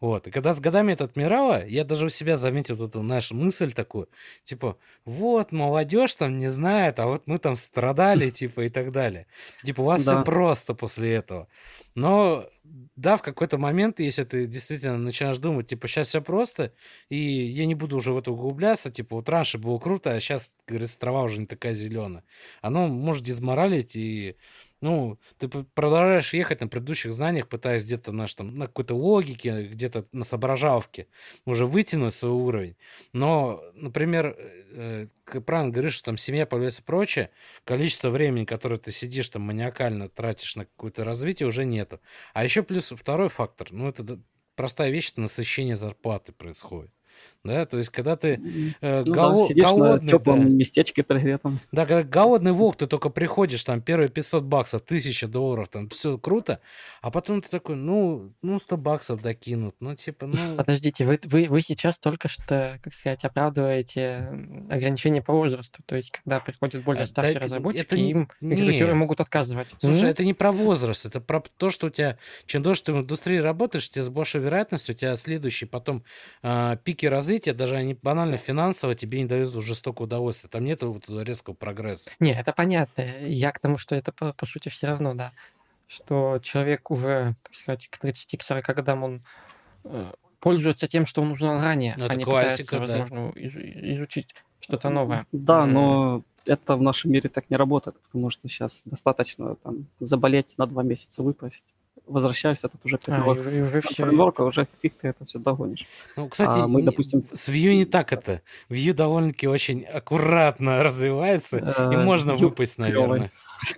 Вот. 0.00 0.26
И 0.26 0.30
когда 0.30 0.52
с 0.52 0.60
годами 0.60 0.92
это 0.92 1.04
отмирало, 1.04 1.66
я 1.66 1.84
даже 1.84 2.06
у 2.06 2.08
себя 2.08 2.36
заметил 2.36 2.74
эту, 2.74 3.00
знаешь, 3.00 3.30
мысль 3.30 3.72
такую, 3.72 4.08
типа, 4.42 4.76
вот, 5.04 5.52
молодежь 5.52 6.14
там 6.14 6.38
не 6.38 6.50
знает, 6.50 6.98
а 6.98 7.06
вот 7.06 7.26
мы 7.26 7.38
там 7.38 7.56
страдали, 7.56 8.30
типа, 8.44 8.62
и 8.62 8.68
так 8.68 8.92
далее. 8.92 9.26
Типа, 9.64 9.80
у 9.82 9.84
вас 9.84 10.04
да. 10.04 10.16
все 10.16 10.24
просто 10.24 10.74
после 10.74 11.14
этого. 11.14 11.48
Но, 11.94 12.48
да, 12.96 13.16
в 13.16 13.22
какой-то 13.22 13.56
момент, 13.56 14.00
если 14.00 14.24
ты 14.24 14.46
действительно 14.46 14.98
начинаешь 14.98 15.38
думать, 15.38 15.68
типа, 15.68 15.86
сейчас 15.86 16.08
все 16.08 16.20
просто, 16.20 16.72
и 17.08 17.16
я 17.16 17.66
не 17.66 17.74
буду 17.74 17.96
уже 17.96 18.12
в 18.12 18.18
это 18.18 18.32
углубляться, 18.32 18.90
типа, 18.90 19.16
вот 19.16 19.28
раньше 19.28 19.58
было 19.58 19.78
круто, 19.78 20.10
а 20.10 20.20
сейчас, 20.20 20.54
говорится, 20.66 20.98
трава 20.98 21.22
уже 21.22 21.40
не 21.40 21.46
такая 21.46 21.72
зеленая. 21.72 22.24
Оно 22.62 22.88
может 22.88 23.22
дезморалить 23.22 23.96
и 23.96 24.36
ну, 24.84 25.18
ты 25.38 25.48
продолжаешь 25.48 26.34
ехать 26.34 26.60
на 26.60 26.68
предыдущих 26.68 27.14
знаниях, 27.14 27.48
пытаясь 27.48 27.86
где-то 27.86 28.12
наш, 28.12 28.34
там, 28.34 28.58
на 28.58 28.66
какой-то 28.66 28.94
логике, 28.94 29.62
где-то 29.62 30.06
на 30.12 30.24
соображалке 30.24 31.06
уже 31.46 31.64
вытянуть 31.64 32.12
свой 32.12 32.32
уровень. 32.32 32.76
Но, 33.14 33.64
например, 33.72 34.36
э, 34.38 35.06
правильно 35.46 35.72
говоришь, 35.72 35.94
что 35.94 36.04
там 36.04 36.18
семья 36.18 36.44
появляется 36.44 36.82
прочее, 36.82 37.30
количество 37.64 38.10
времени, 38.10 38.44
которое 38.44 38.76
ты 38.76 38.90
сидишь 38.90 39.30
там 39.30 39.40
маниакально 39.40 40.10
тратишь 40.10 40.54
на 40.54 40.66
какое-то 40.66 41.02
развитие, 41.02 41.46
уже 41.46 41.64
нету. 41.64 41.98
А 42.34 42.44
еще 42.44 42.62
плюс 42.62 42.92
второй 42.94 43.30
фактор, 43.30 43.68
ну, 43.70 43.88
это 43.88 44.20
простая 44.54 44.90
вещь, 44.90 45.12
это 45.12 45.22
насыщение 45.22 45.76
зарплаты 45.76 46.32
происходит. 46.32 46.92
Да, 47.44 47.66
то 47.66 47.76
есть, 47.76 47.90
когда 47.90 48.16
ты 48.16 48.40
э, 48.80 49.04
ну, 49.06 49.14
гол... 49.14 49.48
да, 49.48 49.54
голодный, 49.54 50.00
на 50.00 50.10
теплом 50.10 50.42
да. 50.44 50.48
местечке 50.48 51.02
пригретом. 51.02 51.60
Да, 51.72 51.84
когда 51.84 52.02
голодный 52.02 52.52
волк, 52.52 52.76
ты 52.76 52.86
только 52.86 53.10
приходишь, 53.10 53.62
там, 53.64 53.82
первые 53.82 54.08
500 54.08 54.44
баксов, 54.44 54.80
1000 54.82 55.28
долларов, 55.28 55.68
там, 55.68 55.90
все 55.90 56.16
круто, 56.16 56.60
а 57.02 57.10
потом 57.10 57.42
ты 57.42 57.50
такой, 57.50 57.76
ну, 57.76 58.32
ну 58.40 58.58
100 58.58 58.76
баксов 58.78 59.20
докинут, 59.20 59.76
ну, 59.80 59.94
типа, 59.94 60.26
ну... 60.26 60.56
Подождите, 60.56 61.04
вы, 61.04 61.20
вы, 61.24 61.48
вы 61.50 61.60
сейчас 61.60 61.98
только 61.98 62.28
что, 62.28 62.78
как 62.82 62.94
сказать, 62.94 63.22
оправдываете 63.26 64.28
ограничения 64.70 65.20
по 65.20 65.34
возрасту, 65.34 65.82
то 65.84 65.96
есть, 65.96 66.12
когда 66.12 66.40
приходят 66.40 66.82
более 66.82 67.02
а, 67.02 67.06
старшие 67.06 67.34
да, 67.34 67.40
разработчики, 67.40 67.82
это 67.82 67.96
им 67.96 68.30
не... 68.40 68.94
могут 68.94 69.20
отказывать. 69.20 69.68
Слушай, 69.78 70.04
mm-hmm. 70.04 70.10
это 70.10 70.24
не 70.24 70.32
про 70.32 70.50
возраст, 70.50 71.04
это 71.04 71.20
про 71.20 71.42
то, 71.58 71.68
что 71.68 71.88
у 71.88 71.90
тебя, 71.90 72.16
чем 72.46 72.62
дольше 72.62 72.84
ты 72.84 72.92
в 72.92 72.96
индустрии 72.96 73.36
работаешь, 73.36 73.90
тем 73.90 74.02
с 74.02 74.08
большей 74.08 74.40
вероятностью 74.40 74.94
у 74.94 74.98
тебя 74.98 75.14
следующий 75.16 75.66
потом 75.66 76.04
э, 76.42 76.78
пики 76.84 77.03
развития 77.08 77.34
развития, 77.34 77.52
даже 77.54 77.76
они 77.76 77.94
банально 77.94 78.36
финансово 78.36 78.94
тебе 78.94 79.20
не 79.20 79.26
дают 79.26 79.54
уже 79.54 79.74
столько 79.74 80.02
удовольствия. 80.02 80.48
Там 80.50 80.64
нет 80.64 80.82
вот 80.82 81.08
резкого 81.08 81.54
прогресса. 81.54 82.10
Не, 82.20 82.32
это 82.32 82.52
понятно. 82.52 83.02
Я 83.26 83.50
к 83.50 83.58
тому, 83.58 83.78
что 83.78 83.94
это 83.94 84.12
по, 84.12 84.32
по 84.32 84.46
сути 84.46 84.68
все 84.68 84.86
равно, 84.86 85.14
да. 85.14 85.32
Что 85.86 86.38
человек 86.42 86.90
уже, 86.90 87.34
так 87.42 87.54
сказать, 87.54 87.88
к 87.88 88.02
30-40 88.02 88.74
годам 88.74 89.04
он 89.04 89.22
э, 89.84 90.12
пользуется 90.40 90.88
тем, 90.88 91.06
что 91.06 91.22
он 91.22 91.32
узнал 91.32 91.60
ранее, 91.60 91.94
ну, 91.98 92.06
а 92.08 92.14
не 92.14 92.24
классика, 92.24 92.78
пытается, 92.78 92.94
да. 92.94 92.98
возможно, 93.00 93.38
из, 93.38 93.56
изучить 93.96 94.34
что-то 94.60 94.88
новое. 94.88 95.26
Да, 95.32 95.66
но 95.66 96.22
это 96.46 96.76
в 96.76 96.82
нашем 96.82 97.12
мире 97.12 97.28
так 97.28 97.50
не 97.50 97.56
работает, 97.56 97.96
потому 98.00 98.30
что 98.30 98.48
сейчас 98.48 98.82
достаточно 98.84 99.56
там 99.56 99.86
заболеть 100.00 100.56
на 100.56 100.66
два 100.66 100.82
месяца 100.82 101.22
выпасть 101.22 101.73
возвращаюсь, 102.06 102.58
этот 102.64 102.84
уже 102.84 102.98
а, 103.06 103.34
и, 103.34 103.56
и 103.56 103.62
уже 103.62 103.80
все. 103.80 104.04
уже 104.06 104.66
фиг 104.82 104.94
ты 105.00 105.08
это 105.08 105.24
все 105.24 105.38
догонишь. 105.38 105.86
Ну, 106.16 106.28
кстати, 106.28 106.60
а 106.60 106.66
мы, 106.66 106.82
допустим... 106.82 107.24
с 107.32 107.48
Vue 107.48 107.74
не 107.74 107.84
так 107.84 108.12
это. 108.12 108.42
Vue 108.68 108.92
довольно-таки 108.92 109.46
очень 109.48 109.84
аккуратно 109.84 110.82
развивается, 110.82 111.58
и 111.58 111.94
э, 111.94 112.04
можно 112.04 112.34
выпасть, 112.34 112.78
наверное. 112.78 113.30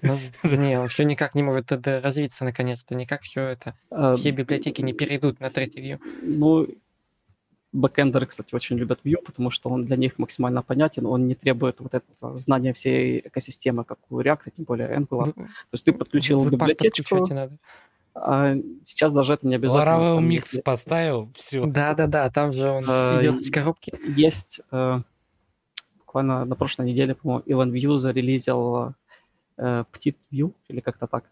Ну, 0.03 0.19
не, 0.43 0.79
он 0.79 0.89
все 0.89 1.05
никак 1.05 1.35
не 1.35 1.43
может 1.43 1.71
развиться 1.71 2.45
наконец-то, 2.45 2.95
никак 2.95 3.23
все 3.23 3.43
это, 3.43 3.75
а, 3.91 4.17
все 4.17 4.31
библиотеки 4.31 4.83
не 4.83 4.93
перейдут 4.93 5.41
на 5.41 5.51
третий 5.51 5.81
Vue. 5.81 6.01
Ну, 6.23 6.69
бэкэндеры, 7.77 8.27
кстати, 8.27 8.55
очень 8.55 8.77
любят 8.77 9.01
Vue, 9.05 9.23
потому 9.25 9.51
что 9.51 9.69
он 9.71 9.85
для 9.85 9.97
них 9.97 10.19
максимально 10.19 10.63
понятен, 10.63 11.07
он 11.07 11.27
не 11.29 11.35
требует 11.35 11.81
вот 11.81 11.95
этого 11.95 12.37
знания 12.37 12.73
всей 12.73 13.21
экосистемы, 13.21 13.85
как 13.85 13.99
у 14.11 14.21
React, 14.21 14.53
тем 14.57 14.65
более 14.65 14.89
Angular. 14.89 15.33
То 15.33 15.49
есть 15.73 15.85
ты 15.85 15.93
подключил 15.93 16.49
библиотечку, 16.49 17.27
надо. 17.33 17.57
А 18.19 18.55
сейчас 18.85 19.13
даже 19.13 19.35
это 19.35 19.47
не 19.47 19.57
обязательно. 19.57 19.91
Laravel 19.91 20.21
микс 20.21 20.47
если... 20.47 20.63
поставил, 20.63 21.31
все. 21.35 21.67
Да-да-да, 21.67 22.31
там 22.31 22.53
же 22.53 22.67
он 22.69 22.85
а, 22.89 23.21
идет 23.21 23.41
из 23.41 23.51
коробки. 23.51 23.93
Есть, 24.07 24.63
а, 24.71 25.03
буквально 25.99 26.47
на 26.47 26.57
прошлой 26.57 26.87
неделе, 26.87 27.15
по-моему, 27.15 27.43
Иван 27.45 27.75
View 27.75 27.99
зарелизил 27.99 28.95
а, 29.59 29.85
Petit 29.93 30.17
View, 30.33 30.55
или 30.69 30.81
как-то 30.81 31.07
так. 31.07 31.25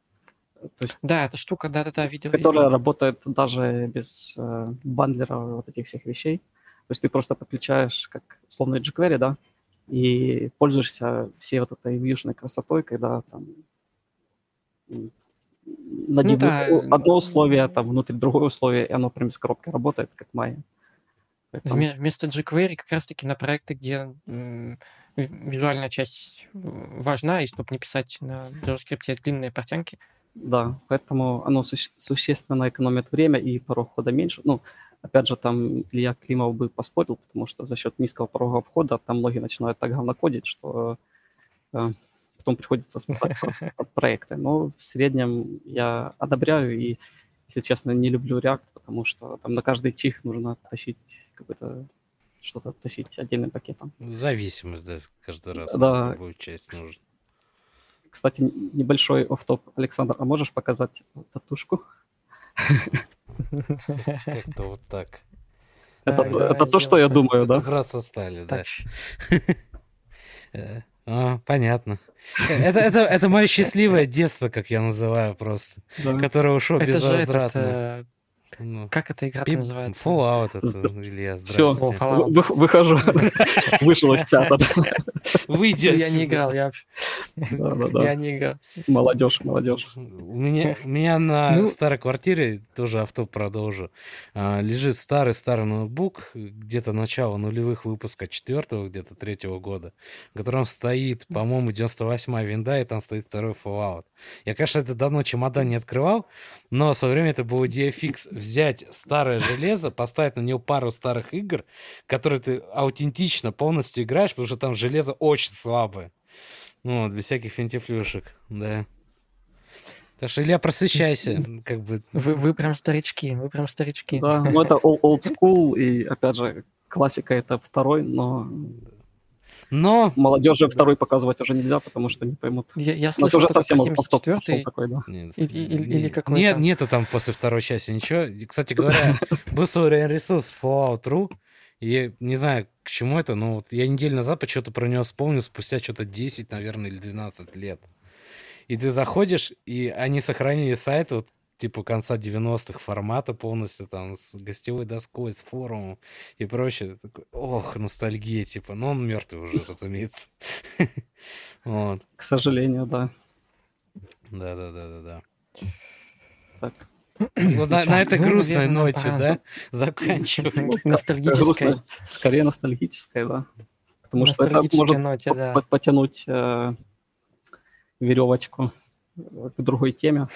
То 0.61 0.85
есть, 0.85 0.99
да, 1.03 1.25
эта 1.25 1.37
штука, 1.39 1.71
да-да-да, 1.71 2.07
видел. 2.07 2.31
Которая 2.31 2.65
видел. 2.65 2.73
работает 2.73 3.21
даже 3.25 3.87
без 3.87 4.35
э, 4.37 4.73
бандлера 4.83 5.37
вот 5.37 5.69
этих 5.69 5.87
всех 5.87 6.07
вещей. 6.07 6.39
То 6.39 6.91
есть 6.91 7.03
ты 7.03 7.11
просто 7.11 7.35
подключаешь, 7.35 8.09
как 8.09 8.23
условно 8.49 8.77
jQuery, 8.77 9.19
да, 9.19 9.37
и 9.89 10.51
пользуешься 10.57 11.31
всей 11.39 11.61
вот 11.61 11.73
этой 11.73 11.99
вьюшной 11.99 12.33
красотой, 12.33 12.83
когда 12.83 13.23
там 13.31 13.47
надену 15.67 16.35
ну, 16.35 16.83
да. 16.83 16.95
одно 16.95 17.17
условие, 17.17 17.69
там 17.69 17.89
внутри 17.89 18.17
другое 18.17 18.45
условие, 18.45 18.87
и 18.87 18.93
оно 18.93 19.11
прям 19.11 19.29
из 19.29 19.39
коробки 19.39 19.69
работает, 19.71 20.11
как 20.15 20.29
Maya. 20.35 20.61
Поэтому... 21.51 21.93
Вместо 21.97 22.27
jQuery 22.27 22.77
как 22.77 22.91
раз-таки 22.91 23.27
на 23.27 23.35
проекты, 23.35 23.75
где 23.75 24.13
визуальная 25.17 25.89
часть 25.89 26.49
важна, 26.53 27.43
и 27.43 27.47
чтобы 27.47 27.69
не 27.71 27.79
писать 27.79 28.19
на 28.21 28.49
JavaScript 28.63 29.23
длинные 29.23 29.53
портянки. 29.53 29.99
Да, 30.35 30.81
поэтому 30.89 31.45
оно 31.47 31.63
су- 31.63 31.77
существенно 31.97 32.69
экономит 32.69 33.13
время 33.13 33.39
и 33.39 33.61
порог 33.61 33.93
входа 33.93 34.11
меньше. 34.11 34.41
Ну, 34.45 34.63
опять 35.01 35.29
же, 35.29 35.37
там 35.37 35.83
Илья 35.93 36.15
Климов 36.15 36.57
бы 36.57 36.69
поспорил, 36.69 37.17
потому 37.17 37.47
что 37.47 37.67
за 37.67 37.77
счет 37.77 37.95
низкого 37.99 38.27
порога 38.27 38.61
входа 38.61 38.99
там 38.99 39.19
многие 39.19 39.39
начинают 39.39 39.79
так 39.79 39.93
говнокодить, 39.93 40.47
что 40.47 40.99
э, 41.73 41.93
потом 42.45 42.57
приходится 42.57 42.99
спасать 42.99 43.37
под 43.77 43.91
проекты. 43.93 44.37
Но 44.37 44.69
в 44.69 44.83
среднем 44.83 45.61
я 45.65 46.15
одобряю 46.19 46.79
и, 46.79 46.99
если 47.49 47.63
честно, 47.63 47.93
не 47.93 48.11
люблю 48.11 48.39
React, 48.39 48.61
потому 48.75 49.05
что 49.07 49.39
там 49.43 49.55
на 49.55 49.63
каждый 49.63 49.93
чих 49.93 50.25
нужно 50.25 50.57
тащить 50.71 50.99
какой-то 51.35 51.87
что-то 52.43 52.73
тащить 52.73 53.19
отдельным 53.19 53.51
пакетом. 53.51 53.93
Зависимость, 53.99 54.87
да, 54.87 54.99
каждый 55.23 55.55
раз. 55.55 55.75
Да. 55.75 56.13
Любую 56.13 56.35
часть 56.35 56.83
нужно. 56.83 57.03
Кстати, 58.11 58.43
небольшой 58.75 59.25
офф-топ. 59.25 59.71
Александр, 59.77 60.15
а 60.19 60.25
можешь 60.27 60.53
показать 60.53 61.03
татушку? 61.33 61.83
Как-то 64.27 64.65
вот 64.65 64.81
так. 64.91 65.21
Это, 66.05 66.23
это 66.23 66.67
то, 66.67 66.79
что 66.81 66.99
я 66.99 67.09
думаю, 67.09 67.47
да? 67.47 67.61
Просто 67.61 68.03
стали, 68.03 68.45
да. 68.45 68.63
А, 71.07 71.39
понятно. 71.45 71.99
Это, 72.49 72.81
это, 72.81 73.01
это 73.01 73.29
мое 73.29 73.47
счастливое 73.47 74.07
детство, 74.07 74.49
как 74.49 74.71
я 74.71 74.81
называю 74.81 75.35
просто, 75.35 75.83
да. 75.99 76.19
которое 76.19 76.55
ушло 76.55 76.79
это 76.79 76.87
безвозвратно. 76.87 77.59
Этот, 77.59 77.75
э, 77.75 78.05
ну, 78.59 78.89
как 78.89 79.11
эта 79.11 79.29
игра 79.29 79.45
Пип... 79.45 79.59
называется? 79.59 80.03
Fallout 80.05 80.51
это, 80.55 80.89
Илья, 81.01 81.37
Все, 81.37 81.71
выхожу. 81.71 82.99
Вышел 83.81 84.13
из 84.15 84.25
чата. 84.25 84.57
Выйди 85.49 85.89
Я 85.89 86.11
не 86.11 86.25
играл, 86.25 86.53
я 86.53 86.67
вообще... 86.67 86.85
Я 87.37 88.15
не 88.15 88.37
играл. 88.37 88.55
Молодежь, 88.87 89.41
молодежь. 89.43 89.89
У 89.97 90.01
меня, 90.01 90.77
у 90.85 90.89
меня 90.89 91.19
на 91.19 91.57
ну... 91.57 91.67
старой 91.67 91.99
квартире, 91.99 92.63
тоже 92.75 93.01
авто 93.01 93.27
продолжу, 93.27 93.91
а, 94.35 94.61
лежит 94.61 94.97
старый-старый 94.97 95.65
ноутбук, 95.65 96.31
где-то 96.35 96.93
начало 96.93 97.37
нулевых 97.37 97.85
выпуска 97.85 98.29
четвертого, 98.29 98.89
где-то 98.89 99.15
третьего 99.15 99.59
года, 99.59 99.93
в 100.35 100.39
котором 100.39 100.65
стоит, 100.65 101.27
по-моему, 101.27 101.71
98-я 101.71 102.45
винда, 102.45 102.81
и 102.81 102.85
там 102.85 103.01
стоит 103.01 103.27
второй 103.27 103.55
Fallout. 103.65 104.05
Я, 104.45 104.55
конечно, 104.55 104.79
это 104.79 104.95
давно 104.95 105.23
чемодан 105.23 105.69
не 105.69 105.77
открывал, 105.77 106.27
но 106.75 106.93
со 106.93 107.07
временем 107.07 107.31
это 107.31 107.45
был 107.45 107.65
идея 107.67 107.93
фикс 107.93 108.27
взять 108.27 108.85
старое 108.91 109.39
железо, 109.39 109.93
поставить 109.93 110.35
на 110.35 110.41
него 110.41 110.59
пару 110.59 110.91
старых 110.91 111.33
игр, 111.33 111.65
которые 112.07 112.41
ты 112.41 112.57
аутентично 112.73 113.53
полностью 113.53 114.03
играешь, 114.03 114.31
потому 114.31 114.49
что 114.49 114.57
там 114.57 114.75
железо 114.75 115.13
очень 115.13 115.53
слабое. 115.53 116.11
Ну, 116.83 117.09
для 117.09 117.23
всяких 117.23 117.53
финтифлюшек, 117.53 118.25
да. 118.49 118.87
Так 120.19 120.31
что, 120.31 120.43
Илья, 120.43 120.59
просвещайся, 120.59 121.45
как 121.65 121.81
бы. 121.81 122.03
Вы, 122.13 122.35
вы 122.35 122.55
прям 122.55 122.75
старички, 122.75 123.37
вы 123.37 123.49
прям 123.51 123.69
старички. 123.69 124.19
Да, 124.19 124.41
ну 124.41 124.61
это 124.61 124.75
old 124.83 125.23
school, 125.23 125.79
и, 125.79 126.03
опять 126.03 126.35
же, 126.35 126.65
классика 126.89 127.35
это 127.35 127.57
второй, 127.61 128.03
но 128.03 128.51
но... 129.71 130.13
Молодежи 130.17 130.69
второй 130.69 130.97
показывать 130.97 131.41
уже 131.41 131.55
нельзя, 131.55 131.81
потому 131.81 132.09
что 132.09 132.27
не 132.27 132.35
поймут. 132.35 132.71
Я, 132.77 132.95
я 132.95 133.13
слышал, 133.13 133.39
уже 133.39 133.49
совсем 133.49 133.79
74 133.79 134.63
такой, 134.63 134.89
да. 134.89 134.97
Нет, 135.07 135.33
или, 135.37 135.59
или, 135.59 135.99
или 135.99 136.09
какой-то... 136.09 136.41
Нет, 136.41 136.59
нету 136.59 136.87
там 136.87 137.07
после 137.11 137.33
второй 137.33 137.61
части 137.61 137.91
ничего. 137.91 138.27
Кстати 138.47 138.75
говоря, 138.75 139.19
был 139.53 139.67
свой 139.67 139.91
ресурс 139.91 140.53
Fallout.ru, 140.63 141.31
и 141.81 142.13
не 142.21 142.37
знаю, 142.37 142.67
к 142.83 142.91
чему 142.91 143.19
это, 143.19 143.35
но 143.35 143.57
вот 143.57 143.67
я 143.73 143.87
неделю 143.87 144.17
назад 144.17 144.41
почему-то 144.41 144.71
про 144.71 144.87
него 144.87 145.03
вспомнил 145.03 145.43
спустя 145.43 145.79
что-то 145.79 146.05
10, 146.05 146.51
наверное, 146.51 146.91
или 146.91 146.99
12 146.99 147.55
лет. 147.57 147.81
И 148.69 148.77
ты 148.77 148.91
заходишь, 148.91 149.53
и 149.67 149.89
они 149.89 150.21
сохранили 150.21 150.75
сайт, 150.75 151.11
вот 151.11 151.29
типа 151.57 151.83
конца 151.83 152.17
90-х 152.17 152.79
формата 152.79 153.35
полностью, 153.35 153.87
там, 153.87 154.15
с 154.15 154.35
гостевой 154.35 154.85
доской, 154.85 155.33
с 155.33 155.43
форумом 155.43 155.99
и 156.39 156.47
прочее. 156.47 156.97
Такой, 157.01 157.25
ох, 157.33 157.77
ностальгия, 157.77 158.45
типа. 158.45 158.75
Но 158.75 158.91
он 158.91 159.07
мертвый 159.07 159.45
уже, 159.49 159.65
разумеется. 159.69 160.31
Вот. 161.65 162.03
К 162.17 162.23
сожалению, 162.23 162.85
да. 162.85 163.09
Да-да-да-да-да. 164.31 165.23
Так. 166.61 166.75
Вот 167.19 167.71
на, 167.71 167.85
на 167.85 168.03
этой 168.03 168.19
грустной 168.19 168.69
ноте, 168.69 169.15
да, 169.19 169.39
заканчиваем. 169.71 170.71
Ностальгической. 170.85 171.75
Скорее 172.05 172.43
ностальгической, 172.43 173.27
да. 173.27 173.47
Потому 174.03 174.27
что 174.27 174.45
это 174.45 174.77
может 174.77 174.99
ноте, 174.99 175.33
да. 175.33 175.55
потянуть 175.71 176.25
э, 176.27 176.75
веревочку 178.01 178.73
к 179.17 179.63
другой 179.63 179.93
теме. 179.93 180.29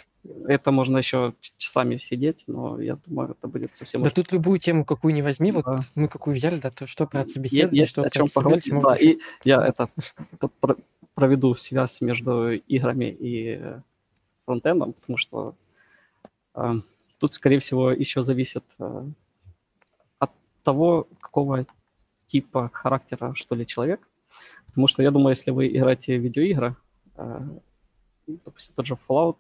Это 0.47 0.73
можно 0.73 0.99
еще 0.99 1.35
часами 1.57 1.97
сидеть, 1.97 2.45
но 2.47 2.81
я 2.81 2.97
думаю, 3.07 3.31
это 3.31 3.49
будет 3.49 3.77
совсем... 3.77 4.03
Да 4.03 4.11
тут 4.11 4.33
любую 4.33 4.59
тему, 4.59 4.85
какую 4.85 5.15
не 5.15 5.23
возьми, 5.23 5.53
вот 5.53 5.67
мы 5.95 6.09
какую 6.09 6.37
взяли, 6.37 6.59
да, 6.59 6.71
то 6.71 6.87
что 6.87 7.07
про 7.07 7.27
собеседование, 7.27 7.83
есть 7.83 7.93
что 7.93 8.03
о 8.03 8.11
чем 8.11 8.27
поговорить, 8.35 8.69
да, 8.83 8.97
и 8.97 9.19
я 9.45 9.67
это 9.67 9.89
проведу 11.15 11.55
связь 11.55 12.01
между 12.01 12.53
играми 12.53 13.17
и 13.19 13.61
фронтендом, 14.45 14.93
потому 14.93 15.19
что 15.19 15.55
э, 16.55 16.73
тут, 17.19 17.33
скорее 17.33 17.59
всего, 17.59 17.91
еще 17.91 18.23
зависит 18.23 18.65
э, 18.79 19.05
от 20.19 20.31
того, 20.63 21.07
какого 21.21 21.67
типа 22.27 22.71
характера, 22.73 23.33
что 23.35 23.55
ли, 23.55 23.67
человек. 23.67 24.01
Потому 24.67 24.87
что 24.87 25.03
я 25.03 25.11
думаю, 25.11 25.31
если 25.31 25.51
вы 25.51 25.69
играете 25.69 26.19
в 26.19 26.23
видеоигры, 26.23 26.77
э, 27.17 27.41
допустим, 28.27 28.75
тот 28.75 28.87
же 28.87 28.97
Fallout, 29.09 29.37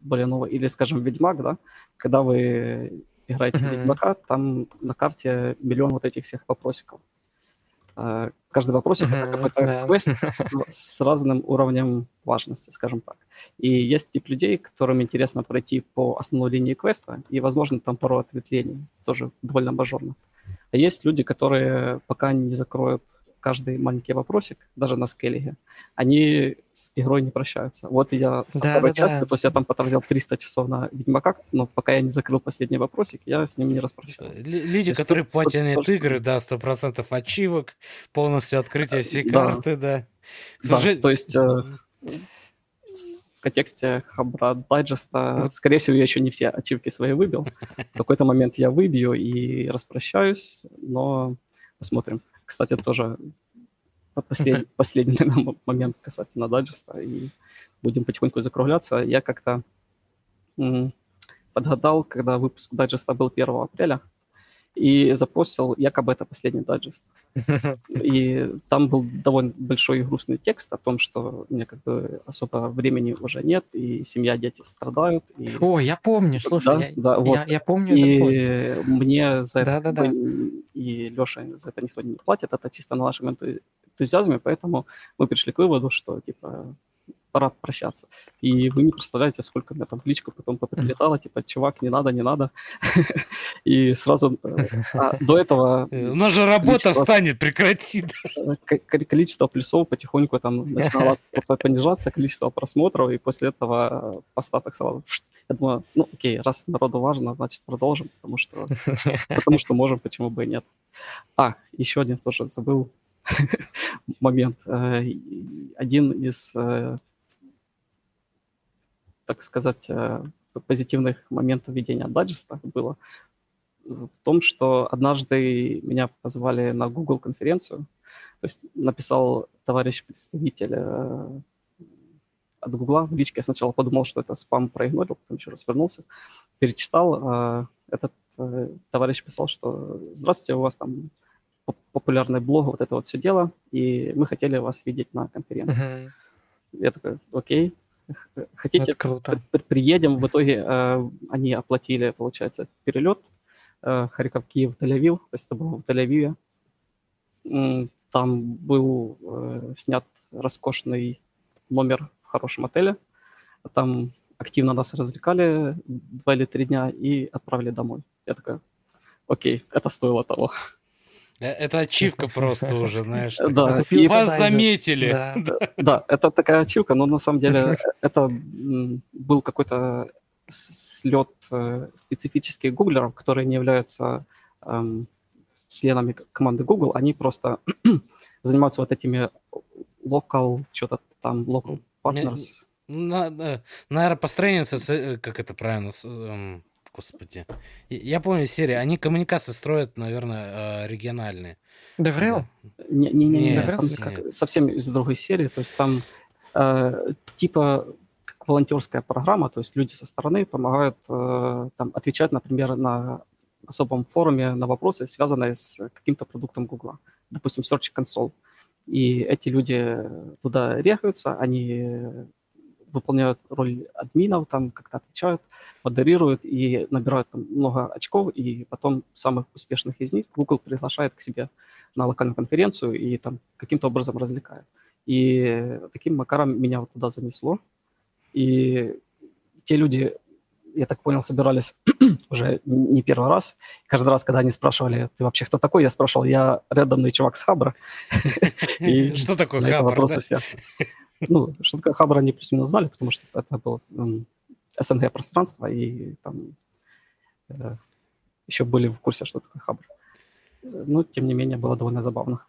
более 0.00 0.26
новый, 0.26 0.50
или, 0.50 0.68
скажем, 0.68 1.02
Ведьмак, 1.02 1.42
да, 1.42 1.58
когда 1.96 2.22
вы 2.22 3.04
играете 3.26 3.58
mm-hmm. 3.58 3.68
в 3.68 3.72
Ведьмака, 3.72 4.14
там 4.14 4.66
на 4.80 4.94
карте 4.94 5.56
миллион 5.60 5.90
вот 5.90 6.04
этих 6.04 6.24
всех 6.24 6.42
вопросиков. 6.48 7.00
А, 7.96 8.30
каждый 8.50 8.70
вопросик 8.70 9.08
mm-hmm. 9.08 9.22
это 9.22 9.32
какой-то 9.32 9.60
yeah. 9.60 9.86
квест 9.86 10.08
с, 10.08 10.64
с 10.68 11.00
разным 11.00 11.42
уровнем 11.46 12.06
важности, 12.24 12.70
скажем 12.70 13.00
так. 13.00 13.16
И 13.58 13.68
есть 13.68 14.10
тип 14.10 14.28
людей, 14.28 14.56
которым 14.56 15.02
интересно 15.02 15.42
пройти 15.42 15.80
по 15.80 16.16
основной 16.18 16.50
линии 16.50 16.74
квеста, 16.74 17.22
и, 17.28 17.40
возможно, 17.40 17.80
там 17.80 17.96
пару 17.96 18.18
ответвлений, 18.18 18.86
тоже 19.04 19.30
довольно 19.42 19.72
мажорно. 19.72 20.14
А 20.70 20.76
есть 20.76 21.04
люди, 21.04 21.22
которые 21.22 22.00
пока 22.06 22.32
не 22.32 22.54
закроют 22.54 23.02
каждый 23.40 23.78
маленький 23.78 24.12
вопросик, 24.12 24.58
даже 24.76 24.96
на 24.96 25.06
скеллиге, 25.06 25.54
они 25.94 26.56
с 26.72 26.92
игрой 26.96 27.22
не 27.22 27.30
прощаются. 27.30 27.88
Вот 27.88 28.12
я 28.12 28.44
с 28.48 28.58
да, 28.60 28.80
да, 28.80 28.92
части, 28.92 29.20
да. 29.20 29.26
то 29.26 29.34
есть 29.34 29.44
я 29.44 29.50
там 29.50 29.64
потратил 29.64 30.00
300 30.00 30.36
часов 30.36 30.68
на 30.68 30.88
Ведьмака, 30.92 31.36
но 31.52 31.66
пока 31.66 31.92
я 31.92 32.00
не 32.00 32.10
закрыл 32.10 32.40
последний 32.40 32.78
вопросик, 32.78 33.20
я 33.26 33.46
с 33.46 33.58
ним 33.58 33.68
не 33.68 33.80
распрощался. 33.80 34.42
Люди, 34.42 34.94
которые 34.94 35.22
есть, 35.22 35.30
платят 35.30 35.84
то, 35.84 35.92
игры, 35.92 36.20
да, 36.20 36.36
100% 36.36 37.04
ачивок, 37.10 37.74
полностью 38.12 38.60
открытие 38.60 39.02
всей 39.02 39.28
да. 39.28 39.44
карты, 39.44 39.76
да. 39.76 40.06
Да, 40.62 40.76
Сужи... 40.76 40.96
то 40.96 41.10
есть 41.10 41.34
э, 41.34 41.40
в 43.38 43.40
контексте 43.40 44.02
Хабра 44.06 44.54
Дайджеста, 44.54 45.48
скорее 45.50 45.78
всего, 45.78 45.96
я 45.96 46.02
еще 46.02 46.20
не 46.20 46.30
все 46.30 46.48
ачивки 46.48 46.88
свои 46.88 47.12
выбил. 47.12 47.46
В 47.94 47.98
какой-то 47.98 48.24
момент 48.24 48.58
я 48.58 48.70
выбью 48.70 49.12
и 49.12 49.68
распрощаюсь, 49.68 50.64
но 50.76 51.36
посмотрим. 51.78 52.20
Кстати, 52.48 52.76
тоже 52.76 53.18
послед... 54.28 54.68
последний 54.76 55.16
наверное, 55.20 55.54
момент 55.66 55.96
касательно 56.00 56.48
дайджеста, 56.48 56.98
и 56.98 57.28
будем 57.82 58.04
потихоньку 58.04 58.40
закругляться. 58.40 58.96
Я 58.96 59.20
как-то 59.20 59.62
подгадал, 61.52 62.04
когда 62.04 62.38
выпуск 62.38 62.70
дайджеста 62.72 63.12
был 63.12 63.30
1 63.36 63.48
апреля, 63.48 64.00
и 64.74 65.12
запостил, 65.14 65.74
якобы 65.76 66.12
это 66.12 66.24
последний 66.24 66.60
дайджест. 66.60 67.04
И 67.88 68.50
там 68.68 68.88
был 68.88 69.04
довольно 69.24 69.52
большой 69.56 70.00
и 70.00 70.02
грустный 70.02 70.38
текст 70.38 70.72
о 70.72 70.76
том, 70.76 70.98
что 70.98 71.46
у 71.48 71.54
меня 71.54 71.66
как 71.66 71.82
бы 71.82 72.20
особо 72.26 72.68
времени 72.68 73.16
уже 73.20 73.42
нет, 73.42 73.64
и 73.72 74.04
семья, 74.04 74.36
дети 74.36 74.62
страдают. 74.64 75.24
И... 75.38 75.50
О, 75.60 75.80
я 75.80 75.96
помню, 75.96 76.40
слушай, 76.40 76.66
да, 76.66 76.86
я, 76.86 76.92
да, 76.96 77.18
вот. 77.18 77.34
я, 77.34 77.44
я 77.46 77.60
помню 77.60 77.96
и 77.96 78.16
этот 78.16 78.76
пост. 78.76 78.88
мне 78.88 79.44
за 79.44 79.64
да, 79.64 79.78
это, 79.78 79.92
да, 79.92 80.02
да. 80.04 80.12
и 80.74 81.08
Леша 81.08 81.44
за 81.56 81.68
это 81.70 81.82
никто 81.82 82.00
не 82.02 82.14
платит, 82.14 82.52
это 82.52 82.70
чисто 82.70 82.94
на 82.94 83.04
нашем 83.04 83.36
энтузиазме, 83.98 84.38
поэтому 84.38 84.86
мы 85.18 85.26
пришли 85.26 85.52
к 85.52 85.58
выводу, 85.58 85.90
что 85.90 86.20
типа 86.20 86.74
пора 87.32 87.50
прощаться. 87.50 88.08
И 88.40 88.70
вы 88.70 88.82
не 88.82 88.92
представляете, 88.92 89.42
сколько 89.42 89.74
меня 89.74 89.84
там 89.86 90.00
в 90.00 90.06
личку 90.06 90.30
потом 90.30 90.58
поприлетало, 90.58 91.18
типа, 91.18 91.42
чувак, 91.42 91.82
не 91.82 91.90
надо, 91.90 92.12
не 92.12 92.22
надо. 92.22 92.50
И 93.64 93.94
сразу 93.94 94.38
э, 94.42 94.66
а, 94.94 95.16
до 95.20 95.38
этого... 95.38 95.88
У 95.90 96.14
нас 96.14 96.32
же 96.32 96.46
работа 96.46 96.92
встанет, 96.92 97.38
прекрати. 97.38 98.04
Количество 99.08 99.48
плюсов 99.48 99.88
потихоньку 99.88 100.38
там 100.38 100.72
начинало 100.72 101.16
понижаться, 101.58 102.10
количество 102.10 102.50
просмотров, 102.50 103.10
и 103.10 103.18
после 103.18 103.48
этого 103.48 104.12
э, 104.14 104.20
поста 104.34 104.60
так 104.60 104.74
сразу... 104.74 105.02
Я 105.48 105.56
думаю, 105.56 105.82
ну 105.94 106.08
окей, 106.12 106.40
раз 106.40 106.66
народу 106.66 107.00
важно, 107.00 107.34
значит 107.34 107.62
продолжим, 107.66 108.08
потому 108.20 108.36
что, 108.36 108.66
потому 109.28 109.58
что 109.58 109.74
можем, 109.74 109.98
почему 109.98 110.30
бы 110.30 110.44
и 110.44 110.46
нет. 110.46 110.64
А, 111.36 111.54
еще 111.76 112.00
один 112.00 112.18
тоже 112.18 112.48
забыл 112.48 112.88
момент. 114.20 114.56
Э, 114.66 115.04
один 115.76 116.12
из 116.12 116.54
так 119.28 119.42
сказать, 119.42 119.90
э, 119.90 120.24
позитивных 120.66 121.16
моментов 121.30 121.74
ведения 121.74 122.08
дайджеста 122.08 122.58
было 122.62 122.96
в 123.84 124.08
том, 124.22 124.40
что 124.40 124.88
однажды 124.90 125.80
меня 125.82 126.08
позвали 126.22 126.72
на 126.72 126.88
Google 126.88 127.18
конференцию, 127.18 127.80
то 128.40 128.44
есть 128.44 128.60
написал 128.74 129.48
товарищ 129.66 130.02
представитель 130.02 130.72
э, 130.72 131.40
от 132.60 132.70
Гугла. 132.70 133.04
В 133.04 133.14
личке 133.16 133.40
я 133.40 133.42
сначала 133.42 133.72
подумал, 133.72 134.04
что 134.04 134.20
это 134.22 134.34
спам 134.34 134.70
проигнорил, 134.70 135.16
потом 135.16 135.36
еще 135.36 135.50
раз 135.50 135.68
вернулся, 135.68 136.04
перечитал. 136.58 137.14
А, 137.22 137.66
этот 137.90 138.12
э, 138.38 138.68
товарищ 138.90 139.22
писал, 139.22 139.46
что 139.46 140.00
«Здравствуйте, 140.14 140.54
у 140.54 140.60
вас 140.60 140.76
там 140.76 141.10
популярный 141.92 142.40
блог, 142.40 142.66
вот 142.66 142.80
это 142.80 142.94
вот 142.94 143.04
все 143.04 143.18
дело, 143.18 143.52
и 143.72 144.14
мы 144.16 144.26
хотели 144.26 144.56
вас 144.56 144.86
видеть 144.86 145.12
на 145.12 145.28
конференции». 145.28 145.82
Uh-huh. 145.82 146.10
Я 146.72 146.92
такой 146.92 147.18
«Окей, 147.32 147.74
хотите, 148.54 148.92
круто. 148.94 149.40
приедем». 149.68 150.18
В 150.18 150.26
итоге 150.26 150.64
э, 150.66 151.10
они 151.30 151.52
оплатили, 151.52 152.10
получается, 152.10 152.68
перелет 152.84 153.20
э, 153.82 154.08
Харьков, 154.12 154.44
Киев, 154.46 154.76
Тель-Авив, 154.80 155.18
то 155.18 155.34
есть 155.34 155.46
это 155.46 155.54
было 155.54 155.76
в 155.76 155.82
Тель-Авиве. 155.82 156.34
Там 158.10 158.54
был 158.54 159.18
снят 159.76 160.04
роскошный 160.32 161.20
номер 161.70 162.10
в 162.22 162.26
хорошем 162.26 162.64
отеле. 162.64 162.96
Там 163.74 164.12
активно 164.38 164.72
нас 164.72 164.94
развлекали 164.94 165.76
два 165.86 166.34
или 166.34 166.44
три 166.44 166.64
дня 166.64 166.90
и 166.90 167.26
отправили 167.26 167.70
домой. 167.70 168.02
Я 168.26 168.34
такой, 168.34 168.60
окей, 169.26 169.64
это 169.70 169.88
стоило 169.88 170.24
того. 170.24 170.52
Э, 171.40 171.46
это 171.46 171.80
ачивка 171.80 172.28
просто 172.28 172.74
уже, 172.74 173.02
знаешь. 173.02 173.36
Да. 173.50 173.82
И 173.90 174.08
вас 174.08 174.36
заметили. 174.36 175.16
Да, 175.76 176.04
это 176.08 176.30
такая 176.30 176.60
ачивка, 176.60 176.94
но 176.94 177.06
на 177.06 177.18
самом 177.18 177.40
деле 177.40 177.76
это 178.00 178.28
был 179.12 179.42
какой-то 179.42 180.08
слет 180.48 181.28
э, 181.50 181.88
специфических 181.94 182.74
гуглеров, 182.74 183.14
которые 183.14 183.46
не 183.46 183.54
являются 183.54 184.24
эм, 184.62 185.06
членами 185.68 186.14
команды 186.32 186.64
Google, 186.64 186.92
они 186.94 187.12
просто 187.12 187.58
занимаются 188.42 188.80
вот 188.80 188.92
этими 188.92 189.28
local, 190.04 190.64
что-то 190.72 191.00
там, 191.20 191.42
local 191.42 191.80
partners. 192.02 192.64
На, 192.88 193.28
на, 193.28 193.62
наверное, 193.90 194.16
построение, 194.16 194.64
э, 194.88 195.18
как 195.18 195.38
это 195.38 195.52
правильно, 195.52 195.90
эм, 196.04 196.64
господи. 196.98 197.46
Я 197.88 198.20
помню 198.20 198.46
серию, 198.46 198.80
они 198.80 198.96
коммуникации 198.96 199.52
строят, 199.52 199.96
наверное, 199.96 200.84
э, 200.84 200.88
региональные. 200.88 201.56
Деврел? 201.98 202.44
Не-не-не, 202.90 204.32
совсем 204.32 204.68
из 204.68 204.88
другой 204.88 205.14
серии, 205.16 205.48
то 205.48 205.60
есть 205.60 205.76
там 205.76 206.02
э, 206.54 207.12
типа 207.36 207.86
как 208.24 208.48
волонтерская 208.48 209.02
программа, 209.02 209.48
то 209.48 209.60
есть 209.60 209.76
люди 209.76 209.94
со 209.94 210.06
стороны 210.06 210.44
помогают 210.44 210.96
э, 211.08 211.68
там 211.76 211.90
отвечать, 211.94 212.32
например, 212.32 212.76
на 212.76 213.20
особом 213.66 214.04
форуме 214.04 214.54
на 214.54 214.66
вопросы, 214.66 215.06
связанные 215.06 215.54
с 215.54 215.78
каким-то 215.94 216.24
продуктом 216.24 216.66
Гугла, 216.66 216.98
допустим, 217.30 217.62
Search 217.62 217.92
Console. 217.96 218.32
И 218.86 219.20
эти 219.20 219.50
люди 219.50 219.98
туда 220.42 220.82
рехаются, 220.82 221.36
они 221.38 222.26
выполняют 222.92 223.38
роль 223.48 223.86
админов, 223.94 224.46
там 224.50 224.70
как-то 224.70 224.98
отвечают, 224.98 225.42
модерируют 225.84 226.44
и 226.44 226.86
набирают 226.90 227.28
там 227.30 227.46
много 227.50 227.86
очков, 227.86 228.30
и 228.34 228.66
потом 228.68 229.04
самых 229.12 229.46
успешных 229.54 230.00
из 230.00 230.12
них 230.12 230.26
Google 230.34 230.58
приглашает 230.58 231.14
к 231.14 231.20
себе 231.20 231.48
на 231.94 232.06
локальную 232.06 232.34
конференцию 232.34 232.94
и 232.94 233.16
там 233.16 233.40
каким-то 233.56 233.88
образом 233.88 234.16
развлекает. 234.18 234.64
И 235.06 235.80
таким 235.92 236.16
макаром 236.16 236.60
меня 236.60 236.80
вот 236.80 236.90
туда 236.92 237.10
занесло. 237.10 237.58
И 238.34 238.98
те 239.64 239.76
люди, 239.76 240.14
я 240.74 240.86
так 240.86 241.00
понял, 241.00 241.22
собирались 241.22 241.74
уже 242.30 242.60
не 242.66 243.02
первый 243.02 243.28
раз. 243.28 243.56
Каждый 243.86 244.10
раз, 244.10 244.24
когда 244.24 244.40
они 244.40 244.50
спрашивали, 244.50 245.08
ты 245.16 245.24
вообще 245.24 245.46
кто 245.46 245.58
такой, 245.58 245.82
я 245.82 245.90
спрашивал, 245.90 246.24
я 246.24 246.60
рядомный 246.70 247.10
чувак 247.10 247.36
с 247.36 247.42
Хабра. 247.42 247.74
Что 249.14 249.36
такое 249.36 249.62
Хабр? 249.62 249.90
Вопросы 249.90 250.20
все. 250.20 250.38
Ну, 251.20 251.54
что 251.62 251.78
такое 251.78 251.92
Хабр, 251.94 252.18
они 252.18 252.32
плюс-минус 252.32 252.68
знали, 252.68 252.88
потому 252.88 253.10
что 253.10 253.26
это 253.32 253.58
было 253.58 253.80
СНГ-пространство, 254.78 255.66
и 255.66 256.14
там 256.22 256.54
э, 257.48 257.76
еще 258.46 258.64
были 258.64 258.88
в 258.88 259.00
курсе, 259.00 259.24
что 259.24 259.40
такое 259.40 259.60
Хабр. 259.60 259.84
Но, 260.62 261.02
тем 261.02 261.26
не 261.26 261.34
менее, 261.34 261.58
было 261.58 261.76
довольно 261.76 262.02
забавно. 262.02 262.44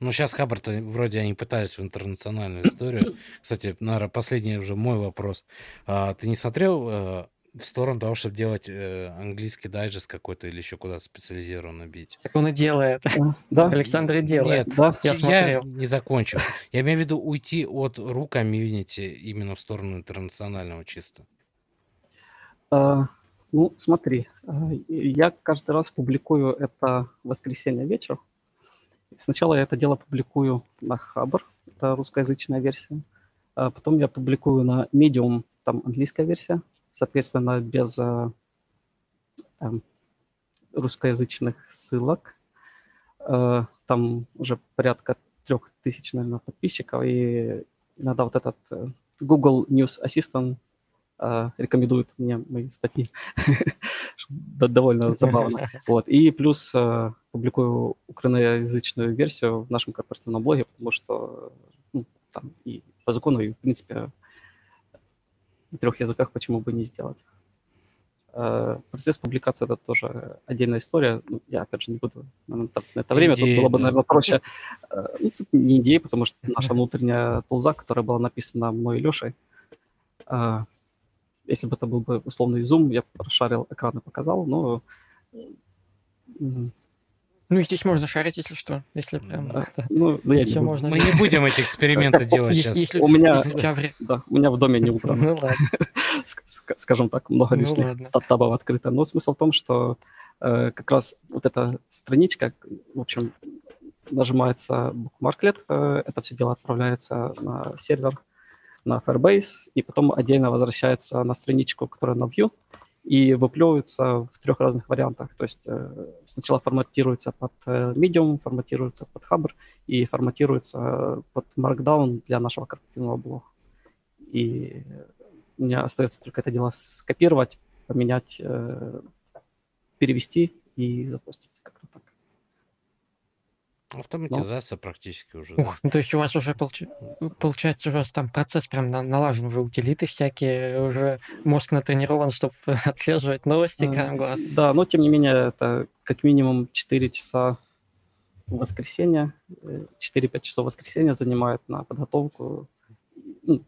Ну, 0.00 0.12
сейчас 0.12 0.32
Хаббард 0.32 0.66
вроде 0.66 1.20
они 1.20 1.34
пытались 1.34 1.78
в 1.78 1.82
интернациональную 1.82 2.66
историю. 2.66 3.14
Кстати, 3.40 3.76
наверное, 3.80 4.08
последний 4.08 4.58
уже 4.58 4.74
мой 4.74 4.98
вопрос. 4.98 5.44
А, 5.86 6.14
ты 6.14 6.28
не 6.28 6.36
смотрел 6.36 6.88
а, 6.88 7.28
в 7.54 7.64
сторону 7.64 8.00
того, 8.00 8.14
чтобы 8.14 8.34
делать 8.34 8.68
э, 8.68 9.08
английский 9.16 9.68
дайджест 9.68 10.08
какой-то 10.08 10.48
или 10.48 10.58
еще 10.58 10.76
куда-то 10.76 11.04
специализированно 11.04 11.86
бить? 11.86 12.18
Так 12.22 12.34
он 12.34 12.48
и 12.48 12.52
делает. 12.52 13.02
Да. 13.50 13.68
Александр 13.68 14.16
и 14.16 14.22
делает. 14.22 14.66
Нет, 14.66 14.76
да, 14.76 14.98
я, 15.02 15.48
я 15.48 15.60
не 15.62 15.86
закончил. 15.86 16.40
Я 16.72 16.80
имею 16.80 16.98
в 16.98 17.00
виду 17.00 17.18
уйти 17.18 17.64
от 17.64 17.98
ру 17.98 18.26
комьюнити 18.26 19.00
именно 19.00 19.54
в 19.54 19.60
сторону 19.60 19.96
интернационального 19.96 20.84
чисто. 20.84 21.24
А, 22.70 23.06
ну, 23.52 23.72
смотри, 23.76 24.26
а, 24.46 24.70
я 24.88 25.30
каждый 25.30 25.70
раз 25.70 25.92
публикую 25.92 26.54
это 26.54 27.08
в 27.22 27.28
воскресенье 27.28 27.86
вечер. 27.86 28.18
Сначала 29.16 29.54
я 29.54 29.62
это 29.62 29.76
дело 29.76 29.94
публикую 29.94 30.64
на 30.80 30.96
Хабр, 30.96 31.46
это 31.66 31.94
русскоязычная 31.94 32.58
версия. 32.58 33.00
А 33.54 33.70
потом 33.70 33.98
я 33.98 34.08
публикую 34.08 34.64
на 34.64 34.88
Medium, 34.92 35.44
там 35.62 35.82
английская 35.84 36.26
версия, 36.26 36.60
соответственно, 36.94 37.60
без 37.60 37.98
э, 37.98 38.30
э, 39.60 39.70
русскоязычных 40.72 41.56
ссылок. 41.70 42.34
Э, 43.18 43.64
там 43.86 44.26
уже 44.36 44.58
порядка 44.76 45.16
трех 45.44 45.70
тысяч, 45.82 46.14
наверное, 46.14 46.38
подписчиков, 46.38 47.02
и 47.04 47.64
иногда 47.98 48.24
вот 48.24 48.36
этот 48.36 48.56
э, 48.70 48.86
Google 49.20 49.66
News 49.68 49.98
Assistant 50.02 50.56
э, 51.18 51.50
рекомендует 51.58 52.08
мне 52.16 52.38
мои 52.48 52.70
статьи. 52.70 53.06
Довольно 54.28 55.12
забавно. 55.12 55.68
Вот. 55.88 56.08
И 56.08 56.30
плюс 56.30 56.72
э, 56.74 57.12
публикую 57.32 57.96
украиноязычную 58.06 59.14
версию 59.14 59.62
в 59.62 59.70
нашем 59.70 59.92
корпоративном 59.92 60.42
блоге, 60.42 60.64
потому 60.64 60.92
что 60.92 61.52
ну, 61.92 62.04
там 62.32 62.52
и 62.64 62.82
по 63.04 63.12
закону, 63.12 63.40
и 63.40 63.52
в 63.52 63.56
принципе 63.56 64.10
на 65.74 65.78
трех 65.78 66.00
языках 66.00 66.30
почему 66.30 66.60
бы 66.60 66.72
не 66.72 66.84
сделать. 66.84 67.18
Э, 68.32 68.78
процесс 68.90 69.18
публикации 69.18 69.64
это 69.64 69.76
тоже 69.76 70.38
отдельная 70.46 70.78
история. 70.78 71.20
Ну, 71.28 71.40
я, 71.48 71.62
опять 71.62 71.82
же, 71.82 71.92
не 71.92 71.98
буду 71.98 72.24
на 72.46 72.68
это 72.94 73.14
время. 73.14 73.34
Тут 73.34 73.56
было 73.56 73.68
бы, 73.68 73.78
наверное, 73.78 74.02
проще. 74.04 74.40
Э, 74.90 75.06
ну, 75.20 75.30
тут 75.30 75.48
не 75.52 75.78
идея, 75.78 76.00
потому 76.00 76.24
что 76.24 76.36
наша 76.42 76.72
внутренняя 76.72 77.42
тулза, 77.48 77.72
которая 77.72 78.04
была 78.04 78.18
написана 78.18 78.72
мной 78.72 78.98
и 78.98 79.02
Лешей, 79.02 79.34
э, 80.26 80.64
если 81.46 81.66
бы 81.66 81.76
это 81.76 81.86
был 81.86 82.00
бы 82.00 82.22
условный 82.24 82.62
зум, 82.62 82.90
я 82.90 83.02
расшарил 83.18 83.66
экран 83.70 83.98
и 83.98 84.00
показал, 84.00 84.46
но 84.46 84.82
ну, 87.50 87.60
здесь 87.60 87.84
можно 87.84 88.06
шарить, 88.06 88.36
если 88.38 88.54
что. 88.54 88.82
Если 88.94 89.18
прям... 89.18 89.52
Ну, 89.90 90.20
ну, 90.24 90.32
я 90.32 90.44
не 90.44 90.60
можно... 90.60 90.88
Мы 90.88 90.98
не 90.98 91.12
будем 91.12 91.44
эти 91.44 91.60
эксперименты 91.60 92.24
делать 92.30 92.56
сейчас. 92.56 92.76
Если, 92.76 92.98
у, 92.98 93.08
меня, 93.08 93.42
да, 94.00 94.22
у 94.28 94.36
меня 94.36 94.50
в 94.50 94.56
доме 94.56 94.80
не 94.80 94.90
убрано. 94.90 95.22
Ну, 95.22 95.38
ладно. 95.40 95.56
Скажем 96.76 97.08
так, 97.10 97.28
много 97.28 97.54
ну 97.54 97.60
лишних 97.60 97.98
ну, 97.98 98.20
табов 98.26 98.54
открыто. 98.54 98.90
Но 98.90 99.04
смысл 99.04 99.34
в 99.34 99.36
том, 99.36 99.52
что 99.52 99.98
э, 100.40 100.70
как 100.70 100.90
раз 100.90 101.16
вот 101.28 101.44
эта 101.44 101.78
страничка, 101.90 102.54
в 102.94 103.00
общем, 103.00 103.32
нажимается 104.10 104.94
bookmarklet, 104.94 105.58
э, 105.68 106.02
это 106.06 106.22
все 106.22 106.34
дело 106.34 106.52
отправляется 106.52 107.34
на 107.40 107.74
сервер, 107.78 108.18
на 108.84 109.02
Firebase, 109.04 109.68
и 109.74 109.82
потом 109.82 110.12
отдельно 110.12 110.50
возвращается 110.50 111.22
на 111.24 111.34
страничку, 111.34 111.88
которая 111.88 112.16
на 112.16 112.24
View, 112.24 112.50
и 113.04 113.34
выплевываются 113.34 114.26
в 114.32 114.38
трех 114.40 114.60
разных 114.60 114.88
вариантах. 114.88 115.34
То 115.36 115.44
есть 115.44 115.64
э, 115.66 116.06
сначала 116.24 116.58
форматируется 116.58 117.32
под 117.32 117.52
э, 117.66 117.92
Medium, 117.94 118.38
форматируется 118.38 119.06
под 119.12 119.22
Hubber 119.30 119.50
и 119.86 120.06
форматируется 120.06 121.22
под 121.34 121.44
Markdown 121.56 122.22
для 122.26 122.40
нашего 122.40 122.64
корпоративного 122.64 123.16
блога. 123.16 123.44
И 124.32 124.82
меня 125.58 125.82
остается 125.82 126.20
только 126.20 126.40
это 126.40 126.50
дело 126.50 126.70
скопировать, 126.70 127.58
поменять, 127.86 128.40
э, 128.40 129.00
перевести 129.98 130.54
и 130.76 131.06
запустить. 131.06 131.53
Автоматизация 133.90 134.76
практически 134.76 135.36
уже. 135.36 135.54
Ух, 135.54 135.78
ну, 135.82 135.90
то 135.90 135.98
есть 135.98 136.12
у 136.14 136.18
вас 136.18 136.34
уже 136.34 136.54
получ... 136.54 136.82
получается, 137.38 137.90
у 137.90 137.92
вас 137.92 138.12
там 138.12 138.28
процесс 138.28 138.66
прям 138.66 138.86
налажен, 138.86 139.46
уже 139.46 139.60
утилиты 139.60 140.06
всякие, 140.06 140.82
уже 140.82 141.20
мозг 141.44 141.72
натренирован, 141.72 142.30
чтобы 142.30 142.54
отслеживать 142.66 143.46
новости 143.46 143.90
краем 143.90 144.16
глаз. 144.16 144.42
Да, 144.44 144.72
но 144.74 144.84
тем 144.84 145.00
не 145.00 145.08
менее 145.08 145.48
это 145.48 145.86
как 146.02 146.24
минимум 146.24 146.68
4 146.72 147.10
часа 147.10 147.58
в 148.46 148.56
воскресенье, 148.56 149.32
4-5 149.62 149.90
э, 150.02 150.40
часов 150.40 150.64
в 150.64 150.66
воскресенье 150.66 151.14
занимает 151.14 151.62
на 151.68 151.84
подготовку, 151.84 152.68
ну, 153.42 153.62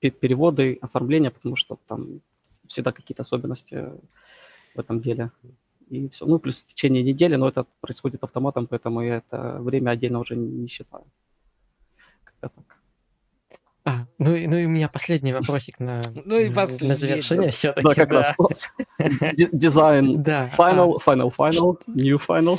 переводы, 0.00 0.78
оформление, 0.80 1.30
потому 1.30 1.56
что 1.56 1.78
там 1.86 2.20
всегда 2.66 2.92
какие-то 2.92 3.22
особенности 3.22 3.84
в 4.74 4.80
этом 4.80 5.00
деле 5.00 5.30
и 5.88 6.08
все. 6.08 6.26
Ну, 6.26 6.38
плюс 6.38 6.62
в 6.62 6.66
течение 6.66 7.02
недели, 7.02 7.36
но 7.36 7.48
это 7.48 7.66
происходит 7.80 8.22
автоматом, 8.24 8.66
поэтому 8.66 9.00
я 9.02 9.16
это 9.16 9.58
время 9.60 9.90
отдельно 9.90 10.18
уже 10.20 10.36
не 10.36 10.66
считаю. 10.68 11.04
Как-то 12.24 12.48
так. 12.48 12.76
А, 13.84 14.06
ну, 14.18 14.34
и- 14.34 14.48
ну 14.48 14.56
и 14.56 14.66
у 14.66 14.68
меня 14.68 14.88
последний 14.88 15.32
вопросик 15.32 15.78
на, 15.78 16.00
Ну 16.24 16.36
и 16.38 16.48
на 16.48 16.54
последний. 16.56 16.94
завершение 16.94 17.46
Да, 17.46 17.52
все-таки. 17.52 17.94
как 17.94 18.10
раз. 18.10 18.34
Ди- 19.36 19.48
Дизайн 19.52 20.22
Да, 20.24 20.50
final, 20.58 20.98
final, 21.04 21.32
final, 21.36 21.78
new 21.86 22.18
final. 22.18 22.58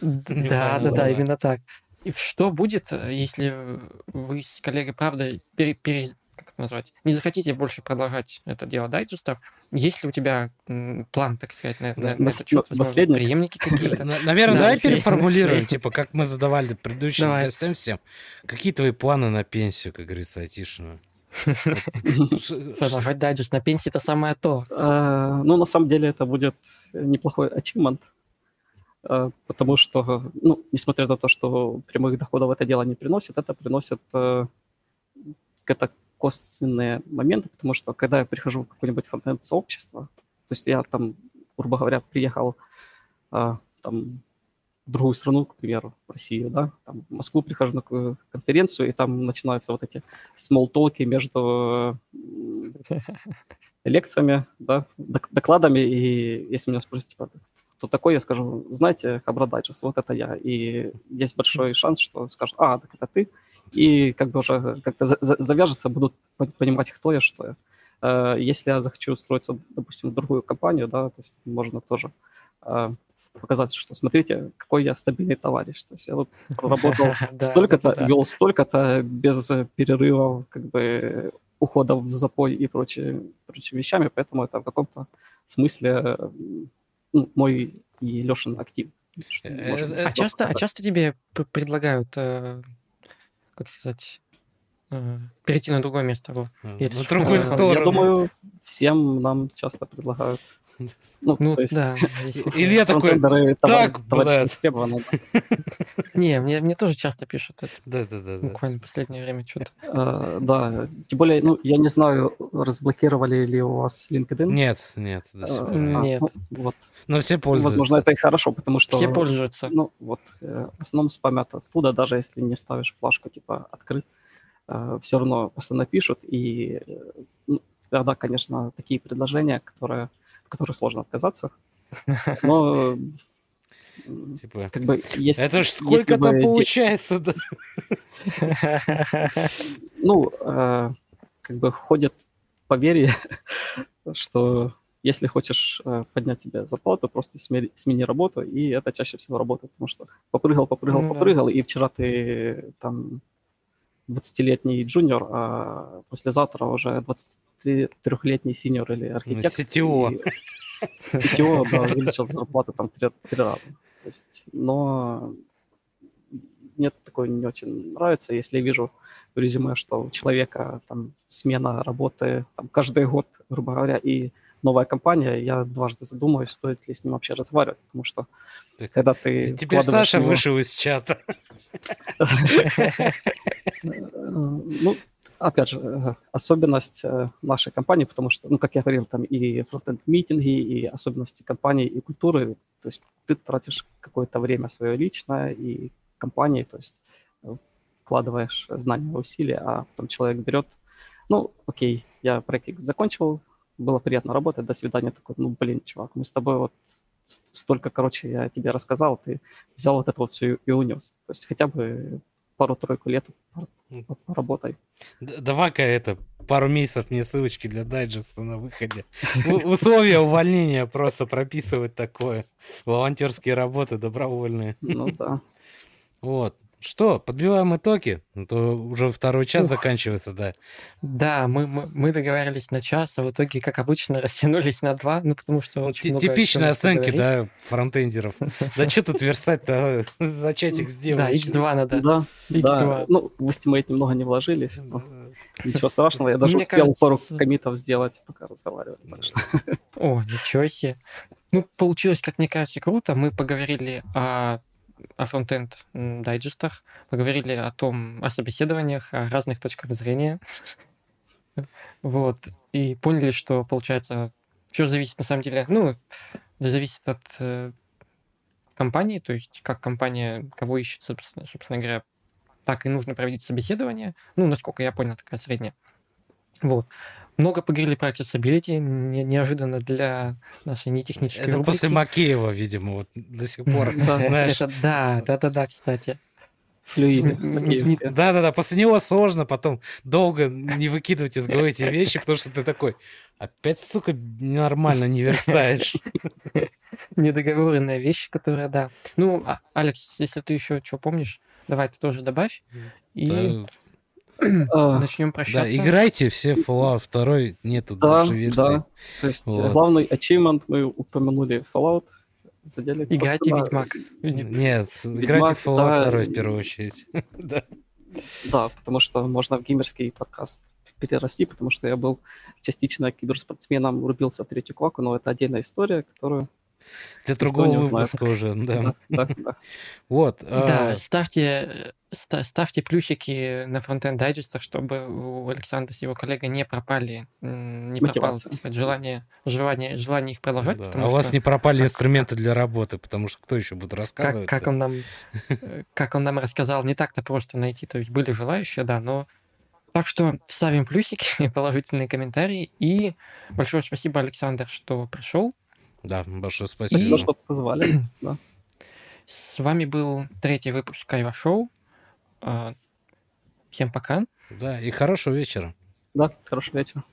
да, 0.00 0.78
да, 0.78 0.78
да, 0.78 0.90
да. 0.90 1.10
именно 1.10 1.36
так. 1.36 1.60
И 2.04 2.12
что 2.12 2.50
будет, 2.50 2.92
э, 2.92 3.10
если 3.12 3.78
вы 4.06 4.42
с 4.42 4.60
коллегой, 4.62 4.94
правда, 4.94 5.38
пере, 5.56 5.74
пере- 5.74 6.08
как 6.36 6.48
это 6.48 6.60
назвать, 6.60 6.92
не 7.04 7.12
захотите 7.12 7.52
больше 7.54 7.82
продолжать 7.82 8.40
это 8.46 8.64
дело 8.66 8.88
дайджестов? 8.88 9.38
Есть 9.74 10.02
ли 10.02 10.08
у 10.08 10.12
тебя 10.12 10.50
план, 11.12 11.36
так 11.36 11.52
сказать, 11.52 11.80
на, 11.80 11.94
на- 11.96 12.16
на 12.16 12.28
этот 12.28 12.48
счет? 12.48 12.66
Возможно, 12.70 13.14
преемники 13.14 13.58
какие-то? 13.58 14.04
На- 14.04 14.18
Наверное, 14.20 14.54
Да, 14.58 14.64
давай 14.64 14.80
переформулируем, 14.80 15.66
типа, 15.66 15.90
как 15.90 16.14
мы 16.14 16.26
задавали 16.26 16.74
предыдущим 16.74 17.26
гостям 17.44 17.74
всем. 17.74 17.98
Какие 18.46 18.72
твои 18.72 18.92
планы 18.92 19.30
на 19.30 19.42
пенсию, 19.44 19.92
как 19.92 20.06
говорится, 20.06 20.40
айтишную? 20.40 20.98
Продолжать 22.78 23.18
дайджест 23.18 23.52
на 23.52 23.60
пенсии 23.60 23.88
это 23.90 23.98
самое 23.98 24.34
то. 24.34 24.64
Э, 24.70 25.40
Ну, 25.44 25.56
на 25.56 25.64
самом 25.66 25.88
деле, 25.88 26.08
это 26.08 26.24
будет 26.26 26.54
неплохой 26.92 27.48
achievement, 27.48 27.98
э, 29.08 29.30
потому 29.46 29.76
что, 29.76 30.22
ну, 30.42 30.64
несмотря 30.72 31.06
на 31.06 31.16
то, 31.16 31.28
что 31.28 31.80
прямых 31.86 32.18
доходов 32.18 32.50
это 32.50 32.64
дело 32.64 32.82
не 32.84 32.94
приносит, 32.94 33.38
это 33.38 33.54
приносит 33.54 34.00
э, 34.12 34.46
какие-то 35.64 35.90
косвенные 36.24 37.02
моменты, 37.04 37.50
потому 37.50 37.74
что 37.74 37.92
когда 37.92 38.20
я 38.20 38.24
прихожу 38.24 38.62
в 38.62 38.68
какое-нибудь 38.68 39.06
фронтенд-сообщество, 39.06 40.08
то 40.48 40.52
есть 40.52 40.66
я 40.66 40.82
там, 40.82 41.16
грубо 41.58 41.76
говоря, 41.76 42.00
приехал 42.00 42.56
э, 43.30 43.56
там 43.82 44.22
в 44.86 44.90
другую 44.90 45.14
страну, 45.14 45.44
к 45.44 45.54
примеру, 45.56 45.92
в 46.08 46.12
Россию, 46.12 46.48
да, 46.48 46.72
там, 46.86 47.04
в 47.10 47.14
Москву 47.14 47.42
прихожу 47.42 47.74
на 47.74 48.16
конференцию, 48.30 48.88
и 48.88 48.92
там 48.92 49.26
начинаются 49.26 49.72
вот 49.72 49.82
эти 49.82 50.02
смолтолки 50.34 51.02
между 51.02 51.98
лекциями, 53.84 54.46
да, 54.58 54.86
док- 54.96 55.28
докладами, 55.30 55.80
и 55.80 56.46
если 56.50 56.70
меня 56.70 56.80
спросят, 56.80 57.08
типа, 57.08 57.28
кто 57.76 57.86
такой, 57.86 58.14
я 58.14 58.20
скажу, 58.20 58.66
знаете, 58.70 59.20
Хабра 59.26 59.44
Дайджест, 59.44 59.82
вот 59.82 59.98
это 59.98 60.14
я. 60.14 60.36
И 60.36 60.90
есть 61.10 61.36
большой 61.36 61.74
шанс, 61.74 62.00
что 62.00 62.28
скажут, 62.30 62.56
а, 62.58 62.78
так 62.78 62.94
это 62.94 63.06
ты. 63.12 63.28
И 63.76 64.12
как 64.12 64.28
бы 64.30 64.40
уже 64.40 64.80
как-то 64.84 65.06
за- 65.06 65.18
за- 65.20 65.36
завяжется, 65.38 65.88
будут 65.88 66.12
пон- 66.38 66.52
понимать, 66.58 66.90
кто 66.90 67.12
я, 67.12 67.20
что 67.20 67.46
я. 67.46 67.56
Э, 68.02 68.36
Если 68.50 68.70
я 68.70 68.80
захочу 68.80 69.12
устроиться, 69.12 69.58
допустим, 69.76 70.10
в 70.10 70.14
другую 70.14 70.42
компанию, 70.42 70.88
да, 70.88 71.08
то 71.08 71.14
есть 71.18 71.34
можно 71.44 71.80
тоже 71.80 72.10
э, 72.62 72.94
показать, 73.40 73.74
что 73.74 73.94
смотрите, 73.94 74.50
какой 74.56 74.84
я 74.84 74.94
стабильный 74.94 75.36
товарищ. 75.36 75.82
То 75.84 75.94
есть 75.94 76.08
я 76.08 76.14
вот 76.14 76.28
проработал 76.56 77.12
Да, 77.32 77.46
столько-то, 77.46 77.94
вел 78.08 78.24
столько-то 78.24 79.02
без 79.02 79.50
перерывов, 79.76 80.44
как 80.48 80.62
бы 80.62 81.32
ухода 81.60 81.94
в 81.94 82.10
запой 82.12 82.54
и 82.54 82.66
прочие, 82.66 83.20
прочими 83.46 83.78
вещами, 83.78 84.10
поэтому 84.14 84.44
это 84.44 84.60
в 84.60 84.64
каком-то 84.64 85.06
смысле 85.46 86.18
ну, 87.12 87.30
мой 87.34 87.74
и 88.00 88.22
Лешин 88.22 88.58
актив. 88.60 88.88
Э, 89.44 90.04
А 90.06 90.12
часто, 90.12 90.44
а 90.44 90.54
часто 90.54 90.82
тебе 90.82 91.14
предлагают, 91.52 92.08
как 93.54 93.68
сказать, 93.68 94.20
э, 94.90 95.18
перейти 95.44 95.70
на 95.70 95.80
другое 95.80 96.02
место? 96.02 96.32
во? 96.32 96.50
Или 96.62 96.94
На 96.94 97.04
другую 97.04 97.38
э, 97.38 97.42
сторону. 97.42 97.78
Я 97.78 97.84
думаю, 97.84 98.30
всем 98.62 99.20
нам 99.20 99.50
часто 99.50 99.86
предлагают. 99.86 100.40
Ну, 101.20 101.36
Ну 101.38 101.54
то 101.54 101.62
есть 101.62 101.74
да. 101.74 101.94
если- 102.26 102.42
Илья 102.62 102.84
такой, 102.84 103.10
так, 103.60 104.00
блядь. 104.08 104.58
да. 104.62 104.74
Не, 106.14 106.40
мне, 106.40 106.60
мне 106.60 106.74
тоже 106.74 106.94
часто 106.94 107.26
пишут 107.26 107.56
это. 107.62 107.72
Да-да-да. 107.86 108.38
Буквально 108.38 108.78
в 108.78 108.82
последнее 108.82 109.22
время 109.24 109.44
что-то. 109.46 109.70
Э, 109.82 110.38
Да, 110.40 110.88
тем 111.06 111.18
более, 111.18 111.42
ну, 111.42 111.58
я 111.62 111.76
не 111.78 111.88
знаю, 111.88 112.34
разблокировали 112.52 113.46
ли 113.46 113.62
у 113.62 113.74
вас 113.76 114.06
LinkedIn. 114.10 114.46
Нет, 114.46 114.78
нет, 114.96 115.24
Э, 115.34 115.74
нет. 115.74 116.20
ну, 116.20 116.28
Вот. 116.50 116.74
Но 117.06 117.20
все 117.20 117.38
пользуются. 117.38 117.78
Возможно, 117.78 117.96
это 118.02 118.10
и 118.12 118.16
хорошо, 118.16 118.52
потому 118.52 118.80
что... 118.80 118.96
Все 118.96 119.08
пользуются. 119.08 119.68
Ну, 119.70 119.92
вот, 120.00 120.20
э, 120.40 120.68
в 120.78 120.82
основном 120.82 121.10
спамят 121.10 121.54
оттуда, 121.54 121.92
даже 121.92 122.16
если 122.16 122.40
не 122.40 122.56
ставишь 122.56 122.94
флажку, 123.00 123.28
типа, 123.28 123.66
открыт, 123.70 124.04
все 125.02 125.18
равно 125.18 125.50
постоянно 125.50 125.84
пишут, 125.84 126.20
и 126.22 126.80
ну, 127.46 127.60
иногда, 127.90 128.14
конечно, 128.14 128.70
такие 128.76 128.98
предложения, 128.98 129.60
которые, 129.60 130.08
от 130.44 130.48
которых 130.48 130.76
сложно 130.76 131.00
отказаться, 131.02 131.50
но 132.42 132.96
Типа, 134.40 134.68
как 134.70 134.84
бы 134.84 135.02
если, 135.16 135.44
это 135.44 135.62
ж 135.62 135.68
если 135.68 135.74
сколько-то 135.84 136.32
бы 136.32 136.40
получается, 136.40 137.20
да? 137.20 137.32
ну, 139.96 140.30
э, 140.40 140.90
как 141.40 141.56
бы 141.56 141.72
ходит 141.72 142.12
поверье, 142.66 143.10
что 144.12 144.74
если 145.02 145.26
хочешь 145.26 145.80
э, 145.84 146.04
поднять 146.12 146.42
себе 146.42 146.66
зарплату, 146.66 147.08
просто 147.08 147.38
смени, 147.38 147.70
смени 147.74 148.04
работу, 148.04 148.42
и 148.42 148.68
это 148.70 148.92
чаще 148.92 149.16
всего 149.16 149.38
работает, 149.38 149.72
потому 149.72 149.88
что 149.88 150.06
попрыгал, 150.30 150.66
попрыгал, 150.66 151.02
да. 151.02 151.08
попрыгал, 151.08 151.48
и 151.48 151.62
вчера 151.62 151.88
ты 151.88 152.72
там 152.80 153.20
20-летний 154.10 154.84
джуниор, 154.84 155.28
а 155.30 156.02
послезавтра 156.08 156.66
уже 156.66 157.00
23-летний 157.64 158.54
синьор 158.54 158.92
или 158.92 159.06
архитектор. 159.08 159.50
CTO. 159.50 160.12
и 160.12 160.20
с- 160.98 161.08
CTO, 161.10 161.64
да, 161.70 161.82
увеличил 161.82 162.26
зарплату 162.26 162.72
там 162.72 162.88
три, 162.88 163.10
три 163.28 163.36
раза. 163.42 163.58
То 164.02 164.08
есть, 164.08 164.44
но 164.52 165.34
мне 166.76 166.90
такое 167.04 167.28
не 167.28 167.46
очень 167.46 167.92
нравится, 167.94 168.34
если 168.34 168.58
я 168.58 168.64
вижу 168.64 168.90
в 169.34 169.38
резюме, 169.38 169.74
что 169.74 170.02
у 170.02 170.10
человека 170.10 170.80
там 170.88 171.12
смена 171.28 171.82
работы 171.82 172.44
там, 172.56 172.68
каждый 172.68 173.06
год, 173.06 173.26
грубо 173.48 173.74
говоря, 173.74 173.96
и 173.96 174.30
новая 174.62 174.84
компания, 174.84 175.36
я 175.42 175.64
дважды 175.64 176.04
задумаюсь, 176.04 176.50
стоит 176.50 176.86
ли 176.88 176.94
с 176.94 177.04
ним 177.04 177.12
вообще 177.12 177.34
разговаривать, 177.34 177.78
потому 177.86 178.04
что 178.04 178.26
Так, 178.78 178.90
когда 178.92 179.14
ты 179.14 179.56
Теперь 179.56 179.82
Саша 179.82 180.18
него- 180.18 180.28
вышел 180.28 180.58
из 180.58 180.70
чата. 180.74 181.18
Ну, 183.82 184.96
опять 185.38 185.68
же, 185.68 185.80
э, 185.80 186.14
особенность 186.32 187.04
э, 187.04 187.30
нашей 187.42 187.72
компании, 187.72 188.04
потому 188.04 188.30
что, 188.30 188.48
ну, 188.48 188.58
как 188.58 188.74
я 188.74 188.82
говорил, 188.82 189.04
там 189.04 189.24
и 189.24 189.62
фронтенд-митинги, 189.62 190.48
и 190.48 190.86
особенности 190.86 191.42
компании, 191.42 191.86
и 191.86 192.00
культуры, 192.00 192.56
то 192.82 192.88
есть 192.88 193.02
ты 193.26 193.34
тратишь 193.34 193.86
какое-то 194.00 194.40
время 194.40 194.68
свое 194.68 194.96
личное 194.96 195.50
и 195.52 195.90
компании, 196.18 196.64
то 196.64 196.76
есть 196.76 196.94
э, 197.42 197.56
вкладываешь 198.04 198.66
знания, 198.68 199.16
усилия, 199.16 199.58
а 199.58 199.84
потом 199.84 200.08
человек 200.08 200.38
берет, 200.38 200.66
ну, 201.28 201.52
окей, 201.66 202.04
я 202.22 202.40
проект 202.40 202.78
закончил, 202.80 203.40
было 203.78 203.98
приятно 203.98 204.32
работать, 204.32 204.66
до 204.66 204.74
свидания, 204.74 205.10
такой, 205.10 205.34
ну, 205.38 205.56
блин, 205.58 205.80
чувак, 205.84 206.10
мы 206.14 206.24
с 206.24 206.32
тобой 206.32 206.58
вот 206.58 206.72
столько, 207.52 207.90
короче, 207.90 208.30
я 208.30 208.48
тебе 208.48 208.70
рассказал, 208.70 209.20
ты 209.24 209.40
взял 209.76 209.96
вот 209.96 210.08
это 210.08 210.20
вот 210.20 210.30
все 210.30 210.58
и 210.66 210.70
унес. 210.70 211.12
То 211.26 211.30
есть 211.30 211.46
хотя 211.46 211.66
бы 211.66 212.20
пару-тройку 212.56 213.08
лет 213.10 213.24
Д- 215.20 215.38
Давай-ка 215.38 215.82
это, 215.82 216.16
пару 216.46 216.68
месяцев 216.68 217.10
мне 217.10 217.24
ссылочки 217.24 217.66
для 217.68 217.84
дайджеста 217.84 218.42
на 218.42 218.58
выходе. 218.58 219.04
Условия 219.64 220.18
увольнения 220.18 220.86
просто 220.86 221.26
прописывать 221.26 221.94
такое. 221.94 222.46
Волонтерские 222.84 223.54
работы 223.54 223.98
добровольные. 223.98 224.76
Ну 224.80 225.06
да. 225.10 225.40
Вот. 226.20 226.56
Что, 226.86 227.18
подбиваем 227.18 227.74
итоги? 227.74 228.20
А 228.34 228.44
то 228.44 228.76
уже 228.76 229.10
второй 229.10 229.46
час 229.46 229.64
Ух. 229.64 229.70
заканчивается, 229.70 230.32
да. 230.32 230.52
Да, 231.00 231.48
мы, 231.48 231.66
мы, 231.66 231.86
мы 231.92 232.12
договаривались 232.12 232.70
на 232.70 232.82
час, 232.82 233.18
а 233.18 233.22
в 233.22 233.30
итоге, 233.30 233.62
как 233.62 233.78
обычно, 233.78 234.20
растянулись 234.20 234.82
на 234.82 234.92
два, 234.94 235.22
ну, 235.24 235.34
потому 235.34 235.62
что 235.62 235.80
Вот 235.80 235.88
очень 235.90 236.02
ти- 236.02 236.10
много 236.10 236.26
Типичные 236.26 236.70
оценки, 236.70 237.10
да, 237.10 237.48
фронтендеров. 237.68 238.34
Да 238.76 238.90
что 238.90 239.02
тут 239.02 239.22
верстать-то? 239.22 240.04
Зачать 240.18 240.78
их 240.78 240.88
Да, 240.88 240.92
сделать. 240.92 241.34
X2 241.46 241.74
надо. 241.74 242.00
Да, 242.00 242.26
X2. 242.50 242.60
да. 242.62 243.04
Ну, 243.08 243.32
в 243.38 243.48
Estimate 243.48 243.86
немного 243.88 244.12
не 244.14 244.24
вложились. 244.24 244.78
но 244.78 245.02
Ничего 245.64 245.88
страшного, 245.88 246.28
я 246.28 246.36
даже 246.38 246.58
успел 246.58 246.94
пару 247.00 247.18
комитов 247.38 247.76
сделать, 247.76 248.22
пока 248.26 248.46
разговаривали. 248.46 248.98
О, 249.96 250.22
ничего 250.22 250.66
себе. 250.66 250.98
Ну, 251.50 251.66
получилось, 251.76 252.20
как 252.20 252.36
мне 252.38 252.48
кажется, 252.48 252.80
круто. 252.80 253.14
Мы 253.14 253.30
поговорили 253.30 254.02
о, 254.14 254.58
о 255.16 255.26
фронтенд 255.26 255.86
дайджестах, 255.92 256.84
поговорили 257.10 257.52
о 257.52 257.70
том, 257.72 258.22
о 258.22 258.30
собеседованиях, 258.30 259.12
о 259.12 259.28
разных 259.28 259.60
точках 259.60 259.92
зрения. 259.92 260.40
Вот. 262.02 262.48
И 262.72 262.96
поняли, 262.96 263.30
что, 263.30 263.64
получается, 263.64 264.32
все 264.72 264.88
зависит, 264.88 265.18
на 265.18 265.24
самом 265.24 265.42
деле, 265.42 265.64
ну, 265.68 265.94
зависит 266.58 267.08
от 267.08 267.22
э, 267.38 267.70
компании, 268.74 269.20
то 269.20 269.32
есть 269.32 269.60
как 269.62 269.80
компания, 269.80 270.50
кого 270.56 270.78
ищет, 270.78 271.04
собственно, 271.04 271.46
собственно 271.46 271.78
говоря, 271.78 272.02
так 272.64 272.86
и 272.86 272.88
нужно 272.88 273.14
проводить 273.14 273.42
собеседование. 273.42 274.14
Ну, 274.36 274.48
насколько 274.48 274.82
я 274.82 274.90
понял, 274.90 275.16
такая 275.16 275.38
средняя. 275.38 275.74
Вот. 276.60 276.88
Много 277.36 277.62
поговорили 277.62 277.96
про 277.96 278.10
accessibility, 278.10 278.78
не- 278.78 279.24
неожиданно 279.24 279.80
для 279.80 280.36
нашей 280.64 280.90
нетехнической 280.90 281.46
Это 281.48 281.62
после 281.62 281.88
рубрики. 281.88 281.94
Макеева, 281.94 282.50
видимо, 282.50 282.92
вот 282.92 283.08
до 283.14 283.46
сих 283.46 283.64
пор. 283.64 283.92
Да. 284.06 284.48
Да, 284.80 285.22
да, 285.26 285.38
да, 285.38 285.50
да, 285.50 285.66
кстати. 285.66 286.18
Флюиды. 286.84 287.36
Да-да-да, 288.10 288.52
после 288.52 288.76
него 288.78 288.98
сложно 288.98 289.46
потом 289.46 289.80
долго 290.04 290.48
не 290.48 290.88
выкидывать 290.88 291.36
из 291.36 291.46
головы 291.46 291.70
эти 291.70 291.82
вещи, 291.84 292.20
потому 292.20 292.36
что 292.36 292.50
ты 292.50 292.62
такой, 292.62 292.94
опять, 293.38 293.80
сука, 293.80 294.12
нормально 294.12 295.08
не 295.08 295.22
верстаешь. 295.22 295.96
Недоговоренная 297.16 297.98
вещь, 297.98 298.28
которая, 298.30 298.68
да. 298.68 298.90
Ну, 299.16 299.42
а, 299.46 299.60
Алекс, 299.72 300.16
если 300.20 300.40
ты 300.42 300.52
еще 300.52 300.80
что 300.84 300.98
помнишь, 300.98 301.40
давай 301.68 301.88
ты 301.88 301.98
тоже 301.98 302.22
добавь. 302.22 302.62
И 303.14 303.64
начнем 304.44 305.32
прощаться. 305.32 305.76
Да, 305.76 305.82
играйте 305.82 306.28
все 306.28 306.54
Fallout 306.54 307.02
2, 307.10 307.56
нету 307.62 307.96
да, 307.96 308.20
даже 308.20 308.34
версии. 308.34 308.56
Да, 308.56 308.84
то 309.20 309.26
есть 309.26 309.46
вот. 309.46 309.72
главный 309.72 310.04
achievement 310.04 310.62
мы 310.68 310.84
упомянули 310.84 311.64
Fallout, 311.72 312.06
задели. 312.64 313.06
Играйте 313.08 313.54
в 313.54 313.58
Ведьмак. 313.58 313.96
Нет, 314.22 314.88
играйте 315.04 315.54
в 315.60 315.66
Fallout 315.66 316.10
2 316.10 316.20
в 316.22 316.32
первую 316.32 316.58
очередь. 316.58 317.06
да. 317.38 317.62
да, 318.44 318.68
потому 318.68 319.00
что 319.00 319.26
можно 319.26 319.58
в 319.58 319.62
геймерский 319.62 320.12
подкаст 320.12 320.60
перерасти, 320.98 321.44
потому 321.44 321.70
что 321.70 321.86
я 321.88 321.96
был 321.96 322.20
частично 322.60 323.12
киберспортсменом, 323.12 324.02
урубился 324.04 324.44
в 324.44 324.46
третью 324.46 324.74
кваку, 324.74 325.02
но 325.02 325.16
это 325.16 325.30
отдельная 325.30 325.60
история, 325.60 326.02
которую 326.02 326.48
для 327.26 327.36
другого 327.36 327.78
выпуска 327.78 328.24
уже, 328.24 328.54
да. 328.54 328.94
да, 329.08 329.28
да. 329.36 329.56
Вот. 330.08 330.40
Да, 330.42 330.92
а... 330.92 330.96
ставьте, 330.96 331.94
ставьте 332.10 332.82
плюсики 332.82 333.64
на 333.64 333.80
фронтенд 333.80 334.18
дайджестах, 334.18 334.62
чтобы 334.62 335.06
у 335.08 335.48
Александра 335.48 335.94
с 335.94 336.02
его 336.02 336.14
коллегой 336.14 336.48
не 336.48 336.64
пропали, 336.64 337.26
не 337.40 338.00
пропало, 338.00 338.36
так 338.36 338.54
сказать, 338.54 338.74
желание, 338.74 339.26
желание, 339.44 339.96
желание 339.96 340.34
их 340.34 340.40
продолжать. 340.40 340.78
Да. 340.78 340.90
А 340.94 341.06
у 341.06 341.10
вас 341.10 341.32
не 341.32 341.40
пропали 341.40 341.78
как... 341.78 341.86
инструменты 341.86 342.36
для 342.36 342.54
работы, 342.54 342.98
потому 342.98 343.28
что 343.28 343.40
кто 343.42 343.56
еще 343.56 343.74
будет 343.74 343.94
рассказывать? 343.94 344.46
Как, 344.46 344.60
как, 344.60 344.68
он 344.68 344.78
нам, 344.78 344.92
как 345.94 346.14
он 346.14 346.24
нам 346.24 346.38
рассказал, 346.38 346.84
не 346.84 346.94
так-то 346.94 347.22
просто 347.22 347.58
найти. 347.58 347.86
То 347.86 347.98
есть 347.98 348.10
были 348.10 348.32
желающие, 348.32 348.84
да, 348.84 349.00
но 349.00 349.26
так 349.94 350.08
что 350.08 350.38
ставим 350.48 350.84
плюсики, 350.84 351.48
положительные 351.54 352.08
комментарии. 352.08 352.72
И 352.80 353.14
большое 353.50 353.82
спасибо, 353.82 354.20
Александр, 354.20 354.66
что 354.66 355.06
пришел. 355.06 355.54
Да, 356.04 356.22
большое 356.26 356.68
спасибо. 356.68 356.98
Спасибо, 356.98 357.18
что 357.18 357.32
позвали. 357.34 358.02
Да. 358.20 358.36
С 359.26 359.58
вами 359.58 359.86
был 359.86 360.26
третий 360.42 360.70
выпуск 360.70 361.08
Кайва 361.08 361.32
Шоу. 361.32 361.70
А, 362.42 362.74
всем 363.70 363.90
пока. 363.90 364.24
Да, 364.50 364.78
и 364.78 364.90
хорошего 364.90 365.32
вечера. 365.32 365.74
Да, 366.12 366.30
хорошего 366.44 366.76
вечера. 366.76 367.04